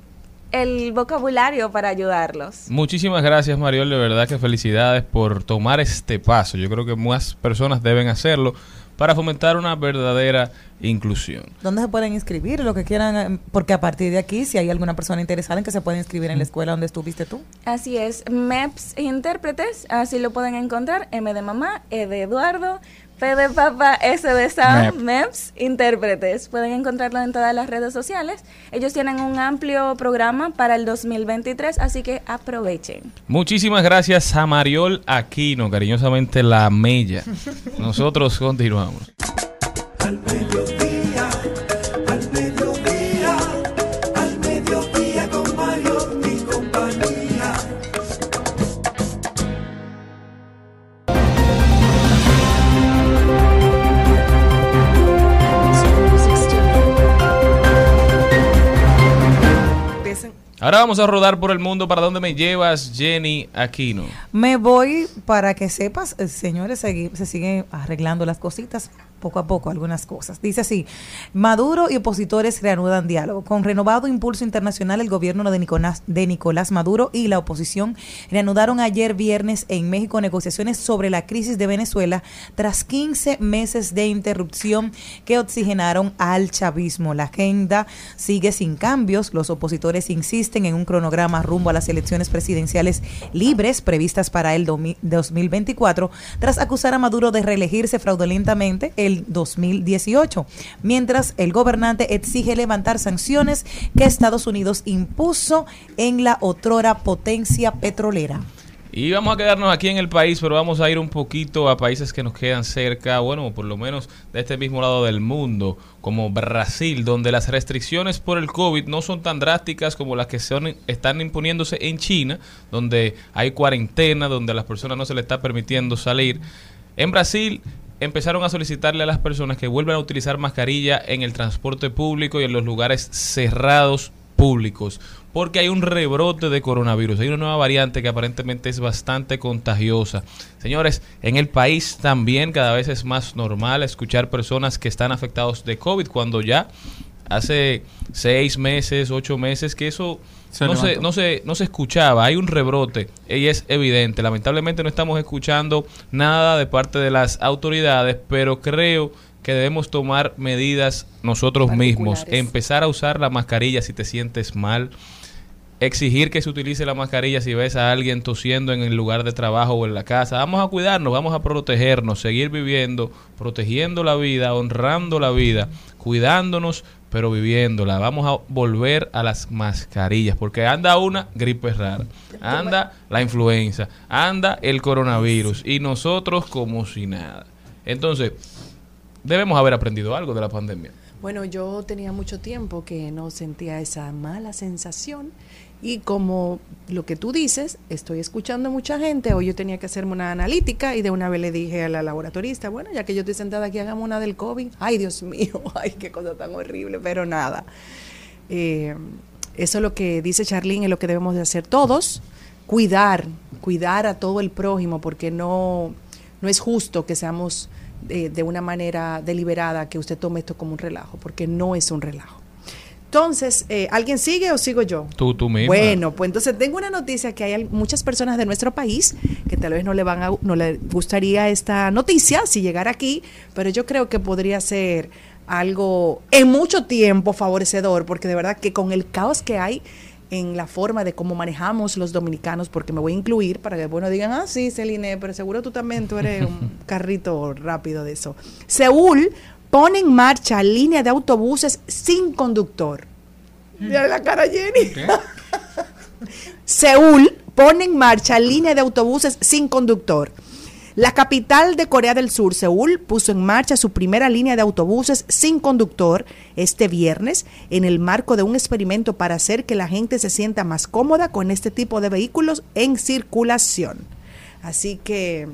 el 0.53 0.93
vocabulario 0.93 1.71
para 1.71 1.89
ayudarlos. 1.89 2.67
Muchísimas 2.71 3.23
gracias, 3.23 3.59
Mariol. 3.59 3.91
De 3.91 3.97
verdad 3.97 4.29
que 4.29 4.39
felicidades 4.39 5.03
por 5.03 5.43
tomar 5.43 5.81
este 5.81 6.19
paso. 6.19 6.57
Yo 6.57 6.69
creo 6.69 6.87
que 6.87 6.97
más 6.97 7.35
personas 7.35 7.83
deben 7.83 8.09
hacerlo 8.09 8.55
para 8.99 9.15
fomentar 9.15 9.57
una 9.57 9.77
verdadera 9.77 10.51
inclusión. 10.81 11.45
¿Dónde 11.63 11.83
se 11.83 11.89
pueden 11.89 12.13
inscribir? 12.15 12.61
Lo 12.61 12.75
que 12.75 12.83
quieran, 12.85 13.35
eh, 13.35 13.39
porque 13.53 13.73
a 13.73 13.81
partir 13.81 14.11
de 14.11 14.19
aquí, 14.19 14.45
si 14.45 14.59
hay 14.59 14.71
alguna 14.71 14.97
persona 14.97 15.21
interesada 15.21 15.59
en 15.59 15.65
que 15.65 15.71
se 15.71 15.81
pueda 15.81 15.99
inscribir 15.99 16.33
en 16.33 16.39
la 16.39 16.45
escuela 16.45 16.73
donde 16.73 16.87
estuviste 16.87 17.25
tú. 17.25 17.41
Así 17.65 17.97
es, 17.97 18.25
MEPS 18.29 18.99
Intérpretes, 18.99 19.87
así 19.89 20.19
lo 20.19 20.33
pueden 20.33 20.57
encontrar, 20.57 21.07
M 21.13 21.33
de 21.33 21.43
mamá, 21.43 21.83
E 21.91 22.09
de 22.09 22.23
Eduardo, 22.23 22.81
P 23.19 23.35
de 23.35 23.51
papá, 23.51 23.95
S 23.95 24.27
de 24.27 24.49
Sam, 24.51 24.95
MEP. 24.97 25.03
MEPS 25.03 25.53
Intérpretes. 25.57 26.49
Pueden 26.49 26.73
encontrarlo 26.73 27.21
en 27.21 27.33
todas 27.33 27.53
las 27.55 27.69
redes 27.69 27.93
sociales. 27.93 28.45
Ellos 28.71 28.93
tienen 28.93 29.21
un 29.21 29.39
amplio 29.39 29.97
programa 29.97 30.51
para 30.51 30.77
el 30.77 30.85
2023, 30.85 31.79
así 31.81 32.03
que 32.03 32.23
aprovechen. 32.27 33.13
Muchísimas 33.27 33.83
gracias 33.83 34.35
a 34.37 34.47
Mariol 34.47 35.03
Aquino, 35.07 35.71
cariñosamente 35.71 36.43
la 36.43 36.71
Mella. 36.71 37.25
Nosotros 37.79 38.39
continuamos. 38.39 39.13
Al 39.99 40.19
mediodía, 40.21 40.78
Ahora 60.69 60.81
vamos 60.81 60.99
a 60.99 61.07
rodar 61.07 61.41
por 61.41 61.51
el 61.51 61.59
mundo. 61.59 61.89
¿Para 61.89 62.03
dónde 62.03 62.21
me 62.21 62.35
llevas, 62.35 62.93
Jenny 62.95 63.49
Aquino? 63.55 64.05
Me 64.33 64.59
voy 64.59 65.07
para 65.25 65.55
que 65.55 65.71
sepas, 65.71 66.15
eh, 66.19 66.29
señores, 66.29 66.85
segui- 66.85 67.11
se 67.15 67.25
siguen 67.25 67.65
arreglando 67.71 68.27
las 68.27 68.37
cositas 68.37 68.91
poco 69.19 69.39
a 69.39 69.47
poco, 69.47 69.71
algunas 69.71 70.07
cosas. 70.07 70.41
Dice 70.41 70.61
así, 70.63 70.87
Maduro 71.33 71.91
y 71.91 71.97
opositores 71.97 72.63
reanudan 72.63 73.07
diálogo. 73.09 73.43
Con 73.43 73.65
renovado 73.65 74.07
impulso 74.09 74.45
internacional, 74.45 75.01
el 75.01 75.09
gobierno 75.09 75.51
de 75.51 75.59
Nicolás, 75.59 76.03
de 76.07 76.27
Nicolás 76.27 76.73
Maduro 76.73 77.11
y 77.13 77.29
la 77.29 77.39
oposición 77.39 77.97
reanudaron 78.31 78.81
ayer 78.81 79.15
viernes 79.15 79.65
en 79.69 79.91
México 79.91 80.21
negociaciones 80.21 80.77
sobre 80.77 81.11
la 81.11 81.27
crisis 81.27 81.59
de 81.59 81.67
Venezuela 81.67 82.23
tras 82.55 82.85
15 82.85 83.39
meses 83.41 83.95
de 83.95 84.07
interrupción 84.09 84.93
que 85.25 85.39
oxigenaron 85.39 86.13
al 86.19 86.51
chavismo. 86.51 87.15
La 87.15 87.25
agenda 87.25 87.87
sigue 88.17 88.53
sin 88.53 88.77
cambios. 88.77 89.35
Los 89.35 89.51
opositores 89.51 90.11
insisten 90.11 90.67
en 90.67 90.75
un 90.75 90.85
cronograma 90.85 91.43
rumbo 91.43 91.71
a 91.71 91.73
las 91.73 91.89
elecciones 91.89 92.29
presidenciales 92.29 93.03
libres 93.33 93.81
previstas 93.81 94.31
para 94.31 94.55
el 94.55 94.67
domi- 94.67 94.97
2024 95.03 96.11
tras 96.39 96.59
acusar 96.59 96.95
a 96.95 96.99
Maduro 96.99 97.31
de 97.31 97.43
reelegirse 97.43 97.99
fraudulentamente 97.99 98.93
2018, 99.27 100.47
mientras 100.83 101.35
el 101.37 101.53
gobernante 101.53 102.15
exige 102.15 102.57
levantar 102.57 102.99
sanciones 102.99 103.65
que 103.97 104.05
Estados 104.05 104.47
Unidos 104.47 104.83
impuso 104.85 105.67
en 105.97 106.25
la 106.25 106.39
otrora 106.41 106.99
potencia 106.99 107.73
petrolera. 107.73 108.41
Y 108.91 109.13
vamos 109.13 109.35
a 109.35 109.37
quedarnos 109.37 109.73
aquí 109.73 109.89
en 109.89 109.99
el 109.99 110.09
país, 110.09 110.41
pero 110.41 110.55
vamos 110.55 110.81
a 110.81 110.91
ir 110.91 110.99
un 110.99 111.11
poquito 111.11 111.69
a 111.69 111.77
países 111.77 112.13
que 112.13 112.23
nos 112.23 112.33
quedan 112.33 112.65
cerca, 112.65 113.21
bueno, 113.21 113.53
por 113.53 113.67
lo 113.67 113.77
menos 113.77 114.09
de 114.33 114.41
este 114.41 114.57
mismo 114.57 114.81
lado 114.81 115.05
del 115.05 115.21
mundo, 115.21 115.77
como 116.01 116.31
Brasil, 116.31 117.05
donde 117.05 117.31
las 117.31 117.49
restricciones 117.49 118.19
por 118.19 118.39
el 118.39 118.47
COVID 118.47 118.87
no 118.87 119.03
son 119.03 119.23
tan 119.23 119.41
drásticas 119.41 119.95
como 119.95 120.17
las 120.17 120.27
que 120.27 120.39
son, 120.39 120.75
están 120.87 121.21
imponiéndose 121.21 121.79
en 121.83 121.99
China, 121.99 122.41
donde 122.73 123.15
hay 123.35 123.51
cuarentena, 123.51 124.27
donde 124.27 124.53
a 124.53 124.55
las 124.55 124.65
personas 124.65 124.97
no 124.97 125.05
se 125.05 125.15
les 125.15 125.23
está 125.23 125.43
permitiendo 125.43 125.97
salir. 125.99 126.41
En 126.97 127.11
Brasil 127.11 127.61
empezaron 128.01 128.45
a 128.45 128.49
solicitarle 128.49 129.03
a 129.03 129.07
las 129.07 129.19
personas 129.19 129.57
que 129.57 129.67
vuelvan 129.67 129.97
a 129.97 130.01
utilizar 130.01 130.39
mascarilla 130.39 131.03
en 131.05 131.23
el 131.23 131.33
transporte 131.33 131.91
público 131.91 132.41
y 132.41 132.45
en 132.45 132.53
los 132.53 132.65
lugares 132.65 133.09
cerrados 133.13 134.13
públicos, 134.37 135.01
porque 135.33 135.59
hay 135.59 135.69
un 135.69 135.83
rebrote 135.83 136.49
de 136.49 136.63
coronavirus, 136.63 137.19
hay 137.19 137.29
una 137.29 137.39
nueva 137.39 137.57
variante 137.57 138.03
que 138.03 138.09
aparentemente 138.09 138.69
es 138.69 138.79
bastante 138.79 139.41
contagiosa. 139.41 140.23
Señores, 140.59 141.03
en 141.23 141.37
el 141.37 141.49
país 141.49 141.99
también 142.01 142.53
cada 142.53 142.73
vez 142.73 142.87
es 142.87 143.05
más 143.05 143.35
normal 143.35 143.83
escuchar 143.83 144.31
personas 144.31 144.79
que 144.79 144.87
están 144.87 145.11
afectados 145.11 145.65
de 145.65 145.77
COVID 145.77 146.07
cuando 146.07 146.41
ya 146.41 146.69
hace 147.29 147.83
seis 148.13 148.59
meses, 148.59 149.11
ocho 149.11 149.39
meses 149.39 149.75
que 149.75 149.89
eso 149.89 150.21
Se 150.51 150.65
no, 150.67 150.77
se, 150.77 150.97
no, 150.97 151.13
se, 151.13 151.43
no 151.45 151.55
se 151.55 151.65
escuchaba, 151.65 152.25
hay 152.25 152.37
un 152.37 152.47
rebrote 152.47 153.09
y 153.29 153.47
es 153.47 153.65
evidente. 153.69 154.23
Lamentablemente 154.23 154.83
no 154.83 154.89
estamos 154.89 155.19
escuchando 155.19 155.87
nada 156.11 156.57
de 156.57 156.67
parte 156.67 156.99
de 156.99 157.11
las 157.11 157.39
autoridades, 157.43 158.17
pero 158.29 158.61
creo 158.61 159.13
que 159.43 159.53
debemos 159.53 159.91
tomar 159.91 160.35
medidas 160.37 161.07
nosotros 161.23 161.71
mismos, 161.73 162.25
empezar 162.29 162.83
a 162.83 162.89
usar 162.89 163.21
la 163.21 163.31
mascarilla 163.31 163.83
si 163.83 163.93
te 163.93 164.05
sientes 164.05 164.57
mal, 164.57 164.91
exigir 165.81 166.31
que 166.31 166.43
se 166.43 166.51
utilice 166.51 166.85
la 166.85 166.95
mascarilla 166.95 167.41
si 167.41 167.55
ves 167.55 167.77
a 167.77 167.93
alguien 167.93 168.23
tosiendo 168.23 168.73
en 168.73 168.83
el 168.83 168.95
lugar 168.95 169.25
de 169.25 169.33
trabajo 169.33 169.75
o 169.75 169.87
en 169.87 169.95
la 169.95 170.05
casa. 170.05 170.39
Vamos 170.39 170.65
a 170.65 170.69
cuidarnos, 170.69 171.13
vamos 171.13 171.35
a 171.35 171.43
protegernos, 171.43 172.21
seguir 172.21 172.51
viviendo, 172.51 173.13
protegiendo 173.37 174.03
la 174.05 174.17
vida, 174.17 174.55
honrando 174.55 175.21
la 175.21 175.31
vida, 175.31 175.69
cuidándonos, 176.09 176.85
pero 177.11 177.31
viviéndola. 177.31 177.99
Vamos 177.99 178.27
a 178.27 178.43
volver 178.49 179.11
a 179.13 179.23
las 179.23 179.51
mascarillas, 179.51 180.39
porque 180.39 180.65
anda 180.65 180.97
una 180.97 181.29
gripe 181.35 181.71
rara, 181.75 182.07
anda 182.41 182.95
la 183.11 183.21
influenza, 183.21 183.91
anda 184.09 184.59
el 184.63 184.81
coronavirus 184.81 185.63
y 185.67 185.81
nosotros 185.81 186.47
como 186.47 186.87
si 186.87 187.07
nada. 187.07 187.45
Entonces, 187.85 188.33
debemos 189.23 189.59
haber 189.59 189.75
aprendido 189.75 190.17
algo 190.17 190.33
de 190.33 190.41
la 190.41 190.49
pandemia. 190.49 190.93
Bueno, 191.21 191.45
yo 191.45 191.83
tenía 191.83 192.11
mucho 192.11 192.41
tiempo 192.41 192.87
que 192.87 193.13
no 193.13 193.31
sentía 193.31 193.79
esa 193.81 194.11
mala 194.11 194.55
sensación 194.55 195.33
y 195.81 195.99
como 195.99 196.59
lo 196.89 197.05
que 197.05 197.17
tú 197.17 197.33
dices, 197.33 197.79
estoy 197.89 198.19
escuchando 198.19 198.71
mucha 198.71 198.99
gente, 198.99 199.35
hoy 199.35 199.47
yo 199.47 199.55
tenía 199.55 199.79
que 199.79 199.87
hacerme 199.87 200.13
una 200.13 200.33
analítica 200.33 200.97
y 200.97 201.03
de 201.03 201.11
una 201.11 201.29
vez 201.29 201.41
le 201.41 201.53
dije 201.53 201.85
a 201.85 201.89
la 201.89 202.03
laboratorista, 202.03 202.69
bueno, 202.69 202.91
ya 202.93 203.05
que 203.05 203.15
yo 203.15 203.21
estoy 203.21 203.35
sentada 203.35 203.67
aquí, 203.67 203.79
hagamos 203.79 204.05
una 204.05 204.19
del 204.19 204.37
COVID. 204.37 204.69
Ay, 204.81 204.99
Dios 204.99 205.23
mío, 205.25 205.63
ay, 205.75 205.93
qué 205.93 206.11
cosa 206.11 206.35
tan 206.35 206.55
horrible, 206.55 206.99
pero 206.99 207.27
nada. 207.27 207.65
Eh, 208.49 208.97
eso 209.55 209.79
es 209.79 209.83
lo 209.83 209.95
que 209.95 210.23
dice 210.23 210.45
Charlene, 210.45 210.87
es 210.87 210.91
lo 210.91 210.99
que 210.99 211.07
debemos 211.07 211.35
de 211.35 211.43
hacer 211.43 211.67
todos, 211.67 212.23
cuidar, 212.67 213.27
cuidar 213.61 214.07
a 214.07 214.15
todo 214.15 214.41
el 214.41 214.51
prójimo, 214.51 215.01
porque 215.01 215.31
no, 215.31 215.95
no 216.41 216.49
es 216.49 216.59
justo 216.59 217.07
que 217.07 217.15
seamos 217.15 217.69
eh, 218.09 218.31
de 218.31 218.43
una 218.43 218.63
manera 218.63 219.21
deliberada 219.23 219.89
que 219.89 219.99
usted 219.99 220.17
tome 220.17 220.41
esto 220.41 220.57
como 220.57 220.73
un 220.73 220.79
relajo, 220.79 221.19
porque 221.19 221.47
no 221.47 221.77
es 221.77 221.91
un 221.91 222.01
relajo. 222.01 222.41
Entonces, 223.09 223.65
eh, 223.71 223.89
¿alguien 223.91 224.19
sigue 224.19 224.53
o 224.53 224.59
sigo 224.59 224.83
yo? 224.83 225.07
Tú, 225.17 225.33
tú 225.33 225.49
misma. 225.49 225.75
Bueno, 225.75 226.13
pues 226.13 226.29
entonces 226.29 226.59
tengo 226.59 226.77
una 226.77 226.91
noticia 226.91 227.35
que 227.35 227.43
hay 227.43 227.65
muchas 227.65 228.03
personas 228.03 228.37
de 228.37 228.45
nuestro 228.45 228.75
país 228.75 229.17
que 229.49 229.57
tal 229.57 229.73
vez 229.73 229.83
no 229.83 229.95
le 229.95 230.03
van 230.03 230.23
a, 230.23 230.31
no 230.43 230.55
le 230.55 230.75
gustaría 230.77 231.49
esta 231.49 231.91
noticia 231.91 232.43
si 232.45 232.61
llegara 232.61 232.91
aquí, 232.91 233.23
pero 233.55 233.71
yo 233.71 233.87
creo 233.87 234.11
que 234.11 234.21
podría 234.21 234.61
ser 234.61 235.09
algo 235.47 236.21
en 236.31 236.49
mucho 236.49 236.85
tiempo 236.85 237.33
favorecedor, 237.33 238.05
porque 238.05 238.29
de 238.29 238.35
verdad 238.35 238.59
que 238.59 238.75
con 238.75 238.93
el 238.93 239.11
caos 239.11 239.41
que 239.41 239.59
hay 239.59 239.81
en 240.31 240.59
la 240.59 240.67
forma 240.67 241.05
de 241.05 241.15
cómo 241.15 241.35
manejamos 241.35 241.97
los 241.97 242.13
dominicanos, 242.13 242.69
porque 242.69 242.93
me 242.93 243.01
voy 243.01 243.15
a 243.15 243.17
incluir 243.17 243.61
para 243.61 243.79
que 243.79 243.87
bueno 243.87 244.11
digan, 244.11 244.33
ah, 244.33 244.47
sí, 244.47 244.71
Celine, 244.71 245.17
pero 245.17 245.33
seguro 245.33 245.63
tú 245.63 245.71
también, 245.71 246.07
tú 246.07 246.19
eres 246.19 246.45
un 246.45 246.73
carrito 246.87 247.55
rápido 247.55 248.05
de 248.05 248.13
eso. 248.13 248.37
Seúl 248.67 249.31
pone 249.71 250.01
en 250.01 250.13
marcha 250.13 250.63
línea 250.63 251.03
de 251.03 251.11
autobuses 251.11 251.81
sin 251.87 252.33
conductor. 252.33 253.07
Mira 253.79 254.09
la 254.09 254.23
cara 254.23 254.45
Jenny. 254.49 254.93
Seúl 256.65 257.37
pone 257.55 257.85
en 257.85 257.97
marcha 257.97 258.39
línea 258.39 258.75
de 258.75 258.81
autobuses 258.81 259.39
sin 259.41 259.69
conductor. 259.69 260.33
La 260.97 261.15
capital 261.15 261.77
de 261.77 261.87
Corea 261.87 262.13
del 262.13 262.29
Sur, 262.29 262.55
Seúl, 262.55 262.99
puso 262.99 263.31
en 263.31 263.45
marcha 263.45 263.77
su 263.77 263.91
primera 263.91 264.29
línea 264.29 264.57
de 264.57 264.63
autobuses 264.63 265.25
sin 265.29 265.61
conductor 265.61 266.25
este 266.57 266.89
viernes 266.89 267.47
en 267.71 267.85
el 267.85 268.01
marco 268.01 268.35
de 268.35 268.43
un 268.43 268.57
experimento 268.57 269.13
para 269.13 269.37
hacer 269.37 269.65
que 269.65 269.77
la 269.77 269.87
gente 269.87 270.19
se 270.19 270.29
sienta 270.29 270.65
más 270.65 270.89
cómoda 270.89 271.31
con 271.31 271.53
este 271.53 271.71
tipo 271.71 272.01
de 272.01 272.09
vehículos 272.09 272.65
en 272.75 272.99
circulación. 272.99 273.99
Así 274.61 274.99
que 275.05 275.47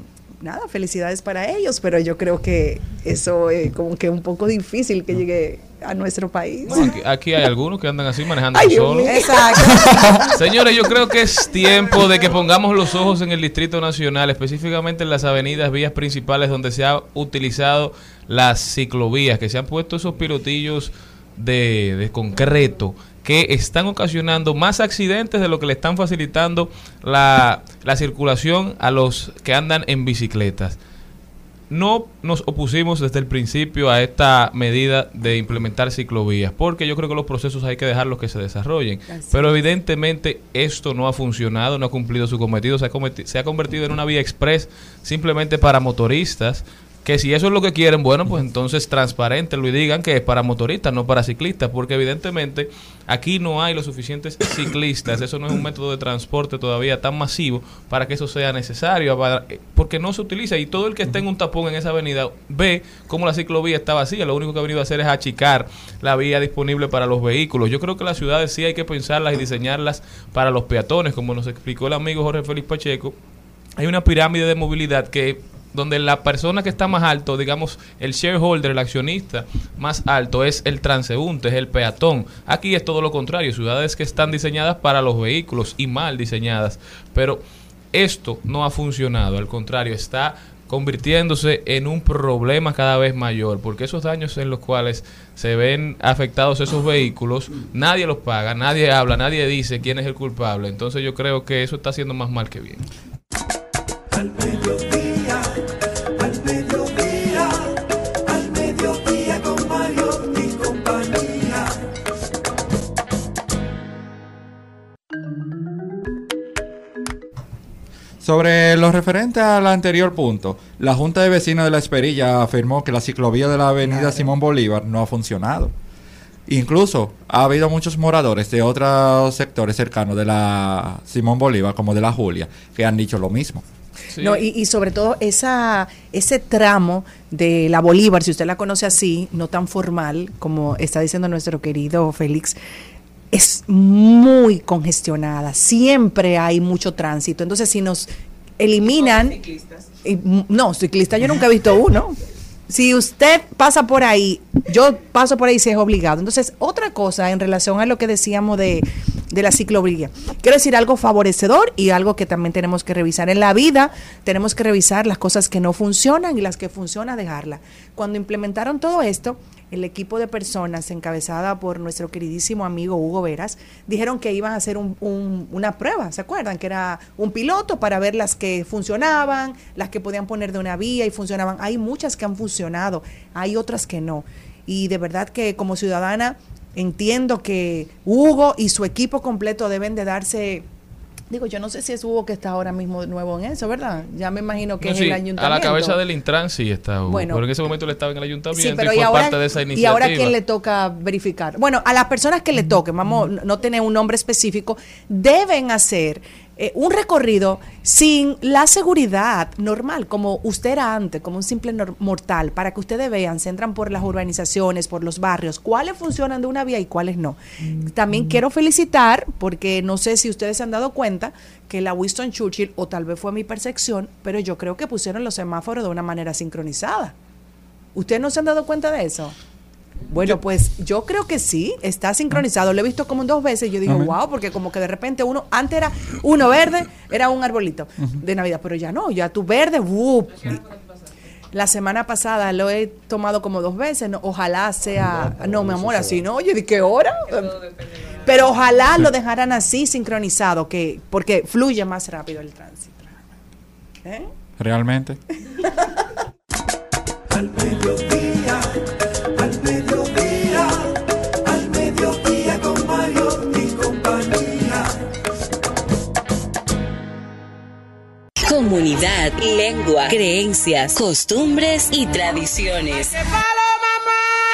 nada, 0.44 0.68
felicidades 0.68 1.22
para 1.22 1.50
ellos, 1.50 1.80
pero 1.80 1.98
yo 1.98 2.16
creo 2.16 2.40
que 2.40 2.80
eso 3.04 3.50
es 3.50 3.72
como 3.72 3.96
que 3.96 4.10
un 4.10 4.22
poco 4.22 4.46
difícil 4.46 5.04
que 5.04 5.14
llegue 5.14 5.58
a 5.82 5.94
nuestro 5.94 6.28
país. 6.28 6.68
Bueno, 6.68 6.92
aquí, 6.92 7.00
aquí 7.04 7.34
hay 7.34 7.44
algunos 7.44 7.80
que 7.80 7.88
andan 7.88 8.06
así 8.06 8.24
manejando 8.24 8.58
Ay, 8.58 8.70
solos. 8.76 9.06
Exacto. 9.06 10.38
Señores, 10.38 10.76
yo 10.76 10.82
creo 10.84 11.08
que 11.08 11.22
es 11.22 11.50
tiempo 11.50 12.08
de 12.08 12.20
que 12.20 12.30
pongamos 12.30 12.76
los 12.76 12.94
ojos 12.94 13.22
en 13.22 13.32
el 13.32 13.40
Distrito 13.40 13.80
Nacional, 13.80 14.30
específicamente 14.30 15.02
en 15.02 15.10
las 15.10 15.24
avenidas, 15.24 15.72
vías 15.72 15.92
principales 15.92 16.50
donde 16.50 16.70
se 16.70 16.84
ha 16.84 17.02
utilizado 17.14 17.92
las 18.28 18.60
ciclovías, 18.60 19.38
que 19.38 19.48
se 19.48 19.58
han 19.58 19.66
puesto 19.66 19.96
esos 19.96 20.14
pilotillos 20.14 20.92
de, 21.36 21.96
de 21.98 22.10
concreto 22.10 22.94
que 23.24 23.46
están 23.50 23.86
ocasionando 23.86 24.54
más 24.54 24.78
accidentes 24.80 25.40
de 25.40 25.48
lo 25.48 25.58
que 25.58 25.66
le 25.66 25.72
están 25.72 25.96
facilitando 25.96 26.70
la, 27.02 27.62
la 27.82 27.96
circulación 27.96 28.76
a 28.78 28.90
los 28.92 29.32
que 29.42 29.54
andan 29.54 29.82
en 29.88 30.04
bicicletas. 30.04 30.78
No 31.70 32.06
nos 32.22 32.42
opusimos 32.46 33.00
desde 33.00 33.18
el 33.18 33.26
principio 33.26 33.90
a 33.90 34.02
esta 34.02 34.50
medida 34.52 35.08
de 35.14 35.38
implementar 35.38 35.90
ciclovías, 35.90 36.52
porque 36.52 36.86
yo 36.86 36.94
creo 36.94 37.08
que 37.08 37.14
los 37.14 37.24
procesos 37.24 37.64
hay 37.64 37.78
que 37.78 37.86
dejarlos 37.86 38.18
que 38.18 38.28
se 38.28 38.38
desarrollen. 38.38 39.00
Así 39.10 39.28
Pero 39.32 39.48
evidentemente 39.50 40.40
esto 40.52 40.92
no 40.92 41.08
ha 41.08 41.14
funcionado, 41.14 41.78
no 41.78 41.86
ha 41.86 41.90
cumplido 41.90 42.26
su 42.26 42.38
cometido, 42.38 42.78
se 42.78 42.84
ha, 42.84 42.90
cometi- 42.92 43.24
se 43.24 43.38
ha 43.38 43.44
convertido 43.44 43.86
en 43.86 43.92
una 43.92 44.04
vía 44.04 44.20
express 44.20 44.68
simplemente 45.02 45.56
para 45.56 45.80
motoristas. 45.80 46.66
Que 47.04 47.18
si 47.18 47.34
eso 47.34 47.48
es 47.48 47.52
lo 47.52 47.60
que 47.60 47.74
quieren, 47.74 48.02
bueno, 48.02 48.26
pues 48.26 48.42
entonces 48.42 48.88
transparentenlo 48.88 49.68
y 49.68 49.72
digan 49.72 50.02
que 50.02 50.16
es 50.16 50.22
para 50.22 50.42
motoristas, 50.42 50.90
no 50.90 51.06
para 51.06 51.22
ciclistas, 51.22 51.68
porque 51.68 51.96
evidentemente 51.96 52.70
aquí 53.06 53.38
no 53.38 53.62
hay 53.62 53.74
los 53.74 53.84
suficientes 53.84 54.38
ciclistas, 54.40 55.20
eso 55.20 55.38
no 55.38 55.46
es 55.48 55.52
un 55.52 55.62
método 55.62 55.90
de 55.90 55.98
transporte 55.98 56.58
todavía 56.58 57.02
tan 57.02 57.18
masivo 57.18 57.62
para 57.90 58.08
que 58.08 58.14
eso 58.14 58.26
sea 58.26 58.54
necesario, 58.54 59.18
para- 59.18 59.44
porque 59.74 59.98
no 59.98 60.14
se 60.14 60.22
utiliza 60.22 60.56
y 60.56 60.64
todo 60.64 60.86
el 60.86 60.94
que 60.94 61.02
esté 61.02 61.18
en 61.18 61.26
un 61.26 61.36
tapón 61.36 61.68
en 61.68 61.74
esa 61.74 61.90
avenida 61.90 62.30
ve 62.48 62.82
cómo 63.06 63.26
la 63.26 63.34
ciclovía 63.34 63.76
está 63.76 63.92
vacía, 63.92 64.24
lo 64.24 64.34
único 64.34 64.54
que 64.54 64.60
ha 64.60 64.62
venido 64.62 64.80
a 64.80 64.84
hacer 64.84 65.00
es 65.00 65.06
achicar 65.06 65.66
la 66.00 66.16
vía 66.16 66.40
disponible 66.40 66.88
para 66.88 67.04
los 67.04 67.22
vehículos. 67.22 67.68
Yo 67.68 67.80
creo 67.80 67.98
que 67.98 68.04
las 68.04 68.16
ciudades 68.16 68.50
sí 68.50 68.64
hay 68.64 68.72
que 68.72 68.86
pensarlas 68.86 69.34
y 69.34 69.36
diseñarlas 69.36 70.02
para 70.32 70.50
los 70.50 70.62
peatones, 70.64 71.12
como 71.12 71.34
nos 71.34 71.46
explicó 71.48 71.86
el 71.88 71.92
amigo 71.92 72.22
Jorge 72.22 72.44
Félix 72.44 72.66
Pacheco, 72.66 73.12
hay 73.76 73.84
una 73.84 74.02
pirámide 74.04 74.46
de 74.46 74.54
movilidad 74.54 75.08
que 75.08 75.52
donde 75.74 75.98
la 75.98 76.22
persona 76.22 76.62
que 76.62 76.68
está 76.70 76.88
más 76.88 77.02
alto, 77.02 77.36
digamos, 77.36 77.78
el 78.00 78.12
shareholder, 78.12 78.70
el 78.70 78.78
accionista 78.78 79.44
más 79.76 80.02
alto 80.06 80.44
es 80.44 80.62
el 80.64 80.80
transeúnte, 80.80 81.48
es 81.48 81.54
el 81.54 81.68
peatón. 81.68 82.26
Aquí 82.46 82.74
es 82.74 82.84
todo 82.84 83.02
lo 83.02 83.10
contrario, 83.10 83.52
ciudades 83.52 83.96
que 83.96 84.02
están 84.02 84.30
diseñadas 84.30 84.76
para 84.76 85.02
los 85.02 85.20
vehículos 85.20 85.74
y 85.76 85.86
mal 85.86 86.16
diseñadas. 86.16 86.78
Pero 87.12 87.42
esto 87.92 88.40
no 88.44 88.64
ha 88.64 88.70
funcionado, 88.70 89.36
al 89.36 89.48
contrario, 89.48 89.94
está 89.94 90.36
convirtiéndose 90.66 91.62
en 91.66 91.86
un 91.86 92.00
problema 92.00 92.72
cada 92.72 92.96
vez 92.96 93.14
mayor, 93.14 93.60
porque 93.60 93.84
esos 93.84 94.02
daños 94.02 94.36
en 94.38 94.50
los 94.50 94.60
cuales 94.60 95.04
se 95.34 95.56
ven 95.56 95.96
afectados 96.00 96.60
esos 96.60 96.84
vehículos, 96.84 97.50
nadie 97.72 98.06
los 98.06 98.18
paga, 98.18 98.54
nadie 98.54 98.90
habla, 98.90 99.16
nadie 99.16 99.46
dice 99.46 99.80
quién 99.80 99.98
es 99.98 100.06
el 100.06 100.14
culpable. 100.14 100.68
Entonces 100.68 101.02
yo 101.02 101.14
creo 101.14 101.44
que 101.44 101.62
eso 101.62 101.76
está 101.76 101.90
haciendo 101.90 102.14
más 102.14 102.30
mal 102.30 102.48
que 102.48 102.60
bien. 102.60 102.78
Al 104.12 104.30
Sobre 118.24 118.74
lo 118.78 118.90
referente 118.90 119.38
al 119.38 119.66
anterior 119.66 120.14
punto, 120.14 120.56
la 120.78 120.94
Junta 120.94 121.20
de 121.20 121.28
Vecinos 121.28 121.66
de 121.66 121.70
la 121.70 121.76
Esperilla 121.76 122.42
afirmó 122.42 122.82
que 122.82 122.90
la 122.90 123.02
ciclovía 123.02 123.48
de 123.48 123.58
la 123.58 123.68
avenida 123.68 124.12
Simón 124.12 124.40
Bolívar 124.40 124.86
no 124.86 125.02
ha 125.02 125.06
funcionado. 125.06 125.70
Incluso 126.46 127.12
ha 127.28 127.44
habido 127.44 127.68
muchos 127.68 127.98
moradores 127.98 128.50
de 128.50 128.62
otros 128.62 129.34
sectores 129.34 129.76
cercanos 129.76 130.16
de 130.16 130.24
la 130.24 131.00
Simón 131.04 131.38
Bolívar, 131.38 131.74
como 131.74 131.94
de 131.94 132.00
la 132.00 132.12
Julia, 132.12 132.48
que 132.74 132.86
han 132.86 132.96
dicho 132.96 133.18
lo 133.18 133.28
mismo. 133.28 133.62
No, 134.16 134.38
y, 134.38 134.48
y 134.56 134.64
sobre 134.64 134.90
todo 134.90 135.16
esa, 135.20 135.88
ese 136.10 136.38
tramo 136.38 137.04
de 137.30 137.68
la 137.68 137.80
Bolívar, 137.80 138.22
si 138.22 138.30
usted 138.30 138.46
la 138.46 138.56
conoce 138.56 138.86
así, 138.86 139.28
no 139.32 139.48
tan 139.48 139.68
formal 139.68 140.30
como 140.38 140.76
está 140.76 141.00
diciendo 141.00 141.28
nuestro 141.28 141.60
querido 141.60 142.10
Félix, 142.12 142.56
es 143.34 143.64
muy 143.66 144.60
congestionada. 144.60 145.54
Siempre 145.54 146.38
hay 146.38 146.60
mucho 146.60 146.94
tránsito. 146.94 147.42
Entonces, 147.42 147.68
si 147.68 147.80
nos 147.80 148.08
eliminan... 148.58 149.32
Y, 150.04 150.16
mm, 150.16 150.44
no, 150.48 150.72
ciclista 150.72 151.18
yo 151.18 151.26
nunca 151.26 151.46
he 151.46 151.48
visto 151.48 151.74
uno. 151.74 152.14
Si 152.68 152.94
usted 152.94 153.42
pasa 153.56 153.88
por 153.88 154.04
ahí, 154.04 154.40
yo 154.72 154.96
paso 155.10 155.36
por 155.36 155.48
ahí 155.48 155.58
si 155.58 155.70
es 155.70 155.76
obligado. 155.76 156.20
Entonces, 156.20 156.52
otra 156.60 156.92
cosa 156.92 157.32
en 157.32 157.40
relación 157.40 157.80
a 157.80 157.86
lo 157.86 157.98
que 157.98 158.06
decíamos 158.06 158.56
de, 158.56 158.80
de 159.32 159.42
la 159.42 159.50
ciclovía. 159.50 160.10
Quiero 160.40 160.56
decir 160.56 160.76
algo 160.76 160.96
favorecedor 160.96 161.72
y 161.74 161.90
algo 161.90 162.14
que 162.14 162.26
también 162.26 162.52
tenemos 162.52 162.84
que 162.84 162.94
revisar 162.94 163.30
en 163.30 163.40
la 163.40 163.52
vida. 163.52 163.90
Tenemos 164.22 164.54
que 164.54 164.62
revisar 164.62 165.08
las 165.08 165.18
cosas 165.18 165.48
que 165.48 165.58
no 165.58 165.72
funcionan 165.72 166.38
y 166.38 166.40
las 166.40 166.56
que 166.56 166.68
funcionan, 166.68 167.16
dejarlas. 167.16 167.58
Cuando 167.96 168.16
implementaron 168.16 168.78
todo 168.78 169.02
esto, 169.02 169.36
el 169.70 169.84
equipo 169.84 170.18
de 170.18 170.28
personas 170.28 170.90
encabezada 170.90 171.58
por 171.60 171.80
nuestro 171.80 172.08
queridísimo 172.08 172.64
amigo 172.64 172.96
Hugo 172.96 173.22
Veras, 173.22 173.58
dijeron 173.86 174.18
que 174.18 174.32
iban 174.32 174.52
a 174.52 174.56
hacer 174.56 174.76
un- 174.76 174.96
un- 175.00 175.48
una 175.50 175.78
prueba, 175.78 176.12
¿se 176.12 176.20
acuerdan? 176.20 176.58
Que 176.58 176.66
era 176.66 177.00
un 177.16 177.32
piloto 177.32 177.80
para 177.80 177.98
ver 177.98 178.14
las 178.14 178.36
que 178.36 178.64
funcionaban, 178.68 179.54
las 179.76 179.88
que 179.88 180.00
podían 180.00 180.26
poner 180.26 180.52
de 180.52 180.58
una 180.58 180.76
vía 180.76 181.06
y 181.06 181.10
funcionaban. 181.10 181.56
Hay 181.60 181.78
muchas 181.78 182.16
que 182.16 182.24
han 182.24 182.36
funcionado, 182.36 183.02
hay 183.34 183.56
otras 183.56 183.86
que 183.86 184.00
no. 184.00 184.24
Y 184.66 184.88
de 184.88 184.98
verdad 184.98 185.28
que 185.28 185.56
como 185.56 185.76
ciudadana 185.76 186.36
entiendo 186.76 187.42
que 187.42 187.88
Hugo 188.04 188.54
y 188.56 188.68
su 188.70 188.84
equipo 188.84 189.22
completo 189.22 189.68
deben 189.68 189.94
de 189.94 190.04
darse... 190.04 190.62
Digo, 191.30 191.46
yo 191.46 191.58
no 191.58 191.70
sé 191.70 191.80
si 191.80 191.92
es 191.94 192.04
Hugo 192.04 192.26
que 192.26 192.34
está 192.34 192.50
ahora 192.50 192.70
mismo 192.70 193.00
de 193.00 193.06
nuevo 193.06 193.38
en 193.38 193.46
eso, 193.46 193.66
¿verdad? 193.66 194.04
Ya 194.16 194.30
me 194.30 194.40
imagino 194.40 194.78
que 194.78 194.88
No, 194.88 194.92
es 194.92 194.98
sí, 194.98 195.04
el 195.06 195.12
a 195.12 195.14
ayuntamiento. 195.16 195.48
la 195.48 195.60
cabeza 195.60 195.96
del 195.96 196.10
Intran 196.10 196.50
sí 196.50 196.70
está 196.70 197.00
Hugo, 197.02 197.12
Bueno. 197.12 197.34
pero 197.34 197.46
en 197.46 197.50
ese 197.50 197.62
momento 197.62 197.86
él 197.86 197.92
estaba 197.92 198.12
en 198.12 198.18
el 198.18 198.24
ayuntamiento 198.24 198.70
Sí, 198.70 198.74
pero 198.76 198.92
y 198.92 198.96
y 198.96 198.98
fue 198.98 199.04
ahora, 199.04 199.22
parte 199.22 199.36
de 199.38 199.46
esa 199.46 199.60
y 199.60 199.64
iniciativa. 199.64 199.90
ahora 199.90 200.06
quién 200.08 200.32
le 200.32 200.42
toca 200.42 200.90
verificar. 200.90 201.58
Bueno, 201.58 201.82
a 201.84 201.94
las 201.94 202.04
personas 202.06 202.42
que 202.42 202.52
le 202.52 202.62
toquen, 202.62 202.94
vamos, 202.96 203.30
no 203.42 203.58
tener 203.58 203.80
un 203.80 203.94
nombre 203.94 204.16
específico, 204.16 204.76
deben 205.08 205.70
hacer 205.70 206.20
eh, 206.56 206.70
un 206.76 206.92
recorrido 206.92 207.58
sin 207.82 208.36
la 208.40 208.68
seguridad 208.68 209.50
normal, 209.58 210.06
como 210.06 210.38
usted 210.44 210.70
era 210.70 210.94
antes, 210.94 211.20
como 211.20 211.38
un 211.38 211.42
simple 211.42 211.74
mortal, 211.98 212.52
para 212.52 212.72
que 212.72 212.80
ustedes 212.80 213.10
vean, 213.10 213.40
se 213.40 213.48
entran 213.48 213.74
por 213.74 213.90
las 213.90 214.04
urbanizaciones, 214.04 214.86
por 214.86 215.02
los 215.02 215.18
barrios, 215.18 215.58
cuáles 215.58 215.96
funcionan 215.96 216.42
de 216.42 216.46
una 216.46 216.62
vía 216.64 216.78
y 216.78 216.86
cuáles 216.86 217.16
no. 217.16 217.36
También 217.94 218.26
quiero 218.26 218.50
felicitar, 218.50 219.26
porque 219.38 219.82
no 219.82 219.96
sé 219.96 220.16
si 220.16 220.30
ustedes 220.30 220.56
se 220.56 220.62
han 220.62 220.70
dado 220.70 220.90
cuenta, 220.90 221.32
que 221.68 221.80
la 221.80 221.92
Winston 221.92 222.30
Churchill, 222.30 222.72
o 222.76 222.86
tal 222.86 223.04
vez 223.04 223.18
fue 223.18 223.32
mi 223.32 223.42
percepción, 223.42 224.08
pero 224.22 224.38
yo 224.38 224.56
creo 224.56 224.76
que 224.76 224.86
pusieron 224.86 225.24
los 225.24 225.34
semáforos 225.34 225.82
de 225.82 225.90
una 225.90 226.02
manera 226.02 226.34
sincronizada. 226.34 227.14
¿Ustedes 227.96 228.20
no 228.20 228.30
se 228.30 228.38
han 228.38 228.44
dado 228.44 228.64
cuenta 228.64 228.92
de 228.92 229.04
eso? 229.04 229.32
Bueno, 230.10 230.40
pues 230.40 230.76
yo 230.78 231.04
creo 231.04 231.26
que 231.26 231.38
sí, 231.38 231.74
está 231.82 232.14
sincronizado. 232.14 232.72
Lo 232.72 232.80
he 232.80 232.84
visto 232.84 233.06
como 233.08 233.24
dos 233.24 233.42
veces 233.42 233.68
y 233.68 233.72
yo 233.72 233.80
digo, 233.80 233.98
wow, 233.98 234.30
porque 234.30 234.52
como 234.52 234.70
que 234.70 234.78
de 234.78 234.86
repente 234.86 235.24
uno, 235.24 235.46
antes 235.50 235.76
era 235.76 235.90
uno 236.22 236.48
verde, 236.48 236.86
era 237.10 237.30
un 237.30 237.42
arbolito 237.42 237.88
de 237.96 238.34
Navidad, 238.34 238.60
pero 238.62 238.76
ya 238.76 238.92
no, 238.92 239.10
ya 239.10 239.28
tu 239.28 239.42
verde, 239.44 239.80
¡wup! 239.80 240.30
La 241.50 241.66
semana 241.66 242.06
pasada 242.06 242.52
lo 242.52 242.70
he 242.70 242.86
tomado 242.86 243.40
como 243.42 243.60
dos 243.60 243.76
veces, 243.76 244.08
no, 244.08 244.20
ojalá 244.22 244.72
sea, 244.72 245.36
no, 245.48 245.62
mi 245.64 245.72
amor, 245.72 245.94
así 245.94 246.22
no, 246.22 246.36
oye, 246.36 246.54
¿de 246.54 246.64
qué 246.64 246.80
hora? 246.80 247.12
Pero 248.26 248.48
ojalá 248.48 248.98
lo 248.98 249.10
dejaran 249.10 249.52
así 249.52 249.86
sincronizado, 249.86 250.68
que 250.68 251.00
porque 251.10 251.44
fluye 251.46 251.84
más 251.84 252.08
rápido 252.08 252.40
el 252.40 252.52
tránsito. 252.52 252.92
¿Eh? 254.04 254.26
Realmente. 254.58 255.18
Al 257.30 257.50
mediodía, 257.50 258.08
al 258.10 258.23
Comunidad, 268.54 269.32
lengua, 269.42 270.06
creencias, 270.06 270.94
costumbres 270.94 271.88
y 271.90 272.06
tradiciones. 272.06 273.10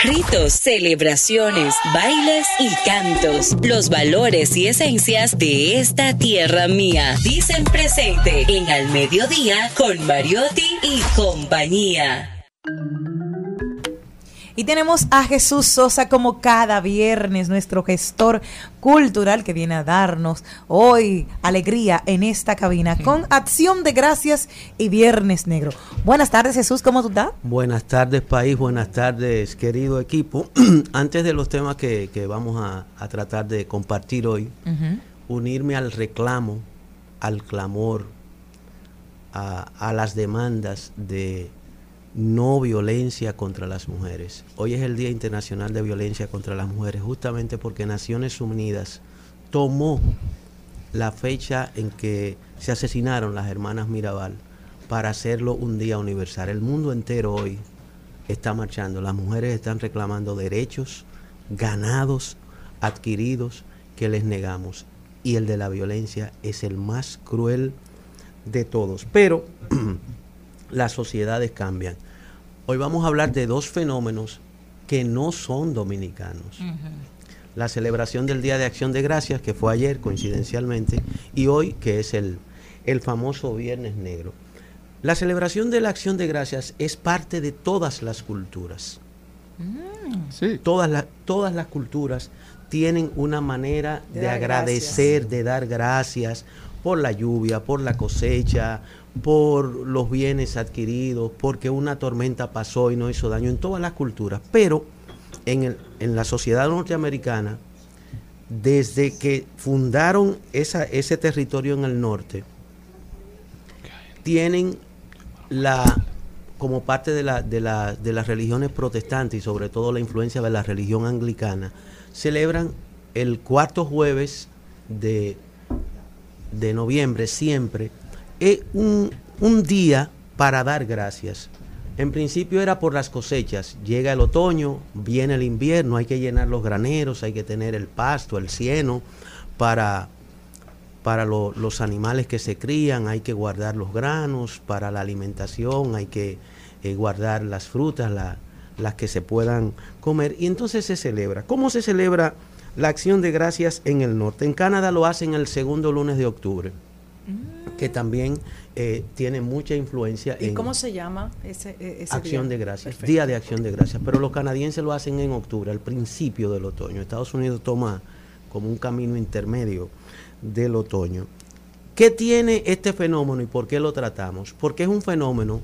Ritos, 0.03 0.55
celebraciones, 0.55 1.75
bailes 1.93 2.47
y 2.59 2.71
cantos. 2.87 3.55
Los 3.63 3.91
valores 3.91 4.57
y 4.57 4.69
esencias 4.69 5.37
de 5.37 5.81
esta 5.81 6.17
tierra 6.17 6.67
mía. 6.67 7.15
Dicen 7.23 7.63
presente 7.65 8.47
en 8.49 8.71
Al 8.71 8.89
Mediodía 8.89 9.71
con 9.77 10.03
Mariotti 10.07 10.79
y 10.83 11.03
compañía. 11.15 12.47
Y 14.61 14.65
tenemos 14.65 15.07
a 15.11 15.25
Jesús 15.25 15.65
Sosa 15.65 16.11
como 16.11 16.43
cada 16.43 16.83
viernes, 16.83 17.49
nuestro 17.49 17.83
gestor 17.83 18.43
cultural 18.79 19.43
que 19.43 19.55
viene 19.55 19.75
a 19.75 19.85
darnos 19.85 20.45
hoy 20.69 21.27
alegría 21.41 22.03
en 22.05 22.23
esta 22.23 22.57
cabina 22.57 22.99
con 22.99 23.25
acción 23.31 23.85
de 23.85 23.93
gracias 23.93 24.51
y 24.77 24.91
viernes 24.91 25.47
negro. 25.47 25.71
Buenas 26.05 26.31
tardes 26.31 26.57
Jesús, 26.57 26.83
¿cómo 26.83 27.01
tú 27.01 27.09
estás? 27.09 27.31
Buenas 27.43 27.85
tardes 27.85 28.21
país, 28.21 28.55
buenas 28.55 28.91
tardes 28.93 29.57
querido 29.57 29.99
equipo. 29.99 30.51
Antes 30.93 31.25
de 31.25 31.33
los 31.33 31.49
temas 31.49 31.77
que, 31.77 32.11
que 32.13 32.27
vamos 32.27 32.63
a, 32.63 32.85
a 32.99 33.09
tratar 33.09 33.49
de 33.49 33.67
compartir 33.67 34.27
hoy, 34.27 34.51
unirme 35.27 35.75
al 35.75 35.91
reclamo, 35.91 36.59
al 37.21 37.43
clamor, 37.45 38.09
a, 39.33 39.71
a 39.79 39.95
las 39.95 40.15
demandas 40.15 40.93
de 40.99 41.51
no 42.21 42.61
violencia 42.61 43.35
contra 43.35 43.67
las 43.67 43.89
mujeres. 43.89 44.45
Hoy 44.57 44.75
es 44.75 44.83
el 44.83 44.95
Día 44.95 45.09
Internacional 45.09 45.73
de 45.73 45.81
Violencia 45.81 46.27
contra 46.27 46.55
las 46.55 46.69
Mujeres, 46.69 47.01
justamente 47.01 47.57
porque 47.57 47.87
Naciones 47.87 48.43
Unidas 48.43 49.01
tomó 49.49 49.99
la 50.93 51.13
fecha 51.13 51.73
en 51.77 51.91
que 51.91 52.37
se 52.59 52.73
asesinaron 52.73 53.35
las 53.35 53.49
hermanas 53.49 53.89
Mirabal 53.89 54.35
para 54.87 55.09
hacerlo 55.09 55.55
un 55.55 55.79
día 55.79 55.97
universal. 55.97 56.51
El 56.51 56.61
mundo 56.61 56.93
entero 56.93 57.33
hoy 57.33 57.59
está 58.29 58.53
marchando. 58.53 59.01
Las 59.01 59.15
mujeres 59.15 59.55
están 59.55 59.81
reclamando 59.81 60.37
derechos 60.37 61.07
ganados, 61.49 62.37
adquiridos, 62.83 63.65
que 63.97 64.11
les 64.11 64.25
negamos. 64.25 64.85
Y 65.23 65.37
el 65.37 65.47
de 65.47 65.57
la 65.57 65.71
violencia 65.71 66.33
es 66.43 66.65
el 66.65 66.77
más 66.77 67.19
cruel 67.25 67.73
de 68.45 68.67
todos. 68.67 69.07
Pero 69.11 69.47
las 70.71 70.93
sociedades 70.93 71.53
cambian. 71.53 71.97
Hoy 72.67 72.77
vamos 72.77 73.05
a 73.05 73.09
hablar 73.09 73.33
de 73.33 73.47
dos 73.47 73.69
fenómenos 73.69 74.41
que 74.87 75.05
no 75.05 75.33
son 75.33 75.75
dominicanos. 75.75 76.59
La 77.57 77.69
celebración 77.69 78.27
del 78.27 78.43
Día 78.43 78.59
de 78.59 78.65
Acción 78.65 78.93
de 78.93 79.03
Gracias, 79.03 79.41
que 79.41 79.55
fue 79.55 79.73
ayer 79.73 80.01
coincidencialmente, 80.01 81.03
y 81.35 81.49
hoy, 81.49 81.73
que 81.75 82.01
es 82.01 82.15
el, 82.15 82.39
el 82.85 83.01
famoso 83.01 83.55
Viernes 83.55 83.97
Negro. 83.97 84.33
La 85.03 85.15
celebración 85.15 85.71
de 85.71 85.81
la 85.81 85.89
Acción 85.89 86.17
de 86.17 86.27
Gracias 86.27 86.75
es 86.79 86.97
parte 86.97 87.41
de 87.41 87.53
todas 87.53 88.03
las 88.03 88.23
culturas. 88.23 89.01
Todas, 90.63 90.91
las 90.91 91.07
todas 91.25 91.55
las 91.55 91.67
culturas 91.67 92.31
tienen 92.71 93.11
una 93.17 93.41
manera 93.41 94.03
De 94.15 94.29
agradecer, 94.29 95.29
de 95.29 95.43
dar 95.43 95.67
gracias 95.67 96.45
por 96.83 96.99
la 96.99 97.13
lluvia, 97.13 97.63
por 97.63 97.81
la 97.81 97.97
cosecha, 97.97 98.81
por 99.23 99.65
los 99.75 100.11
bienes 100.11 100.57
adquiridos, 100.57 101.33
porque 101.39 101.69
una 101.71 101.99
tormenta 101.99 102.53
pasó 102.53 102.91
y 102.91 102.97
no 102.97 103.11
hizo 103.11 103.29
daño 103.29 103.51
en 103.51 103.59
todas 103.59 103.81
las 103.83 103.93
culturas. 103.93 104.41
Pero 104.53 104.85
en, 105.47 105.65
el- 105.65 105.77
en 105.99 106.15
la 106.17 106.25
sociedad 106.25 106.69
norteamericana, 106.69 107.59
desde 108.49 109.17
que 109.17 109.45
fundaron 109.57 110.39
esa, 110.53 110.85
ese 110.85 111.17
territorio 111.17 111.75
en 111.75 111.85
el 111.85 112.01
norte, 112.01 112.45
tienen 114.23 114.77
la 115.49 116.05
como 116.59 116.83
parte 116.83 117.13
de, 117.13 117.23
la, 117.23 117.41
de, 117.43 117.61
la- 117.61 117.95
de 117.95 118.13
las 118.13 118.27
religiones 118.27 118.71
protestantes 118.71 119.39
y 119.39 119.41
sobre 119.43 119.71
todo 119.71 119.93
la 119.93 120.01
influencia 120.01 120.43
de 120.43 120.51
la 120.51 120.63
religión 120.63 121.07
anglicana, 121.07 121.73
celebran 122.13 122.71
el 123.15 123.41
cuarto 123.41 123.85
jueves 123.87 124.49
de, 124.89 125.39
de 126.53 126.75
noviembre 126.75 127.27
siempre 127.27 127.91
es 128.41 128.61
un, 128.75 129.11
un 129.41 129.63
día 129.63 130.11
para 130.37 130.65
dar 130.65 130.87
gracias. 130.87 131.49
En 131.99 132.13
principio 132.13 132.63
era 132.63 132.79
por 132.81 132.95
las 132.95 133.11
cosechas. 133.11 133.77
Llega 133.85 134.13
el 134.13 134.21
otoño, 134.21 134.79
viene 134.95 135.35
el 135.35 135.43
invierno, 135.43 135.97
hay 135.97 136.07
que 136.07 136.19
llenar 136.19 136.49
los 136.49 136.63
graneros, 136.63 137.23
hay 137.23 137.33
que 137.35 137.45
tener 137.45 137.75
el 137.75 137.87
pasto, 137.87 138.39
el 138.39 138.49
cieno 138.49 139.03
para, 139.59 140.09
para 141.03 141.27
lo- 141.27 141.53
los 141.53 141.81
animales 141.83 142.27
que 142.27 142.39
se 142.39 142.57
crían, 142.57 143.07
hay 143.07 143.21
que 143.21 143.35
guardar 143.35 143.77
los 143.77 143.93
granos, 143.93 144.63
para 144.67 144.91
la 144.91 145.01
alimentación 145.03 145.95
hay 145.95 146.07
que 146.07 146.39
eh, 146.83 146.95
guardar 146.95 147.43
las 147.43 147.69
frutas, 147.69 148.11
la- 148.11 148.39
las 148.79 148.95
que 148.95 149.07
se 149.09 149.21
puedan 149.21 149.75
comer. 150.01 150.37
Y 150.39 150.47
entonces 150.47 150.87
se 150.87 150.97
celebra. 150.97 151.43
¿Cómo 151.43 151.69
se 151.69 151.83
celebra 151.83 152.33
la 152.77 152.89
acción 152.89 153.21
de 153.21 153.31
gracias 153.31 153.83
en 153.85 154.01
el 154.01 154.17
norte? 154.17 154.47
En 154.47 154.55
Canadá 154.55 154.91
lo 154.91 155.05
hacen 155.05 155.35
el 155.35 155.47
segundo 155.47 155.93
lunes 155.93 156.17
de 156.17 156.25
octubre, 156.25 156.73
que 157.77 157.89
también 157.89 158.39
eh, 158.77 159.05
tiene 159.15 159.41
mucha 159.41 159.75
influencia 159.75 160.37
¿Y 160.41 160.47
en 160.47 160.55
cómo 160.55 160.75
se 160.75 160.93
llama 160.93 161.31
ese, 161.45 161.77
e- 161.81 162.03
ese 162.03 162.15
acción 162.15 162.49
día? 162.49 162.59
de 162.59 162.65
gracias, 162.65 162.95
Perfecto. 162.95 163.13
día 163.13 163.27
de 163.27 163.35
acción 163.35 163.63
de 163.63 163.73
gracias. 163.73 164.03
Pero 164.05 164.19
los 164.19 164.31
canadienses 164.33 164.85
lo 164.85 164.93
hacen 164.93 165.19
en 165.21 165.33
octubre, 165.33 165.71
al 165.71 165.81
principio 165.81 166.51
del 166.51 166.65
otoño. 166.65 167.01
Estados 167.01 167.33
Unidos 167.35 167.63
toma 167.63 168.03
como 168.53 168.69
un 168.69 168.77
camino 168.79 169.17
intermedio 169.17 169.89
del 170.43 170.75
otoño. 170.77 171.27
¿Qué 171.95 172.11
tiene 172.11 172.63
este 172.67 172.93
fenómeno 172.93 173.43
y 173.43 173.47
por 173.47 173.67
qué 173.67 173.79
lo 173.81 173.93
tratamos? 173.93 174.55
Porque 174.59 174.85
es 174.85 174.89
un 174.89 175.03
fenómeno 175.03 175.61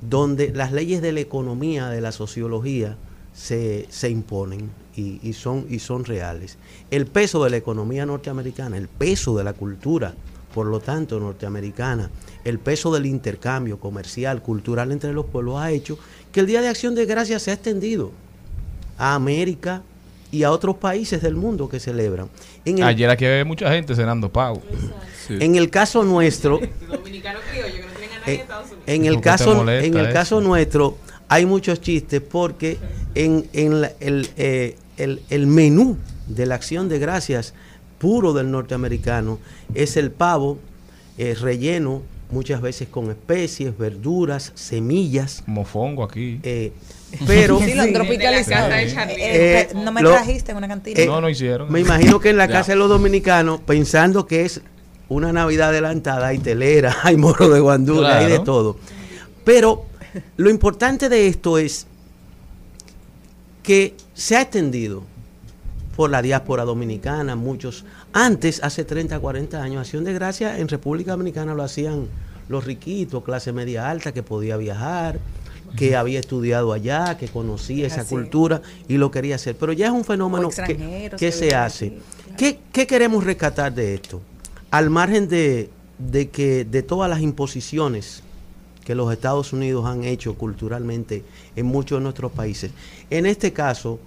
donde 0.00 0.50
las 0.52 0.72
leyes 0.72 1.00
de 1.02 1.12
la 1.12 1.20
economía, 1.20 1.88
de 1.88 2.00
la 2.00 2.12
sociología, 2.12 2.96
se, 3.34 3.86
se 3.90 4.08
imponen 4.08 4.70
y, 4.96 5.20
y 5.22 5.32
son, 5.34 5.66
y 5.68 5.78
son 5.78 6.04
reales. 6.04 6.56
El 6.90 7.06
peso 7.06 7.44
de 7.44 7.50
la 7.50 7.56
economía 7.58 8.06
norteamericana, 8.06 8.78
el 8.78 8.88
peso 8.88 9.36
de 9.36 9.44
la 9.44 9.52
cultura, 9.52 10.14
por 10.56 10.66
lo 10.68 10.80
tanto, 10.80 11.20
norteamericana, 11.20 12.08
el 12.42 12.58
peso 12.58 12.90
del 12.90 13.04
intercambio 13.04 13.78
comercial, 13.78 14.40
cultural 14.40 14.90
entre 14.90 15.12
los 15.12 15.26
pueblos 15.26 15.58
ha 15.60 15.70
hecho 15.70 15.98
que 16.32 16.40
el 16.40 16.46
Día 16.46 16.62
de 16.62 16.68
Acción 16.68 16.94
de 16.94 17.04
Gracias 17.04 17.42
se 17.42 17.50
ha 17.50 17.54
extendido 17.54 18.10
a 18.96 19.14
América 19.14 19.82
y 20.32 20.44
a 20.44 20.50
otros 20.50 20.76
países 20.78 21.20
del 21.20 21.34
mundo 21.36 21.68
que 21.68 21.78
celebran. 21.78 22.30
En 22.64 22.78
el, 22.78 22.84
Ayer 22.84 23.10
aquí 23.10 23.26
había 23.26 23.44
mucha 23.44 23.70
gente 23.70 23.94
cenando 23.94 24.32
pavo. 24.32 24.62
en 25.28 25.56
el 25.56 25.68
caso 25.68 26.02
nuestro, 26.04 26.58
en 28.86 29.04
el 29.04 29.14
¿Por 29.14 29.20
qué 29.20 29.20
te 29.20 29.20
caso, 29.20 29.68
en 29.70 29.96
el 29.96 30.12
caso 30.14 30.40
nuestro 30.40 30.96
hay 31.28 31.44
muchos 31.44 31.82
chistes 31.82 32.22
porque 32.22 32.78
en, 33.14 33.46
en 33.52 33.82
la- 33.82 33.92
el, 34.00 34.30
eh, 34.38 34.76
el- 34.96 35.20
el 35.28 35.46
menú 35.46 35.98
de 36.28 36.46
la 36.46 36.54
acción 36.54 36.88
de 36.88 36.98
gracias 36.98 37.52
puro 38.06 38.32
del 38.32 38.52
norteamericano 38.52 39.40
es 39.74 39.96
el 39.96 40.12
pavo 40.12 40.58
eh, 41.18 41.34
relleno 41.34 42.02
muchas 42.30 42.60
veces 42.60 42.86
con 42.88 43.10
especies, 43.10 43.76
verduras, 43.76 44.52
semillas. 44.54 45.42
Mofongo 45.46 46.04
aquí. 46.04 46.38
eh, 46.44 46.70
pero 47.26 47.58
Sí, 47.58 47.74
lo 47.74 47.82
han 47.82 47.92
tropicalizado. 47.92 48.70
Eh, 48.72 48.94
Eh, 49.18 49.68
no 49.74 49.90
me 49.90 50.02
lo- 50.02 50.12
trajiste 50.12 50.52
en 50.52 50.58
una 50.58 50.68
cantina. 50.68 51.00
eh, 51.00 51.06
no, 51.06 51.20
no 51.20 51.28
hicieron. 51.28 51.72
Me 51.72 51.80
imagino 51.80 52.20
que 52.20 52.30
en 52.30 52.36
la 52.36 52.46
casa 52.46 52.72
de 52.72 52.76
los 52.78 52.88
dominicanos, 52.88 53.60
pensando 53.62 54.24
que 54.28 54.44
es 54.44 54.60
una 55.08 55.32
Navidad 55.32 55.70
adelantada, 55.70 56.28
hay 56.28 56.38
telera, 56.38 56.96
hay 57.02 57.16
moro 57.16 57.48
de 57.48 57.58
guandula, 57.58 58.18
hay 58.18 58.30
de 58.30 58.38
todo. 58.38 58.76
Pero 59.44 59.84
lo 60.36 60.48
importante 60.48 61.08
de 61.08 61.26
esto 61.26 61.58
es 61.58 61.88
que 63.64 63.94
se 64.14 64.36
ha 64.36 64.42
extendido 64.42 65.02
por 65.96 66.10
la 66.10 66.20
diáspora 66.20 66.64
dominicana, 66.64 67.34
muchos. 67.34 67.84
Antes, 68.12 68.62
hace 68.62 68.84
30, 68.84 69.18
40 69.18 69.62
años, 69.62 69.80
Acción 69.80 70.04
de 70.04 70.12
Gracia 70.12 70.58
en 70.58 70.68
República 70.68 71.12
Dominicana 71.12 71.54
lo 71.54 71.62
hacían 71.62 72.06
los 72.48 72.64
riquitos, 72.64 73.24
clase 73.24 73.52
media 73.52 73.90
alta, 73.90 74.12
que 74.12 74.22
podía 74.22 74.58
viajar, 74.58 75.18
que 75.76 75.96
había 75.96 76.20
estudiado 76.20 76.72
allá, 76.72 77.16
que 77.16 77.28
conocía 77.28 77.86
esa 77.86 78.02
Así. 78.02 78.10
cultura 78.14 78.60
y 78.86 78.98
lo 78.98 79.10
quería 79.10 79.36
hacer. 79.36 79.56
Pero 79.56 79.72
ya 79.72 79.86
es 79.86 79.92
un 79.92 80.04
fenómeno 80.04 80.50
que, 80.50 81.32
se 81.32 81.54
hace. 81.54 81.88
claro. 81.88 82.36
¿Qué, 82.36 82.60
qué 82.72 82.86
queremos 82.86 83.24
rescatar 83.24 83.74
de 83.74 83.94
esto? 83.94 84.20
Al 84.70 84.90
margen 84.90 85.28
de, 85.28 85.70
de 85.98 86.28
que 86.28 86.66
de 86.66 86.82
todas 86.82 87.08
las 87.08 87.20
imposiciones 87.20 88.22
que 88.84 88.94
los 88.94 89.10
Estados 89.12 89.52
Unidos 89.52 89.86
han 89.86 90.04
hecho 90.04 90.34
culturalmente 90.34 91.24
en 91.56 91.66
muchos 91.66 91.98
de 91.98 92.02
nuestros 92.04 92.30
países, 92.32 92.70
en 93.10 93.26
este 93.26 93.52
caso 93.52 93.98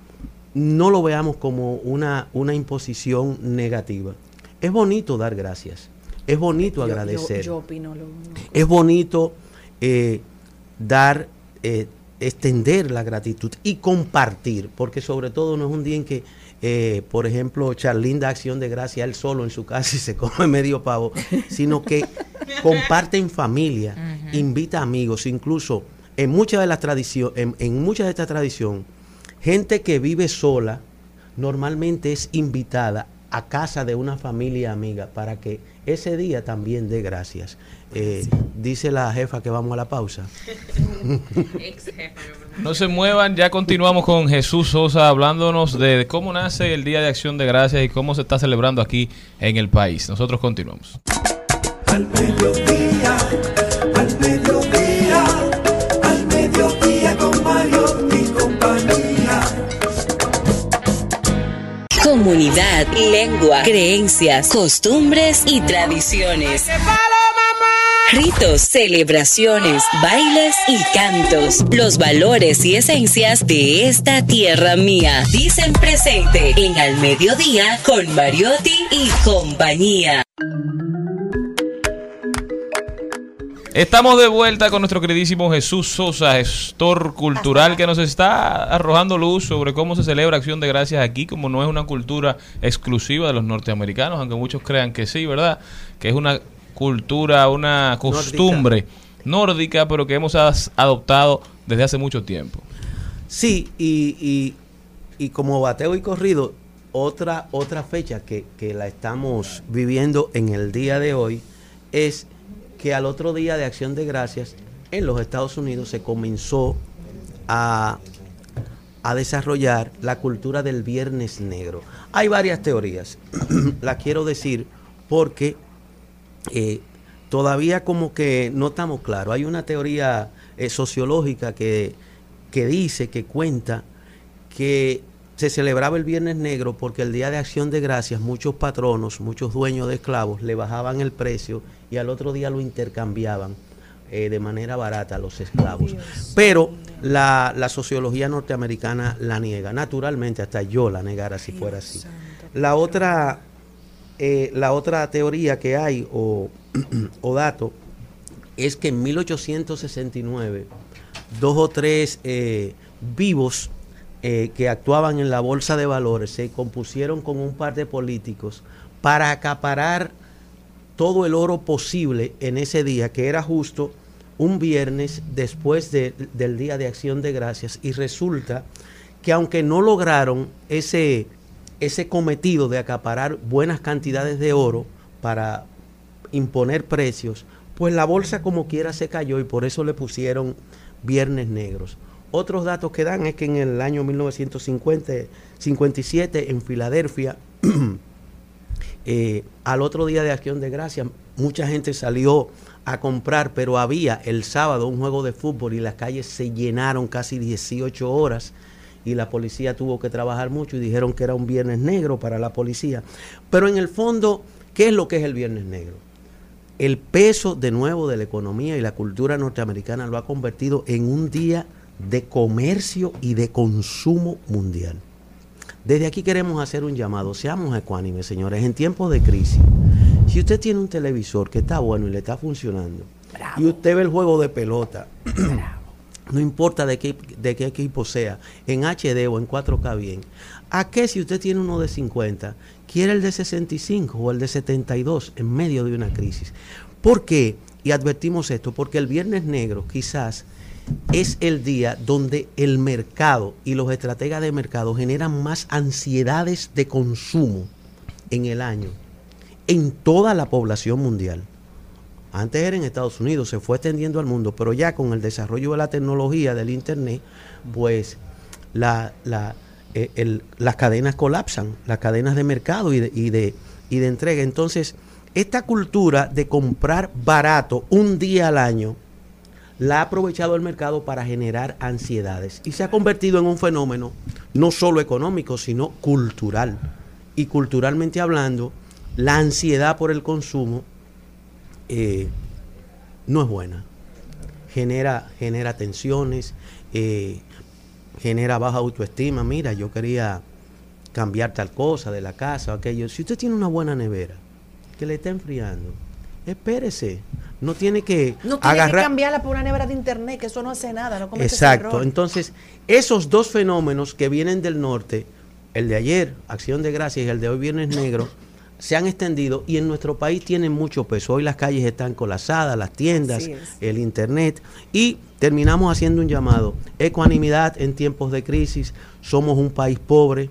no 0.60 0.90
lo 0.90 1.02
veamos 1.02 1.38
como 1.38 1.76
una, 1.76 2.28
una 2.34 2.54
imposición 2.54 3.38
negativa. 3.42 4.14
Es 4.62 4.72
bonito 4.72 5.18
dar 5.18 5.36
gracias, 5.36 5.90
es 6.28 6.38
bonito 6.38 6.78
Yo- 6.78 6.84
agradecer. 6.84 7.44
Yo, 7.44 7.58
opino 7.58 7.96
lo 7.96 8.06
mismo. 8.06 8.34
Es 8.54 8.66
bonito 8.68 9.34
eh, 9.82 10.22
dar, 10.78 11.28
eh, 11.64 11.88
extender 12.20 12.92
la 12.92 13.04
gratitud 13.04 13.52
y 13.64 13.76
compartir, 13.76 14.70
porque 14.76 15.02
sobre 15.02 15.30
todo 15.30 15.56
no 15.56 15.68
es 15.68 15.72
un 15.74 15.84
día 15.84 15.96
en 15.96 16.04
que, 16.04 16.24
eh, 16.62 17.02
por 17.10 17.26
ejemplo, 17.26 17.74
Charlín 17.74 18.20
da 18.20 18.28
acción 18.30 18.60
de 18.60 18.68
gracia 18.68 19.06
él 19.06 19.16
solo 19.16 19.46
en 19.46 19.50
su 19.50 19.66
casa 19.66 19.96
y 19.96 20.00
se 20.00 20.16
come 20.18 20.48
medio 20.48 20.84
pavo, 20.84 21.14
sino 21.50 21.82
que 21.82 22.06
comparte 22.64 23.18
en 23.18 23.30
familia, 23.30 24.18
invita 24.34 24.82
amigos, 24.82 25.26
incluso 25.26 25.84
en 26.18 26.32
muchas 26.32 26.60
de 26.60 26.68
las 26.68 26.82
tradiciones, 26.82 27.38
en, 27.38 27.56
en 27.60 27.82
muchas 27.82 28.08
de 28.08 28.10
estas 28.10 28.28
tradiciones, 28.28 28.84
gente 29.42 29.82
que 29.82 30.00
vive 30.00 30.28
sola 30.28 30.82
normalmente 31.38 32.12
es 32.12 32.30
invitada 32.32 33.08
a 33.32 33.46
casa 33.46 33.86
de 33.86 33.96
una 33.96 34.18
familia 34.18 34.72
amiga 34.72 35.08
para 35.14 35.40
que 35.40 35.60
ese 35.86 36.18
día 36.18 36.44
también 36.44 36.90
dé 36.90 37.02
gracias. 37.02 37.58
Eh, 37.94 38.28
Dice 38.62 38.92
la 38.92 39.12
jefa 39.14 39.42
que 39.42 39.50
vamos 39.50 39.72
a 39.72 39.76
la 39.78 39.88
pausa. 39.88 40.28
No 42.58 42.74
se 42.74 42.88
muevan, 42.90 43.38
ya 43.38 43.50
continuamos 43.50 44.04
con 44.04 44.28
Jesús 44.28 44.68
Sosa 44.68 45.08
hablándonos 45.08 45.80
de 45.80 46.08
cómo 46.10 46.34
nace 46.34 46.74
el 46.74 46.84
Día 46.84 47.00
de 47.00 47.08
Acción 47.08 47.38
de 47.38 47.46
Gracias 47.46 47.82
y 47.84 47.88
cómo 47.88 48.16
se 48.16 48.22
está 48.22 48.38
celebrando 48.38 48.82
aquí 48.82 49.08
en 49.40 49.56
el 49.56 49.70
país. 49.70 50.10
Nosotros 50.10 50.42
continuamos. 50.42 51.00
Al 51.86 52.06
mediodía, 52.08 52.89
Comunidad, 62.30 62.86
lengua, 62.96 63.64
creencias, 63.64 64.50
costumbres 64.50 65.46
y 65.48 65.62
tradiciones. 65.62 66.68
Ritos, 68.12 68.62
celebraciones, 68.62 69.82
bailes 70.04 70.56
y 70.68 70.78
cantos. 70.94 71.66
Los 71.72 71.98
valores 71.98 72.64
y 72.66 72.76
esencias 72.76 73.48
de 73.48 73.90
esta 73.90 74.24
tierra 74.24 74.76
mía. 74.76 75.24
Dicen 75.32 75.74
presente 75.74 76.54
en 76.56 76.78
Al 76.78 76.98
Mediodía 76.98 77.80
con 77.84 78.14
Mariotti 78.14 78.78
y 78.92 79.10
compañía. 79.26 80.22
Estamos 83.80 84.20
de 84.20 84.28
vuelta 84.28 84.70
con 84.70 84.82
nuestro 84.82 85.00
queridísimo 85.00 85.50
Jesús 85.50 85.88
Sosa, 85.88 86.34
gestor 86.34 87.14
cultural, 87.14 87.78
que 87.78 87.88
nos 87.88 87.98
está 87.98 88.66
arrojando 88.66 89.18
luz 89.18 89.46
sobre 89.46 89.74
cómo 89.74 89.96
se 89.96 90.04
celebra 90.04 90.36
Acción 90.36 90.60
de 90.60 90.68
Gracias 90.68 91.02
aquí, 91.02 91.26
como 91.26 91.48
no 91.48 91.64
es 91.64 91.70
una 91.70 91.86
cultura 91.86 92.36
exclusiva 92.62 93.28
de 93.28 93.34
los 93.36 93.44
norteamericanos, 93.46 94.20
aunque 94.20 94.36
muchos 94.36 94.62
crean 94.64 94.92
que 94.92 95.08
sí, 95.08 95.26
¿verdad? 95.26 95.60
Que 95.98 96.10
es 96.10 96.14
una 96.14 96.42
cultura, 96.74 97.48
una 97.48 97.98
costumbre 98.02 98.86
nórdica, 99.24 99.88
pero 99.88 100.06
que 100.06 100.16
hemos 100.16 100.36
adoptado 100.36 101.42
desde 101.66 101.84
hace 101.84 101.98
mucho 101.98 102.24
tiempo. 102.24 102.60
Sí, 103.30 103.70
y, 103.78 104.18
y- 104.20 104.56
y 105.18 105.30
como 105.30 105.62
bateo 105.62 105.96
y 105.96 106.02
corrido, 106.02 106.52
otra, 106.92 107.48
otra 107.52 107.84
fecha 107.84 108.26
que, 108.26 108.44
que 108.58 108.74
la 108.74 108.88
estamos 108.88 109.64
viviendo 109.70 110.32
en 110.34 110.50
el 110.50 110.74
día 110.74 111.00
de 111.00 111.14
hoy 111.14 111.40
es 111.94 112.28
que 112.82 112.94
al 112.94 113.06
otro 113.06 113.34
día 113.34 113.58
de 113.58 113.66
Acción 113.66 113.94
de 113.94 114.06
Gracias 114.06 114.56
en 114.92 115.06
los 115.06 115.20
Estados 115.22 115.58
Unidos 115.58 115.90
se 115.90 116.02
comenzó 116.02 116.76
a, 117.48 118.00
a 119.04 119.16
desarrollar 119.16 119.92
la 120.02 120.20
cultura 120.20 120.64
del 120.64 120.82
Viernes 120.84 121.42
Negro. 121.42 121.82
Hay 122.12 122.28
varias 122.28 122.62
teorías, 122.62 123.18
la 123.82 123.98
quiero 123.98 124.26
decir 124.26 124.66
porque 125.08 125.56
eh, 126.52 126.82
todavía 127.30 127.84
como 127.84 128.14
que 128.14 128.52
no 128.54 128.68
estamos 128.68 129.02
claros. 129.02 129.34
Hay 129.34 129.46
una 129.46 129.66
teoría 129.66 130.32
eh, 130.58 130.70
sociológica 130.70 131.54
que, 131.54 131.94
que 132.52 132.66
dice, 132.66 133.10
que 133.10 133.26
cuenta 133.26 133.84
que 134.56 135.04
se 135.40 135.50
celebraba 135.50 135.96
el 135.96 136.04
Viernes 136.04 136.36
Negro 136.36 136.76
porque 136.76 137.02
el 137.02 137.14
Día 137.14 137.32
de 137.32 137.38
Acción 137.38 137.70
de 137.70 137.80
Gracias 137.80 138.20
muchos 138.20 138.56
patronos, 138.56 139.22
muchos 139.22 139.54
dueños 139.54 139.88
de 139.88 139.96
esclavos 139.96 140.42
le 140.42 140.54
bajaban 140.54 141.00
el 141.00 141.14
precio 141.14 141.62
y 141.90 141.96
al 141.96 142.10
otro 142.10 142.34
día 142.34 142.50
lo 142.50 142.60
intercambiaban 142.60 143.56
eh, 144.12 144.28
de 144.28 144.40
manera 144.42 144.76
barata 144.76 145.16
a 145.16 145.18
los 145.18 145.40
esclavos. 145.40 145.96
Pero 146.36 146.72
la, 147.02 147.54
la 147.56 147.70
sociología 147.70 148.28
norteamericana 148.28 149.16
la 149.22 149.40
niega. 149.40 149.72
Naturalmente, 149.72 150.42
hasta 150.42 150.62
yo 150.62 150.90
la 150.90 151.04
negara 151.04 151.40
si 151.40 151.54
fuera 151.54 151.78
así. 151.78 152.02
La 152.54 152.76
otra, 152.76 153.40
eh, 154.18 154.52
la 154.54 154.74
otra 154.74 155.10
teoría 155.10 155.58
que 155.58 155.78
hay 155.78 156.06
o, 156.12 156.50
o 157.22 157.34
dato 157.34 157.72
es 158.58 158.76
que 158.76 158.90
en 158.90 159.02
1869 159.04 160.66
dos 161.40 161.58
o 161.58 161.70
tres 161.70 162.20
eh, 162.26 162.74
vivos 163.16 163.70
eh, 164.22 164.52
que 164.56 164.68
actuaban 164.70 165.20
en 165.20 165.30
la 165.30 165.40
bolsa 165.40 165.78
de 165.78 165.86
valores 165.86 166.32
se 166.32 166.50
compusieron 166.52 167.22
con 167.22 167.38
un 167.38 167.54
par 167.54 167.74
de 167.76 167.86
políticos 167.86 168.64
para 169.02 169.32
acaparar 169.32 170.12
todo 170.98 171.26
el 171.26 171.34
oro 171.34 171.62
posible 171.62 172.34
en 172.42 172.58
ese 172.58 172.84
día, 172.84 173.14
que 173.14 173.28
era 173.28 173.42
justo 173.42 173.92
un 174.38 174.60
viernes 174.60 175.22
después 175.34 175.92
de- 175.92 176.14
del 176.34 176.58
Día 176.58 176.78
de 176.78 176.88
Acción 176.88 177.22
de 177.22 177.32
Gracias. 177.32 177.80
Y 177.82 177.94
resulta 177.94 178.64
que 179.22 179.32
aunque 179.32 179.64
no 179.64 179.82
lograron 179.82 180.48
ese, 180.68 181.28
ese 181.80 182.08
cometido 182.10 182.68
de 182.68 182.78
acaparar 182.78 183.38
buenas 183.38 183.80
cantidades 183.80 184.40
de 184.40 184.52
oro 184.54 184.86
para 185.22 185.66
imponer 186.32 186.86
precios, 186.86 187.46
pues 187.76 187.94
la 187.94 188.06
bolsa 188.06 188.42
como 188.42 188.68
quiera 188.68 188.92
se 188.92 189.08
cayó 189.08 189.40
y 189.40 189.46
por 189.46 189.64
eso 189.64 189.84
le 189.86 189.94
pusieron 189.94 190.56
viernes 191.04 191.48
negros. 191.48 191.98
Otros 192.32 192.64
datos 192.64 192.92
que 192.92 193.04
dan 193.04 193.26
es 193.26 193.34
que 193.36 193.46
en 193.46 193.58
el 193.58 193.82
año 193.82 194.04
1957 194.04 196.52
en 196.52 196.62
Filadelfia, 196.62 197.38
eh, 199.06 199.44
al 199.64 199.82
otro 199.82 200.06
día 200.06 200.22
de 200.22 200.32
Acción 200.32 200.62
de 200.62 200.70
Gracias, 200.70 201.08
mucha 201.38 201.66
gente 201.66 201.92
salió 201.94 202.50
a 202.86 203.00
comprar, 203.00 203.54
pero 203.54 203.80
había 203.80 204.22
el 204.26 204.44
sábado 204.44 204.86
un 204.88 205.00
juego 205.00 205.24
de 205.24 205.34
fútbol 205.34 205.74
y 205.74 205.80
las 205.80 205.96
calles 205.96 206.28
se 206.28 206.52
llenaron 206.52 207.08
casi 207.08 207.40
18 207.40 208.12
horas 208.12 208.54
y 209.06 209.16
la 209.16 209.30
policía 209.30 209.76
tuvo 209.76 210.00
que 210.00 210.12
trabajar 210.12 210.52
mucho 210.52 210.78
y 210.78 210.80
dijeron 210.80 211.14
que 211.14 211.24
era 211.24 211.34
un 211.34 211.48
viernes 211.48 211.80
negro 211.80 212.20
para 212.20 212.38
la 212.38 212.54
policía. 212.54 213.02
Pero 213.50 213.68
en 213.68 213.78
el 213.78 213.88
fondo, 213.88 214.44
¿qué 214.76 214.90
es 214.90 214.94
lo 214.94 215.08
que 215.08 215.18
es 215.18 215.24
el 215.24 215.34
viernes 215.34 215.66
negro? 215.66 215.96
El 216.78 216.98
peso 216.98 217.56
de 217.56 217.72
nuevo 217.72 218.08
de 218.08 218.18
la 218.18 218.24
economía 218.24 218.78
y 218.78 218.82
la 218.82 218.94
cultura 218.94 219.38
norteamericana 219.38 220.06
lo 220.06 220.18
ha 220.18 220.26
convertido 220.26 220.84
en 220.88 221.12
un 221.12 221.30
día 221.30 221.66
de 222.00 222.24
comercio 222.24 223.14
y 223.22 223.34
de 223.34 223.50
consumo 223.50 224.38
mundial. 224.48 224.98
Desde 225.86 226.06
aquí 226.06 226.24
queremos 226.24 226.62
hacer 226.62 226.84
un 226.84 226.96
llamado, 226.96 227.34
seamos 227.34 227.76
ecuánimes, 227.78 228.26
señores, 228.26 228.64
en 228.64 228.74
tiempos 228.74 229.12
de 229.12 229.22
crisis. 229.22 229.60
Si 230.28 230.40
usted 230.40 230.60
tiene 230.60 230.80
un 230.80 230.88
televisor 230.88 231.50
que 231.50 231.60
está 231.60 231.80
bueno 231.80 232.08
y 232.08 232.12
le 232.12 232.20
está 232.20 232.38
funcionando, 232.38 233.04
y 233.58 233.66
usted 233.66 233.96
ve 233.96 234.02
el 234.02 234.10
juego 234.10 234.40
de 234.40 234.50
pelota, 234.50 235.08
no 236.32 236.40
importa 236.40 236.86
de 236.86 237.00
qué, 237.00 237.16
de 237.42 237.56
qué 237.56 237.66
equipo 237.66 238.06
sea, 238.06 238.40
en 238.68 238.84
HD 238.84 239.28
o 239.28 239.40
en 239.40 239.48
4K 239.48 239.98
bien, 239.98 240.22
¿a 240.70 240.90
qué 240.90 241.08
si 241.08 241.22
usted 241.22 241.40
tiene 241.40 241.60
uno 241.60 241.80
de 241.80 241.88
50, 241.88 242.56
quiere 242.92 243.14
el 243.14 243.22
de 243.22 243.32
65 243.32 244.18
o 244.18 244.32
el 244.32 244.40
de 244.40 244.48
72 244.48 245.34
en 245.36 245.52
medio 245.52 245.84
de 245.86 245.96
una 245.96 246.14
crisis? 246.14 246.54
¿Por 247.02 247.26
qué? 247.26 247.56
Y 247.84 247.92
advertimos 247.92 248.52
esto, 248.52 248.74
porque 248.74 248.98
el 248.98 249.08
Viernes 249.08 249.46
Negro 249.46 249.86
quizás 249.92 250.46
es 251.12 251.38
el 251.40 251.64
día 251.64 251.96
donde 251.96 252.48
el 252.58 252.78
mercado 252.78 253.54
y 253.66 253.76
los 253.76 253.92
estrategas 253.92 254.42
de 254.42 254.52
mercado 254.52 254.96
generan 254.96 255.44
más 255.44 255.68
ansiedades 255.70 256.72
de 256.76 256.88
consumo 256.88 257.68
en 258.30 258.46
el 258.46 258.62
año 258.62 258.90
en 259.70 259.92
toda 259.92 260.34
la 260.34 260.48
población 260.48 261.00
mundial. 261.00 261.44
Antes 262.32 262.64
era 262.64 262.76
en 262.76 262.84
Estados 262.84 263.20
Unidos, 263.20 263.50
se 263.50 263.60
fue 263.60 263.78
extendiendo 263.78 264.20
al 264.20 264.26
mundo, 264.26 264.56
pero 264.56 264.74
ya 264.74 264.96
con 264.96 265.14
el 265.14 265.22
desarrollo 265.22 265.72
de 265.72 265.78
la 265.78 265.90
tecnología 265.90 266.56
del 266.56 266.72
Internet, 266.72 267.22
pues 267.72 268.18
la, 268.74 269.14
la, 269.26 269.54
eh, 269.94 270.40
las 270.58 270.76
cadenas 270.76 271.14
colapsan, 271.14 271.76
las 271.86 272.00
cadenas 272.00 272.36
de 272.36 272.44
mercado 272.44 272.94
y 272.94 273.30
de 273.30 273.54
entrega. 273.92 274.42
Entonces, 274.42 274.96
esta 275.36 275.62
cultura 275.62 276.26
de 276.26 276.48
comprar 276.48 277.12
barato 277.24 277.86
un 277.90 278.18
día 278.18 278.48
al 278.48 278.58
año, 278.58 278.96
la 279.80 280.00
ha 280.00 280.02
aprovechado 280.04 280.56
el 280.56 280.62
mercado 280.62 281.04
para 281.06 281.26
generar 281.26 281.78
ansiedades 281.80 282.62
y 282.66 282.74
se 282.74 282.84
ha 282.84 282.92
convertido 282.92 283.40
en 283.40 283.46
un 283.46 283.58
fenómeno 283.58 284.12
no 284.54 284.72
solo 284.72 285.00
económico, 285.00 285.58
sino 285.58 285.90
cultural. 286.02 286.78
Y 287.36 287.46
culturalmente 287.46 288.20
hablando, 288.20 288.74
la 289.16 289.38
ansiedad 289.38 289.98
por 289.98 290.12
el 290.12 290.22
consumo 290.22 290.84
eh, 291.88 292.28
no 293.26 293.42
es 293.42 293.48
buena. 293.48 293.86
Genera, 294.74 295.30
genera 295.40 295.78
tensiones, 295.78 296.54
eh, 296.94 297.40
genera 298.20 298.58
baja 298.58 298.78
autoestima. 298.78 299.46
Mira, 299.46 299.72
yo 299.72 299.92
quería 299.92 300.42
cambiar 301.14 301.54
tal 301.54 301.72
cosa 301.72 302.12
de 302.12 302.22
la 302.22 302.34
casa 302.34 302.74
aquello. 302.74 303.08
Si 303.08 303.22
usted 303.22 303.38
tiene 303.38 303.56
una 303.56 303.68
buena 303.68 303.96
nevera 303.96 304.36
que 304.98 305.06
le 305.06 305.16
está 305.16 305.30
enfriando, 305.30 305.94
espérese. 306.46 307.22
No 307.62 307.74
tiene 307.74 308.04
que 308.04 308.36
No 308.44 308.58
tiene 308.58 308.60
que 308.62 308.68
agarrar. 308.68 309.04
cambiarla 309.04 309.42
por 309.42 309.52
una 309.52 309.64
nevera 309.64 309.86
de 309.86 309.94
internet, 309.94 310.40
que 310.40 310.46
eso 310.46 310.64
no 310.64 310.72
hace 310.72 310.94
nada, 310.94 311.20
no 311.20 311.30
Exacto. 311.42 311.90
error. 311.90 312.04
Entonces, 312.04 312.54
esos 312.88 313.30
dos 313.30 313.50
fenómenos 313.50 314.14
que 314.14 314.30
vienen 314.30 314.62
del 314.62 314.80
norte, 314.80 315.26
el 315.74 315.90
de 315.90 315.96
ayer, 315.96 316.34
Acción 316.48 316.82
de 316.82 316.92
Gracias, 316.92 317.26
y 317.26 317.30
el 317.30 317.42
de 317.42 317.50
hoy, 317.50 317.60
Viernes 317.60 317.90
Negro, 317.90 318.30
se 318.80 318.96
han 318.96 319.08
extendido 319.08 319.66
y 319.68 319.76
en 319.76 319.90
nuestro 319.90 320.18
país 320.18 320.44
tienen 320.44 320.72
mucho 320.72 321.04
peso. 321.04 321.34
Hoy 321.34 321.44
las 321.44 321.58
calles 321.58 321.84
están 321.84 322.14
colapsadas, 322.14 322.78
las 322.78 322.92
tiendas, 322.92 323.50
el 323.82 323.98
internet 323.98 324.62
y 324.94 325.18
terminamos 325.38 325.92
haciendo 325.92 326.22
un 326.22 326.30
llamado. 326.30 326.76
Ecuanimidad 326.98 327.80
en 327.80 327.94
tiempos 327.94 328.32
de 328.32 328.42
crisis. 328.42 328.94
Somos 329.22 329.58
un 329.58 329.70
país 329.70 330.00
pobre, 330.00 330.50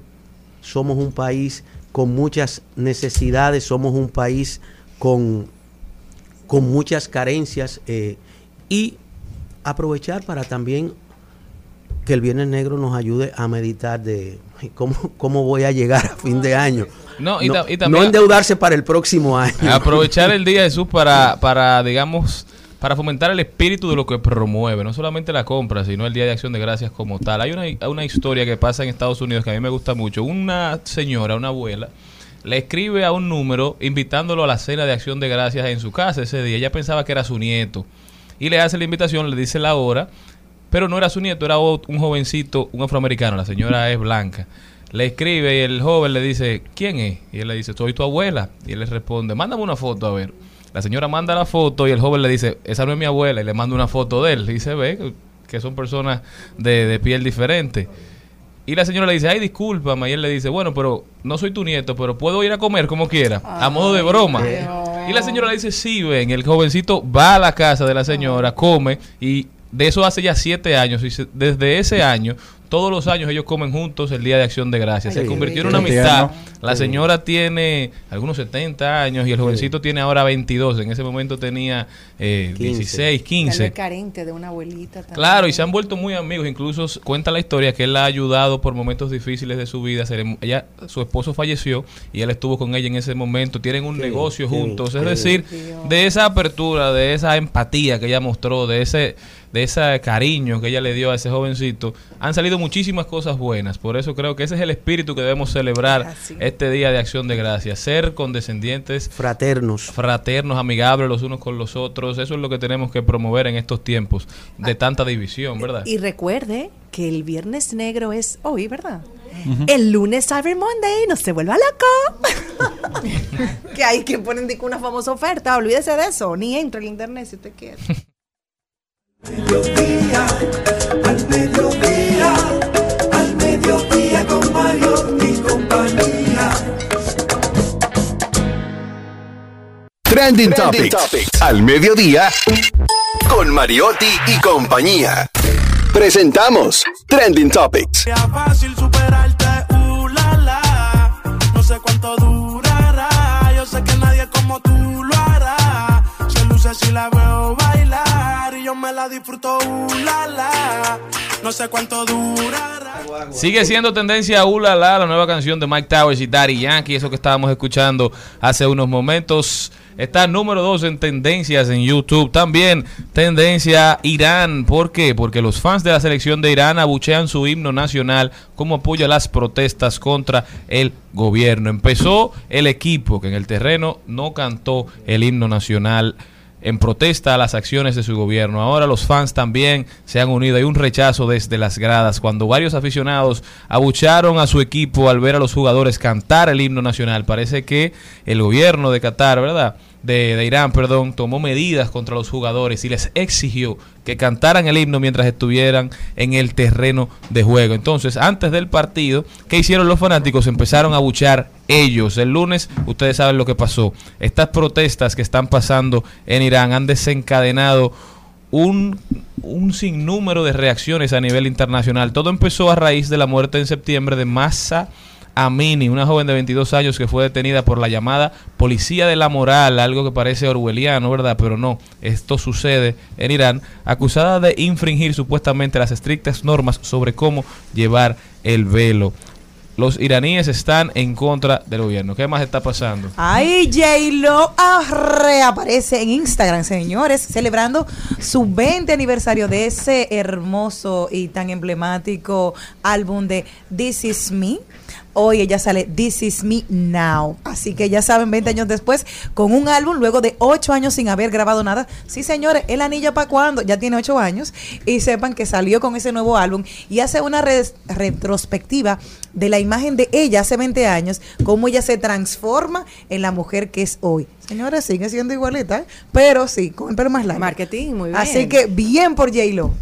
somos 0.60 0.98
un 0.98 1.10
país 1.10 1.64
con 1.90 2.14
muchas 2.14 2.60
necesidades, 2.76 3.64
somos 3.64 3.94
un 3.94 4.10
país 4.10 4.60
con, 4.98 5.48
con 6.48 6.68
muchas 6.68 7.06
carencias 7.06 7.80
eh, 7.86 8.16
y 8.68 8.96
aprovechar 9.62 10.24
para 10.24 10.42
también 10.42 10.94
que 12.04 12.14
el 12.14 12.22
Viernes 12.22 12.48
Negro 12.48 12.78
nos 12.78 12.96
ayude 12.96 13.32
a 13.36 13.46
meditar 13.46 14.00
de 14.00 14.38
cómo, 14.74 15.12
cómo 15.18 15.44
voy 15.44 15.64
a 15.64 15.70
llegar 15.70 16.06
a 16.06 16.16
fin 16.16 16.42
de 16.42 16.56
año. 16.56 16.86
No, 17.18 17.40
y 17.42 17.50
endeudarse 17.78 18.56
para 18.56 18.74
el 18.74 18.82
próximo 18.82 19.38
año. 19.38 19.54
Aprovechar 19.72 20.30
el 20.30 20.44
Día 20.44 20.62
de 20.62 20.70
Jesús 20.70 20.86
para, 20.88 21.36
para, 21.38 21.82
digamos, 21.82 22.46
para 22.78 22.96
fomentar 22.96 23.30
el 23.30 23.40
espíritu 23.40 23.90
de 23.90 23.96
lo 23.96 24.06
que 24.06 24.18
promueve, 24.18 24.84
no 24.84 24.94
solamente 24.94 25.32
la 25.32 25.44
compra, 25.44 25.84
sino 25.84 26.06
el 26.06 26.14
Día 26.14 26.24
de 26.24 26.32
Acción 26.32 26.52
de 26.52 26.60
Gracias 26.60 26.90
como 26.90 27.18
tal. 27.18 27.42
Hay 27.42 27.52
una, 27.52 27.64
una 27.88 28.04
historia 28.04 28.46
que 28.46 28.56
pasa 28.56 28.84
en 28.84 28.88
Estados 28.88 29.20
Unidos 29.20 29.44
que 29.44 29.50
a 29.50 29.54
mí 29.54 29.60
me 29.60 29.68
gusta 29.68 29.94
mucho. 29.94 30.22
Una 30.22 30.80
señora, 30.84 31.36
una 31.36 31.48
abuela, 31.48 31.90
le 32.44 32.58
escribe 32.58 33.04
a 33.04 33.12
un 33.12 33.28
número 33.28 33.76
invitándolo 33.80 34.44
a 34.44 34.46
la 34.46 34.58
cena 34.58 34.86
de 34.86 34.92
Acción 34.92 35.20
de 35.20 35.28
Gracias 35.28 35.66
en 35.66 35.80
su 35.80 35.90
casa 35.92 36.22
ese 36.22 36.42
día. 36.42 36.56
Ella 36.56 36.72
pensaba 36.72 37.04
que 37.04 37.12
era 37.12 37.24
su 37.24 37.38
nieto. 37.38 37.84
Y 38.38 38.50
le 38.50 38.60
hace 38.60 38.78
la 38.78 38.84
invitación, 38.84 39.28
le 39.30 39.36
dice 39.36 39.58
la 39.58 39.74
hora, 39.74 40.08
pero 40.70 40.88
no 40.88 40.98
era 40.98 41.10
su 41.10 41.20
nieto, 41.20 41.44
era 41.44 41.58
un 41.58 41.98
jovencito, 41.98 42.68
un 42.72 42.82
afroamericano. 42.82 43.36
La 43.36 43.44
señora 43.44 43.90
es 43.90 43.98
blanca. 43.98 44.46
Le 44.92 45.06
escribe 45.06 45.56
y 45.56 45.60
el 45.60 45.82
joven 45.82 46.12
le 46.12 46.20
dice, 46.20 46.62
¿quién 46.74 46.98
es? 46.98 47.18
Y 47.32 47.40
él 47.40 47.48
le 47.48 47.54
dice, 47.54 47.74
soy 47.74 47.92
tu 47.92 48.02
abuela. 48.02 48.50
Y 48.66 48.72
él 48.72 48.80
le 48.80 48.86
responde, 48.86 49.34
mándame 49.34 49.62
una 49.62 49.76
foto 49.76 50.06
a 50.06 50.12
ver. 50.12 50.32
La 50.72 50.82
señora 50.82 51.08
manda 51.08 51.34
la 51.34 51.46
foto 51.46 51.88
y 51.88 51.90
el 51.90 52.00
joven 52.00 52.22
le 52.22 52.28
dice, 52.28 52.58
esa 52.64 52.86
no 52.86 52.92
es 52.92 52.98
mi 52.98 53.04
abuela. 53.04 53.40
Y 53.40 53.44
le 53.44 53.54
manda 53.54 53.74
una 53.74 53.88
foto 53.88 54.22
de 54.22 54.34
él. 54.34 54.48
Y 54.48 54.54
dice, 54.54 54.74
ve 54.74 55.12
que 55.46 55.60
son 55.60 55.74
personas 55.74 56.22
de, 56.56 56.86
de 56.86 57.00
piel 57.00 57.24
diferente. 57.24 57.88
Y 58.70 58.74
la 58.74 58.84
señora 58.84 59.06
le 59.06 59.14
dice, 59.14 59.28
ay, 59.28 59.40
discúlpame. 59.40 60.10
Y 60.10 60.12
él 60.12 60.20
le 60.20 60.28
dice, 60.28 60.48
bueno, 60.50 60.74
pero 60.74 61.04
no 61.22 61.38
soy 61.38 61.50
tu 61.52 61.64
nieto, 61.64 61.96
pero 61.96 62.18
puedo 62.18 62.44
ir 62.44 62.52
a 62.52 62.58
comer 62.58 62.86
como 62.86 63.08
quiera, 63.08 63.40
a 63.44 63.70
modo 63.70 63.94
de 63.94 64.02
broma. 64.02 64.42
Y 65.08 65.12
la 65.14 65.22
señora 65.22 65.46
le 65.48 65.54
dice, 65.54 65.72
sí, 65.72 66.02
ven. 66.02 66.30
El 66.30 66.44
jovencito 66.44 67.02
va 67.10 67.36
a 67.36 67.38
la 67.38 67.52
casa 67.54 67.86
de 67.86 67.94
la 67.94 68.04
señora, 68.04 68.52
come 68.54 68.98
y 69.20 69.46
de 69.72 69.86
eso 69.88 70.04
hace 70.04 70.20
ya 70.20 70.34
siete 70.34 70.76
años. 70.76 71.02
Y 71.02 71.10
se- 71.10 71.26
desde 71.32 71.78
ese 71.78 72.02
año, 72.02 72.36
todos 72.68 72.90
los 72.90 73.06
años 73.06 73.30
ellos 73.30 73.44
comen 73.44 73.72
juntos 73.72 74.10
el 74.12 74.22
Día 74.22 74.36
de 74.36 74.44
Acción 74.44 74.70
de 74.70 74.78
Gracias. 74.78 75.14
Se 75.14 75.24
convirtió 75.26 75.62
en 75.62 75.68
una 75.68 75.78
amistad. 75.78 76.30
La 76.60 76.74
señora 76.74 77.22
tiene 77.22 77.92
algunos 78.10 78.36
70 78.36 79.02
años 79.02 79.28
y 79.28 79.32
el 79.32 79.38
jovencito 79.40 79.80
tiene 79.80 80.00
ahora 80.00 80.24
22. 80.24 80.80
En 80.80 80.90
ese 80.90 81.04
momento 81.04 81.38
tenía 81.38 81.86
eh, 82.18 82.52
16, 82.58 83.22
15. 83.22 83.56
Tal 83.58 83.66
vez 83.68 83.72
carente 83.72 84.24
de 84.24 84.32
una 84.32 84.48
abuelita. 84.48 85.00
también. 85.00 85.14
Claro, 85.14 85.46
y 85.46 85.52
se 85.52 85.62
han 85.62 85.70
vuelto 85.70 85.96
muy 85.96 86.14
amigos. 86.14 86.46
Incluso 86.48 86.86
cuenta 87.04 87.30
la 87.30 87.38
historia 87.38 87.72
que 87.72 87.84
él 87.84 87.92
la 87.92 88.02
ha 88.02 88.06
ayudado 88.06 88.60
por 88.60 88.74
momentos 88.74 89.10
difíciles 89.10 89.56
de 89.56 89.66
su 89.66 89.82
vida. 89.82 90.04
Se 90.04 90.16
le- 90.16 90.36
ella, 90.40 90.66
su 90.88 91.00
esposo 91.00 91.32
falleció 91.32 91.84
y 92.12 92.22
él 92.22 92.30
estuvo 92.30 92.58
con 92.58 92.74
ella 92.74 92.88
en 92.88 92.96
ese 92.96 93.14
momento. 93.14 93.60
Tienen 93.60 93.84
un 93.84 93.96
negocio 93.98 94.48
juntos. 94.48 94.94
Es 94.96 95.04
decir, 95.04 95.44
de 95.88 96.06
esa 96.06 96.24
apertura, 96.24 96.92
de 96.92 97.14
esa 97.14 97.36
empatía 97.36 98.00
que 98.00 98.06
ella 98.06 98.20
mostró, 98.20 98.66
de 98.66 98.82
ese 98.82 99.14
de 99.52 99.62
ese 99.62 100.00
cariño 100.00 100.60
que 100.60 100.68
ella 100.68 100.80
le 100.80 100.94
dio 100.94 101.10
a 101.10 101.14
ese 101.14 101.30
jovencito, 101.30 101.94
han 102.20 102.34
salido 102.34 102.58
muchísimas 102.58 103.06
cosas 103.06 103.38
buenas. 103.38 103.78
Por 103.78 103.96
eso 103.96 104.14
creo 104.14 104.36
que 104.36 104.44
ese 104.44 104.54
es 104.54 104.60
el 104.60 104.70
espíritu 104.70 105.14
que 105.14 105.22
debemos 105.22 105.50
celebrar 105.50 106.02
Así. 106.02 106.36
este 106.40 106.70
día 106.70 106.90
de 106.90 106.98
acción 106.98 107.28
de 107.28 107.36
gracias. 107.36 107.78
Ser 107.78 108.14
condescendientes, 108.14 109.08
fraternos, 109.08 109.90
fraternos, 109.90 110.58
amigables 110.58 111.08
los 111.08 111.22
unos 111.22 111.40
con 111.40 111.58
los 111.58 111.76
otros. 111.76 112.18
Eso 112.18 112.34
es 112.34 112.40
lo 112.40 112.48
que 112.48 112.58
tenemos 112.58 112.90
que 112.90 113.02
promover 113.02 113.46
en 113.46 113.56
estos 113.56 113.82
tiempos 113.82 114.28
de 114.58 114.74
tanta 114.74 115.04
división, 115.04 115.60
¿verdad? 115.60 115.84
Y 115.86 115.98
recuerde 115.98 116.70
que 116.90 117.08
el 117.08 117.22
viernes 117.22 117.72
negro 117.74 118.12
es 118.12 118.38
hoy, 118.42 118.68
¿verdad? 118.68 119.02
El 119.66 119.92
lunes 119.92 120.26
Cyber 120.26 120.56
Monday, 120.56 121.06
no 121.08 121.16
se 121.16 121.32
vuelva 121.32 121.54
loco. 121.54 122.20
que 123.74 123.84
hay 123.84 124.04
que 124.04 124.18
ponen 124.18 124.48
una 124.60 124.78
famosa 124.78 125.12
oferta, 125.12 125.56
olvídese 125.56 125.92
de 125.92 126.06
eso, 126.06 126.36
ni 126.36 126.56
entre 126.56 126.80
el 126.80 126.86
internet 126.86 127.26
si 127.26 127.36
usted 127.36 127.52
quiere. 127.56 127.78
Al 129.24 129.32
mediodía, 129.32 130.26
al 133.12 133.36
mediodía 133.36 134.26
con 134.26 134.52
Mario 134.52 135.18
y 135.20 135.36
compañía. 135.40 136.50
Trending, 140.04 140.52
Topics. 140.52 141.42
Al 141.42 141.62
mediodía. 141.62 142.30
Con 143.28 143.50
Mariotti 143.50 144.06
y 144.28 144.40
compañía. 144.40 145.28
Presentamos 145.92 146.84
Trending 147.08 147.50
Topics. 147.50 148.02
Sea 148.02 148.16
fácil 148.16 148.74
superarte, 148.76 149.46
uh, 149.74 150.08
la, 150.08 150.36
la. 150.38 151.20
No 151.52 151.62
sé 151.62 151.78
cuánto 151.80 152.14
durará. 152.16 153.08
Yo 153.56 153.66
sé 153.66 153.82
que 153.82 153.96
nadie 153.96 154.28
como 154.28 154.60
tú 154.60 155.02
lo 155.02 155.16
hará. 155.16 156.04
Se 156.28 156.44
luce 156.44 156.72
si 156.72 156.92
la 156.92 157.10
veo 157.10 157.27
la 158.92 159.06
uh, 159.06 159.94
la, 160.04 160.26
la. 160.26 160.98
No 161.42 161.52
sé 161.52 161.68
cuánto 161.68 162.04
durará. 162.04 162.88
Sigue 163.30 163.64
siendo 163.64 163.92
tendencia 163.92 164.44
Ula 164.44 164.74
La, 164.74 164.98
la 164.98 165.06
nueva 165.06 165.26
canción 165.26 165.60
de 165.60 165.66
Mike 165.66 165.88
Towers 165.88 166.20
y 166.20 166.26
Daddy 166.26 166.60
Yankee, 166.60 166.94
eso 166.94 167.08
que 167.08 167.16
estábamos 167.16 167.50
escuchando 167.50 168.10
hace 168.40 168.66
unos 168.66 168.88
momentos. 168.88 169.72
Está 169.96 170.28
número 170.28 170.62
2 170.62 170.84
en 170.84 170.98
tendencias 170.98 171.68
en 171.70 171.82
YouTube. 171.82 172.30
También 172.30 172.84
tendencia 173.12 173.98
Irán. 174.02 174.64
¿Por 174.64 174.92
qué? 174.92 175.14
Porque 175.14 175.42
los 175.42 175.60
fans 175.60 175.82
de 175.82 175.90
la 175.90 176.00
selección 176.00 176.40
de 176.40 176.52
Irán 176.52 176.78
abuchean 176.78 177.26
su 177.26 177.46
himno 177.46 177.72
nacional 177.72 178.30
como 178.54 178.76
apoyo 178.76 179.06
a 179.06 179.08
las 179.08 179.26
protestas 179.26 179.98
contra 179.98 180.46
el 180.68 180.92
gobierno. 181.12 181.68
Empezó 181.68 182.32
el 182.48 182.68
equipo 182.68 183.20
que 183.20 183.28
en 183.28 183.34
el 183.34 183.48
terreno 183.48 183.98
no 184.06 184.34
cantó 184.34 184.86
el 185.06 185.24
himno 185.24 185.48
nacional 185.48 186.14
en 186.60 186.78
protesta 186.78 187.34
a 187.34 187.38
las 187.38 187.54
acciones 187.54 187.94
de 187.96 188.02
su 188.02 188.16
gobierno. 188.16 188.60
Ahora 188.60 188.86
los 188.86 189.06
fans 189.06 189.34
también 189.34 189.86
se 190.04 190.20
han 190.20 190.28
unido. 190.28 190.56
Hay 190.56 190.64
un 190.64 190.74
rechazo 190.74 191.26
desde 191.26 191.58
las 191.58 191.78
gradas 191.78 192.20
cuando 192.20 192.46
varios 192.46 192.74
aficionados 192.74 193.44
abucharon 193.68 194.38
a 194.38 194.46
su 194.46 194.60
equipo 194.60 195.08
al 195.10 195.20
ver 195.20 195.36
a 195.36 195.38
los 195.38 195.54
jugadores 195.54 195.98
cantar 195.98 196.48
el 196.48 196.60
himno 196.60 196.82
nacional. 196.82 197.24
Parece 197.24 197.64
que 197.64 197.92
el 198.26 198.42
gobierno 198.42 198.90
de 198.90 199.00
Qatar, 199.00 199.40
¿verdad? 199.40 199.76
De, 200.02 200.44
Irán, 200.46 200.72
perdón, 200.72 201.12
tomó 201.12 201.40
medidas 201.40 201.90
contra 201.90 202.14
los 202.14 202.30
jugadores 202.30 202.84
y 202.84 202.88
les 202.88 203.10
exigió 203.14 203.78
que 204.04 204.16
cantaran 204.16 204.68
el 204.68 204.78
himno 204.78 205.00
mientras 205.00 205.26
estuvieran 205.26 205.90
en 206.16 206.34
el 206.34 206.54
terreno 206.54 207.08
de 207.30 207.42
juego. 207.42 207.74
Entonces, 207.74 208.16
antes 208.16 208.52
del 208.52 208.68
partido, 208.68 209.24
¿qué 209.48 209.58
hicieron 209.58 209.88
los 209.88 209.98
fanáticos? 209.98 210.46
Empezaron 210.46 210.94
a 210.94 210.98
buchar 210.98 211.50
ellos. 211.66 212.16
El 212.16 212.30
lunes, 212.30 212.70
ustedes 212.86 213.16
saben 213.16 213.38
lo 213.38 213.44
que 213.44 213.56
pasó. 213.56 213.92
Estas 214.20 214.48
protestas 214.48 215.16
que 215.16 215.22
están 215.22 215.48
pasando 215.48 216.04
en 216.26 216.42
Irán 216.42 216.72
han 216.72 216.86
desencadenado 216.86 217.92
un, 218.50 218.98
un 219.42 219.72
sinnúmero 219.72 220.44
de 220.44 220.52
reacciones 220.52 221.12
a 221.12 221.20
nivel 221.20 221.46
internacional. 221.46 222.12
Todo 222.12 222.30
empezó 222.30 222.70
a 222.70 222.76
raíz 222.76 223.08
de 223.08 223.18
la 223.18 223.26
muerte 223.26 223.58
en 223.58 223.66
septiembre 223.66 224.16
de 224.16 224.24
Massa 224.24 224.88
Amini, 225.38 225.88
una 225.88 226.04
joven 226.04 226.26
de 226.26 226.32
22 226.32 226.74
años 226.74 226.98
que 226.98 227.06
fue 227.06 227.22
detenida 227.22 227.64
por 227.64 227.78
la 227.78 227.86
llamada 227.86 228.32
policía 228.56 229.06
de 229.06 229.14
la 229.14 229.28
moral, 229.28 229.78
algo 229.78 230.02
que 230.02 230.10
parece 230.10 230.48
orwelliano, 230.48 231.08
¿verdad? 231.12 231.36
Pero 231.38 231.56
no, 231.56 231.78
esto 232.02 232.38
sucede 232.38 232.96
en 233.18 233.30
Irán, 233.30 233.62
acusada 233.84 234.40
de 234.40 234.56
infringir 234.58 235.14
supuestamente 235.14 235.78
las 235.78 235.92
estrictas 235.92 236.42
normas 236.42 236.80
sobre 236.82 237.12
cómo 237.12 237.44
llevar 237.72 238.16
el 238.42 238.64
velo. 238.64 239.12
Los 239.76 240.00
iraníes 240.00 240.48
están 240.48 240.90
en 240.96 241.14
contra 241.14 241.62
del 241.66 241.82
gobierno. 241.82 242.16
¿Qué 242.16 242.26
más 242.26 242.42
está 242.42 242.60
pasando? 242.60 243.08
Ay, 243.16 243.70
J-Lo 243.72 244.52
ah, 244.56 244.82
reaparece 245.20 246.02
en 246.02 246.08
Instagram, 246.08 246.64
señores, 246.64 247.20
celebrando 247.20 247.86
su 248.18 248.44
20 248.44 248.92
aniversario 248.92 249.46
de 249.46 249.66
ese 249.66 250.08
hermoso 250.10 251.08
y 251.12 251.28
tan 251.28 251.50
emblemático 251.50 252.54
álbum 252.82 253.28
de 253.28 253.44
This 253.76 254.04
Is 254.04 254.32
Me. 254.32 254.58
Hoy 255.14 255.40
ella 255.40 255.58
sale 255.58 255.84
This 255.84 256.22
Is 256.22 256.44
Me 256.44 256.64
Now. 256.68 257.36
Así 257.44 257.74
que 257.74 257.90
ya 257.90 258.02
saben, 258.02 258.30
20 258.30 258.50
años 258.50 258.68
después, 258.68 259.06
con 259.34 259.52
un 259.52 259.68
álbum, 259.68 259.96
luego 259.96 260.20
de 260.20 260.36
8 260.38 260.72
años 260.72 260.94
sin 260.94 261.08
haber 261.08 261.30
grabado 261.30 261.64
nada. 261.64 261.86
Sí, 262.06 262.22
señores, 262.22 262.64
el 262.68 262.82
anillo 262.82 263.14
para 263.14 263.28
cuando 263.28 263.62
ya 263.62 263.78
tiene 263.78 263.96
8 263.96 264.18
años. 264.18 264.54
Y 264.86 265.00
sepan 265.00 265.34
que 265.34 265.46
salió 265.46 265.80
con 265.80 265.96
ese 265.96 266.12
nuevo 266.12 266.36
álbum 266.36 266.64
y 266.88 267.00
hace 267.00 267.20
una 267.20 267.42
retrospectiva 267.42 268.98
de 269.32 269.48
la 269.48 269.58
imagen 269.58 269.96
de 269.96 270.08
ella 270.12 270.40
hace 270.40 270.56
20 270.56 270.86
años, 270.86 271.20
cómo 271.44 271.68
ella 271.68 271.82
se 271.82 271.96
transforma 271.96 272.84
en 273.08 273.22
la 273.22 273.30
mujer 273.30 273.70
que 273.70 273.82
es 273.82 273.98
hoy. 274.00 274.26
Señores, 274.46 274.84
sigue 274.84 275.08
siendo 275.08 275.34
igualita, 275.34 275.80
¿eh? 275.80 275.84
pero 276.12 276.48
sí, 276.48 276.70
con 276.70 276.90
el 276.90 276.96
pelo 276.96 277.10
más 277.10 277.26
largo. 277.26 277.40
Marketing, 277.40 277.92
muy 277.92 278.10
bien. 278.10 278.20
Así 278.20 278.48
que 278.48 278.66
bien 278.66 279.14
por 279.14 279.30
J-Lo. 279.30 279.74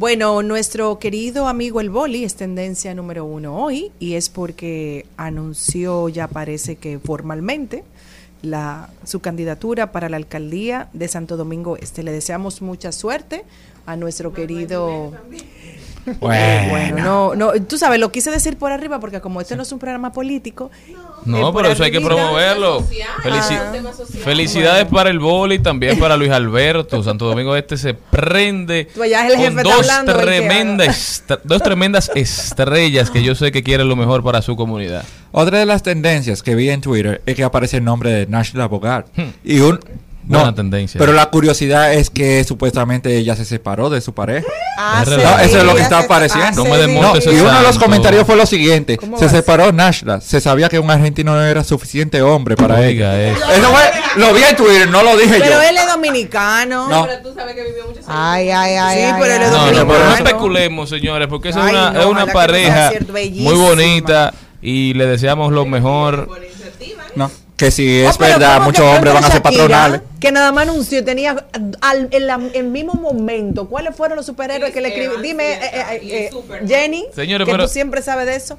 Bueno, 0.00 0.42
nuestro 0.42 0.98
querido 0.98 1.46
amigo 1.46 1.78
el 1.78 1.90
Boli 1.90 2.24
es 2.24 2.34
tendencia 2.34 2.94
número 2.94 3.26
uno 3.26 3.62
hoy 3.62 3.92
y 4.00 4.14
es 4.14 4.30
porque 4.30 5.04
anunció, 5.18 6.08
ya 6.08 6.26
parece 6.26 6.76
que 6.76 6.98
formalmente, 6.98 7.84
la, 8.40 8.88
su 9.04 9.20
candidatura 9.20 9.92
para 9.92 10.08
la 10.08 10.16
alcaldía 10.16 10.88
de 10.94 11.06
Santo 11.06 11.36
Domingo 11.36 11.76
Este. 11.76 12.02
Le 12.02 12.12
deseamos 12.12 12.62
mucha 12.62 12.92
suerte 12.92 13.44
a 13.84 13.96
nuestro 13.96 14.32
querido... 14.32 15.12
Bueno, 16.20 16.96
no, 17.04 17.34
no, 17.34 17.52
tú 17.66 17.76
sabes, 17.78 17.98
lo 18.00 18.10
quise 18.10 18.30
decir 18.30 18.56
por 18.56 18.72
arriba 18.72 18.98
porque 19.00 19.20
como 19.20 19.40
este 19.40 19.56
no 19.56 19.62
es 19.62 19.72
un 19.72 19.78
programa 19.78 20.12
político. 20.12 20.70
eh, 20.88 20.94
No, 21.24 21.52
por 21.52 21.62
pero 21.62 21.74
eso 21.74 21.84
hay 21.84 21.90
que 21.90 22.00
promoverlo. 22.00 22.82
Felici- 23.22 23.58
Ah. 23.60 23.72
Felicidades 24.24 24.86
para 24.86 25.10
el 25.10 25.18
boli, 25.18 25.58
también 25.58 25.98
para 25.98 26.16
Luis 26.16 26.30
Alberto. 26.30 27.02
Santo 27.10 27.26
Domingo 27.26 27.54
Este 27.56 27.76
se 27.76 27.94
prende 27.94 28.86
Tú 28.94 29.02
allá 29.02 29.26
el 29.26 29.34
con 29.34 29.42
jefe 29.44 29.56
está 29.58 29.62
dos, 29.62 29.90
hablando, 29.90 30.16
tremendas, 30.16 31.24
dos 31.44 31.62
tremendas 31.62 32.10
estrellas 32.14 33.10
que 33.10 33.22
yo 33.22 33.34
sé 33.34 33.52
que 33.52 33.62
quieren 33.62 33.88
lo 33.88 33.96
mejor 33.96 34.22
para 34.22 34.42
su 34.42 34.56
comunidad. 34.56 35.04
Otra 35.32 35.58
de 35.58 35.66
las 35.66 35.82
tendencias 35.82 36.42
que 36.42 36.54
vi 36.54 36.70
en 36.70 36.80
Twitter 36.80 37.22
es 37.26 37.34
que 37.36 37.44
aparece 37.44 37.76
el 37.78 37.84
nombre 37.84 38.10
de 38.10 38.26
National 38.26 38.68
Bogart. 38.68 39.06
Y 39.44 39.60
un. 39.60 39.80
Buena 40.30 40.46
No, 40.46 40.54
tendencia. 40.54 40.98
pero 40.98 41.12
la 41.12 41.26
curiosidad 41.26 41.92
es 41.92 42.08
que 42.10 42.44
supuestamente 42.44 43.16
ella 43.16 43.34
se 43.36 43.44
separó 43.44 43.90
de 43.90 44.00
su 44.00 44.14
pareja. 44.14 44.46
Ah. 44.78 45.04
No, 45.06 45.38
eso 45.40 45.58
es 45.58 45.64
lo 45.64 45.74
que 45.74 45.82
está 45.82 45.98
apareciendo. 46.00 46.64
No 46.64 46.70
me 46.70 46.86
No, 46.86 47.12
y 47.16 47.40
uno 47.40 47.52
de 47.56 47.62
los 47.62 47.78
comentarios 47.78 48.24
fue 48.26 48.36
lo 48.36 48.46
siguiente: 48.46 48.96
¿Cómo 48.96 49.18
se 49.18 49.28
separó 49.28 49.72
Nashla. 49.72 50.20
Se 50.20 50.40
sabía 50.40 50.68
que 50.68 50.78
un 50.78 50.90
argentino 50.90 51.34
no 51.34 51.42
era 51.42 51.64
suficiente 51.64 52.22
hombre 52.22 52.56
para 52.56 52.76
Oiga 52.76 53.18
ella. 53.20 53.32
eso. 53.36 53.50
Eso 53.52 53.70
fue, 53.72 53.82
lo 54.16 54.32
vi 54.34 54.42
en 54.42 54.56
Twitter, 54.56 54.88
no 54.88 55.02
lo 55.02 55.16
dije 55.16 55.36
Pero 55.40 55.52
yo. 55.56 55.62
él 55.62 55.76
es 55.76 55.86
dominicano. 55.88 56.88
No. 56.88 57.06
Pero 57.06 57.22
tú 57.22 57.34
sabes 57.34 57.54
que 57.54 57.64
vivió 57.64 57.86
muchos 57.86 58.04
años. 58.08 58.16
Ay, 58.16 58.50
ay, 58.50 58.74
ay. 58.76 58.96
Sí, 58.98 59.02
ay, 59.04 59.14
pero 59.20 59.34
él 59.34 59.42
es 59.42 59.48
ay. 59.48 59.52
No, 59.52 59.58
no, 59.58 59.64
dominicano. 59.64 59.88
pero 59.92 60.04
no 60.06 60.14
especulemos, 60.14 60.88
señores, 60.88 61.28
porque 61.28 61.48
esa 61.50 61.64
es 61.66 61.70
una, 61.72 61.90
no, 61.90 62.00
es 62.00 62.06
una 62.06 62.26
pareja 62.26 62.92
muy 63.34 63.54
bonita 63.54 64.32
y 64.62 64.94
le 64.94 65.06
deseamos 65.06 65.52
lo 65.52 65.66
mejor. 65.66 66.28
No, 67.16 67.30
que 67.56 67.70
si 67.70 68.02
Oh, 68.04 68.10
es 68.10 68.16
pero 68.18 68.38
verdad, 68.38 68.54
¿cómo 68.54 68.66
muchos 68.66 68.84
hombres 68.84 69.12
van 69.14 69.24
a 69.24 69.30
ser 69.30 69.42
patronales. 69.42 70.00
Que 70.20 70.30
nada 70.32 70.52
más 70.52 70.68
anunció, 70.68 71.02
tenía 71.04 71.46
al, 71.80 72.08
en 72.10 72.26
la- 72.26 72.40
el 72.54 72.64
mismo 72.64 72.92
momento. 72.92 73.68
¿Cuáles 73.68 73.96
fueron 73.96 74.16
los 74.16 74.26
superhéroes 74.26 74.72
que 74.72 74.80
le 74.82 74.88
escribieron? 74.88 75.22
Dime, 75.22 75.52
eh, 75.54 75.60
eh, 75.72 76.30
eh, 76.30 76.66
Jenny, 76.68 77.06
Señores, 77.14 77.46
que 77.46 77.52
pero- 77.52 77.64
tú 77.64 77.70
siempre 77.72 78.02
sabes 78.02 78.26
de 78.26 78.36
eso. 78.36 78.58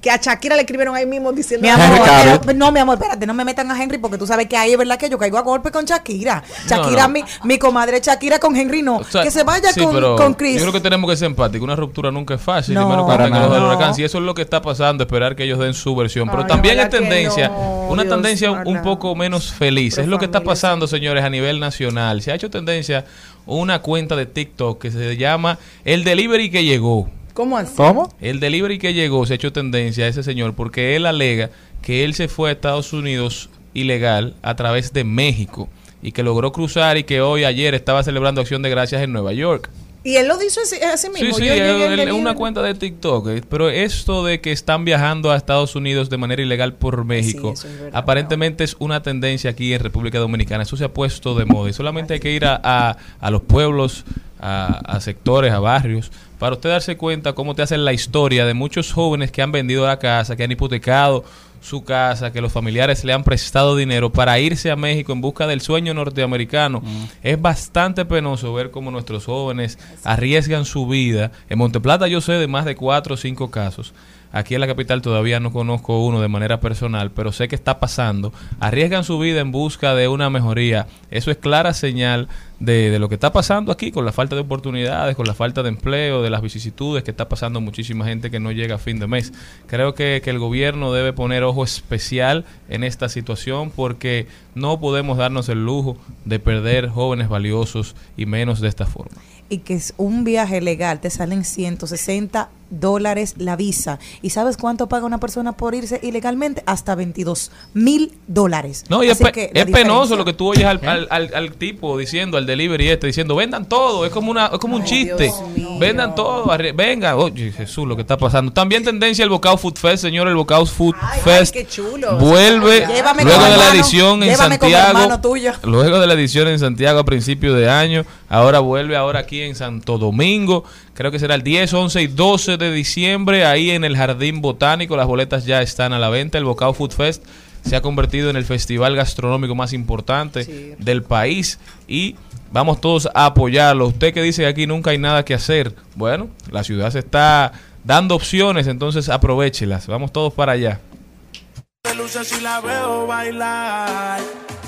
Que 0.00 0.10
a 0.10 0.18
Shakira 0.18 0.54
le 0.54 0.62
escribieron 0.62 0.94
ahí 0.94 1.06
mismo 1.06 1.32
diciendo. 1.32 1.62
Mi 1.66 1.70
amor, 1.70 1.98
pero- 2.44 2.54
no, 2.54 2.70
mi 2.70 2.78
amor, 2.80 2.94
espérate, 2.96 3.26
no 3.26 3.34
me 3.34 3.44
metan 3.44 3.68
a 3.70 3.82
Henry 3.82 3.98
porque 3.98 4.18
tú 4.18 4.26
sabes 4.26 4.46
que 4.46 4.56
ahí 4.56 4.70
es 4.72 4.78
verdad 4.78 4.98
que 4.98 5.08
yo 5.08 5.18
caigo 5.18 5.38
a 5.38 5.42
golpe 5.42 5.70
con 5.72 5.84
Shakira. 5.84 6.44
Shakira, 6.68 7.02
no. 7.04 7.08
Mi, 7.08 7.24
mi 7.44 7.58
comadre 7.58 8.00
Shakira 8.00 8.38
con 8.38 8.54
Henry 8.56 8.82
no. 8.82 8.98
O 8.98 9.04
sea, 9.04 9.22
que 9.22 9.30
se 9.30 9.42
vaya 9.42 9.72
sí, 9.72 9.80
con, 9.80 9.94
pero 9.94 10.16
con 10.16 10.34
Chris. 10.34 10.56
Yo 10.56 10.60
creo 10.62 10.72
que 10.72 10.80
tenemos 10.80 11.10
que 11.10 11.16
ser 11.16 11.26
empáticos. 11.26 11.64
Una 11.64 11.74
ruptura 11.76 12.10
nunca 12.12 12.34
es 12.34 12.40
fácil. 12.40 12.74
No, 12.74 12.88
menos 12.88 13.06
para 13.06 13.24
tengan 13.24 13.42
los 13.42 13.50
del 13.52 13.60
nada. 13.62 13.74
huracán. 13.74 13.94
Si 13.94 14.04
eso 14.04 14.18
es 14.18 14.24
lo 14.24 14.34
que 14.34 14.42
está 14.42 14.60
pasando, 14.62 15.02
esperar 15.04 15.34
que 15.34 15.44
ellos 15.44 15.58
den 15.58 15.74
su 15.74 15.94
versión. 15.96 16.28
Pero 16.28 16.42
Ay, 16.42 16.48
también 16.48 16.78
es 16.78 16.84
que 16.86 16.98
tendencia, 16.98 17.48
no, 17.48 17.86
una 17.88 18.02
Dios, 18.04 18.14
tendencia 18.14 18.50
un 18.52 18.82
poco 18.82 19.14
menos 19.16 19.52
feliz. 19.52 19.94
Pero 19.94 20.04
es 20.04 20.08
lo 20.08 20.18
que 20.18 20.26
está 20.26 20.40
pasando, 20.42 20.86
señores, 20.96 21.24
a 21.24 21.30
nivel 21.30 21.60
nacional. 21.60 22.22
Se 22.22 22.32
ha 22.32 22.34
hecho 22.34 22.50
tendencia 22.50 23.04
una 23.46 23.80
cuenta 23.80 24.16
de 24.16 24.26
TikTok 24.26 24.80
que 24.80 24.90
se 24.90 25.16
llama 25.16 25.58
El 25.84 26.04
Delivery 26.04 26.50
que 26.50 26.64
llegó. 26.64 27.08
¿Cómo 27.36 27.58
así? 27.58 27.76
¿Cómo? 27.76 28.10
El 28.18 28.40
delivery 28.40 28.78
que 28.78 28.94
llegó 28.94 29.26
se 29.26 29.34
ha 29.34 29.36
hecho 29.36 29.52
tendencia 29.52 30.06
a 30.06 30.08
ese 30.08 30.22
señor 30.22 30.54
porque 30.54 30.96
él 30.96 31.04
alega 31.04 31.50
que 31.82 32.02
él 32.02 32.14
se 32.14 32.28
fue 32.28 32.48
a 32.48 32.52
Estados 32.52 32.94
Unidos 32.94 33.50
ilegal 33.74 34.34
a 34.40 34.56
través 34.56 34.94
de 34.94 35.04
México 35.04 35.68
y 36.00 36.12
que 36.12 36.22
logró 36.22 36.50
cruzar 36.50 36.96
y 36.96 37.04
que 37.04 37.20
hoy, 37.20 37.44
ayer, 37.44 37.74
estaba 37.74 38.02
celebrando 38.02 38.40
Acción 38.40 38.62
de 38.62 38.70
Gracias 38.70 39.02
en 39.02 39.12
Nueva 39.12 39.34
York. 39.34 39.68
Y 40.06 40.16
él 40.18 40.28
lo 40.28 40.38
dijo 40.38 40.60
así, 40.62 40.76
así 40.76 41.08
Sí, 41.14 41.24
mismo. 41.24 41.36
sí, 41.38 41.46
Yo 41.46 41.52
es 41.52 41.60
delivery. 41.90 42.12
una 42.12 42.34
cuenta 42.36 42.62
de 42.62 42.74
TikTok. 42.74 43.28
eh, 43.28 43.42
Pero 43.48 43.68
esto 43.70 44.24
de 44.24 44.40
que 44.40 44.52
están 44.52 44.84
viajando 44.84 45.32
a 45.32 45.36
Estados 45.36 45.74
Unidos 45.74 46.10
de 46.10 46.16
manera 46.16 46.40
ilegal 46.42 46.74
por 46.74 47.04
México, 47.04 47.52
eso 47.54 47.66
es 47.66 47.74
verdad, 47.80 47.98
aparentemente 47.98 48.62
es 48.62 48.76
una 48.78 49.02
tendencia 49.02 49.50
aquí 49.50 49.74
en 49.74 49.80
República 49.80 50.18
Dominicana. 50.20 50.62
Eso 50.62 50.76
se 50.76 50.84
ha 50.84 50.92
puesto 50.92 51.34
de 51.34 51.44
moda 51.44 51.70
y 51.70 51.72
solamente 51.72 52.14
hay 52.14 52.20
que 52.20 52.30
ir 52.30 52.44
a, 52.44 52.60
a- 52.62 52.96
a 53.18 53.30
los 53.32 53.42
pueblos, 53.42 54.04
a, 54.40 54.78
a 54.96 55.00
sectores, 55.00 55.52
a 55.52 55.58
barrios, 55.58 56.12
para 56.38 56.54
usted 56.54 56.68
darse 56.68 56.96
cuenta 56.96 57.32
cómo 57.32 57.54
te 57.56 57.62
hacen 57.62 57.84
la 57.84 57.92
historia 57.92 58.46
de 58.46 58.54
muchos 58.54 58.92
jóvenes 58.92 59.32
que 59.32 59.42
han 59.42 59.50
vendido 59.50 59.86
la 59.86 59.98
casa, 59.98 60.36
que 60.36 60.44
han 60.44 60.52
hipotecado 60.52 61.24
su 61.66 61.82
casa, 61.82 62.32
que 62.32 62.40
los 62.40 62.52
familiares 62.52 63.04
le 63.04 63.12
han 63.12 63.24
prestado 63.24 63.74
dinero 63.74 64.12
para 64.12 64.38
irse 64.38 64.70
a 64.70 64.76
México 64.76 65.12
en 65.12 65.20
busca 65.20 65.46
del 65.48 65.60
sueño 65.60 65.94
norteamericano. 65.94 66.80
Es 67.22 67.40
bastante 67.40 68.04
penoso 68.04 68.54
ver 68.54 68.70
cómo 68.70 68.92
nuestros 68.92 69.24
jóvenes 69.24 69.78
arriesgan 70.04 70.64
su 70.64 70.86
vida. 70.86 71.32
En 71.48 71.58
Monteplata 71.58 72.06
yo 72.06 72.20
sé 72.20 72.34
de 72.34 72.46
más 72.46 72.64
de 72.64 72.76
cuatro 72.76 73.14
o 73.14 73.16
cinco 73.16 73.50
casos. 73.50 73.92
Aquí 74.32 74.54
en 74.54 74.60
la 74.60 74.66
capital 74.66 75.02
todavía 75.02 75.40
no 75.40 75.52
conozco 75.52 76.04
uno 76.04 76.20
de 76.20 76.28
manera 76.28 76.60
personal, 76.60 77.10
pero 77.10 77.32
sé 77.32 77.48
que 77.48 77.54
está 77.54 77.80
pasando. 77.80 78.32
Arriesgan 78.60 79.04
su 79.04 79.18
vida 79.18 79.40
en 79.40 79.52
busca 79.52 79.94
de 79.94 80.08
una 80.08 80.30
mejoría. 80.30 80.86
Eso 81.10 81.30
es 81.30 81.36
clara 81.36 81.72
señal 81.72 82.28
de, 82.60 82.98
lo 82.98 83.08
que 83.08 83.14
está 83.14 83.32
pasando 83.32 83.72
aquí, 83.72 83.92
con 83.92 84.04
la 84.04 84.12
falta 84.12 84.34
de 84.34 84.42
oportunidades, 84.42 85.16
con 85.16 85.26
la 85.26 85.34
falta 85.34 85.62
de 85.62 85.68
empleo, 85.68 86.22
de 86.22 86.30
las 86.30 86.42
vicisitudes 86.42 87.04
que 87.04 87.10
está 87.10 87.28
pasando 87.28 87.60
muchísima 87.60 88.04
gente 88.04 88.30
que 88.30 88.40
no 88.40 88.52
llega 88.52 88.76
a 88.76 88.78
fin 88.78 88.98
de 88.98 89.06
mes. 89.06 89.32
Creo 89.66 89.94
que, 89.94 90.20
que 90.22 90.30
el 90.30 90.38
gobierno 90.38 90.92
debe 90.92 91.12
poner 91.12 91.42
ojo 91.42 91.64
especial 91.64 92.44
en 92.68 92.84
esta 92.84 93.08
situación 93.08 93.70
porque 93.70 94.26
no 94.54 94.80
podemos 94.80 95.18
darnos 95.18 95.48
el 95.48 95.64
lujo 95.64 95.96
de 96.24 96.38
perder 96.38 96.88
jóvenes 96.88 97.28
valiosos 97.28 97.94
y 98.16 98.26
menos 98.26 98.60
de 98.60 98.68
esta 98.68 98.86
forma. 98.86 99.16
y 99.48 99.58
que 99.58 99.74
es 99.74 99.94
un 99.96 100.24
viaje 100.24 100.60
legal, 100.60 101.00
te 101.00 101.10
salen 101.10 101.44
160 101.44 102.48
dólares 102.70 103.34
la 103.38 103.56
visa. 103.56 103.98
¿Y 104.22 104.30
sabes 104.30 104.56
cuánto 104.56 104.88
paga 104.88 105.06
una 105.06 105.18
persona 105.18 105.52
por 105.52 105.74
irse 105.74 106.00
ilegalmente? 106.02 106.62
Hasta 106.66 106.94
22 106.94 107.50
mil 107.74 108.12
dólares. 108.26 108.84
No, 108.88 109.02
y 109.02 109.06
es, 109.08 109.12
Así 109.14 109.24
pe- 109.24 109.32
que 109.32 109.50
la 109.54 109.60
es 109.62 109.66
penoso 109.70 110.16
lo 110.16 110.24
que 110.24 110.32
tú 110.32 110.48
oyes 110.48 110.64
al, 110.64 110.80
al- 110.86 111.06
al- 111.10 111.34
al 111.34 111.52
tipo 111.52 111.96
diciendo, 111.98 112.36
al 112.36 112.46
delivery 112.46 112.88
este, 112.88 113.06
diciendo, 113.06 113.36
vendan 113.36 113.68
todo, 113.68 114.04
es 114.06 114.12
como 114.12 114.30
una 114.30 114.46
es 114.46 114.58
como 114.58 114.76
un 114.76 114.84
chiste. 114.84 115.32
Vendan 115.78 116.14
todo, 116.14 116.46
venga, 116.74 117.16
oye 117.16 117.52
Jesús, 117.52 117.86
lo 117.86 117.94
que 117.96 118.02
está 118.02 118.16
pasando. 118.16 118.52
También 118.52 118.84
tendencia 118.84 119.22
el 119.22 119.30
Bocao 119.30 119.56
Food 119.56 119.76
Fest, 119.76 120.02
señor, 120.02 120.28
el 120.28 120.34
Bocao 120.36 120.64
Food 120.66 120.94
Fest 121.22 121.52
qué 121.54 121.66
chulo. 121.66 122.16
vuelve 122.18 122.86
Llévame 122.86 123.24
luego 123.24 123.44
de 123.44 123.56
la 123.56 123.70
edición 123.74 124.22
en 124.22 124.36
Santiago. 124.36 124.88
hermano 124.98 125.20
tuyo. 125.20 125.52
Luego 125.64 125.98
de 126.00 126.06
la 126.06 126.14
edición 126.14 126.48
en 126.48 126.58
Santiago 126.58 126.98
a 127.00 127.04
principio 127.04 127.54
de 127.54 127.68
año, 127.68 128.04
ahora 128.28 128.60
vuelve 128.60 128.96
ahora 128.96 129.20
aquí 129.20 129.40
en 129.42 129.54
Santo 129.54 129.98
Domingo. 129.98 130.64
Creo 130.96 131.10
que 131.10 131.18
será 131.18 131.34
el 131.34 131.42
10, 131.42 131.74
11 131.74 132.02
y 132.02 132.06
12 132.06 132.56
de 132.56 132.72
diciembre 132.72 133.44
ahí 133.44 133.70
en 133.70 133.84
el 133.84 133.98
Jardín 133.98 134.40
Botánico. 134.40 134.96
Las 134.96 135.06
boletas 135.06 135.44
ya 135.44 135.60
están 135.60 135.92
a 135.92 135.98
la 135.98 136.08
venta. 136.08 136.38
El 136.38 136.44
Bocao 136.44 136.72
Food 136.72 136.92
Fest 136.92 137.22
se 137.62 137.76
ha 137.76 137.82
convertido 137.82 138.30
en 138.30 138.36
el 138.36 138.46
festival 138.46 138.96
gastronómico 138.96 139.54
más 139.54 139.74
importante 139.74 140.76
del 140.78 141.02
país 141.02 141.58
y 141.86 142.16
vamos 142.50 142.80
todos 142.80 143.10
a 143.12 143.26
apoyarlo. 143.26 143.88
Usted 143.88 144.14
que 144.14 144.22
dice 144.22 144.42
que 144.42 144.48
aquí 144.48 144.66
nunca 144.66 144.90
hay 144.90 144.98
nada 144.98 145.22
que 145.22 145.34
hacer. 145.34 145.74
Bueno, 145.96 146.30
la 146.50 146.64
ciudad 146.64 146.90
se 146.90 147.00
está 147.00 147.52
dando 147.84 148.14
opciones, 148.14 148.66
entonces 148.66 149.10
aprovechelas. 149.10 149.86
Vamos 149.88 150.12
todos 150.12 150.32
para 150.32 150.52
allá. 150.52 150.80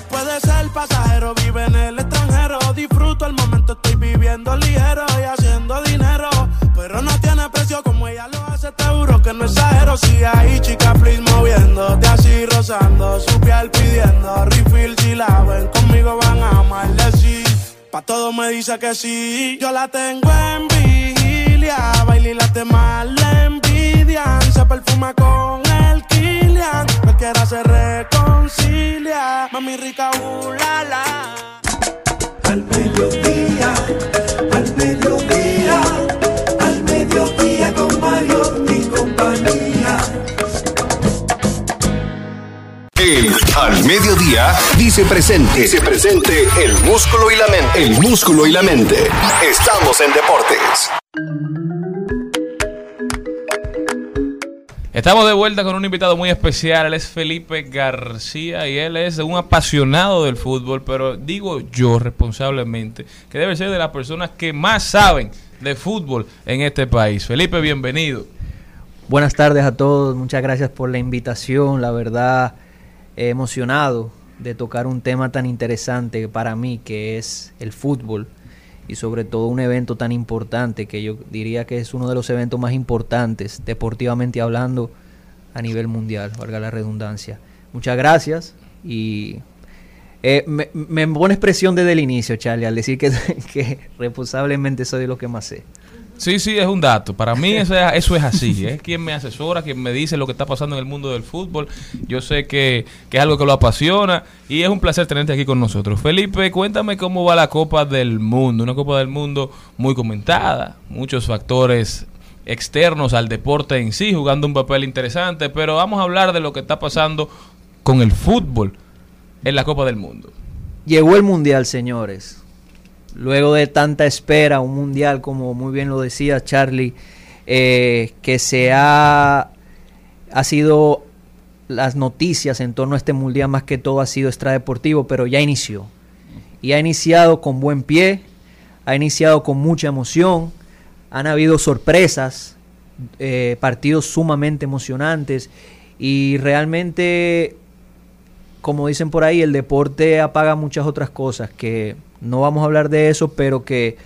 Puede 0.09 0.39
ser 0.41 0.67
pasajero, 0.73 1.33
vive 1.35 1.65
en 1.65 1.75
el 1.75 1.99
extranjero. 1.99 2.59
Disfruto 2.75 3.25
el 3.25 3.33
momento, 3.33 3.73
estoy 3.73 3.95
viviendo 3.95 4.55
ligero 4.57 5.05
y 5.19 5.23
haciendo 5.23 5.81
dinero. 5.83 6.29
Pero 6.75 7.01
no 7.01 7.11
tiene 7.19 7.49
precio 7.49 7.83
como 7.83 8.07
ella 8.07 8.27
lo 8.27 8.43
hace, 8.47 8.71
te 8.71 8.83
juro 8.85 9.21
que 9.21 9.33
no 9.33 9.45
exagero. 9.45 9.97
Si 9.97 10.23
hay 10.23 10.59
chica, 10.61 10.93
please 10.93 11.21
moviéndote 11.21 12.07
así, 12.07 12.45
rozando 12.45 13.19
su 13.19 13.39
piel 13.41 13.69
pidiendo 13.71 14.45
refill. 14.45 14.95
Si 14.99 15.15
la 15.15 15.43
ven 15.47 15.67
conmigo, 15.67 16.17
van 16.21 16.43
a 16.43 16.49
amarle 16.59 17.11
sí. 17.17 17.48
Pa' 17.91 18.03
todo 18.03 18.31
me 18.31 18.49
dice 18.49 18.77
que 18.77 18.93
sí. 18.93 19.57
Yo 19.59 19.71
la 19.71 19.87
tengo 19.87 20.29
en 20.31 20.67
vigilia. 20.67 21.91
Baila 22.05 22.29
y 22.29 22.33
la 22.35 22.47
demás 22.47 23.07
le 23.07 23.45
envidian. 23.45 24.41
Se 24.53 24.63
perfuma 24.65 25.11
con 25.15 25.63
el 25.65 26.05
Kilian. 26.05 26.85
Cualquiera 27.01 27.45
se 27.47 27.63
reconcilia. 27.63 29.49
Mami 29.51 29.75
rica, 29.77 30.11
uh, 30.21 30.51
la, 30.53 30.83
la. 30.83 31.35
Al 32.43 32.63
mediodía, 32.63 33.73
al 34.53 34.75
mediodía, 34.75 35.81
al 36.59 36.83
mediodía 36.83 37.73
con 37.73 37.99
Mario 37.99 38.65
y 38.67 38.85
compañía. 38.87 39.97
El 42.99 43.33
Al 43.55 43.85
Mediodía 43.85 44.51
dice 44.77 45.05
presente. 45.05 45.61
Dice 45.61 45.79
presente 45.79 46.33
el 46.61 46.73
músculo 46.83 47.31
y 47.31 47.37
la 47.37 47.47
mente. 47.47 47.81
El 47.81 47.91
músculo 48.01 48.45
y 48.45 48.51
la 48.51 48.61
mente. 48.61 49.07
Estamos 49.49 50.01
en 50.01 50.11
deportes. 50.11 50.91
Estamos 54.91 55.25
de 55.25 55.31
vuelta 55.31 55.63
con 55.63 55.75
un 55.75 55.85
invitado 55.85 56.17
muy 56.17 56.29
especial. 56.29 56.87
Él 56.87 56.93
es 56.93 57.07
Felipe 57.07 57.61
García 57.61 58.67
y 58.67 58.77
él 58.77 58.97
es 58.97 59.17
un 59.19 59.37
apasionado 59.37 60.25
del 60.25 60.35
fútbol, 60.35 60.81
pero 60.81 61.15
digo 61.15 61.61
yo 61.71 61.99
responsablemente 61.99 63.05
que 63.31 63.37
debe 63.37 63.55
ser 63.55 63.69
de 63.69 63.77
las 63.77 63.91
personas 63.91 64.31
que 64.31 64.51
más 64.51 64.83
saben 64.83 65.31
de 65.61 65.75
fútbol 65.75 66.27
en 66.45 66.59
este 66.63 66.85
país. 66.85 67.25
Felipe, 67.25 67.61
bienvenido. 67.61 68.25
Buenas 69.07 69.35
tardes 69.35 69.63
a 69.63 69.77
todos, 69.77 70.17
muchas 70.17 70.43
gracias 70.43 70.69
por 70.69 70.89
la 70.89 70.97
invitación, 70.97 71.81
la 71.81 71.91
verdad 71.91 72.55
emocionado 73.27 74.11
de 74.39 74.55
tocar 74.55 74.87
un 74.87 75.01
tema 75.01 75.31
tan 75.31 75.45
interesante 75.45 76.29
para 76.29 76.55
mí 76.55 76.79
que 76.83 77.17
es 77.17 77.53
el 77.59 77.73
fútbol 77.73 78.27
y 78.87 78.95
sobre 78.95 79.25
todo 79.25 79.47
un 79.47 79.59
evento 79.59 79.97
tan 79.97 80.13
importante 80.13 80.85
que 80.85 81.03
yo 81.03 81.17
diría 81.29 81.65
que 81.65 81.79
es 81.79 81.93
uno 81.93 82.07
de 82.07 82.15
los 82.15 82.29
eventos 82.29 82.59
más 82.59 82.71
importantes 82.71 83.61
deportivamente 83.65 84.39
hablando 84.39 84.89
a 85.53 85.61
nivel 85.61 85.87
mundial, 85.87 86.31
valga 86.39 86.59
la 86.59 86.71
redundancia. 86.71 87.39
Muchas 87.73 87.97
gracias 87.97 88.55
y 88.83 89.39
eh, 90.23 90.43
me, 90.47 90.69
me 90.73 91.07
pone 91.07 91.33
expresión 91.33 91.75
desde 91.75 91.91
el 91.91 91.99
inicio, 91.99 92.37
Charlie, 92.37 92.65
al 92.65 92.75
decir 92.75 92.97
que, 92.97 93.11
que 93.53 93.79
responsablemente 93.97 94.85
soy 94.85 95.07
lo 95.07 95.17
que 95.17 95.27
más 95.27 95.45
sé. 95.45 95.63
Sí, 96.19 96.37
sí, 96.37 96.57
es 96.57 96.67
un 96.67 96.81
dato. 96.81 97.13
Para 97.13 97.33
mí 97.33 97.53
eso 97.53 97.73
es, 97.73 97.93
eso 97.93 98.13
es 98.13 98.23
así. 98.23 98.65
Es 98.67 98.81
quien 98.81 99.01
me 99.01 99.13
asesora, 99.13 99.61
quien 99.61 99.81
me 99.81 99.93
dice 99.93 100.17
lo 100.17 100.25
que 100.25 100.33
está 100.33 100.45
pasando 100.45 100.75
en 100.75 100.79
el 100.79 100.85
mundo 100.85 101.13
del 101.13 101.23
fútbol. 101.23 101.69
Yo 102.09 102.19
sé 102.19 102.45
que, 102.45 102.85
que 103.09 103.17
es 103.17 103.23
algo 103.23 103.37
que 103.37 103.45
lo 103.45 103.53
apasiona 103.53 104.25
y 104.49 104.61
es 104.61 104.67
un 104.67 104.81
placer 104.81 105.07
tenerte 105.07 105.31
aquí 105.31 105.45
con 105.45 105.61
nosotros. 105.61 106.01
Felipe, 106.01 106.51
cuéntame 106.51 106.97
cómo 106.97 107.23
va 107.23 107.37
la 107.37 107.47
Copa 107.47 107.85
del 107.85 108.19
Mundo. 108.19 108.65
Una 108.65 108.75
Copa 108.75 108.97
del 108.99 109.07
Mundo 109.07 109.49
muy 109.77 109.95
comentada, 109.95 110.75
muchos 110.89 111.25
factores 111.25 112.05
externos 112.45 113.13
al 113.13 113.29
deporte 113.29 113.77
en 113.77 113.93
sí, 113.93 114.13
jugando 114.13 114.45
un 114.45 114.53
papel 114.53 114.83
interesante, 114.83 115.49
pero 115.49 115.77
vamos 115.77 116.01
a 116.01 116.03
hablar 116.03 116.33
de 116.33 116.41
lo 116.41 116.51
que 116.51 116.59
está 116.59 116.79
pasando 116.79 117.29
con 117.83 118.01
el 118.01 118.11
fútbol 118.11 118.73
en 119.45 119.55
la 119.55 119.63
Copa 119.63 119.85
del 119.85 119.95
Mundo. 119.95 120.33
Llegó 120.85 121.15
el 121.15 121.23
Mundial, 121.23 121.65
señores. 121.65 122.43
Luego 123.15 123.53
de 123.53 123.67
tanta 123.67 124.05
espera, 124.05 124.59
un 124.59 124.75
Mundial, 124.75 125.21
como 125.21 125.53
muy 125.53 125.73
bien 125.73 125.89
lo 125.89 125.99
decía 126.01 126.43
Charlie, 126.43 126.93
eh, 127.47 128.13
que 128.21 128.39
se 128.39 128.71
ha, 128.71 129.51
ha 130.31 130.43
sido 130.43 131.05
las 131.67 131.95
noticias 131.95 132.59
en 132.59 132.73
torno 132.73 132.95
a 132.95 132.97
este 132.97 133.13
Mundial, 133.13 133.49
más 133.49 133.63
que 133.63 133.77
todo 133.77 134.01
ha 134.01 134.05
sido 134.05 134.29
extradeportivo, 134.29 135.07
pero 135.07 135.27
ya 135.27 135.39
inició. 135.39 135.85
Y 136.61 136.73
ha 136.73 136.79
iniciado 136.79 137.41
con 137.41 137.59
buen 137.59 137.83
pie, 137.83 138.21
ha 138.85 138.95
iniciado 138.95 139.43
con 139.43 139.57
mucha 139.57 139.87
emoción, 139.87 140.51
han 141.09 141.27
habido 141.27 141.57
sorpresas, 141.57 142.55
eh, 143.17 143.55
partidos 143.59 144.05
sumamente 144.05 144.65
emocionantes 144.65 145.49
y 145.97 146.37
realmente 146.37 147.55
como 148.61 148.87
dicen 148.87 149.09
por 149.09 149.23
ahí, 149.23 149.41
el 149.41 149.53
deporte 149.53 150.19
apaga 150.19 150.55
muchas 150.55 150.85
otras 150.85 151.09
cosas, 151.09 151.49
que 151.49 151.95
no 152.21 152.41
vamos 152.41 152.61
a 152.61 152.65
hablar 152.65 152.89
de 152.89 153.09
eso, 153.09 153.29
pero 153.33 153.63
que 153.63 153.97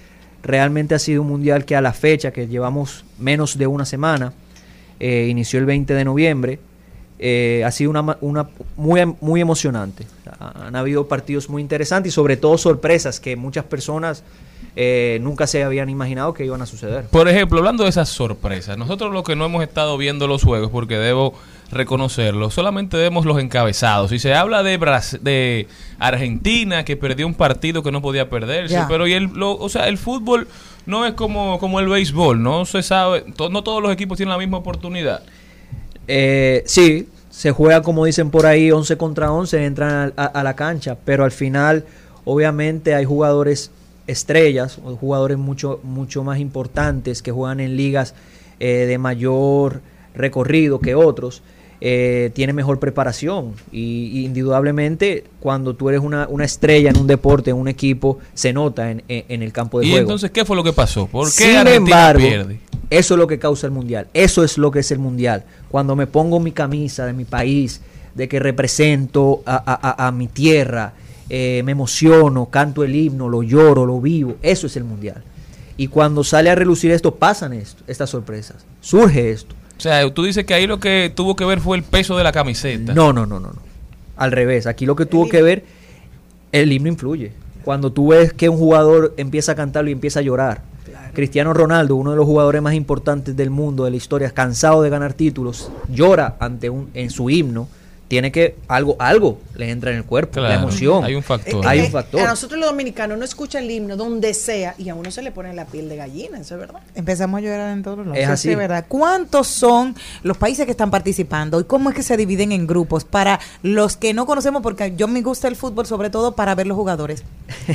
realmente 0.44 0.96
ha 0.96 1.00
sido 1.00 1.22
un 1.22 1.30
mundial 1.30 1.66
que 1.66 1.76
a 1.76 1.82
la 1.82 1.94
fecha, 1.94 2.32
que 2.32 2.48
llevamos 2.48 3.06
menos 3.18 3.58
de 3.58 3.68
una 3.68 3.86
semana, 3.86 4.34
eh, 5.00 5.28
inició 5.30 5.60
el 5.60 5.66
20 5.66 5.94
de 5.94 6.06
noviembre, 6.06 6.60
eh, 7.20 7.64
ha 7.66 7.72
sido 7.72 7.92
una, 7.92 8.48
muy, 8.76 9.16
muy 9.22 9.42
emocionante. 9.42 10.06
Han 10.40 10.76
habido 10.76 11.08
partidos 11.08 11.50
muy 11.50 11.62
interesantes 11.62 12.12
y 12.12 12.14
sobre 12.14 12.36
todo 12.36 12.58
sorpresas 12.58 13.20
que 13.20 13.36
muchas 13.36 13.64
personas 13.64 14.24
eh, 14.76 15.20
nunca 15.22 15.48
se 15.48 15.64
habían 15.64 15.90
imaginado 15.90 16.34
que 16.34 16.46
iban 16.46 16.62
a 16.62 16.66
suceder. 16.66 17.06
Por 17.06 17.30
ejemplo, 17.30 17.60
hablando 17.60 17.84
de 17.84 17.90
esas 17.90 18.10
sorpresas, 18.10 18.78
nosotros 18.78 19.14
lo 19.14 19.24
que 19.24 19.36
no 19.36 19.46
hemos 19.46 19.64
estado 19.64 19.98
viendo 19.98 20.28
los 20.28 20.44
juegos, 20.44 20.70
porque 20.72 20.98
debo 20.98 21.34
reconocerlo, 21.74 22.50
solamente 22.50 22.98
vemos 22.98 23.26
los 23.26 23.40
encabezados. 23.40 24.12
Y 24.12 24.20
se 24.20 24.34
habla 24.34 24.64
de, 24.64 24.78
Bras 24.78 25.18
de 25.22 25.68
Argentina, 26.00 26.86
que 26.86 26.96
perdió 26.98 27.28
un 27.28 27.34
partido 27.34 27.84
que 27.84 27.92
no 27.92 28.02
podía 28.02 28.30
perderse, 28.30 28.76
pero 28.88 29.08
y 29.08 29.14
el, 29.14 29.26
lo- 29.34 29.56
o 29.58 29.70
sea, 29.70 29.88
el 29.88 29.98
fútbol 29.98 30.48
no 30.86 31.06
es 31.06 31.14
como, 31.14 31.60
como 31.60 31.80
el 31.80 31.88
béisbol, 31.88 32.42
no 32.42 32.66
se 32.66 32.84
sabe, 32.84 33.22
to- 33.36 33.50
no 33.50 33.64
todos 33.64 33.82
los 33.82 33.92
equipos 33.92 34.18
tienen 34.18 34.32
la 34.32 34.38
misma 34.38 34.58
oportunidad. 34.58 35.24
Eh, 36.08 36.64
sí, 36.66 37.08
se 37.30 37.52
juega 37.52 37.82
como 37.82 38.06
dicen 38.06 38.30
por 38.30 38.46
ahí 38.46 38.72
11 38.72 38.98
contra 38.98 39.32
11, 39.32 39.66
entran 39.66 40.14
a, 40.18 40.24
a- 40.24 40.26
a 40.26 40.44
la 40.44 40.56
cancha, 40.56 40.98
pero 41.06 41.24
al 41.24 41.32
final 41.32 41.86
obviamente 42.26 42.94
hay 42.96 43.06
jugadores 43.06 43.72
estrellas, 44.08 44.80
o 44.84 44.96
jugadores 44.98 45.38
mucho, 45.38 45.80
mucho 45.84 46.24
más 46.24 46.40
importantes 46.40 47.22
que 47.22 47.32
juegan 47.32 47.60
en 47.62 47.78
ligas 47.78 48.14
eh, 48.60 48.86
de 48.86 48.98
mayor 48.98 49.82
recorrido 50.14 50.80
que 50.80 50.94
otros. 50.96 51.42
Eh, 51.86 52.32
tiene 52.34 52.54
mejor 52.54 52.80
preparación 52.80 53.52
y, 53.70 54.10
y 54.22 54.26
indudablemente 54.26 55.26
cuando 55.42 55.76
tú 55.76 55.90
eres 55.90 56.00
una, 56.00 56.28
una 56.30 56.46
estrella 56.46 56.90
en 56.90 56.98
un 56.98 57.08
deporte, 57.08 57.50
en 57.50 57.58
un 57.58 57.68
equipo, 57.68 58.20
se 58.34 58.54
nota 58.54 58.90
en, 58.90 59.04
en- 59.10 59.26
en 59.28 59.44
el 59.44 59.52
campo 59.52 59.80
de 59.82 59.88
Y 59.88 59.90
juego. 59.90 60.04
entonces, 60.04 60.32
¿qué 60.32 60.46
fue 60.46 60.56
lo 60.56 60.64
que 60.64 60.72
pasó? 60.72 61.08
¿Por 61.08 61.26
qué 61.28 61.32
Sin 61.44 61.56
Argentina 61.58 61.76
embargo, 61.76 62.20
pierde? 62.26 62.60
eso 62.90 63.14
es 63.16 63.18
lo 63.18 63.28
que 63.28 63.38
causa 63.38 63.68
el 63.68 63.74
mundial. 63.74 64.08
Eso 64.14 64.46
es 64.46 64.58
lo 64.58 64.72
que 64.72 64.80
es 64.80 64.92
el 64.92 65.00
mundial. 65.00 65.44
Cuando 65.70 65.98
me 65.98 66.08
pongo 66.08 66.40
mi 66.40 66.54
camisa 66.54 67.06
de 67.06 67.12
mi 67.12 67.26
país, 67.26 67.82
de 68.16 68.30
que 68.30 68.40
represento 68.40 69.42
a, 69.46 69.56
a- 69.58 70.04
a- 70.04 70.08
a 70.08 70.12
mi 70.14 70.28
tierra, 70.28 70.94
eh, 71.30 71.64
me 71.66 71.74
emociono, 71.74 72.46
canto 72.46 72.84
el 72.86 72.96
himno, 72.96 73.28
lo 73.28 73.44
lloro, 73.44 73.86
lo 73.86 74.00
vivo. 74.00 74.36
Eso 74.42 74.68
es 74.68 74.78
el 74.78 74.86
mundial. 74.86 75.22
Y 75.76 75.88
cuando 75.88 76.24
sale 76.24 76.50
a 76.50 76.56
relucir 76.56 76.92
esto, 76.92 77.16
pasan 77.16 77.52
esto, 77.52 77.84
estas 77.88 78.10
sorpresas. 78.10 78.64
Surge 78.80 79.32
esto. 79.32 79.56
O 79.78 79.82
sea, 79.82 80.10
tú 80.14 80.24
dices 80.24 80.46
que 80.46 80.54
ahí 80.54 80.68
lo 80.68 80.80
que 80.80 81.12
tuvo 81.14 81.36
que 81.36 81.46
ver 81.46 81.60
fue 81.60 81.78
el 81.78 81.84
peso 81.84 82.18
de 82.18 82.24
la 82.24 82.32
camiseta. 82.32 82.94
No, 82.94 83.12
no, 83.12 83.26
no, 83.26 83.40
no, 83.40 83.48
no. 83.48 83.62
Al 84.16 84.32
revés. 84.32 84.68
Aquí 84.68 84.86
lo 84.86 84.96
que 84.96 85.06
tuvo 85.06 85.28
que 85.28 85.42
ver, 85.42 85.66
el 86.52 86.72
himno 86.72 86.90
influye. 86.90 87.32
Cuando 87.64 87.92
tú 87.92 88.10
ves 88.10 88.34
que 88.34 88.50
un 88.50 88.58
jugador 88.58 89.14
empieza 89.18 89.54
a 89.54 89.56
cantarlo 89.56 89.90
y 89.90 89.94
empieza 89.94 90.20
a 90.20 90.24
llorar. 90.24 90.62
Cristiano 91.14 91.54
Ronaldo, 91.54 91.96
uno 91.96 92.12
de 92.12 92.18
los 92.18 92.26
jugadores 92.26 92.62
más 92.62 92.74
importantes 92.74 93.36
del 93.36 93.52
mundo, 93.52 93.86
de 93.86 93.92
la 93.92 93.98
historia, 93.98 94.32
cansado 94.32 94.82
de 94.82 94.90
ganar 94.90 95.14
títulos, 95.14 95.72
llora 95.88 96.38
ante 96.40 96.70
un, 96.70 96.90
en 96.94 97.12
su 97.12 97.30
himno. 97.30 97.68
Tiene 98.08 98.32
que 98.32 98.56
algo, 98.68 98.96
algo 99.00 99.40
le 99.56 99.70
entra 99.72 99.90
en 99.92 99.98
el 99.98 100.04
cuerpo, 100.04 100.40
la 100.40 100.54
emoción. 100.56 101.04
hay 101.04 101.16
un 101.16 101.24
factor. 101.24 101.66
Hay 101.68 101.80
Eh, 101.80 101.82
un 101.84 101.88
eh, 101.88 101.92
factor. 101.92 102.22
A 102.22 102.28
nosotros 102.28 102.60
los 102.60 102.70
dominicanos 102.70 103.18
no 103.18 103.26
escucha 103.26 103.60
el 103.60 103.72
himno 103.72 103.96
donde 103.98 104.34
sea 104.36 104.76
y 104.78 104.90
a 104.90 104.96
uno 104.96 105.10
se 105.10 105.22
le 105.24 105.32
pone 105.32 105.54
la 105.54 105.66
piel 105.66 105.90
de 105.90 105.96
gallina, 105.96 106.38
eso 106.40 106.54
es 106.56 106.60
verdad. 106.60 106.82
Empezamos 106.94 107.40
a 107.40 107.42
llorar 107.42 107.72
en 107.72 107.82
todos 107.82 108.00
lados. 108.00 108.16
Es 108.18 108.24
Eso 108.26 108.32
así. 108.34 108.52
es 108.52 108.58
verdad. 108.58 108.86
¿Cuántos 108.88 109.48
son 109.48 109.96
los 110.22 110.38
países 110.38 110.66
que 110.66 110.72
están 110.72 110.92
participando 110.92 111.60
y 111.60 111.64
cómo 111.64 111.90
es 111.90 111.96
que 111.96 112.04
se 112.04 112.16
dividen 112.18 112.52
en 112.52 112.68
grupos? 112.68 113.04
Para 113.04 113.40
los 113.64 113.98
que 113.98 114.14
no 114.14 114.26
conocemos, 114.28 114.62
porque 114.62 114.94
yo 114.96 115.08
me 115.08 115.22
gusta 115.22 115.48
el 115.48 115.56
fútbol 115.56 115.86
sobre 115.88 116.10
todo 116.12 116.36
para 116.36 116.54
ver 116.56 116.68
los 116.68 116.76
jugadores. 116.78 117.24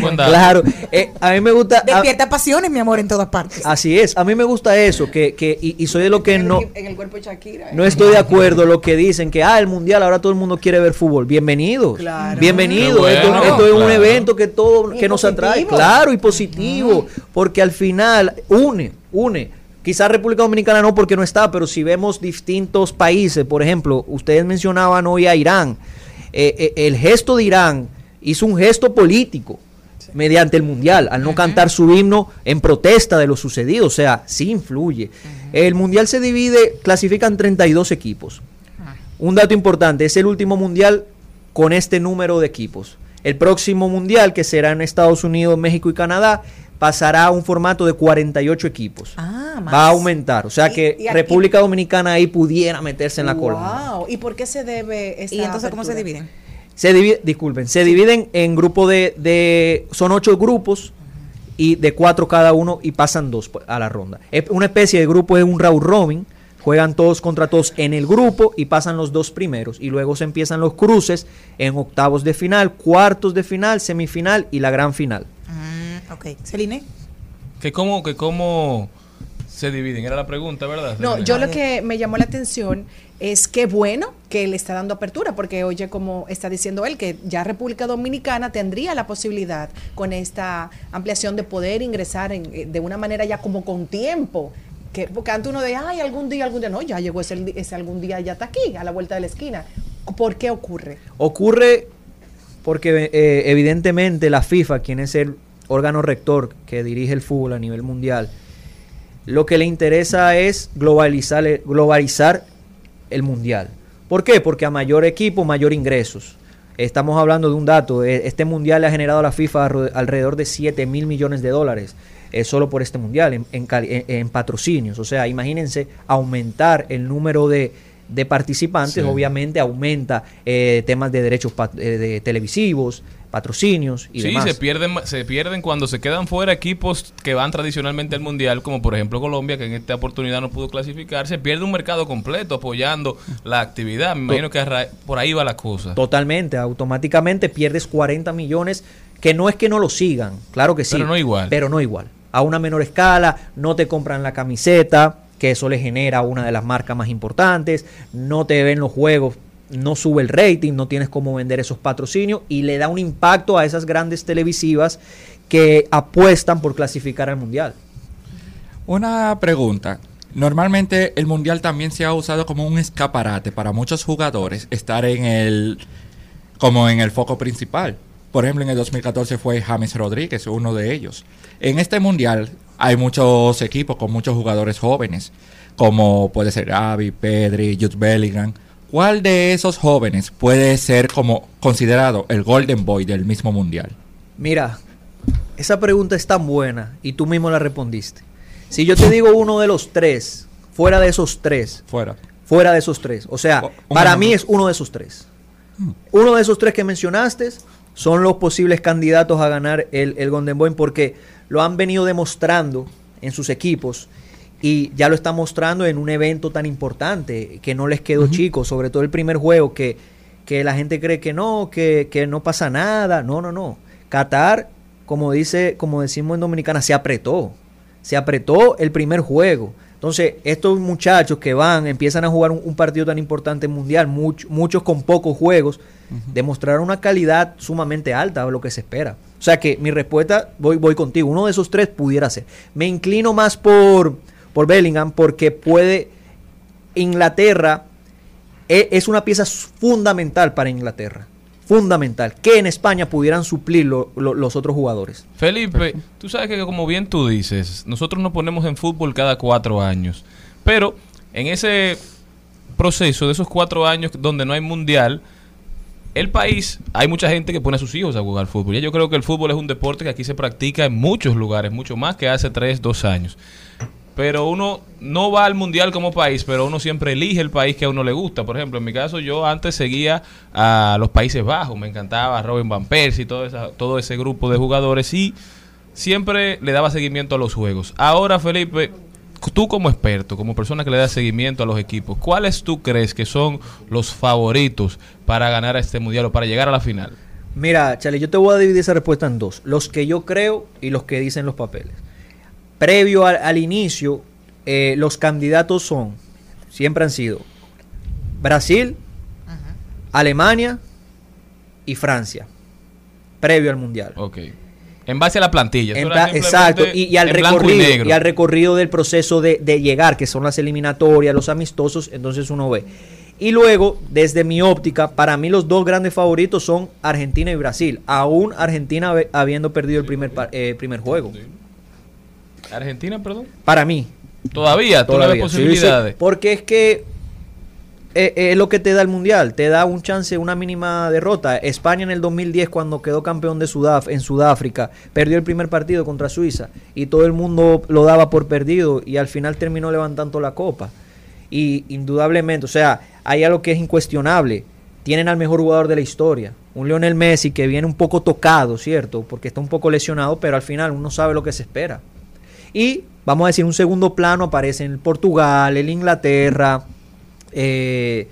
Buenos. 0.00 0.26
Claro, 0.28 0.62
eh, 0.92 1.12
a 1.20 1.32
mí 1.32 1.40
me 1.40 1.52
gusta. 1.52 1.78
a- 1.78 1.82
Despierta 1.82 2.28
pasiones, 2.28 2.70
mi 2.70 2.78
amor, 2.78 2.98
en 2.98 3.08
todas 3.08 3.28
partes. 3.28 3.62
así 3.64 3.98
es, 3.98 4.16
a 4.16 4.24
mí 4.24 4.34
me 4.34 4.44
gusta 4.44 4.76
eso, 4.76 5.10
que, 5.10 5.34
que 5.34 5.58
y, 5.60 5.76
y 5.82 5.86
soy 5.86 6.02
de 6.04 6.10
lo 6.10 6.22
que 6.22 6.38
no, 6.38 6.60
En 6.74 6.86
el 6.86 6.96
cuerpo 6.96 7.16
de 7.16 7.22
Shakira. 7.22 7.68
No 7.72 7.84
estoy 7.84 8.10
de 8.10 8.18
acuerdo 8.18 8.64
lo 8.66 8.80
que 8.80 8.96
dicen 8.96 9.30
que 9.30 9.42
ah 9.42 9.58
el 9.58 9.66
mundial 9.74 10.02
ahora 10.02 10.18
todo 10.18 10.32
el 10.32 10.38
mundo 10.38 10.56
quiere 10.56 10.78
ver 10.80 10.94
fútbol. 10.94 11.26
Bienvenidos. 11.26 11.98
Claro. 11.98 12.40
Bienvenidos. 12.40 13.08
Esto, 13.10 13.66
es 13.66 13.72
un 13.72 13.90
evento 13.90 14.36
que 14.36 14.46
todo 14.46 14.94
Y 14.94 14.98
que 14.98 15.08
nos 15.08 15.24
atrae, 15.24 15.66
claro, 15.66 16.12
y 16.12 16.16
positivo, 16.16 17.06
porque 17.32 17.60
al 17.60 17.70
final 17.70 18.34
une, 18.48 18.92
une. 19.12 19.50
Quizás 19.82 20.10
República 20.10 20.42
Dominicana 20.42 20.80
no 20.80 20.94
porque 20.94 21.16
no 21.16 21.22
está, 21.22 21.50
pero 21.50 21.66
si 21.66 21.82
vemos 21.82 22.20
distintos 22.20 22.92
países, 22.92 23.44
por 23.44 23.62
ejemplo, 23.62 24.04
ustedes 24.08 24.44
mencionaban 24.44 25.06
hoy 25.06 25.26
a 25.26 25.36
Irán, 25.36 25.76
eh, 26.32 26.54
eh, 26.58 26.86
el 26.86 26.96
gesto 26.96 27.36
de 27.36 27.44
Irán 27.44 27.88
hizo 28.22 28.46
un 28.46 28.56
gesto 28.56 28.94
político 28.94 29.58
mediante 30.14 30.56
el 30.56 30.62
mundial, 30.62 31.08
al 31.10 31.22
no 31.22 31.34
cantar 31.34 31.68
su 31.68 31.92
himno 31.92 32.30
en 32.44 32.60
protesta 32.60 33.18
de 33.18 33.26
lo 33.26 33.36
sucedido, 33.36 33.86
o 33.86 33.90
sea, 33.90 34.22
sí 34.26 34.50
influye. 34.50 35.10
El 35.52 35.74
mundial 35.74 36.08
se 36.08 36.20
divide, 36.20 36.78
clasifican 36.82 37.36
32 37.36 37.92
equipos. 37.92 38.40
Un 39.18 39.34
dato 39.34 39.54
importante, 39.54 40.04
es 40.04 40.16
el 40.16 40.26
último 40.26 40.56
mundial 40.56 41.04
con 41.52 41.72
este 41.72 42.00
número 42.00 42.40
de 42.40 42.46
equipos. 42.46 42.98
El 43.22 43.36
próximo 43.36 43.88
mundial, 43.88 44.32
que 44.32 44.44
será 44.44 44.72
en 44.72 44.80
Estados 44.82 45.24
Unidos, 45.24 45.56
México 45.56 45.88
y 45.88 45.94
Canadá, 45.94 46.42
pasará 46.78 47.24
a 47.26 47.30
un 47.30 47.44
formato 47.44 47.86
de 47.86 47.92
48 47.94 48.66
equipos. 48.66 49.14
Ah, 49.16 49.60
más. 49.62 49.72
Va 49.72 49.86
a 49.86 49.90
aumentar, 49.90 50.46
o 50.46 50.50
sea 50.50 50.68
Y- 50.68 50.74
que 50.74 50.96
y 50.98 51.06
aquí- 51.06 51.14
República 51.14 51.60
Dominicana 51.60 52.12
ahí 52.14 52.26
pudiera 52.26 52.82
meterse 52.82 53.20
en 53.20 53.26
la 53.28 53.36
cola. 53.36 53.92
Wow. 53.96 54.06
¿Y 54.08 54.16
por 54.18 54.34
qué 54.34 54.44
se 54.46 54.64
debe 54.64 55.22
esa 55.22 55.34
¿Y 55.34 55.40
entonces 55.40 55.70
cómo 55.70 55.84
se 55.84 55.94
dividen? 55.94 56.28
Se 56.74 56.92
divide, 56.92 57.20
disculpen, 57.22 57.68
se 57.68 57.84
dividen 57.84 58.28
en 58.32 58.56
grupo 58.56 58.88
de, 58.88 59.14
de 59.16 59.86
son 59.92 60.10
ocho 60.10 60.36
grupos 60.36 60.92
y 61.56 61.76
de 61.76 61.94
cuatro 61.94 62.26
cada 62.26 62.52
uno 62.52 62.80
y 62.82 62.90
pasan 62.90 63.30
dos 63.30 63.48
pues, 63.48 63.64
a 63.68 63.78
la 63.78 63.88
ronda. 63.88 64.18
Es 64.32 64.44
una 64.50 64.66
especie 64.66 64.98
de 64.98 65.06
grupo 65.06 65.38
es 65.38 65.44
un 65.44 65.58
round 65.60 65.80
robin, 65.82 66.26
juegan 66.64 66.94
todos 66.94 67.20
contra 67.20 67.46
todos 67.48 67.74
en 67.76 67.92
el 67.94 68.06
grupo 68.06 68.52
y 68.56 68.64
pasan 68.66 68.96
los 68.96 69.12
dos 69.12 69.30
primeros 69.30 69.76
y 69.80 69.90
luego 69.90 70.16
se 70.16 70.24
empiezan 70.24 70.60
los 70.60 70.74
cruces 70.74 71.26
en 71.58 71.76
octavos 71.76 72.24
de 72.24 72.32
final, 72.34 72.72
cuartos 72.72 73.34
de 73.34 73.42
final, 73.42 73.80
semifinal 73.80 74.46
y 74.50 74.60
la 74.60 74.70
gran 74.70 74.94
final. 74.94 75.26
Mm, 75.48 76.12
ok. 76.12 76.26
Celine. 76.42 76.82
Que 77.60 77.70
cómo, 77.72 78.02
que 78.02 78.16
cómo 78.16 78.88
se 79.48 79.70
dividen? 79.70 80.04
Era 80.04 80.16
la 80.16 80.26
pregunta, 80.26 80.66
¿verdad? 80.66 80.96
No, 80.98 81.18
yo 81.18 81.38
lo 81.38 81.50
que 81.50 81.80
me 81.82 81.96
llamó 81.98 82.16
la 82.16 82.24
atención 82.24 82.86
es 83.20 83.46
que 83.46 83.66
bueno 83.66 84.12
que 84.28 84.46
le 84.48 84.56
está 84.56 84.74
dando 84.74 84.94
apertura, 84.94 85.36
porque 85.36 85.62
oye, 85.64 85.88
como 85.88 86.26
está 86.28 86.50
diciendo 86.50 86.84
él, 86.84 86.96
que 86.98 87.16
ya 87.24 87.44
República 87.44 87.86
Dominicana 87.86 88.50
tendría 88.50 88.94
la 88.94 89.06
posibilidad 89.06 89.70
con 89.94 90.12
esta 90.12 90.70
ampliación 90.90 91.36
de 91.36 91.44
poder 91.44 91.80
ingresar 91.82 92.32
en- 92.32 92.50
eh, 92.52 92.66
de 92.66 92.80
una 92.80 92.96
manera 92.96 93.24
ya 93.24 93.38
como 93.38 93.64
con 93.64 93.86
tiempo. 93.86 94.52
Que, 94.94 95.08
porque 95.08 95.30
antes 95.30 95.50
uno 95.50 95.60
de, 95.60 95.76
ay, 95.76 96.00
algún 96.00 96.30
día, 96.30 96.44
algún 96.44 96.60
día, 96.60 96.70
no, 96.70 96.80
ya 96.80 97.00
llegó 97.00 97.20
ese, 97.20 97.52
ese 97.54 97.74
algún 97.74 98.00
día, 98.00 98.20
ya 98.20 98.32
está 98.32 98.46
aquí, 98.46 98.76
a 98.78 98.84
la 98.84 98.92
vuelta 98.92 99.16
de 99.16 99.20
la 99.22 99.26
esquina. 99.26 99.66
¿Por 100.16 100.36
qué 100.36 100.50
ocurre? 100.50 100.98
Ocurre 101.18 101.88
porque 102.64 103.10
eh, 103.12 103.50
evidentemente 103.50 104.30
la 104.30 104.42
FIFA, 104.42 104.78
quien 104.80 104.98
es 104.98 105.14
el 105.14 105.36
órgano 105.68 106.00
rector 106.00 106.54
que 106.66 106.82
dirige 106.82 107.12
el 107.12 107.20
fútbol 107.20 107.52
a 107.52 107.58
nivel 107.58 107.82
mundial, 107.82 108.30
lo 109.26 109.46
que 109.46 109.58
le 109.58 109.66
interesa 109.66 110.36
es 110.36 110.70
globalizar, 110.74 111.60
globalizar 111.64 112.44
el 113.10 113.22
mundial. 113.22 113.68
¿Por 114.08 114.24
qué? 114.24 114.40
Porque 114.40 114.64
a 114.64 114.70
mayor 114.70 115.04
equipo, 115.04 115.44
mayor 115.44 115.72
ingresos. 115.72 116.36
Estamos 116.76 117.20
hablando 117.20 117.48
de 117.48 117.54
un 117.54 117.66
dato, 117.66 118.02
eh, 118.02 118.26
este 118.26 118.44
mundial 118.44 118.80
le 118.80 118.88
ha 118.88 118.90
generado 118.90 119.20
a 119.20 119.22
la 119.22 119.32
FIFA 119.32 119.66
alrededor 119.94 120.36
de 120.36 120.44
7 120.44 120.86
mil 120.86 121.06
millones 121.06 121.40
de 121.42 121.50
dólares, 121.50 121.94
eh, 122.34 122.44
solo 122.44 122.68
por 122.68 122.82
este 122.82 122.98
mundial, 122.98 123.32
en, 123.34 123.46
en 123.52 124.28
patrocinios. 124.28 124.98
O 124.98 125.04
sea, 125.04 125.26
imagínense 125.28 125.86
aumentar 126.06 126.86
el 126.88 127.06
número 127.08 127.48
de, 127.48 127.72
de 128.08 128.24
participantes, 128.26 128.94
Sí. 128.94 129.00
obviamente 129.00 129.60
aumenta 129.60 130.24
eh, 130.44 130.82
temas 130.86 131.10
de 131.12 131.22
derechos 131.22 131.52
pat- 131.52 131.78
eh, 131.78 131.96
de 131.98 132.20
televisivos, 132.20 133.02
patrocinios 133.30 134.08
y 134.12 134.20
sí, 134.20 134.28
demás. 134.28 134.44
se 134.44 134.54
pierden, 134.54 134.92
se 135.04 135.24
pierden 135.24 135.60
cuando 135.60 135.88
se 135.88 136.00
quedan 136.00 136.28
fuera 136.28 136.52
equipos 136.52 137.12
que 137.24 137.34
van 137.34 137.50
tradicionalmente 137.50 138.14
al 138.14 138.20
mundial, 138.20 138.62
como 138.62 138.80
por 138.80 138.94
ejemplo 138.94 139.20
Colombia, 139.20 139.58
que 139.58 139.64
en 139.66 139.72
esta 139.72 139.96
oportunidad 139.96 140.40
no 140.40 140.50
pudo 140.50 140.68
clasificar. 140.68 141.26
Se 141.26 141.38
pierde 141.38 141.64
un 141.64 141.72
mercado 141.72 142.06
completo 142.06 142.54
apoyando 142.56 143.18
la 143.42 143.60
actividad. 143.60 144.14
Me 144.14 144.22
imagino 144.22 144.50
que 144.50 144.64
por 145.04 145.18
ahí 145.18 145.32
va 145.32 145.42
la 145.42 145.56
cosa. 145.56 145.94
Totalmente, 145.96 146.56
automáticamente 146.56 147.48
pierdes 147.48 147.88
40 147.88 148.32
millones, 148.32 148.84
que 149.20 149.34
no 149.34 149.48
es 149.48 149.56
que 149.56 149.68
no 149.68 149.80
lo 149.80 149.88
sigan, 149.88 150.34
claro 150.52 150.76
que 150.76 150.84
sí. 150.84 150.92
Pero 150.94 151.06
no 151.06 151.16
igual. 151.16 151.48
Pero 151.48 151.68
no 151.68 151.80
igual. 151.80 152.06
A 152.34 152.42
una 152.42 152.58
menor 152.58 152.82
escala, 152.82 153.36
no 153.54 153.76
te 153.76 153.86
compran 153.86 154.24
la 154.24 154.32
camiseta, 154.32 155.18
que 155.38 155.52
eso 155.52 155.68
le 155.68 155.78
genera 155.78 156.22
una 156.22 156.44
de 156.44 156.50
las 156.50 156.64
marcas 156.64 156.96
más 156.96 157.06
importantes, 157.06 157.86
no 158.12 158.44
te 158.44 158.64
ven 158.64 158.80
los 158.80 158.90
juegos, 158.90 159.36
no 159.70 159.94
sube 159.94 160.20
el 160.20 160.28
rating, 160.28 160.72
no 160.72 160.88
tienes 160.88 161.08
cómo 161.08 161.32
vender 161.34 161.60
esos 161.60 161.78
patrocinios 161.78 162.42
y 162.48 162.62
le 162.62 162.76
da 162.78 162.88
un 162.88 162.98
impacto 162.98 163.56
a 163.56 163.64
esas 163.64 163.86
grandes 163.86 164.24
televisivas 164.24 164.98
que 165.48 165.86
apuestan 165.92 166.60
por 166.60 166.74
clasificar 166.74 167.30
al 167.30 167.36
mundial. 167.36 167.72
Una 168.86 169.38
pregunta. 169.38 170.00
Normalmente 170.34 171.12
el 171.14 171.26
mundial 171.26 171.60
también 171.60 171.92
se 171.92 172.04
ha 172.04 172.12
usado 172.12 172.46
como 172.46 172.66
un 172.66 172.78
escaparate 172.78 173.52
para 173.52 173.70
muchos 173.70 174.02
jugadores 174.02 174.66
estar 174.72 175.04
en 175.04 175.24
el 175.24 175.78
como 176.58 176.88
en 176.88 176.98
el 176.98 177.12
foco 177.12 177.38
principal. 177.38 177.96
Por 178.34 178.44
ejemplo, 178.44 178.64
en 178.64 178.70
el 178.70 178.76
2014 178.76 179.38
fue 179.38 179.62
James 179.62 179.94
Rodríguez, 179.94 180.48
uno 180.48 180.74
de 180.74 180.92
ellos. 180.92 181.24
En 181.60 181.78
este 181.78 182.00
mundial 182.00 182.50
hay 182.78 182.96
muchos 182.96 183.62
equipos 183.62 183.94
con 183.94 184.10
muchos 184.10 184.34
jugadores 184.34 184.80
jóvenes, 184.80 185.30
como 185.76 186.32
puede 186.32 186.50
ser 186.50 186.64
Gavi, 186.64 187.12
Pedri, 187.12 187.78
Jude 187.80 187.94
Bellingham. 187.96 188.52
¿Cuál 188.90 189.22
de 189.22 189.52
esos 189.52 189.78
jóvenes 189.78 190.32
puede 190.32 190.76
ser 190.78 191.06
como 191.06 191.46
considerado 191.60 192.26
el 192.28 192.42
Golden 192.42 192.84
Boy 192.84 193.04
del 193.04 193.24
mismo 193.24 193.52
mundial? 193.52 193.92
Mira, 194.36 194.80
esa 195.56 195.78
pregunta 195.78 196.16
es 196.16 196.26
tan 196.26 196.44
buena 196.44 196.98
y 197.04 197.12
tú 197.12 197.26
mismo 197.26 197.52
la 197.52 197.60
respondiste. 197.60 198.22
Si 198.68 198.84
yo 198.84 198.96
te 198.96 199.10
digo 199.10 199.32
uno 199.32 199.60
de 199.60 199.68
los 199.68 199.92
tres, 199.92 200.48
fuera 200.72 200.98
de 200.98 201.06
esos 201.06 201.40
tres, 201.40 201.84
Fuera. 201.86 202.16
fuera 202.46 202.72
de 202.72 202.80
esos 202.80 203.00
tres, 203.00 203.28
o 203.30 203.38
sea, 203.38 203.62
para 203.86 204.16
mí 204.16 204.32
es 204.32 204.44
uno 204.48 204.66
de 204.66 204.72
esos 204.72 204.90
tres. 204.90 205.28
Uno 206.10 206.34
de 206.34 206.42
esos 206.42 206.58
tres 206.58 206.74
que 206.74 206.82
mencionaste 206.82 207.50
son 207.94 208.22
los 208.22 208.34
posibles 208.34 208.80
candidatos 208.80 209.40
a 209.40 209.48
ganar 209.48 209.86
el, 209.92 210.14
el 210.18 210.30
Golden 210.30 210.58
Boy 210.58 210.70
porque 210.70 211.14
lo 211.48 211.62
han 211.62 211.76
venido 211.76 212.04
demostrando 212.04 212.86
en 213.22 213.32
sus 213.32 213.48
equipos 213.48 214.08
y 214.60 214.92
ya 214.94 215.10
lo 215.10 215.14
están 215.14 215.34
mostrando 215.34 215.84
en 215.84 215.98
un 215.98 216.08
evento 216.08 216.50
tan 216.50 216.64
importante 216.64 217.58
que 217.60 217.74
no 217.74 217.86
les 217.86 218.00
quedó 218.00 218.28
chico, 218.28 218.64
sobre 218.64 218.88
todo 218.88 219.02
el 219.02 219.10
primer 219.10 219.36
juego 219.36 219.74
que, 219.74 219.98
que 220.46 220.64
la 220.64 220.74
gente 220.74 221.00
cree 221.00 221.20
que 221.20 221.34
no, 221.34 221.68
que, 221.70 222.08
que 222.10 222.26
no 222.26 222.42
pasa 222.42 222.70
nada. 222.70 223.22
No, 223.22 223.42
no, 223.42 223.52
no. 223.52 223.76
Qatar, 224.08 224.70
como 225.04 225.32
dice, 225.32 225.74
como 225.76 226.00
decimos 226.00 226.36
en 226.36 226.40
Dominicana, 226.40 226.80
se 226.80 226.94
apretó. 226.94 227.52
Se 228.00 228.16
apretó 228.16 228.78
el 228.78 228.90
primer 228.90 229.20
juego. 229.20 229.74
Entonces, 230.04 230.34
estos 230.44 230.78
muchachos 230.78 231.38
que 231.38 231.54
van, 231.54 231.86
empiezan 231.86 232.26
a 232.26 232.28
jugar 232.28 232.50
un, 232.50 232.60
un 232.62 232.74
partido 232.76 233.06
tan 233.06 233.16
importante 233.16 233.68
mundial, 233.68 234.06
much- 234.06 234.46
muchos 234.50 234.82
con 234.82 235.02
pocos 235.02 235.34
juegos, 235.34 235.80
demostraron 236.34 236.82
una 236.82 237.00
calidad 237.00 237.54
sumamente 237.56 238.12
alta 238.12 238.42
a 238.42 238.50
lo 238.50 238.60
que 238.60 238.70
se 238.70 238.82
espera. 238.82 239.16
O 239.38 239.42
sea 239.42 239.58
que 239.58 239.78
mi 239.80 239.90
respuesta, 239.90 240.50
voy, 240.58 240.76
voy 240.76 240.94
contigo, 240.94 241.28
uno 241.30 241.46
de 241.46 241.52
esos 241.52 241.70
tres 241.70 241.88
pudiera 241.88 242.28
ser. 242.28 242.44
Me 242.74 242.86
inclino 242.86 243.32
más 243.32 243.56
por, 243.56 244.18
por 244.52 244.66
Bellingham 244.66 245.10
porque 245.10 245.50
puede, 245.50 246.10
Inglaterra 246.94 247.84
e- 248.68 248.88
es 248.92 249.08
una 249.08 249.24
pieza 249.24 249.46
fundamental 249.46 250.52
para 250.52 250.68
Inglaterra. 250.68 251.26
Fundamental. 251.66 252.34
Que 252.42 252.58
en 252.58 252.66
España 252.66 253.08
pudieran 253.08 253.44
suplir 253.44 253.86
lo- 253.86 254.10
lo- 254.16 254.34
los 254.34 254.54
otros 254.56 254.74
jugadores. 254.74 255.24
Felipe, 255.36 255.94
tú 256.18 256.28
sabes 256.28 256.48
que 256.48 256.60
como 256.64 256.86
bien 256.86 257.06
tú 257.06 257.26
dices, 257.28 257.84
nosotros 257.86 258.22
nos 258.22 258.32
ponemos 258.32 258.64
en 258.66 258.76
fútbol 258.76 259.14
cada 259.14 259.36
cuatro 259.38 259.80
años, 259.82 260.24
pero 260.62 260.94
en 261.32 261.46
ese 261.46 261.96
proceso 262.76 263.26
de 263.26 263.32
esos 263.32 263.48
cuatro 263.48 263.86
años 263.86 264.12
donde 264.18 264.44
no 264.44 264.52
hay 264.52 264.60
mundial, 264.60 265.22
el 266.14 266.28
país, 266.30 266.78
hay 266.92 267.08
mucha 267.08 267.28
gente 267.28 267.52
que 267.52 267.60
pone 267.60 267.76
a 267.76 267.78
sus 267.78 267.94
hijos 267.94 268.14
a 268.14 268.20
jugar 268.20 268.46
fútbol. 268.46 268.74
Ya 268.74 268.80
yo 268.80 268.92
creo 268.92 269.08
que 269.08 269.16
el 269.16 269.22
fútbol 269.22 269.50
es 269.50 269.56
un 269.56 269.66
deporte 269.66 270.04
que 270.04 270.10
aquí 270.10 270.22
se 270.22 270.34
practica 270.34 270.84
en 270.84 270.94
muchos 270.94 271.34
lugares, 271.34 271.72
mucho 271.72 271.96
más 271.96 272.14
que 272.16 272.28
hace 272.28 272.50
tres, 272.50 272.80
dos 272.82 273.04
años. 273.04 273.36
Pero 274.16 274.48
uno 274.48 274.80
no 275.00 275.30
va 275.30 275.44
al 275.44 275.54
mundial 275.54 275.90
como 275.90 276.12
país, 276.12 276.44
pero 276.44 276.66
uno 276.66 276.78
siempre 276.78 277.12
elige 277.12 277.40
el 277.40 277.50
país 277.50 277.76
que 277.76 277.84
a 277.84 277.88
uno 277.88 278.04
le 278.04 278.12
gusta. 278.12 278.44
Por 278.44 278.56
ejemplo, 278.56 278.78
en 278.78 278.84
mi 278.84 278.92
caso, 278.92 279.18
yo 279.18 279.44
antes 279.44 279.74
seguía 279.74 280.22
a 280.52 280.96
los 281.00 281.10
Países 281.10 281.44
Bajos, 281.44 281.76
me 281.76 281.88
encantaba 281.88 282.40
Robin 282.42 282.68
Van 282.68 282.84
Persie 282.84 283.24
y 283.24 283.26
todo, 283.26 283.70
todo 283.72 283.98
ese 283.98 284.16
grupo 284.16 284.50
de 284.50 284.56
jugadores 284.56 285.12
y 285.14 285.34
siempre 285.94 286.58
le 286.60 286.72
daba 286.72 286.90
seguimiento 286.90 287.34
a 287.34 287.38
los 287.38 287.54
juegos. 287.54 287.94
Ahora, 287.96 288.38
Felipe, 288.38 288.92
tú 289.52 289.68
como 289.68 289.88
experto, 289.88 290.36
como 290.36 290.54
persona 290.54 290.84
que 290.84 290.90
le 290.90 290.98
da 290.98 291.08
seguimiento 291.08 291.62
a 291.62 291.66
los 291.66 291.78
equipos, 291.78 292.18
¿cuáles 292.18 292.62
tú 292.62 292.82
crees 292.82 293.14
que 293.14 293.26
son 293.26 293.60
los 293.88 294.12
favoritos 294.12 294.98
para 295.26 295.50
ganar 295.50 295.76
este 295.76 296.00
mundial 296.00 296.26
o 296.26 296.32
para 296.32 296.46
llegar 296.46 296.68
a 296.68 296.72
la 296.72 296.80
final? 296.80 297.12
Mira, 297.54 297.98
Chale, 297.98 298.18
yo 298.18 298.28
te 298.28 298.36
voy 298.36 298.54
a 298.54 298.58
dividir 298.58 298.80
esa 298.80 298.94
respuesta 298.94 299.26
en 299.26 299.38
dos. 299.38 299.62
Los 299.64 299.88
que 299.88 300.06
yo 300.06 300.24
creo 300.24 300.66
y 300.80 300.90
los 300.90 301.04
que 301.04 301.20
dicen 301.20 301.46
los 301.46 301.54
papeles. 301.54 301.94
Previo 302.84 303.24
al, 303.26 303.36
al 303.36 303.56
inicio, 303.56 304.20
eh, 304.66 304.94
los 304.98 305.16
candidatos 305.16 305.82
son, 305.82 306.12
siempre 306.70 307.02
han 307.04 307.10
sido 307.10 307.40
Brasil, 308.42 308.94
Alemania 310.12 310.78
y 311.86 311.94
Francia. 311.94 312.46
Previo 313.40 313.70
al 313.70 313.76
Mundial. 313.76 314.12
Ok. 314.16 314.38
En 315.06 315.18
base 315.18 315.38
a 315.38 315.40
la 315.40 315.50
plantilla. 315.50 315.94
En 315.98 316.08
pla- 316.08 316.30
exacto, 316.32 316.84
y, 316.92 317.04
y 317.04 317.16
al 317.16 317.28
recorrido, 317.30 317.78
negro. 317.88 318.08
y, 318.08 318.12
al 318.12 318.20
recorrido 318.22 318.74
del 318.76 318.88
proceso 318.88 319.40
de, 319.40 319.58
de 319.62 319.80
llegar, 319.82 320.16
que 320.16 320.26
son 320.26 320.42
las 320.44 320.58
eliminatorias, 320.58 321.34
los 321.34 321.48
amistosos, 321.48 322.10
entonces 322.12 322.48
uno 322.50 322.70
ve. 322.70 322.84
Y 323.38 323.50
luego, 323.50 324.00
desde 324.10 324.44
mi 324.44 324.62
óptica, 324.62 325.10
para 325.10 325.36
mí 325.36 325.48
los 325.50 325.68
dos 325.68 325.84
grandes 325.84 326.14
favoritos 326.14 326.64
son 326.64 326.88
Argentina 327.02 327.50
y 327.50 327.54
Brasil, 327.56 328.00
aún 328.06 328.52
Argentina 328.56 329.12
habi- 329.12 329.28
habiendo 329.32 329.72
perdido 329.72 330.00
el 330.00 330.06
primer, 330.06 330.30
eh, 330.52 330.74
primer 330.78 331.00
juego. 331.00 331.32
Argentina, 332.72 333.22
perdón. 333.22 333.46
Para 333.64 333.84
mí. 333.84 334.06
Todavía, 334.52 335.06
Todavía. 335.06 335.42
Posibilidades. 335.42 336.12
sí, 336.12 336.16
porque 336.18 336.52
es 336.52 336.62
que 336.62 337.04
eh, 338.16 338.32
eh, 338.36 338.52
es 338.52 338.56
lo 338.56 338.68
que 338.68 338.78
te 338.78 338.92
da 338.92 339.02
el 339.02 339.08
mundial, 339.08 339.54
te 339.54 339.68
da 339.68 339.84
un 339.84 340.00
chance, 340.00 340.38
una 340.38 340.54
mínima 340.54 341.10
derrota. 341.10 341.56
España 341.56 342.04
en 342.04 342.12
el 342.12 342.20
2010 342.20 342.68
cuando 342.68 343.02
quedó 343.02 343.24
campeón 343.24 343.58
de 343.58 343.64
en 343.64 344.20
Sudáfrica, 344.20 344.90
perdió 345.12 345.36
el 345.36 345.42
primer 345.42 345.68
partido 345.68 346.04
contra 346.04 346.28
Suiza 346.28 346.68
y 346.94 347.06
todo 347.06 347.26
el 347.26 347.32
mundo 347.32 347.82
lo 347.88 348.04
daba 348.04 348.30
por 348.30 348.46
perdido 348.46 349.02
y 349.04 349.16
al 349.16 349.26
final 349.26 349.56
terminó 349.56 349.90
levantando 349.90 350.38
la 350.38 350.52
copa. 350.52 350.90
Y 351.50 351.84
indudablemente, 351.88 352.66
o 352.66 352.68
sea, 352.68 353.00
hay 353.24 353.42
algo 353.42 353.62
que 353.62 353.72
es 353.72 353.78
incuestionable. 353.78 354.64
Tienen 355.02 355.28
al 355.28 355.36
mejor 355.36 355.60
jugador 355.60 355.88
de 355.88 355.96
la 355.96 356.00
historia, 356.00 356.52
un 356.74 356.86
Lionel 356.86 357.16
Messi 357.16 357.50
que 357.50 357.66
viene 357.66 357.86
un 357.86 357.94
poco 357.94 358.22
tocado, 358.22 358.78
¿cierto? 358.78 359.22
Porque 359.22 359.48
está 359.48 359.60
un 359.60 359.68
poco 359.68 359.90
lesionado, 359.90 360.38
pero 360.38 360.54
al 360.54 360.62
final 360.62 360.92
uno 360.92 361.10
sabe 361.10 361.34
lo 361.34 361.42
que 361.42 361.52
se 361.52 361.62
espera. 361.62 362.00
Y 362.74 363.04
vamos 363.24 363.44
a 363.44 363.48
decir, 363.48 363.64
un 363.64 363.72
segundo 363.72 364.14
plano 364.14 364.44
aparece 364.44 364.84
en 364.84 364.98
Portugal, 364.98 365.76
el 365.76 365.88
Inglaterra, 365.88 366.84
eh, 367.52 368.28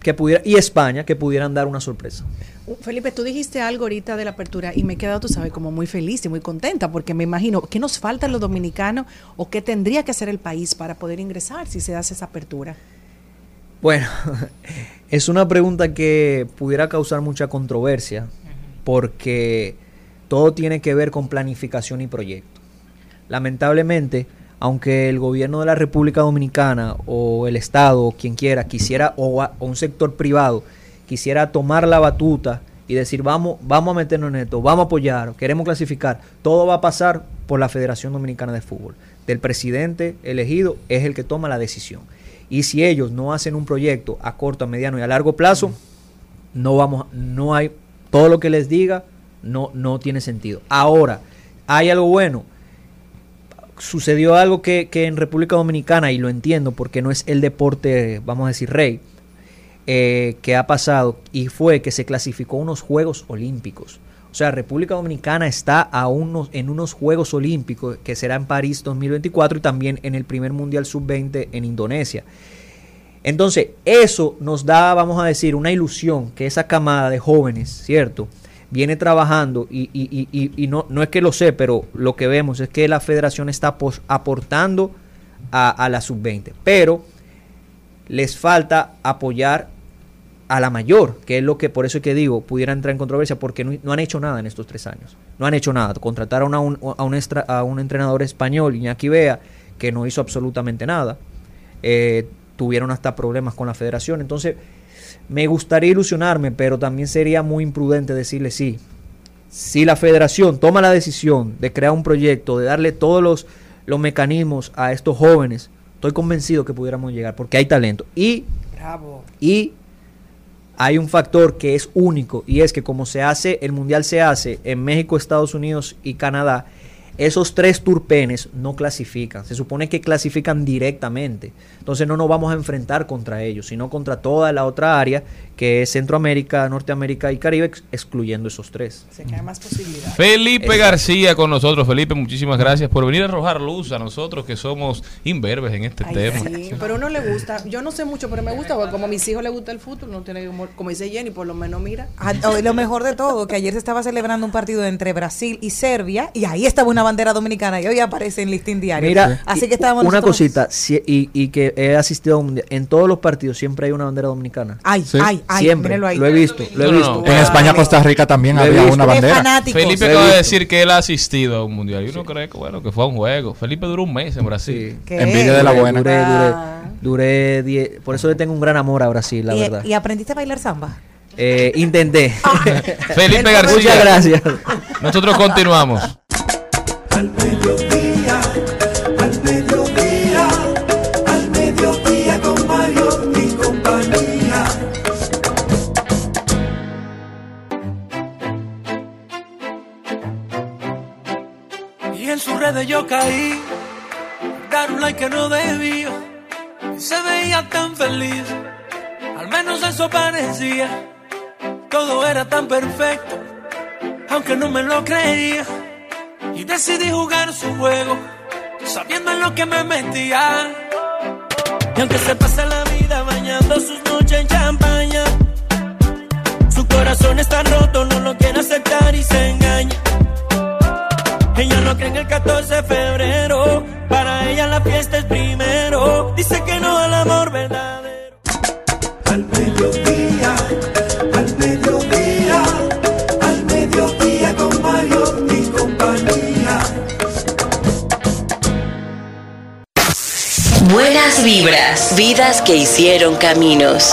que 0.00 0.14
pudiera, 0.14 0.40
y 0.44 0.54
España, 0.54 1.04
que 1.04 1.16
pudieran 1.16 1.52
dar 1.52 1.66
una 1.66 1.80
sorpresa. 1.80 2.24
Uh, 2.66 2.76
Felipe, 2.76 3.10
tú 3.10 3.24
dijiste 3.24 3.60
algo 3.60 3.84
ahorita 3.84 4.16
de 4.16 4.24
la 4.24 4.30
apertura 4.30 4.72
y 4.74 4.84
me 4.84 4.92
he 4.92 4.96
quedado, 4.96 5.18
tú 5.18 5.28
sabes, 5.28 5.52
como 5.52 5.72
muy 5.72 5.88
feliz 5.88 6.24
y 6.24 6.28
muy 6.28 6.40
contenta 6.40 6.90
porque 6.90 7.14
me 7.14 7.24
imagino, 7.24 7.60
¿qué 7.62 7.80
nos 7.80 7.98
falta 7.98 8.26
a 8.26 8.28
los 8.28 8.40
dominicanos 8.40 9.06
o 9.36 9.50
qué 9.50 9.60
tendría 9.60 10.04
que 10.04 10.12
hacer 10.12 10.28
el 10.28 10.38
país 10.38 10.76
para 10.76 10.94
poder 10.94 11.18
ingresar 11.18 11.66
si 11.66 11.80
se 11.80 11.96
hace 11.96 12.14
esa 12.14 12.26
apertura? 12.26 12.76
Bueno, 13.82 14.06
es 15.10 15.28
una 15.28 15.48
pregunta 15.48 15.92
que 15.92 16.46
pudiera 16.56 16.88
causar 16.88 17.20
mucha 17.20 17.48
controversia 17.48 18.28
porque 18.84 19.74
todo 20.28 20.52
tiene 20.54 20.80
que 20.80 20.94
ver 20.94 21.10
con 21.10 21.28
planificación 21.28 22.00
y 22.00 22.06
proyecto. 22.06 22.55
Lamentablemente, 23.28 24.26
aunque 24.60 25.08
el 25.08 25.18
gobierno 25.18 25.60
de 25.60 25.66
la 25.66 25.74
República 25.74 26.20
Dominicana 26.22 26.96
o 27.06 27.46
el 27.46 27.56
Estado 27.56 28.04
o 28.04 28.12
quien 28.12 28.34
quiera 28.34 28.64
quisiera 28.64 29.14
o, 29.16 29.46
un 29.60 29.76
sector 29.76 30.14
privado 30.14 30.62
quisiera 31.06 31.52
tomar 31.52 31.86
la 31.86 31.98
batuta 31.98 32.62
y 32.88 32.94
decir 32.94 33.22
vamos 33.22 33.58
vamos 33.62 33.92
a 33.92 33.98
meternos 33.98 34.30
en 34.30 34.36
esto, 34.36 34.62
vamos 34.62 34.84
a 34.84 34.86
apoyar, 34.86 35.34
queremos 35.34 35.64
clasificar, 35.64 36.20
todo 36.42 36.66
va 36.66 36.74
a 36.74 36.80
pasar 36.80 37.24
por 37.46 37.60
la 37.60 37.68
Federación 37.68 38.12
Dominicana 38.12 38.52
de 38.52 38.60
Fútbol. 38.60 38.94
Del 39.26 39.38
presidente 39.40 40.16
elegido 40.22 40.76
es 40.88 41.04
el 41.04 41.14
que 41.14 41.24
toma 41.24 41.48
la 41.48 41.58
decisión. 41.58 42.02
Y 42.48 42.62
si 42.62 42.84
ellos 42.84 43.10
no 43.10 43.32
hacen 43.32 43.54
un 43.54 43.64
proyecto 43.64 44.18
a 44.22 44.36
corto, 44.36 44.64
a 44.64 44.68
mediano 44.68 44.98
y 44.98 45.02
a 45.02 45.06
largo 45.06 45.34
plazo, 45.34 45.72
no 46.54 46.76
vamos, 46.76 47.06
no 47.12 47.54
hay, 47.54 47.72
todo 48.10 48.28
lo 48.28 48.38
que 48.38 48.50
les 48.50 48.68
diga 48.68 49.04
no, 49.42 49.70
no 49.74 49.98
tiene 49.98 50.20
sentido. 50.20 50.60
Ahora, 50.68 51.20
hay 51.66 51.90
algo 51.90 52.06
bueno. 52.06 52.44
Sucedió 53.78 54.34
algo 54.34 54.62
que, 54.62 54.88
que 54.90 55.06
en 55.06 55.16
República 55.16 55.56
Dominicana, 55.56 56.12
y 56.12 56.18
lo 56.18 56.28
entiendo 56.28 56.72
porque 56.72 57.02
no 57.02 57.10
es 57.10 57.24
el 57.26 57.40
deporte, 57.40 58.20
vamos 58.24 58.46
a 58.46 58.48
decir, 58.48 58.70
rey, 58.70 59.00
eh, 59.86 60.36
que 60.42 60.56
ha 60.56 60.66
pasado, 60.66 61.18
y 61.32 61.48
fue 61.48 61.82
que 61.82 61.90
se 61.90 62.04
clasificó 62.04 62.56
a 62.56 62.62
unos 62.62 62.80
Juegos 62.80 63.24
Olímpicos. 63.28 64.00
O 64.32 64.34
sea, 64.34 64.50
República 64.50 64.94
Dominicana 64.94 65.46
está 65.46 65.88
a 65.90 66.08
en 66.52 66.68
unos 66.68 66.92
Juegos 66.92 67.32
Olímpicos 67.32 67.96
que 68.04 68.16
será 68.16 68.34
en 68.34 68.44
París 68.44 68.82
2024 68.82 69.58
y 69.58 69.60
también 69.62 69.98
en 70.02 70.14
el 70.14 70.24
primer 70.24 70.52
Mundial 70.52 70.84
Sub-20 70.84 71.48
en 71.52 71.64
Indonesia. 71.64 72.24
Entonces, 73.22 73.68
eso 73.84 74.36
nos 74.40 74.66
da, 74.66 74.92
vamos 74.92 75.22
a 75.22 75.24
decir, 75.24 75.54
una 75.54 75.72
ilusión 75.72 76.32
que 76.32 76.46
esa 76.46 76.66
camada 76.66 77.08
de 77.08 77.18
jóvenes, 77.18 77.70
¿cierto? 77.70 78.28
Viene 78.70 78.96
trabajando 78.96 79.66
y, 79.70 79.90
y- 79.92 80.28
y- 80.32 80.50
y- 80.56 80.66
no, 80.66 80.86
no 80.88 81.02
es 81.02 81.08
que 81.08 81.20
lo 81.20 81.32
sé, 81.32 81.52
pero 81.52 81.84
lo 81.94 82.16
que 82.16 82.26
vemos 82.26 82.58
es 82.60 82.68
que 82.68 82.88
la 82.88 82.98
federación 83.00 83.48
está 83.48 83.76
aportando 84.08 84.90
a, 85.52 85.70
a 85.70 85.88
la 85.88 86.00
sub-20. 86.00 86.52
Pero 86.64 87.04
les 88.08 88.36
falta 88.36 88.92
apoyar 89.02 89.68
a 90.48 90.60
la 90.60 90.70
mayor, 90.70 91.18
que 91.26 91.38
es 91.38 91.44
lo 91.44 91.58
que 91.58 91.68
por 91.70 91.86
eso 91.86 91.98
es 91.98 92.02
que 92.02 92.14
digo, 92.14 92.40
pudiera 92.40 92.72
entrar 92.72 92.92
en 92.92 92.98
controversia, 92.98 93.36
porque 93.38 93.64
no, 93.64 93.76
no 93.82 93.92
han 93.92 93.98
hecho 93.98 94.20
nada 94.20 94.38
en 94.40 94.46
estos 94.46 94.66
tres 94.66 94.86
años. 94.86 95.16
No 95.38 95.46
han 95.46 95.54
hecho 95.54 95.72
nada. 95.72 95.94
Contrataron 95.94 96.54
a 96.54 96.60
un, 96.60 96.78
a 96.96 97.02
un, 97.04 97.14
extra- 97.14 97.44
a 97.48 97.62
un 97.64 97.80
entrenador 97.80 98.22
español, 98.22 98.76
Iñaki 98.76 99.08
Bea, 99.08 99.40
que 99.78 99.90
no 99.92 100.06
hizo 100.06 100.20
absolutamente 100.20 100.86
nada. 100.86 101.18
Eh, 101.82 102.28
tuvieron 102.56 102.90
hasta 102.90 103.14
problemas 103.16 103.54
con 103.54 103.66
la 103.66 103.74
federación. 103.74 104.20
Entonces, 104.20 104.56
me 105.28 105.46
gustaría 105.46 105.90
ilusionarme, 105.90 106.52
pero 106.52 106.78
también 106.78 107.08
sería 107.08 107.42
muy 107.42 107.64
imprudente 107.64 108.14
decirle 108.14 108.50
sí. 108.50 108.78
Si 109.48 109.84
la 109.84 109.96
federación 109.96 110.58
toma 110.58 110.80
la 110.80 110.90
decisión 110.90 111.54
de 111.58 111.72
crear 111.72 111.92
un 111.92 112.02
proyecto, 112.02 112.58
de 112.58 112.66
darle 112.66 112.92
todos 112.92 113.22
los, 113.22 113.46
los 113.86 113.98
mecanismos 113.98 114.72
a 114.74 114.92
estos 114.92 115.16
jóvenes, 115.16 115.70
estoy 115.94 116.12
convencido 116.12 116.64
que 116.64 116.74
pudiéramos 116.74 117.12
llegar, 117.12 117.34
porque 117.34 117.56
hay 117.56 117.66
talento. 117.66 118.04
Y 118.14 118.44
Bravo. 118.76 119.24
y 119.40 119.72
hay 120.76 120.98
un 120.98 121.08
factor 121.08 121.56
que 121.56 121.74
es 121.74 121.88
único 121.94 122.44
y 122.46 122.60
es 122.60 122.72
que 122.72 122.82
como 122.82 123.06
se 123.06 123.22
hace, 123.22 123.58
el 123.62 123.72
mundial 123.72 124.04
se 124.04 124.20
hace 124.20 124.60
en 124.64 124.84
México, 124.84 125.16
Estados 125.16 125.54
Unidos 125.54 125.96
y 126.02 126.14
Canadá, 126.14 126.66
esos 127.18 127.54
tres 127.54 127.82
turpenes 127.82 128.48
no 128.52 128.76
clasifican. 128.76 129.44
Se 129.44 129.54
supone 129.54 129.88
que 129.88 130.00
clasifican 130.00 130.64
directamente. 130.64 131.52
Entonces 131.78 132.06
no 132.06 132.16
nos 132.16 132.28
vamos 132.28 132.52
a 132.52 132.54
enfrentar 132.54 133.06
contra 133.06 133.42
ellos, 133.42 133.66
sino 133.66 133.88
contra 133.90 134.20
toda 134.20 134.52
la 134.52 134.64
otra 134.64 135.00
área 135.00 135.22
que 135.56 135.82
es 135.82 135.90
Centroamérica, 135.92 136.68
Norteamérica 136.68 137.32
y 137.32 137.38
Caribe, 137.38 137.66
ex- 137.66 137.82
excluyendo 137.92 138.48
esos 138.48 138.70
tres. 138.70 139.06
Se 139.10 139.24
cae 139.24 139.42
más 139.42 139.58
posibilidades. 139.58 140.14
Felipe 140.14 140.66
Exacto. 140.66 140.82
García 140.84 141.34
con 141.34 141.50
nosotros. 141.50 141.86
Felipe, 141.86 142.14
muchísimas 142.14 142.58
gracias 142.58 142.88
por 142.90 143.04
venir 143.06 143.22
a 143.22 143.24
arrojar 143.26 143.60
luz 143.60 143.90
a 143.92 143.98
nosotros 143.98 144.44
que 144.44 144.56
somos 144.56 145.02
imberbes 145.24 145.72
en 145.74 145.84
este 145.84 146.04
Ay, 146.06 146.14
tema. 146.14 146.38
sí, 146.40 146.70
pero 146.78 146.94
a 146.94 146.96
uno 146.98 147.08
le 147.08 147.20
gusta. 147.20 147.64
Yo 147.66 147.82
no 147.82 147.90
sé 147.90 148.04
mucho, 148.04 148.28
pero 148.30 148.42
me 148.42 148.52
gusta, 148.54 148.74
porque 148.76 148.92
como 148.92 149.06
a 149.06 149.08
mis 149.08 149.26
hijos 149.28 149.42
les 149.42 149.50
gusta 149.52 149.72
el 149.72 149.80
fútbol, 149.80 150.10
no 150.12 150.20
tiene 150.22 150.42
que, 150.42 150.50
mo- 150.50 150.68
como 150.76 150.90
dice 150.90 151.08
Jenny, 151.10 151.30
por 151.30 151.46
lo 151.46 151.54
menos 151.54 151.80
mira. 151.80 152.08
Ah, 152.18 152.32
lo 152.62 152.74
mejor 152.74 153.02
de 153.02 153.14
todo, 153.14 153.46
que 153.46 153.56
ayer 153.56 153.72
se 153.72 153.78
estaba 153.78 154.02
celebrando 154.02 154.44
un 154.46 154.52
partido 154.52 154.84
entre 154.84 155.12
Brasil 155.12 155.58
y 155.62 155.70
Serbia, 155.70 156.30
y 156.34 156.44
ahí 156.44 156.66
estaba 156.66 156.88
una 156.90 157.02
bandera 157.02 157.32
dominicana, 157.32 157.80
y 157.80 157.86
hoy 157.86 157.98
aparece 158.00 158.42
en 158.42 158.50
listín 158.50 158.80
diario. 158.80 159.08
Mira, 159.08 159.40
así 159.46 159.68
que 159.68 159.74
estábamos 159.74 160.02
una 160.04 160.18
nosotros- 160.20 160.36
cosita, 160.36 160.68
si- 160.70 161.02
y, 161.06 161.30
y 161.32 161.48
que 161.48 161.72
he 161.76 161.96
asistido 161.96 162.36
a 162.36 162.38
un 162.40 162.46
mundial, 162.46 162.66
en 162.70 162.86
todos 162.86 163.08
los 163.08 163.20
partidos 163.20 163.56
siempre 163.58 163.86
hay 163.86 163.92
una 163.92 164.04
bandera 164.04 164.28
dominicana. 164.28 164.78
Ay, 164.82 165.02
Sí. 165.04 165.18
ay, 165.22 165.42
ay, 165.48 165.64
siempre, 165.64 165.94
ahí. 166.06 166.16
lo 166.18 166.26
he 166.26 166.32
visto, 166.32 166.64
lo 166.74 166.84
he 166.84 166.86
No, 166.86 166.92
no, 166.92 166.98
visto. 166.98 167.22
no. 167.26 167.32
En 167.32 167.38
España, 167.38 167.74
Costa 167.74 168.02
Rica 168.02 168.26
también 168.26 168.58
había 168.58 168.80
visto. 168.82 168.94
una 168.94 169.06
bandera. 169.06 169.62
Felipe 169.64 170.04
acaba 170.06 170.26
de 170.26 170.36
decir 170.36 170.66
que 170.68 170.82
él 170.82 170.90
ha 170.90 170.98
asistido 170.98 171.56
a 171.56 171.64
un 171.64 171.74
mundial. 171.74 172.04
Y 172.06 172.10
uno 172.10 172.24
cree 172.24 172.48
que, 172.48 172.56
bueno, 172.58 172.82
que 172.82 172.92
fue 172.92 173.04
a 173.04 173.06
un 173.06 173.16
juego. 173.16 173.54
Felipe 173.54 173.86
duró 173.86 174.02
un 174.04 174.12
mes 174.14 174.36
en 174.36 174.44
Brasil. 174.46 174.98
Sí. 175.06 175.14
Envidia 175.14 175.52
de 175.54 175.62
la 175.62 175.72
buena. 175.72 175.98
Duré, 176.00 176.16
duré, 176.18 176.26
Ah. 176.54 176.82
duré 177.00 177.62
die- 177.62 178.00
por 178.04 178.14
eso 178.14 178.28
le 178.28 178.34
tengo 178.34 178.52
un 178.52 178.60
gran 178.60 178.76
amor 178.76 179.02
a 179.02 179.08
Brasil, 179.08 179.44
la 179.46 179.54
y, 179.54 179.60
verdad. 179.60 179.84
y 179.84 179.92
aprendiste 179.92 180.32
a 180.32 180.34
bailar 180.36 180.58
samba. 180.58 180.96
Eh, 181.36 181.70
intenté. 181.74 182.30
Felipe 183.14 183.52
García. 183.52 183.76
Muchas 183.76 184.00
gracias. 184.00 184.42
Nosotros 185.02 185.36
continuamos. 185.36 186.02
Redes 202.76 202.88
yo 202.88 203.06
caí, 203.06 203.58
dar 204.70 204.92
un 204.92 205.00
like 205.00 205.18
que 205.18 205.30
no 205.30 205.48
debía. 205.48 206.10
Y 206.94 207.00
se 207.00 207.18
veía 207.22 207.66
tan 207.70 207.96
feliz, 207.96 208.44
al 209.38 209.48
menos 209.48 209.82
eso 209.82 210.10
parecía. 210.10 210.86
Todo 211.88 212.26
era 212.26 212.44
tan 212.46 212.68
perfecto, 212.68 213.34
aunque 214.28 214.56
no 214.56 214.68
me 214.68 214.82
lo 214.82 215.02
creía. 215.04 215.64
Y 216.54 216.64
decidí 216.64 217.10
jugar 217.10 217.50
su 217.54 217.74
juego, 217.76 218.18
sabiendo 218.84 219.30
en 219.32 219.40
lo 219.40 219.54
que 219.54 219.64
me 219.64 219.82
metía. 219.82 220.70
Y 221.96 222.00
aunque 222.00 222.18
se 222.18 222.36
pase 222.36 222.66
la 222.66 222.84
vida 222.84 223.22
bañando 223.22 223.80
sus 223.80 224.04
noches 224.04 224.40
en 224.40 224.48
champaña, 224.48 225.24
su 226.68 226.86
corazón 226.86 227.38
está 227.38 227.62
roto, 227.62 228.04
no 228.04 228.20
lo 228.20 228.36
quiere 228.36 228.60
aceptar 228.60 229.14
y 229.14 229.22
se 229.22 229.48
engaña. 229.48 230.05
Ella 231.58 231.80
no 231.80 231.96
cree 231.96 232.08
en 232.08 232.16
el 232.16 232.26
14 232.26 232.74
de 232.74 232.82
febrero. 232.82 233.82
Para 234.10 234.50
ella 234.50 234.66
la 234.66 234.80
fiesta 234.82 235.18
es 235.18 235.24
primero. 235.24 236.34
Dice 236.36 236.62
que 236.64 236.78
no 236.78 236.98
al 236.98 237.14
amor 237.14 237.50
verdadero. 237.50 238.36
Al 239.24 239.44
mediodía, 239.44 240.54
al 241.34 241.56
mediodía, 241.56 242.62
al 243.40 243.64
mediodía 243.64 244.54
con 244.54 244.82
Mario 244.82 245.46
y 245.50 245.62
compañía. 245.70 246.78
Buenas 250.92 251.42
vibras, 251.42 252.14
vidas 252.16 252.60
que 252.60 252.76
hicieron 252.76 253.34
caminos. 253.36 254.12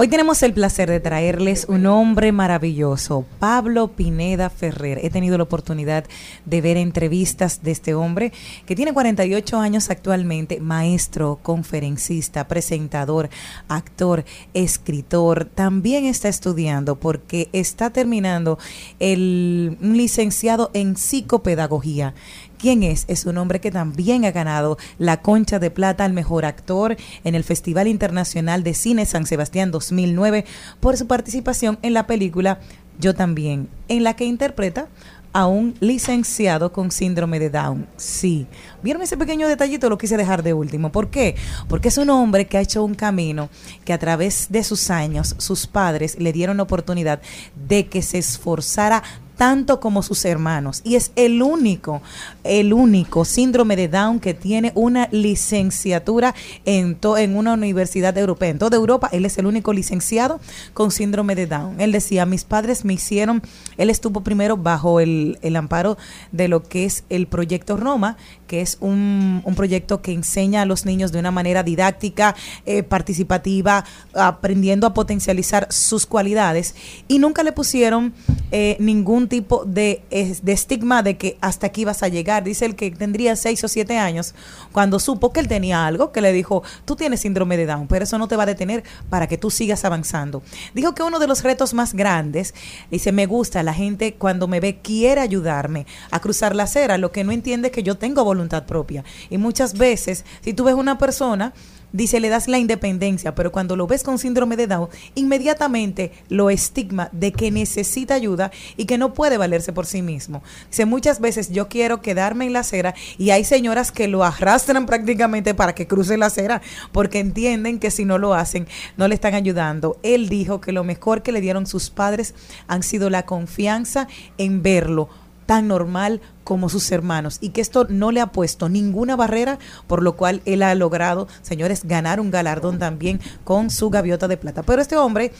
Hoy 0.00 0.06
tenemos 0.06 0.44
el 0.44 0.52
placer 0.52 0.88
de 0.88 1.00
traerles 1.00 1.66
un 1.68 1.84
hombre 1.86 2.30
maravilloso, 2.30 3.26
Pablo 3.40 3.88
Pineda 3.88 4.48
Ferrer. 4.48 5.00
He 5.02 5.10
tenido 5.10 5.36
la 5.36 5.42
oportunidad 5.42 6.04
de 6.44 6.60
ver 6.60 6.76
entrevistas 6.76 7.64
de 7.64 7.72
este 7.72 7.94
hombre 7.94 8.32
que 8.64 8.76
tiene 8.76 8.92
48 8.92 9.58
años 9.58 9.90
actualmente, 9.90 10.60
maestro, 10.60 11.40
conferencista, 11.42 12.46
presentador, 12.46 13.28
actor, 13.66 14.24
escritor. 14.54 15.46
También 15.46 16.06
está 16.06 16.28
estudiando 16.28 16.94
porque 16.94 17.48
está 17.52 17.90
terminando 17.90 18.56
el 19.00 19.78
un 19.80 19.96
licenciado 19.96 20.70
en 20.74 20.96
psicopedagogía 20.96 22.14
¿Quién 22.58 22.82
es? 22.82 23.04
Es 23.06 23.24
un 23.24 23.38
hombre 23.38 23.60
que 23.60 23.70
también 23.70 24.24
ha 24.24 24.32
ganado 24.32 24.78
la 24.98 25.22
Concha 25.22 25.60
de 25.60 25.70
Plata 25.70 26.04
al 26.04 26.12
mejor 26.12 26.44
actor 26.44 26.96
en 27.22 27.36
el 27.36 27.44
Festival 27.44 27.86
Internacional 27.86 28.64
de 28.64 28.74
Cine 28.74 29.06
San 29.06 29.26
Sebastián 29.26 29.70
2009 29.70 30.44
por 30.80 30.96
su 30.96 31.06
participación 31.06 31.78
en 31.82 31.94
la 31.94 32.08
película 32.08 32.58
Yo 32.98 33.14
también, 33.14 33.68
en 33.86 34.02
la 34.02 34.16
que 34.16 34.24
interpreta 34.24 34.88
a 35.32 35.46
un 35.46 35.74
licenciado 35.78 36.72
con 36.72 36.90
síndrome 36.90 37.38
de 37.38 37.50
Down. 37.50 37.86
Sí. 37.96 38.48
¿Vieron 38.82 39.02
ese 39.02 39.16
pequeño 39.16 39.46
detallito? 39.46 39.88
Lo 39.88 39.98
quise 39.98 40.16
dejar 40.16 40.42
de 40.42 40.52
último. 40.52 40.90
¿Por 40.90 41.10
qué? 41.10 41.36
Porque 41.68 41.88
es 41.88 41.98
un 41.98 42.10
hombre 42.10 42.46
que 42.46 42.58
ha 42.58 42.62
hecho 42.62 42.82
un 42.82 42.96
camino 42.96 43.50
que 43.84 43.92
a 43.92 43.98
través 43.98 44.48
de 44.50 44.64
sus 44.64 44.90
años 44.90 45.36
sus 45.38 45.68
padres 45.68 46.18
le 46.18 46.32
dieron 46.32 46.56
la 46.56 46.64
oportunidad 46.64 47.20
de 47.68 47.86
que 47.86 48.02
se 48.02 48.18
esforzara 48.18 49.04
tanto 49.38 49.80
como 49.80 50.02
sus 50.02 50.26
hermanos 50.26 50.82
y 50.84 50.96
es 50.96 51.12
el 51.16 51.40
único, 51.42 52.02
el 52.44 52.74
único 52.74 53.24
síndrome 53.24 53.76
de 53.76 53.88
Down 53.88 54.20
que 54.20 54.34
tiene 54.34 54.72
una 54.74 55.08
licenciatura 55.12 56.34
en, 56.66 56.96
to- 56.96 57.16
en 57.16 57.36
una 57.36 57.54
universidad 57.54 58.18
europea. 58.18 58.50
En 58.50 58.58
toda 58.58 58.76
Europa, 58.76 59.08
él 59.12 59.24
es 59.24 59.38
el 59.38 59.46
único 59.46 59.72
licenciado 59.72 60.40
con 60.74 60.90
síndrome 60.90 61.34
de 61.34 61.46
Down. 61.46 61.80
Él 61.80 61.92
decía, 61.92 62.26
mis 62.26 62.44
padres 62.44 62.84
me 62.84 62.92
hicieron, 62.94 63.40
él 63.78 63.88
estuvo 63.88 64.22
primero 64.22 64.56
bajo 64.58 65.00
el, 65.00 65.38
el 65.40 65.56
amparo 65.56 65.96
de 66.32 66.48
lo 66.48 66.64
que 66.64 66.84
es 66.84 67.04
el 67.08 67.26
proyecto 67.28 67.76
Roma, 67.76 68.16
que 68.48 68.60
es 68.60 68.78
un, 68.80 69.42
un 69.44 69.54
proyecto 69.54 70.02
que 70.02 70.12
enseña 70.12 70.62
a 70.62 70.64
los 70.64 70.84
niños 70.84 71.12
de 71.12 71.20
una 71.20 71.30
manera 71.30 71.62
didáctica, 71.62 72.34
eh, 72.66 72.82
participativa, 72.82 73.84
aprendiendo 74.14 74.88
a 74.88 74.94
potencializar 74.94 75.68
sus 75.70 76.06
cualidades 76.06 76.74
y 77.06 77.20
nunca 77.20 77.44
le 77.44 77.52
pusieron 77.52 78.12
eh, 78.50 78.76
ningún 78.80 79.28
tipo 79.28 79.64
de, 79.64 80.02
de 80.10 80.52
estigma 80.52 81.04
de 81.04 81.16
que 81.16 81.38
hasta 81.40 81.68
aquí 81.68 81.84
vas 81.84 82.02
a 82.02 82.08
llegar. 82.08 82.42
Dice 82.42 82.64
el 82.64 82.74
que 82.74 82.90
tendría 82.90 83.36
seis 83.36 83.62
o 83.62 83.68
siete 83.68 83.98
años 83.98 84.34
cuando 84.72 84.98
supo 84.98 85.32
que 85.32 85.40
él 85.40 85.48
tenía 85.48 85.86
algo 85.86 86.10
que 86.10 86.20
le 86.20 86.32
dijo, 86.32 86.62
tú 86.84 86.96
tienes 86.96 87.20
síndrome 87.20 87.56
de 87.56 87.66
Down, 87.66 87.86
pero 87.86 88.04
eso 88.04 88.18
no 88.18 88.26
te 88.26 88.36
va 88.36 88.44
a 88.44 88.46
detener 88.46 88.82
para 89.10 89.26
que 89.26 89.38
tú 89.38 89.50
sigas 89.50 89.84
avanzando. 89.84 90.42
Dijo 90.74 90.94
que 90.94 91.02
uno 91.02 91.18
de 91.18 91.26
los 91.26 91.42
retos 91.42 91.74
más 91.74 91.92
grandes, 91.92 92.54
dice, 92.90 93.12
me 93.12 93.26
gusta, 93.26 93.62
la 93.62 93.74
gente 93.74 94.14
cuando 94.14 94.48
me 94.48 94.60
ve 94.60 94.78
quiere 94.82 95.20
ayudarme 95.20 95.86
a 96.10 96.20
cruzar 96.20 96.56
la 96.56 96.62
acera, 96.62 96.96
lo 96.96 97.12
que 97.12 97.24
no 97.24 97.32
entiende 97.32 97.68
es 97.68 97.72
que 97.72 97.82
yo 97.82 97.96
tengo 97.96 98.24
voluntad 98.24 98.37
propia. 98.66 99.04
Y 99.30 99.38
muchas 99.38 99.76
veces, 99.76 100.24
si 100.42 100.52
tú 100.52 100.64
ves 100.64 100.74
una 100.74 100.98
persona 100.98 101.52
dice, 101.92 102.20
le 102.20 102.28
das 102.28 102.48
la 102.48 102.58
independencia, 102.58 103.34
pero 103.34 103.52
cuando 103.52 103.76
lo 103.76 103.86
ves 103.86 104.02
con 104.02 104.18
síndrome 104.18 104.56
de 104.56 104.66
Down, 104.66 104.88
inmediatamente 105.14 106.12
lo 106.28 106.50
estigma 106.50 107.08
de 107.12 107.32
que 107.32 107.50
necesita 107.50 108.14
ayuda 108.14 108.50
y 108.76 108.84
que 108.84 108.98
no 108.98 109.14
puede 109.14 109.38
valerse 109.38 109.72
por 109.72 109.86
sí 109.86 110.02
mismo. 110.02 110.42
Dice, 110.70 110.84
muchas 110.84 111.20
veces 111.20 111.50
yo 111.50 111.68
quiero 111.68 112.02
quedarme 112.02 112.46
en 112.46 112.52
la 112.52 112.60
acera 112.60 112.94
y 113.16 113.30
hay 113.30 113.44
señoras 113.44 113.92
que 113.92 114.08
lo 114.08 114.24
arrastran 114.24 114.86
prácticamente 114.86 115.54
para 115.54 115.74
que 115.74 115.86
cruce 115.86 116.18
la 116.18 116.26
acera 116.26 116.62
porque 116.92 117.20
entienden 117.20 117.78
que 117.78 117.90
si 117.90 118.04
no 118.04 118.18
lo 118.18 118.34
hacen, 118.34 118.66
no 118.96 119.08
le 119.08 119.14
están 119.14 119.34
ayudando. 119.34 119.98
Él 120.02 120.28
dijo 120.28 120.60
que 120.60 120.72
lo 120.72 120.84
mejor 120.84 121.22
que 121.22 121.32
le 121.32 121.40
dieron 121.40 121.66
sus 121.66 121.90
padres 121.90 122.34
han 122.66 122.82
sido 122.82 123.10
la 123.10 123.24
confianza 123.24 124.08
en 124.36 124.62
verlo 124.62 125.08
tan 125.48 125.66
normal 125.66 126.20
como 126.44 126.68
sus 126.68 126.92
hermanos 126.92 127.38
y 127.40 127.48
que 127.48 127.62
esto 127.62 127.86
no 127.88 128.12
le 128.12 128.20
ha 128.20 128.32
puesto 128.32 128.68
ninguna 128.68 129.16
barrera, 129.16 129.58
por 129.86 130.02
lo 130.02 130.14
cual 130.14 130.42
él 130.44 130.62
ha 130.62 130.74
logrado, 130.74 131.26
señores, 131.40 131.84
ganar 131.84 132.20
un 132.20 132.30
galardón 132.30 132.78
también 132.78 133.18
con 133.44 133.70
su 133.70 133.88
gaviota 133.88 134.28
de 134.28 134.36
plata. 134.36 134.62
Pero 134.62 134.82
este 134.82 134.98
hombre 134.98 135.32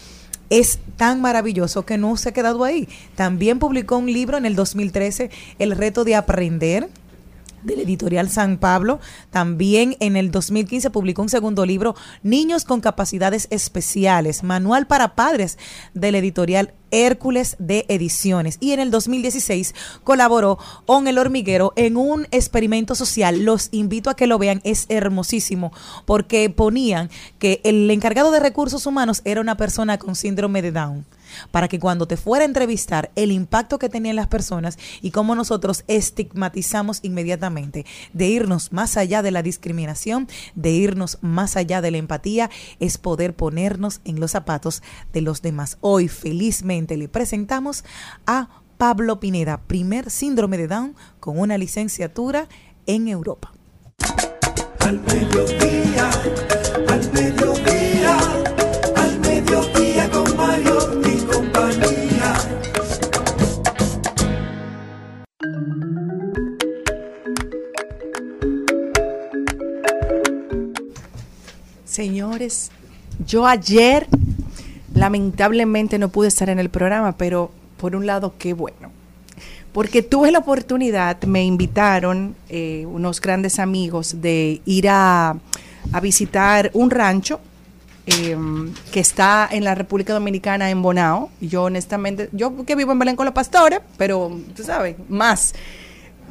es 0.49 0.79
tan 0.97 1.21
maravilloso 1.21 1.85
que 1.85 1.99
no 1.99 2.17
se 2.17 2.31
ha 2.31 2.33
quedado 2.33 2.65
ahí. 2.65 2.89
También 3.17 3.59
publicó 3.59 3.99
un 3.99 4.11
libro 4.11 4.39
en 4.39 4.47
el 4.47 4.57
2013, 4.57 5.31
El 5.59 5.73
reto 5.73 6.05
de 6.05 6.15
aprender 6.15 6.89
del 7.63 7.81
editorial 7.81 8.29
San 8.31 8.59
Pablo. 8.59 9.01
También 9.31 9.97
en 10.01 10.17
el 10.17 10.31
2015 10.31 10.91
publicó 10.91 11.23
un 11.23 11.29
segundo 11.29 11.67
libro, 11.67 11.95
Niños 12.23 12.65
con 12.65 12.81
Capacidades 12.81 13.49
Especiales, 13.51 14.43
Manual 14.43 14.87
para 14.87 15.15
Padres 15.15 15.59
del 15.95 16.15
editorial 16.15 16.75
Hércules 16.91 17.57
de 17.59 17.85
Ediciones. 17.89 18.57
Y 18.61 18.73
en 18.73 18.81
el 18.81 18.91
2016 18.91 19.75
colaboró 20.05 20.59
con 20.87 21.09
El 21.09 21.19
Hormiguero 21.19 21.73
en 21.77 21.97
un 21.97 22.27
experimento 22.31 22.95
social. 22.95 23.45
Los 23.45 23.69
invito 23.73 24.11
a 24.11 24.17
que 24.17 24.27
lo 24.27 24.39
vean, 24.39 24.61
es 24.65 24.87
hermosísimo, 24.89 25.73
porque 26.07 26.51
ponían 26.51 27.11
que 27.39 27.61
el 27.65 27.91
encargado 27.91 28.31
de 28.31 28.41
recursos 28.41 28.87
humanos 28.87 29.23
era 29.25 29.41
una 29.41 29.57
persona 29.57 29.99
con 29.99 30.15
síndrome 30.15 30.63
de 30.63 30.73
Down 30.73 31.07
para 31.51 31.69
que 31.69 31.79
cuando 31.79 32.07
te 32.07 32.17
fuera 32.17 32.45
a 32.45 32.49
entrevistar 32.49 33.11
el 33.17 33.33
impacto 33.33 33.79
que 33.79 33.89
tenían 33.89 34.17
las 34.17 34.29
personas 34.29 34.79
y 35.01 35.11
cómo 35.11 35.35
nosotros 35.35 35.85
estigmatizamos 35.89 37.01
inmediatamente 37.03 37.87
de 38.13 38.29
irnos 38.29 38.73
más 38.73 38.97
allá 38.97 39.23
de 39.23 39.31
la 39.31 39.43
discriminación, 39.43 40.29
de 40.55 40.71
irnos 40.71 41.19
más 41.21 41.57
allá 41.57 41.81
de 41.81 41.91
la 41.91 41.99
empatía, 41.99 42.51
es 42.81 42.99
poder 42.99 43.35
ponernos 43.35 44.01
en 44.05 44.21
los 44.21 44.33
zapatos 44.33 44.83
de 45.13 45.23
los 45.23 45.43
demás. 45.43 45.79
Hoy 45.81 46.09
felizmente 46.09 46.97
le 46.97 47.09
presentamos 47.09 47.85
a 48.27 48.49
Pablo 48.77 49.19
Pineda, 49.19 49.61
primer 49.67 50.11
síndrome 50.11 50.57
de 50.57 50.69
Down 50.69 50.95
con 51.21 51.39
una 51.39 51.59
licenciatura 51.59 52.49
en 52.87 53.09
Europa. 53.09 53.53
Al 54.81 55.01
Señores, 71.99 72.71
yo 73.27 73.45
ayer 73.45 74.07
lamentablemente 74.95 75.99
no 75.99 76.11
pude 76.11 76.29
estar 76.29 76.49
en 76.49 76.61
el 76.61 76.71
programa, 76.71 77.17
pero 77.17 77.51
por 77.77 77.97
un 77.97 78.07
lado 78.07 78.35
qué 78.39 78.53
bueno. 78.53 78.93
Porque 79.73 80.03
tuve 80.05 80.31
la 80.31 80.39
oportunidad, 80.39 81.21
me 81.25 81.43
invitaron 81.43 82.37
eh, 82.51 82.87
unos 82.87 83.21
grandes 83.21 83.59
amigos 83.59 84.21
de 84.21 84.63
ir 84.65 84.87
a, 84.89 85.39
visitar 86.01 86.71
un 86.73 86.91
rancho 86.91 87.41
eh, 88.07 88.37
que 88.93 89.01
está 89.01 89.49
en 89.51 89.65
la 89.65 89.75
República 89.75 90.13
Dominicana, 90.13 90.71
en 90.71 90.81
Bonao. 90.81 91.31
Yo 91.41 91.65
honestamente, 91.65 92.29
yo 92.31 92.65
que 92.65 92.77
vivo 92.77 92.93
en 92.93 93.01
Belén 93.01 93.17
con 93.17 93.25
los 93.25 93.35
pastores, 93.35 93.81
pero 93.97 94.39
tú 94.55 94.63
sabes, 94.63 94.95
más. 95.09 95.53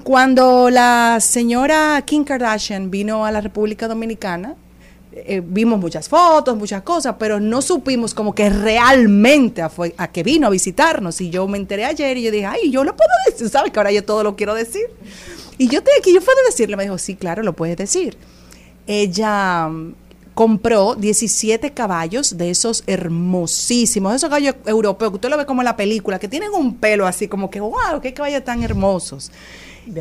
Cuando 0.05 0.69
la 0.69 1.17
señora 1.19 2.01
Kim 2.05 2.23
Kardashian 2.23 2.89
vino 2.89 3.25
a 3.25 3.31
la 3.31 3.41
República 3.41 3.89
Dominicana, 3.89 4.55
eh, 5.25 5.41
vimos 5.43 5.79
muchas 5.79 6.09
fotos, 6.09 6.55
muchas 6.57 6.81
cosas, 6.83 7.15
pero 7.17 7.39
no 7.39 7.61
supimos 7.61 8.13
como 8.13 8.35
que 8.35 8.49
realmente 8.49 9.61
a, 9.61 9.69
fue, 9.69 9.93
a 9.97 10.11
que 10.11 10.23
vino 10.23 10.47
a 10.47 10.49
visitarnos. 10.49 11.19
Y 11.21 11.29
yo 11.29 11.47
me 11.47 11.57
enteré 11.57 11.85
ayer 11.85 12.17
y 12.17 12.23
yo 12.23 12.31
dije, 12.31 12.45
ay, 12.45 12.71
yo 12.71 12.83
lo 12.83 12.95
puedo 12.95 13.09
decir, 13.31 13.49
¿sabes? 13.49 13.71
Que 13.71 13.79
ahora 13.79 13.91
yo 13.91 14.03
todo 14.03 14.23
lo 14.23 14.35
quiero 14.35 14.53
decir. 14.53 14.85
Y 15.57 15.67
yo 15.69 15.79
estoy 15.79 15.93
aquí, 15.99 16.13
yo 16.13 16.21
puedo 16.21 16.37
decirle. 16.45 16.77
Me 16.77 16.83
dijo, 16.83 16.97
sí, 16.97 17.15
claro, 17.15 17.43
lo 17.43 17.53
puedes 17.53 17.77
decir. 17.77 18.17
Ella 18.85 19.67
mm, 19.67 19.95
compró 20.33 20.95
17 20.95 21.71
caballos 21.71 22.37
de 22.37 22.49
esos 22.49 22.83
hermosísimos, 22.85 24.15
esos 24.15 24.29
caballos 24.29 24.55
europeos 24.65 25.11
que 25.11 25.15
usted 25.15 25.29
lo 25.29 25.37
ve 25.37 25.45
como 25.45 25.61
en 25.61 25.65
la 25.65 25.75
película, 25.75 26.19
que 26.19 26.27
tienen 26.27 26.51
un 26.53 26.75
pelo 26.75 27.07
así 27.07 27.27
como 27.27 27.49
que, 27.49 27.59
wow, 27.59 27.99
qué 28.01 28.13
caballos 28.13 28.43
tan 28.43 28.63
hermosos. 28.63 29.31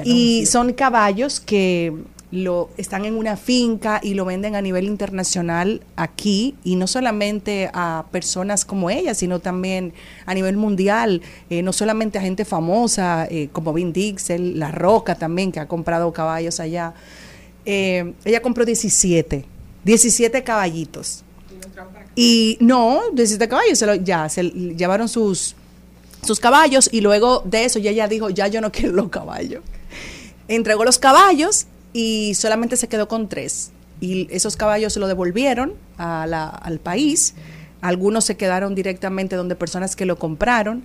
Y 0.04 0.46
son 0.46 0.72
caballos 0.72 1.38
que 1.40 1.92
lo 2.36 2.70
están 2.76 3.04
en 3.04 3.14
una 3.16 3.36
finca 3.36 4.00
y 4.02 4.14
lo 4.14 4.24
venden 4.24 4.54
a 4.54 4.62
nivel 4.62 4.84
internacional 4.84 5.82
aquí 5.96 6.54
y 6.64 6.76
no 6.76 6.86
solamente 6.86 7.70
a 7.72 8.04
personas 8.12 8.64
como 8.64 8.90
ella, 8.90 9.14
sino 9.14 9.40
también 9.40 9.92
a 10.26 10.34
nivel 10.34 10.56
mundial, 10.56 11.22
eh, 11.50 11.62
no 11.62 11.72
solamente 11.72 12.18
a 12.18 12.22
gente 12.22 12.44
famosa 12.44 13.26
eh, 13.30 13.48
como 13.52 13.72
Vin 13.72 13.92
Diesel, 13.92 14.58
La 14.58 14.70
Roca 14.70 15.14
también 15.16 15.50
que 15.52 15.60
ha 15.60 15.66
comprado 15.68 16.12
caballos 16.12 16.60
allá. 16.60 16.94
Eh, 17.64 18.12
ella 18.24 18.40
compró 18.42 18.64
17, 18.64 19.44
17 19.84 20.44
caballitos. 20.44 21.24
Y 22.14 22.56
no, 22.60 23.00
17 23.12 23.48
caballos, 23.48 23.78
se 23.78 23.86
lo- 23.86 23.94
ya 23.96 24.28
se 24.28 24.44
llevaron 24.44 25.08
sus 25.08 25.54
sus 26.22 26.40
caballos 26.40 26.88
y 26.90 27.02
luego 27.02 27.42
de 27.44 27.64
eso 27.66 27.78
ya 27.78 27.90
ella 27.92 28.08
dijo, 28.08 28.30
ya 28.30 28.48
yo 28.48 28.60
no 28.60 28.72
quiero 28.72 28.92
los 28.94 29.10
caballos. 29.10 29.62
Entregó 30.48 30.84
los 30.84 30.98
caballos 30.98 31.66
y 31.96 32.34
solamente 32.34 32.76
se 32.76 32.88
quedó 32.88 33.08
con 33.08 33.28
tres. 33.28 33.70
Y 34.00 34.28
esos 34.30 34.56
caballos 34.56 34.92
se 34.92 35.00
lo 35.00 35.06
devolvieron 35.08 35.72
a 35.96 36.26
la- 36.26 36.48
al 36.48 36.78
país. 36.78 37.34
Algunos 37.80 38.24
se 38.26 38.36
quedaron 38.36 38.74
directamente 38.74 39.34
donde 39.36 39.54
personas 39.56 39.96
que 39.96 40.04
lo 40.04 40.16
compraron. 40.18 40.84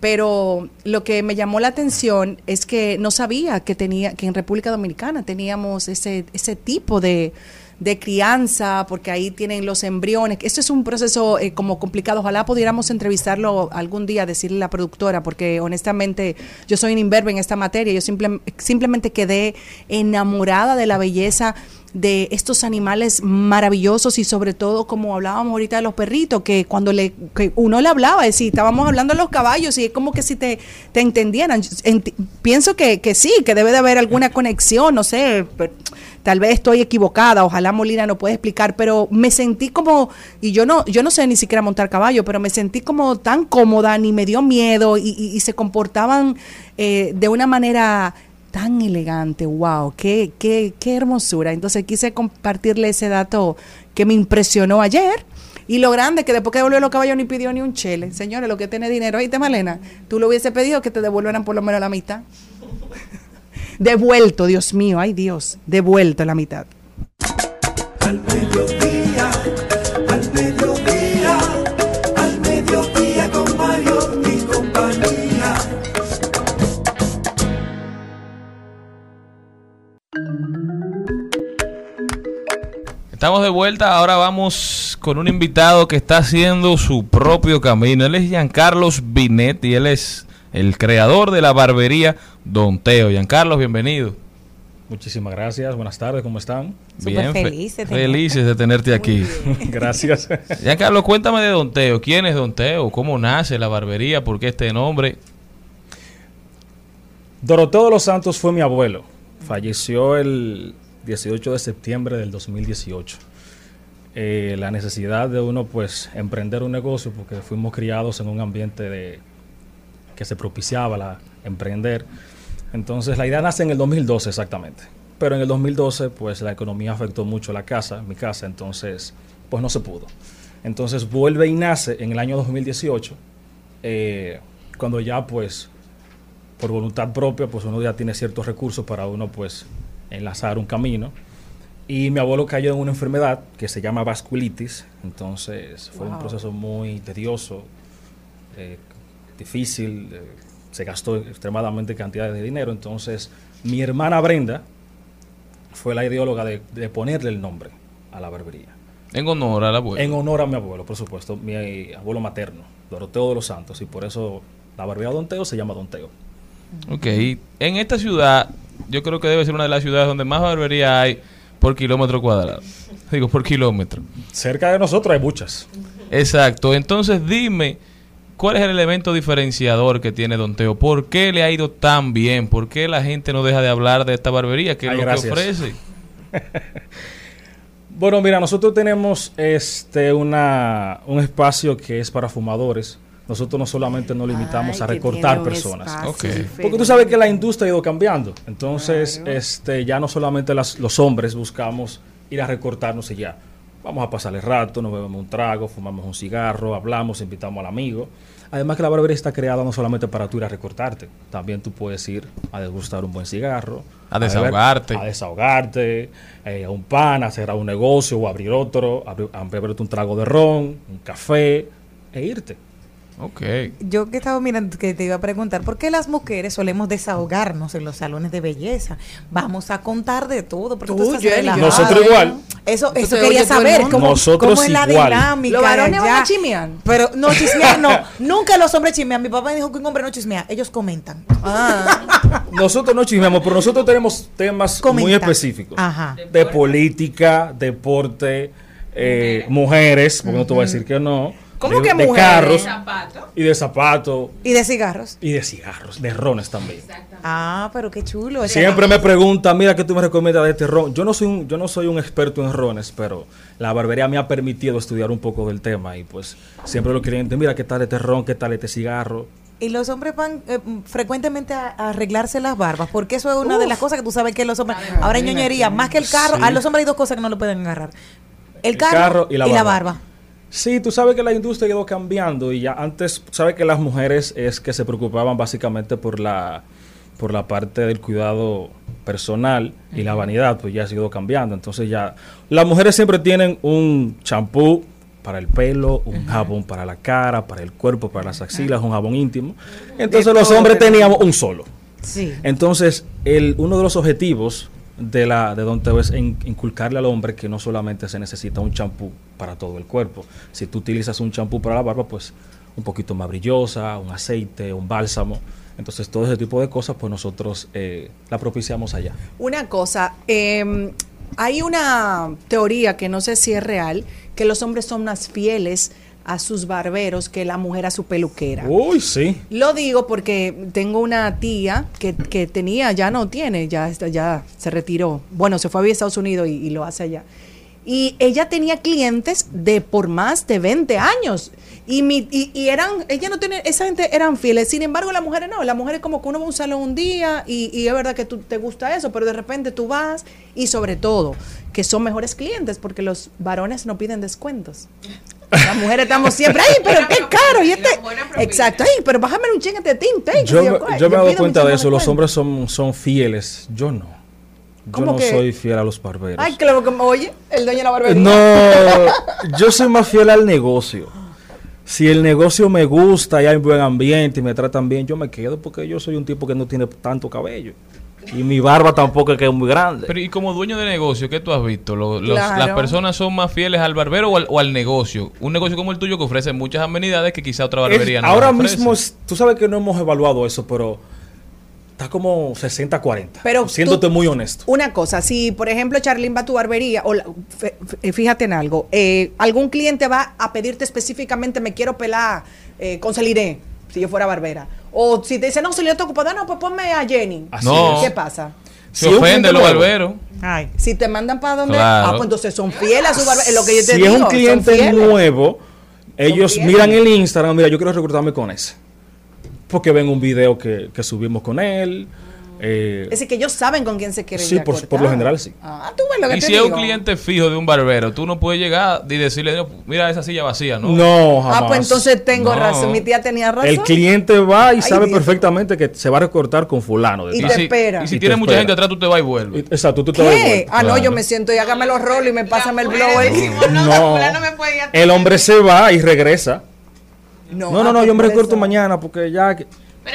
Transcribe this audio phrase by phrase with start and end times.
[0.00, 4.34] Pero lo que me llamó la atención es que no sabía que tenía que en
[4.34, 7.32] República Dominicana teníamos ese ese tipo de,
[7.80, 10.38] de crianza, porque ahí tienen los embriones.
[10.42, 12.20] Esto es un proceso eh, como complicado.
[12.20, 16.36] Ojalá pudiéramos entrevistarlo algún día, decirle a la productora, porque honestamente
[16.68, 17.92] yo soy un imberbe en esta materia.
[17.92, 19.54] Yo simple- simplemente quedé
[19.88, 21.54] enamorada de la belleza
[21.92, 26.92] de estos animales maravillosos y sobre todo como hablábamos ahorita de los perritos, que cuando
[26.92, 30.12] le, que uno le hablaba, es decir, estábamos hablando de los caballos y es como
[30.12, 30.60] que si te,
[30.92, 31.62] te entendieran.
[32.42, 35.72] Pienso que, que sí, que debe de haber alguna conexión, no sé, pero
[36.22, 40.10] tal vez estoy equivocada, ojalá Molina no puede explicar, pero me sentí como,
[40.40, 43.44] y yo no, yo no sé ni siquiera montar caballo, pero me sentí como tan
[43.44, 46.36] cómoda, ni me dio miedo, y, y- y se comportaban
[46.78, 48.14] eh, de una manera
[48.50, 51.52] tan elegante, wow, qué, qué, qué hermosura.
[51.52, 53.56] Entonces quise compartirle ese dato
[53.94, 55.24] que me impresionó ayer.
[55.68, 58.10] Y lo grande que después que devolvió los caballos ni pidió ni un chele.
[58.12, 59.78] Señores, lo que tiene dinero, oíste Malena,
[60.08, 62.22] tú lo hubiese pedido que te devolvieran por lo menos la mitad.
[63.80, 66.66] Devuelto, Dios mío, ay Dios, devuelto la mitad.
[68.00, 69.30] Al mediodía,
[70.08, 71.38] al mediodía,
[72.16, 75.54] al mediodía con Mario y compañía.
[83.10, 88.04] Estamos de vuelta, ahora vamos con un invitado que está haciendo su propio camino.
[88.04, 93.10] Él es Giancarlos Binet y él es el creador de la barbería Don Teo.
[93.10, 94.14] Giancarlos, bienvenido.
[94.88, 96.74] Muchísimas gracias, buenas tardes, ¿cómo están?
[96.98, 99.24] Bien, fe- felices de tenerte aquí.
[99.70, 100.28] Gracias.
[100.60, 102.00] Giancarlos, cuéntame de Don Teo.
[102.00, 102.90] ¿Quién es Don Teo?
[102.90, 104.24] ¿Cómo nace la barbería?
[104.24, 105.16] ¿Por qué este nombre?
[107.42, 109.04] Doroteo de los Santos fue mi abuelo.
[109.46, 110.74] Falleció el
[111.06, 113.16] 18 de septiembre del 2018.
[114.16, 118.82] Eh, la necesidad de uno, pues, emprender un negocio, porque fuimos criados en un ambiente
[118.90, 119.20] de
[120.16, 122.04] que se propiciaba la emprender.
[122.72, 124.84] Entonces, la idea nace en el 2012 exactamente.
[125.18, 129.12] Pero en el 2012, pues, la economía afectó mucho la casa, mi casa, entonces,
[129.48, 130.06] pues, no se pudo.
[130.64, 133.14] Entonces, vuelve y nace en el año 2018,
[133.82, 134.40] eh,
[134.78, 135.68] cuando ya, pues,
[136.58, 139.66] por voluntad propia, pues uno ya tiene ciertos recursos para uno, pues,
[140.10, 141.12] enlazar un camino.
[141.88, 144.84] Y mi abuelo cayó en una enfermedad que se llama vasculitis.
[145.02, 147.64] Entonces fue un proceso muy tedioso,
[148.56, 148.78] eh,
[149.36, 150.08] difícil.
[150.12, 150.22] eh,
[150.70, 152.72] se gastó extremadamente cantidad de dinero.
[152.72, 153.30] Entonces
[153.64, 154.62] mi hermana Brenda
[155.72, 157.70] fue la ideóloga de, de ponerle el nombre
[158.12, 158.68] a la barbería.
[159.12, 160.02] En honor al abuelo.
[160.02, 163.80] En honor a mi abuelo, por supuesto, mi abuelo materno, Doroteo de los Santos.
[163.80, 164.42] Y por eso
[164.76, 166.08] la barbería Don Teo se llama Don Teo.
[166.88, 168.48] Ok, en esta ciudad,
[168.88, 171.20] yo creo que debe ser una de las ciudades donde más barbería hay
[171.58, 172.60] por kilómetro cuadrado.
[173.10, 174.02] Digo, por kilómetro.
[174.30, 175.66] Cerca de nosotros hay muchas.
[176.12, 176.72] Exacto.
[176.74, 177.78] Entonces, dime,
[178.40, 180.74] ¿cuál es el elemento diferenciador que tiene Don Teo?
[180.74, 182.48] ¿Por qué le ha ido tan bien?
[182.48, 184.78] ¿Por qué la gente no deja de hablar de esta barbería?
[184.78, 185.26] ¿Qué es Ay, lo gracias.
[185.26, 185.74] que ofrece?
[187.92, 192.98] Bueno, mira, nosotros tenemos este una un espacio que es para fumadores.
[193.28, 195.96] Nosotros no solamente nos limitamos Ay, a recortar personas.
[196.06, 198.32] Porque tú sabes que la industria ha ido cambiando.
[198.46, 202.00] Entonces, este ya no solamente las- los hombres buscamos
[202.30, 203.36] ir a recortarnos y ya.
[203.82, 207.66] Vamos a pasar el rato, nos bebemos un trago, fumamos un cigarro, hablamos, invitamos al
[207.66, 208.08] amigo.
[208.50, 211.70] Además que la barbería está creada no solamente para tú ir a recortarte, también tú
[211.70, 214.96] puedes ir a degustar un buen cigarro, A desahogarte.
[214.96, 216.10] a desahogarte,
[216.44, 219.88] eh, a un pan, a cerrar un negocio o abrir otro, a, a beberte un
[219.88, 221.68] trago de ron, un café
[222.12, 222.56] e irte.
[223.20, 223.42] Ok.
[223.80, 227.74] Yo que estaba mirando, que te iba a preguntar, ¿por qué las mujeres solemos desahogarnos
[227.74, 228.98] en los salones de belleza?
[229.30, 230.78] Vamos a contar de todo.
[230.78, 231.60] porque Tú, tú relajada.
[231.60, 232.40] Nosotros igual.
[232.66, 233.82] Eso, Entonces, eso quería saber.
[233.90, 235.52] ¿Cómo, Nosotros cómo es la dinámica?
[235.52, 236.68] Los varones van a chismear.
[236.84, 237.90] Pero no chismear, no.
[238.18, 239.22] Nunca los hombres chismean.
[239.22, 240.46] Mi papá me dijo que un hombre no chismea.
[240.48, 241.24] Ellos comentan.
[242.52, 245.78] Nosotros no chismeamos, pero nosotros tenemos temas muy específicos.
[245.78, 246.16] Ajá.
[246.32, 248.52] De política, deporte,
[248.94, 251.32] eh, mujeres, porque no te voy a decir que no.
[251.60, 252.16] ¿Cómo de, que de mujeres?
[252.16, 253.22] carros Zapatos.
[253.36, 255.18] y de zapatos ¿Y de cigarros?
[255.20, 256.80] y de cigarros, de rones también.
[257.22, 258.48] Ah, pero qué chulo.
[258.48, 260.92] Siempre me preguntan, mira, ¿qué tú me recomiendas de este ron?
[260.94, 263.26] Yo no soy un, yo no soy un experto en rones, pero
[263.58, 267.38] la barbería me ha permitido estudiar un poco del tema y pues siempre los clientes,
[267.38, 268.24] mira, ¿qué tal este ron?
[268.24, 269.26] ¿Qué tal este cigarro?
[269.62, 273.58] Y los hombres van eh, frecuentemente a, a arreglarse las barbas, porque eso es una
[273.58, 274.78] de las cosas que tú sabes que los hombres...
[275.02, 276.42] Ahora en ñoñería, más que el carro, Sí.
[276.42, 277.90] a los hombres hay dos cosas que no lo pueden agarrar.
[278.62, 279.98] El El carro, carro y la barba.
[280.50, 283.78] Sí, tú sabes que la industria ha ido cambiando y ya antes, sabes que las
[283.78, 286.64] mujeres es que se preocupaban básicamente por la
[287.16, 288.70] por la parte del cuidado
[289.04, 291.54] personal y la vanidad, pues ya ha ido cambiando.
[291.54, 292.14] Entonces ya
[292.48, 294.84] las mujeres siempre tienen un champú
[295.22, 298.92] para el pelo, un jabón para la cara, para el cuerpo, para las axilas, un
[298.92, 299.54] jabón íntimo.
[299.98, 301.64] Entonces De los hombres teníamos un solo.
[302.00, 302.32] Sí.
[302.42, 304.70] Entonces, el, uno de los objetivos
[305.00, 308.72] de la de donde ves in- inculcarle al hombre que no solamente se necesita un
[308.72, 310.24] champú para todo el cuerpo.
[310.52, 312.32] Si tú utilizas un champú para la barba, pues
[312.76, 315.40] un poquito más brillosa, un aceite, un bálsamo.
[315.78, 319.14] Entonces todo ese tipo de cosas, pues nosotros eh, la propiciamos allá.
[319.38, 320.92] Una cosa, eh,
[321.36, 324.04] hay una teoría que no sé si es real,
[324.36, 325.92] que los hombres son más fieles
[326.24, 328.64] a sus barberos que la mujer a su peluquera.
[328.68, 329.40] Uy, sí.
[329.50, 334.70] Lo digo porque tengo una tía que, que tenía, ya no tiene, ya, ya se
[334.70, 335.20] retiró.
[335.30, 337.24] Bueno, se fue a Estados Unidos y, y lo hace allá.
[337.84, 341.50] Y ella tenía clientes de por más de 20 años.
[341.86, 344.68] Y, mi, y, y eran, ella no tiene, esa gente eran fieles.
[344.68, 345.64] Sin embargo, las mujeres no.
[345.64, 348.14] Las mujeres como que uno va a un salón un día y, y es verdad
[348.14, 350.24] que tú te gusta eso, pero de repente tú vas
[350.54, 351.34] y sobre todo
[351.72, 354.88] que son mejores clientes porque los varones no piden descuentos.
[355.50, 357.64] Las mujeres estamos siempre, ay, pero qué caro.
[357.64, 357.88] Y este,
[358.38, 360.62] exacto, ay, pero bájame un chingue de que Yo,
[360.96, 364.20] yo me he dado cuenta de eso, los hombres son, son fieles, yo no.
[364.86, 365.28] Yo ¿Cómo no que?
[365.28, 366.44] soy fiel a los barberos.
[366.44, 368.22] Ay, que lo que oye, el dueño de la barbería.
[368.22, 371.08] No, yo soy más fiel al negocio.
[371.84, 375.28] Si el negocio me gusta y hay buen ambiente y me tratan bien, yo me
[375.28, 377.72] quedo porque yo soy un tipo que no tiene tanto cabello.
[378.32, 380.06] Y mi barba tampoco es que es muy grande.
[380.06, 381.96] Pero y como dueño de negocio, ¿qué tú has visto?
[381.96, 382.58] Lo- los- Claro.
[382.66, 385.32] ¿Las personas son más fieles al barbero o al, o al negocio?
[385.40, 388.28] Un negocio como el tuyo que ofrece muchas amenidades que quizá otra barbería Es- no
[388.28, 388.76] ahora ofrece.
[388.76, 390.98] mismo, es- tú sabes que no hemos evaluado eso, pero
[391.92, 393.40] está como 60-40.
[393.42, 394.64] Pero siéndote tú- muy honesto.
[394.66, 397.24] Una cosa, si por ejemplo Charlene va a tu barbería, o la-
[398.12, 402.44] fíjate en algo, eh, algún cliente va a pedirte específicamente, me quiero pelar
[402.78, 403.58] eh, con Celiré,
[403.92, 404.66] si yo fuera barbera.
[404.92, 407.46] O si te dice, no, Celiré está ocupada, no, pues ponme a Jenny.
[407.50, 407.96] Así No.
[407.96, 408.04] es.
[408.04, 408.52] ¿Qué pasa?
[408.92, 410.14] Se ofende los barberos.
[410.42, 412.08] Ay, si te mandan para donde, Claro.
[412.08, 413.48] ah, pues entonces son fieles a su barbero.
[413.48, 414.14] Es lo que yo te si digo.
[414.14, 415.58] es un cliente nuevo,
[416.16, 418.74] ellos miran el Instagram, mira, yo quiero reclutarme con ese.
[419.68, 422.08] Porque ven un video que, que subimos con él.
[422.62, 425.38] Eh, Es decir, que ellos saben con quién se quieren sí, por, por lo general
[425.38, 425.52] sí.
[425.62, 428.12] Ah, tú ves lo que Y te si es un cliente fijo de un barbero,
[428.12, 430.88] tú no puedes llegar y decirle, "No, mira esa silla vacía, ¿no?
[430.90, 431.68] No, Ah, jamás.
[431.68, 432.60] pues entonces tengo No.
[432.60, 432.92] razón.
[432.92, 433.68] Mi tía tenía razón.
[433.70, 435.18] El cliente va y Ay, sabe Dios.
[435.18, 437.26] perfectamente que se va a recortar con fulano.
[437.26, 437.54] de Y tal.
[437.54, 438.04] te espera.
[438.04, 438.60] Y si te tiene mucha espera.
[438.60, 439.64] gente atrás, tú te vas y vuelves.
[439.70, 440.66] Exacto, tú te vas y vuelves.
[440.70, 443.32] Ah, no, yo me siento y hágame los rolos y me pásame el blower.
[443.72, 444.18] No,
[444.92, 446.62] el hombre se va y regresa.
[447.50, 449.56] No, No, no, ah, yo me por recorto mañana porque ya...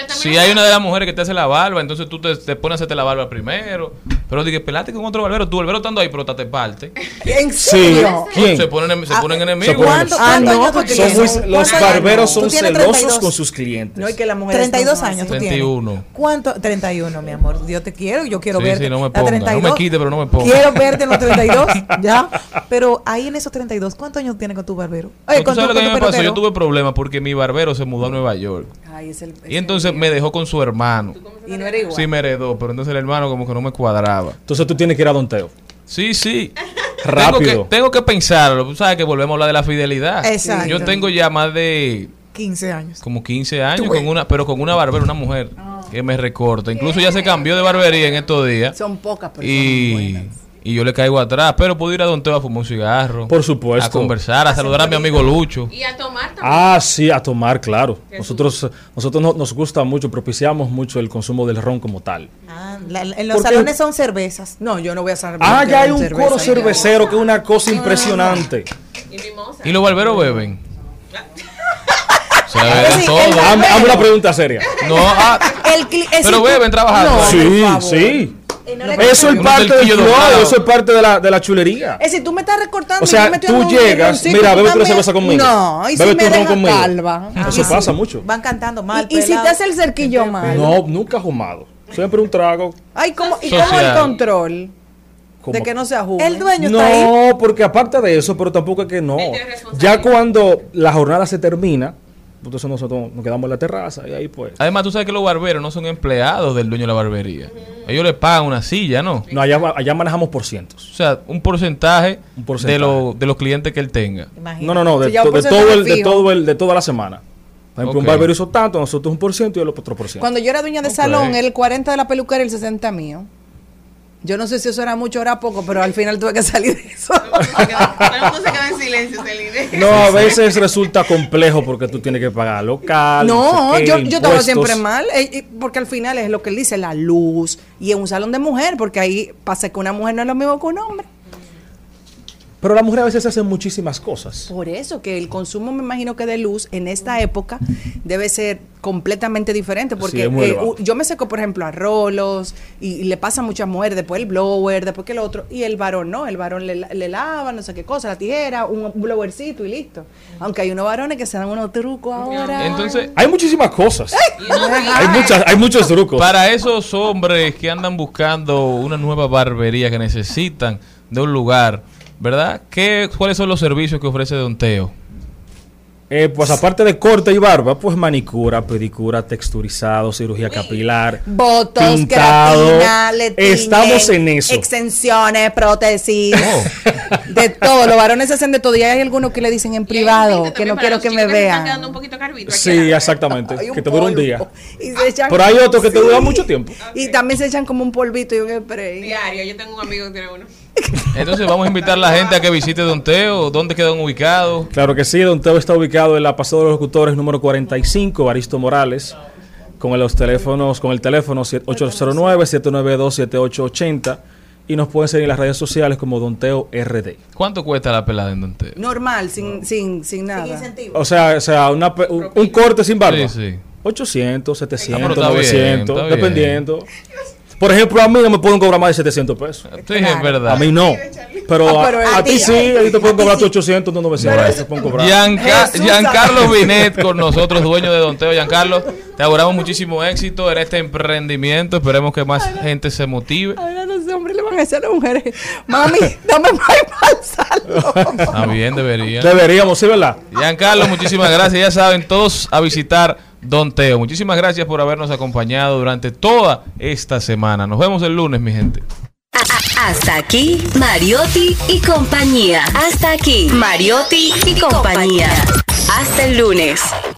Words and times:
Si 0.07 0.37
hay 0.37 0.51
una 0.51 0.63
de 0.63 0.71
las 0.71 0.81
mujeres 0.81 1.05
que 1.05 1.13
te 1.13 1.21
hace 1.21 1.33
la 1.33 1.45
barba, 1.45 1.81
entonces 1.81 2.09
tú 2.09 2.19
te, 2.19 2.35
te 2.35 2.55
pones 2.55 2.73
a 2.73 2.75
hacerte 2.75 2.95
la 2.95 3.03
barba 3.03 3.29
primero. 3.29 3.93
Pero 4.29 4.43
dije, 4.43 4.59
pelate 4.59 4.91
con 4.91 5.05
otro 5.05 5.21
barbero. 5.21 5.47
Tu 5.47 5.57
barbero 5.57 5.77
estando 5.77 6.01
ahí, 6.01 6.09
pero 6.09 6.25
te 6.25 6.45
parte. 6.45 6.91
¿En 7.25 7.51
Sí. 7.53 7.69
serio? 7.71 8.25
¿Quién? 8.33 8.57
Se 8.57 8.67
ponen, 8.67 9.05
se 9.05 9.13
Ah, 9.13 9.21
ponen 9.21 9.41
enemigos. 9.41 9.75
¿Cuánto- 9.75 10.15
Ah, 10.19 10.39
cuántos 10.41 10.55
no, 10.55 10.61
años 10.63 10.71
tú 10.71 10.77
Son 10.79 10.85
tienes? 10.87 11.37
muy- 11.41 11.49
los 11.51 11.71
barberos 11.71 12.29
son 12.31 12.43
Tú 12.45 12.49
celosos 12.49 12.97
32. 12.97 13.19
con 13.19 13.31
sus 13.31 13.51
clientes. 13.51 13.97
No, 14.01 14.09
y 14.09 14.13
que 14.15 14.25
las 14.25 14.37
mujeres 14.37 14.71
32 14.71 14.99
son 14.99 15.07
años 15.09 15.27
tú 15.27 15.33
31. 15.33 15.91
tienes. 15.91 16.05
¿Cuánto? 16.13 16.53
31, 16.59 17.21
mi 17.21 17.31
amor. 17.31 17.65
Yo 17.67 17.81
te 17.81 17.93
quiero, 17.93 18.25
yo 18.25 18.39
quiero 18.39 18.59
Sí, 18.59 18.65
verte. 18.65 18.83
sí, 18.85 18.89
no 18.89 18.97
me 18.97 19.03
La 19.05 19.09
ponga. 19.11 19.23
No 19.23 19.27
32. 19.45 19.63
me 19.63 19.73
quite, 19.77 19.97
pero 19.97 20.09
no 20.09 20.17
me 20.17 20.25
ponga. 20.27 20.43
Quiero 20.51 20.71
verte 20.73 21.03
en 21.03 21.09
los 21.09 21.19
32, 21.19 21.67
¿ya? 22.01 22.29
Pero 22.69 23.03
ahí 23.05 23.27
en 23.27 23.35
esos 23.35 23.51
32, 23.51 23.95
¿cuántos 23.95 24.21
años 24.21 24.37
tienes 24.37 24.55
con 24.55 24.65
tu 24.65 24.75
barbero? 24.75 25.11
No, 25.27 25.33
Eh, 25.33 25.37
¿Tú 25.37 25.43
con 25.43 25.55
sabes 25.55 25.69
tu- 25.69 25.75
lo 25.75 25.79
que 25.81 25.93
me 25.93 25.99
pasó? 25.99 26.21
Yo 26.23 26.33
tuve 26.33 26.51
problemas 26.51 26.93
porque 26.93 27.21
mi 27.21 27.33
barbero 27.33 27.75
se 27.75 27.85
mudó 27.85 28.07
a 28.07 28.09
Nueva 28.09 28.33
York. 28.35 28.65
Ay, 28.93 29.09
es 29.09 29.21
el, 29.21 29.33
Y 29.47 29.57
entonces 29.57 29.93
me 29.93 30.09
dejó 30.09 30.31
con 30.31 30.45
su 30.45 30.61
hermano. 30.63 31.13
y 31.47 31.57
no 31.57 31.65
era 31.65 31.77
igual. 31.77 31.95
Sí, 31.95 32.07
me 32.07 32.17
heredó, 32.19 32.57
pero 32.57 32.71
entonces 32.71 32.91
el 32.91 32.97
hermano 32.97 33.29
como 33.29 33.45
que 33.45 33.53
no 33.53 33.61
me 33.61 33.71
cuadraba. 33.71 34.14
Entonces 34.21 34.65
tú 34.67 34.75
tienes 34.75 34.95
que 34.95 35.03
ir 35.03 35.07
a 35.07 35.13
Don 35.13 35.27
Teo. 35.27 35.49
Sí, 35.85 36.13
sí. 36.13 36.53
Rápido. 37.03 37.39
Tengo 37.39 37.63
que, 37.63 37.69
tengo 37.69 37.91
que 37.91 38.01
pensarlo. 38.01 38.65
Tú 38.65 38.75
sabes 38.75 38.97
que 38.97 39.03
volvemos 39.03 39.33
a 39.33 39.35
hablar 39.35 39.47
de 39.47 39.53
la 39.53 39.63
fidelidad. 39.63 40.25
Exacto. 40.25 40.67
Yo 40.67 40.83
tengo 40.83 41.09
ya 41.09 41.29
más 41.29 41.53
de 41.53 42.09
15 42.33 42.71
años. 42.71 42.99
como 42.99 43.23
15 43.23 43.63
años 43.63 43.87
con 43.87 44.07
una, 44.07 44.27
pero 44.27 44.45
con 44.45 44.59
una 44.59 44.75
barbera, 44.75 45.03
una 45.03 45.13
mujer 45.13 45.49
que 45.91 46.03
me 46.03 46.17
recorta. 46.17 46.71
Incluso 46.71 46.99
ya 46.99 47.11
se 47.11 47.23
cambió 47.23 47.55
de 47.55 47.61
barbería 47.61 48.07
en 48.07 48.15
estos 48.15 48.47
días. 48.47 48.77
Son 48.77 48.97
pocas 48.97 49.31
personas. 49.31 49.49
Y, 49.49 50.29
y 50.67 50.73
yo 50.73 50.83
le 50.83 50.93
caigo 50.93 51.19
atrás, 51.19 51.53
pero 51.55 51.77
puedo 51.77 51.93
ir 51.93 52.01
a 52.01 52.05
Don 52.05 52.23
Teo 52.23 52.35
a 52.35 52.41
fumar 52.41 52.57
un 52.57 52.65
cigarro. 52.65 53.27
Por 53.27 53.43
supuesto. 53.43 53.85
A 53.87 53.91
conversar, 53.91 54.47
a 54.47 54.55
saludar 54.55 54.81
a 54.81 54.87
mi 54.87 54.95
amigo 54.95 55.21
Lucho. 55.21 55.69
Y 55.71 55.83
a 55.83 55.95
tomar 55.95 56.25
también. 56.33 56.43
Ah, 56.43 56.79
sí, 56.81 57.11
a 57.11 57.21
tomar, 57.21 57.61
claro. 57.61 57.99
Nosotros, 58.17 58.67
nosotros 58.95 59.21
no- 59.21 59.33
nos 59.33 59.53
gusta 59.53 59.83
mucho, 59.83 60.09
propiciamos 60.09 60.69
mucho 60.71 60.99
el 60.99 61.07
consumo 61.07 61.45
del 61.45 61.57
ron 61.61 61.79
como 61.79 61.99
tal. 62.01 62.29
Ah, 62.49 62.79
la- 62.89 63.01
en 63.03 63.27
los 63.27 63.37
Porque- 63.37 63.49
salones 63.49 63.77
son 63.77 63.93
cervezas. 63.93 64.57
No, 64.59 64.79
yo 64.79 64.95
no 64.95 65.03
voy 65.03 65.11
a 65.11 65.15
saber. 65.15 65.39
Ah, 65.43 65.63
ya 65.65 65.81
hay 65.83 65.91
un 65.91 66.09
coro 66.09 66.39
cervecero 66.39 67.07
que 67.07 67.15
es 67.15 67.21
una 67.21 67.43
cosa 67.43 67.71
impresionante. 67.71 68.65
¿Y 69.63 69.71
los 69.71 69.83
barberos 69.83 70.17
beben? 70.17 70.59
Se 72.47 72.57
beben 72.59 72.85
Ah, 72.87 72.91
Sí, 72.99 73.05
todo. 73.05 73.19
una 73.85 73.99
pregunta 73.99 74.33
seria. 74.33 74.61
No, 74.87 74.95
ah, 74.99 75.39
El 75.75 75.87
ese 76.11 76.23
pero 76.23 76.41
beben 76.41 76.71
trabajando. 76.71 77.11
No, 77.11 77.79
por 77.79 77.83
Sí, 77.83 78.35
no 78.77 78.85
Eso 78.93 79.29
es 79.29 79.39
parte 79.41 79.75
del 79.77 79.89
doblado. 79.89 80.41
eso 80.41 80.55
es 80.57 80.63
parte 80.63 80.91
de 80.93 81.01
la, 81.01 81.19
de 81.19 81.29
la 81.31 81.39
chulería. 81.41 81.95
Es 82.01 82.11
decir, 82.11 82.23
tú 82.23 82.31
me 82.31 82.41
estás 82.41 82.59
recortando. 82.59 83.03
O 83.03 83.05
y 83.05 83.07
sea, 83.07 83.25
yo 83.25 83.31
me 83.31 83.39
tú 83.39 83.55
un 83.55 83.69
llegas, 83.69 84.23
mira, 84.25 84.55
bebe 84.55 84.69
también- 84.69 84.87
cerveza 84.87 85.13
conmigo. 85.13 85.43
No, 85.43 85.89
y 85.89 85.95
Bebe 85.95 86.11
si 86.11 86.17
tu 86.17 86.23
me 86.23 86.29
ron 86.29 86.39
deja 86.39 86.49
conmigo. 86.53 86.75
calva. 86.81 87.29
Eso 87.47 87.69
pasa 87.69 87.91
mucho. 87.93 88.23
Van 88.25 88.41
cantando 88.41 88.81
mal. 88.83 89.05
Y, 89.09 89.19
y 89.19 89.21
si 89.21 89.31
te 89.33 89.47
hace 89.49 89.63
el 89.65 89.73
cerquillo 89.75 90.25
mal. 90.25 90.57
No, 90.57 90.83
nunca 90.87 91.19
fumado. 91.19 91.67
Siempre 91.91 92.19
un 92.21 92.29
trago. 92.29 92.73
Ay, 92.93 93.11
¿cómo, 93.11 93.37
¿y 93.41 93.49
cómo 93.51 93.79
el 93.79 93.93
control 93.93 94.69
como- 95.41 95.53
de 95.53 95.61
que 95.63 95.73
no 95.75 95.85
se 95.85 95.95
ajuste? 95.95 96.25
El 96.25 96.39
dueño 96.39 96.67
está 96.69 96.85
ahí. 96.87 97.03
No, 97.03 97.37
porque 97.37 97.63
aparte 97.63 98.01
de 98.01 98.17
eso, 98.17 98.35
pero 98.35 98.51
tampoco 98.51 98.81
es 98.81 98.87
que 98.87 99.01
no. 99.01 99.17
Ya 99.77 100.01
cuando 100.01 100.63
la 100.73 100.91
jornada 100.91 101.25
se 101.27 101.37
termina, 101.37 101.93
entonces 102.47 102.69
nosotros 102.69 103.11
nos 103.13 103.23
quedamos 103.23 103.45
en 103.45 103.49
la 103.51 103.57
terraza 103.57 104.07
y 104.07 104.13
ahí 104.13 104.27
pues. 104.27 104.53
Además, 104.57 104.83
tú 104.83 104.91
sabes 104.91 105.05
que 105.05 105.11
los 105.11 105.23
barberos 105.23 105.61
no 105.61 105.71
son 105.71 105.85
empleados 105.85 106.55
del 106.55 106.69
dueño 106.69 106.83
de 106.83 106.87
la 106.87 106.93
barbería. 106.93 107.49
Ellos 107.87 108.03
le 108.03 108.13
pagan 108.13 108.45
una 108.45 108.61
silla, 108.61 109.03
¿no? 109.03 109.23
No, 109.31 109.41
allá, 109.41 109.59
allá 109.75 109.93
manejamos 109.93 110.29
por 110.29 110.43
cientos. 110.45 110.91
O 110.91 110.95
sea, 110.95 111.19
un 111.27 111.41
porcentaje, 111.41 112.19
Un 112.37 112.43
porcentaje. 112.45 112.73
De, 112.73 112.79
lo- 112.79 113.13
de 113.17 113.25
los 113.25 113.35
clientes 113.35 113.73
que 113.73 113.79
él 113.79 113.91
tenga. 113.91 114.27
No, 114.61 114.73
no, 114.73 114.83
no, 114.83 114.99
de, 114.99 115.11
to- 115.11 115.23
todo 115.49 115.73
el, 115.73 115.83
de 115.83 116.01
todo 116.03 116.31
el, 116.31 116.45
de 116.45 116.55
toda 116.55 116.73
la 116.73 116.81
semana. 116.81 117.21
Por 117.75 117.83
ejemplo, 117.83 117.99
un 117.99 118.05
barbero 118.05 118.31
hizo 118.31 118.47
tanto, 118.47 118.79
nosotros 118.79 119.11
un 119.11 119.17
por 119.17 119.33
ciento 119.33 119.59
y 119.59 119.61
el 119.61 119.67
otro 119.67 119.95
por 119.95 120.07
ciento. 120.07 120.21
Cuando 120.21 120.39
yo 120.39 120.49
era 120.49 120.61
dueña 120.61 120.81
de 120.81 120.89
salón, 120.89 121.35
el 121.35 121.51
40 121.51 121.91
de 121.91 121.97
la 121.97 122.07
peluquera 122.07 122.39
y 122.41 122.45
el 122.45 122.49
60 122.51 122.89
mío. 122.93 123.25
Yo 124.25 124.37
no 124.37 124.47
sé 124.47 124.59
si 124.59 124.69
eso 124.69 124.81
era 124.81 124.95
mucho 124.95 125.19
o 125.19 125.21
era 125.21 125.39
poco, 125.39 125.63
pero 125.63 125.83
al 125.83 125.93
final 125.93 126.17
tuve 126.17 126.33
que 126.33 126.41
salir 126.41 126.75
de 126.75 126.91
eso. 126.91 127.13
Todo 127.13 127.39
en 128.69 128.79
silencio. 128.79 129.23
No, 129.73 129.87
a 129.87 130.09
veces 130.11 130.55
resulta 130.55 131.03
complejo 131.03 131.63
porque 131.63 131.87
tú 131.87 131.99
tienes 131.99 132.21
que 132.21 132.31
pagar 132.31 132.63
local. 132.63 133.27
No, 133.27 133.73
sé 133.75 133.81
qué, 133.81 133.87
yo, 133.87 133.97
yo 133.97 134.17
estaba 134.17 134.35
impuestos. 134.35 134.45
siempre 134.45 134.75
mal, 134.75 135.05
eh, 135.13 135.45
porque 135.59 135.79
al 135.79 135.87
final 135.87 136.17
es 136.17 136.29
lo 136.29 136.41
que 136.41 136.49
él 136.49 136.55
dice, 136.55 136.77
la 136.77 136.93
luz, 136.93 137.59
y 137.79 137.91
en 137.91 137.99
un 137.99 138.07
salón 138.07 138.31
de 138.31 138.39
mujer, 138.39 138.75
porque 138.77 138.99
ahí 138.99 139.31
pasa 139.43 139.69
que 139.69 139.79
una 139.79 139.93
mujer 139.93 140.15
no 140.15 140.21
es 140.21 140.27
lo 140.27 140.35
mismo 140.35 140.59
que 140.59 140.67
un 140.67 140.79
hombre. 140.79 141.07
Pero 142.65 142.73
la 142.73 142.81
mujer 142.81 143.01
a 143.01 143.05
veces 143.05 143.23
hace 143.27 143.43
muchísimas 143.43 143.99
cosas. 143.99 144.47
Por 144.51 144.67
eso 144.67 144.99
que 144.99 145.19
el 145.19 145.29
consumo, 145.29 145.71
me 145.71 145.83
imagino 145.83 146.15
que 146.15 146.25
de 146.25 146.39
luz 146.39 146.67
en 146.71 146.87
esta 146.87 147.21
época 147.21 147.59
debe 148.03 148.27
ser 148.27 148.59
completamente 148.81 149.53
diferente. 149.53 149.95
Porque 149.95 150.23
Sí, 150.23 150.43
eh, 150.43 150.57
yo 150.79 150.95
me 150.95 151.03
seco, 151.03 151.27
por 151.27 151.37
ejemplo, 151.37 151.63
a 151.63 151.69
rolos 151.69 152.55
y, 152.81 152.93
y 152.93 153.03
le 153.03 153.17
pasa 153.17 153.41
a 153.41 153.43
muchas 153.43 153.67
mujeres, 153.67 153.95
después 153.95 154.19
el 154.19 154.25
blower, 154.25 154.83
después 154.83 155.05
que 155.05 155.11
el 155.11 155.19
otro. 155.19 155.45
Y 155.51 155.61
el 155.61 155.77
varón 155.77 156.09
no, 156.09 156.25
el 156.25 156.37
varón 156.37 156.65
le, 156.65 156.73
le 156.73 157.07
lava, 157.07 157.51
no 157.51 157.61
sé 157.61 157.75
qué 157.75 157.83
cosa, 157.83 158.07
la 158.07 158.17
tijera, 158.17 158.65
un 158.65 158.91
blowercito 158.95 159.63
y 159.63 159.69
listo. 159.69 160.03
Aunque 160.39 160.63
hay 160.63 160.71
unos 160.71 160.85
varones 160.85 161.19
que 161.19 161.27
se 161.27 161.37
dan 161.37 161.47
unos 161.49 161.71
trucos 161.71 162.15
ahora. 162.15 162.65
Entonces, 162.65 163.11
Hay 163.15 163.27
muchísimas 163.27 163.69
cosas. 163.69 164.11
hay, 164.95 165.07
muchas, 165.09 165.43
hay 165.45 165.55
muchos 165.55 165.87
trucos. 165.87 166.19
Para 166.19 166.51
esos 166.51 166.91
hombres 166.95 167.53
que 167.53 167.69
andan 167.69 167.95
buscando 167.95 168.69
una 168.69 168.97
nueva 168.97 169.27
barbería, 169.27 169.91
que 169.91 169.99
necesitan 169.99 170.79
de 171.11 171.21
un 171.21 171.31
lugar, 171.31 171.83
¿verdad? 172.19 172.61
¿Qué, 172.69 173.09
¿Cuáles 173.17 173.37
son 173.37 173.49
los 173.49 173.59
servicios 173.59 173.99
que 174.01 174.07
ofrece 174.07 174.35
Don 174.35 174.57
Teo? 174.57 174.91
Eh, 176.07 176.29
pues 176.29 176.51
aparte 176.51 176.83
de 176.83 176.99
corte 176.99 177.31
y 177.31 177.39
barba, 177.39 177.79
pues 177.79 177.97
manicura, 177.97 178.61
pedicura, 178.67 179.25
texturizado, 179.25 180.13
cirugía 180.13 180.51
capilar, 180.51 181.23
Botos, 181.25 181.83
pintado. 181.83 182.79
Estamos 183.35 184.07
en 184.09 184.27
eso. 184.27 184.53
Extensiones, 184.53 185.51
prótesis, 185.53 186.35
Oh. 186.35 186.63
de 187.29 187.49
todo. 187.49 187.87
Los 187.87 187.97
varones 187.97 188.29
hacen 188.29 188.51
de 188.51 188.59
todo. 188.59 188.75
Y 188.75 188.83
hay 188.83 189.01
algunos 189.01 189.31
que 189.31 189.41
le 189.41 189.49
dicen 189.49 189.73
en 189.73 189.87
privado 189.87 190.53
que 190.53 190.63
no 190.65 190.75
quiero 190.77 191.01
que 191.01 191.09
me 191.09 191.21
Están 191.23 191.31
vean. 191.33 191.63
quedando 191.65 191.87
un 191.87 191.93
poquito 191.93 192.19
carbitos. 192.19 192.53
aquí 192.53 192.63
Sí, 192.77 192.91
exactamente. 192.93 193.55
Que 193.73 193.81
te 193.81 193.89
dura 193.89 194.03
un 194.05 194.15
día. 194.15 194.47
Y 194.79 194.91
se 194.91 195.07
echan- 195.09 195.27
Pero 195.27 195.43
hay 195.43 195.55
otros 195.55 195.81
que 195.81 195.89
te 195.89 195.97
Sí. 195.97 196.03
duran 196.05 196.23
mucho 196.23 196.45
tiempo. 196.45 196.71
Y 196.93 197.07
también 197.09 197.39
se 197.39 197.47
echan 197.47 197.65
como 197.65 197.83
un 197.83 197.91
polvito 197.91 198.35
y 198.35 198.41
un 198.41 198.49
spray. 198.63 199.01
Diario, 199.01 199.43
yo 199.43 199.55
tengo 199.57 199.73
un 199.73 199.81
amigo 199.81 200.05
que 200.05 200.11
tiene 200.11 200.27
uno. 200.31 200.45
Entonces 201.15 201.47
vamos 201.47 201.65
a 201.65 201.67
invitar 201.67 201.91
a 201.93 201.97
la 201.97 202.11
gente 202.11 202.35
a 202.35 202.39
que 202.41 202.49
visite 202.49 202.81
Don 202.81 203.03
Teo. 203.03 203.49
¿Dónde 203.49 203.75
quedan 203.75 203.99
ubicados? 203.99 204.67
Claro 204.67 204.93
que 204.95 205.05
sí, 205.05 205.19
Don 205.21 205.39
Teo 205.41 205.57
está 205.57 205.73
ubicado 205.73 206.17
en 206.17 206.23
la 206.23 206.35
Paseo 206.35 206.59
de 206.59 206.65
los 206.65 206.73
Locutores 206.73 207.15
número 207.15 207.39
45, 207.41 208.29
Aristo 208.29 208.59
Morales, 208.59 209.15
con 209.79 209.97
los 209.97 210.15
teléfonos, 210.15 210.79
con 210.79 210.91
el 210.91 211.01
teléfono 211.01 211.41
809-792-7880 211.43 214.19
y 214.67 214.75
nos 214.75 214.87
pueden 214.87 215.07
seguir 215.07 215.23
en 215.23 215.29
las 215.29 215.39
redes 215.39 215.57
sociales 215.57 215.97
como 215.97 216.19
Don 216.19 216.35
Teo 216.37 216.67
RD. 216.71 217.15
¿Cuánto 217.35 217.63
cuesta 217.63 217.91
la 217.91 218.03
pelada 218.05 218.31
en 218.31 218.41
Don 218.41 218.55
Teo? 218.55 218.71
Normal, 218.75 219.29
sin, 219.29 219.63
sin, 219.65 220.03
sin 220.03 220.25
nada. 220.25 220.45
O 220.93 221.05
sea, 221.05 221.35
o 221.37 221.41
sea 221.41 221.69
una 221.69 221.93
un, 222.09 222.29
un 222.33 222.47
corte 222.49 222.83
sin 222.83 222.97
barba. 222.99 223.27
Sí, 223.27 223.51
sí. 223.51 223.55
800, 223.83 224.57
700, 224.57 224.99
Ah, 224.99 225.03
pero 225.07 225.13
está 225.13 225.29
bien, 225.29 225.85
900, 225.85 225.95
está 225.95 226.07
bien. 226.15 226.25
Por 227.59 227.71
ejemplo, 227.71 228.01
a 228.01 228.07
mí 228.07 228.19
no 228.21 228.29
me 228.29 228.39
pueden 228.39 228.59
cobrar 228.59 228.79
más 228.79 228.89
de 228.89 228.93
700 228.95 229.37
pesos. 229.37 229.69
Sí, 229.87 229.93
es 229.95 230.21
verdad. 230.21 230.53
A 230.53 230.55
mí 230.57 230.71
no. 230.71 230.93
Pero, 231.47 231.69
Ah, 231.79 231.83
pero 231.85 231.99
a, 231.99 232.15
a 232.15 232.17
a 232.17 232.23
ti 232.23 232.39
sí, 232.39 232.53
a 232.75 232.81
ti 232.83 232.91
te 232.91 232.99
pueden 232.99 233.15
cobrar 233.15 233.37
tus 233.37 233.47
800, 233.47 233.93
no 233.93 234.01
900. 234.01 234.55
te 234.55 234.65
pueden 234.65 234.83
cobrar. 234.83 235.07
Gianca- 235.07 235.69
Giancarlo. 235.73 236.49
Binet 236.49 237.01
con 237.01 237.17
nosotros, 237.17 237.61
dueño 237.61 237.91
de 237.93 237.99
Don 237.99 238.17
Teo. 238.17 238.31
Giancarlo, 238.33 238.81
te 238.81 239.23
auguramos 239.23 239.53
muchísimo 239.55 240.03
éxito 240.03 240.51
en 240.51 240.57
este 240.57 240.77
emprendimiento. 240.79 241.77
Esperemos 241.77 242.13
que 242.13 242.25
más 242.25 242.43
gente 242.61 242.89
se 242.91 243.05
motive. 243.05 243.55
A 244.55 244.79
las 244.79 244.91
mujeres, 244.91 245.35
mami, 245.67 245.99
dame 246.27 246.49
más 248.33 248.49
bien, 248.49 248.75
debería. 248.75 249.21
Deberíamos, 249.21 249.77
sí, 249.77 249.85
¿verdad? 249.85 250.17
Giancarlo, 250.37 250.87
muchísimas 250.87 251.29
gracias. 251.31 251.61
Ya 251.61 251.71
saben, 251.71 252.07
todos 252.07 252.47
a 252.51 252.61
visitar 252.61 253.17
Don 253.41 253.71
Teo. 253.73 253.99
Muchísimas 253.99 254.37
gracias 254.37 254.65
por 254.65 254.81
habernos 254.81 255.11
acompañado 255.11 255.77
durante 255.77 256.11
toda 256.11 256.63
esta 256.79 257.19
semana. 257.19 257.67
Nos 257.67 257.79
vemos 257.79 258.01
el 258.03 258.15
lunes, 258.15 258.39
mi 258.39 258.51
gente. 258.51 258.81
Hasta 259.77 260.15
aquí, 260.15 260.63
Mariotti 260.79 261.55
y 261.67 261.79
compañía. 261.81 262.63
Hasta 262.73 263.11
aquí, 263.11 263.49
Mariotti 263.51 264.33
y 264.45 264.59
compañía. 264.59 265.29
Hasta 265.91 266.25
el 266.25 266.37
lunes. 266.37 266.81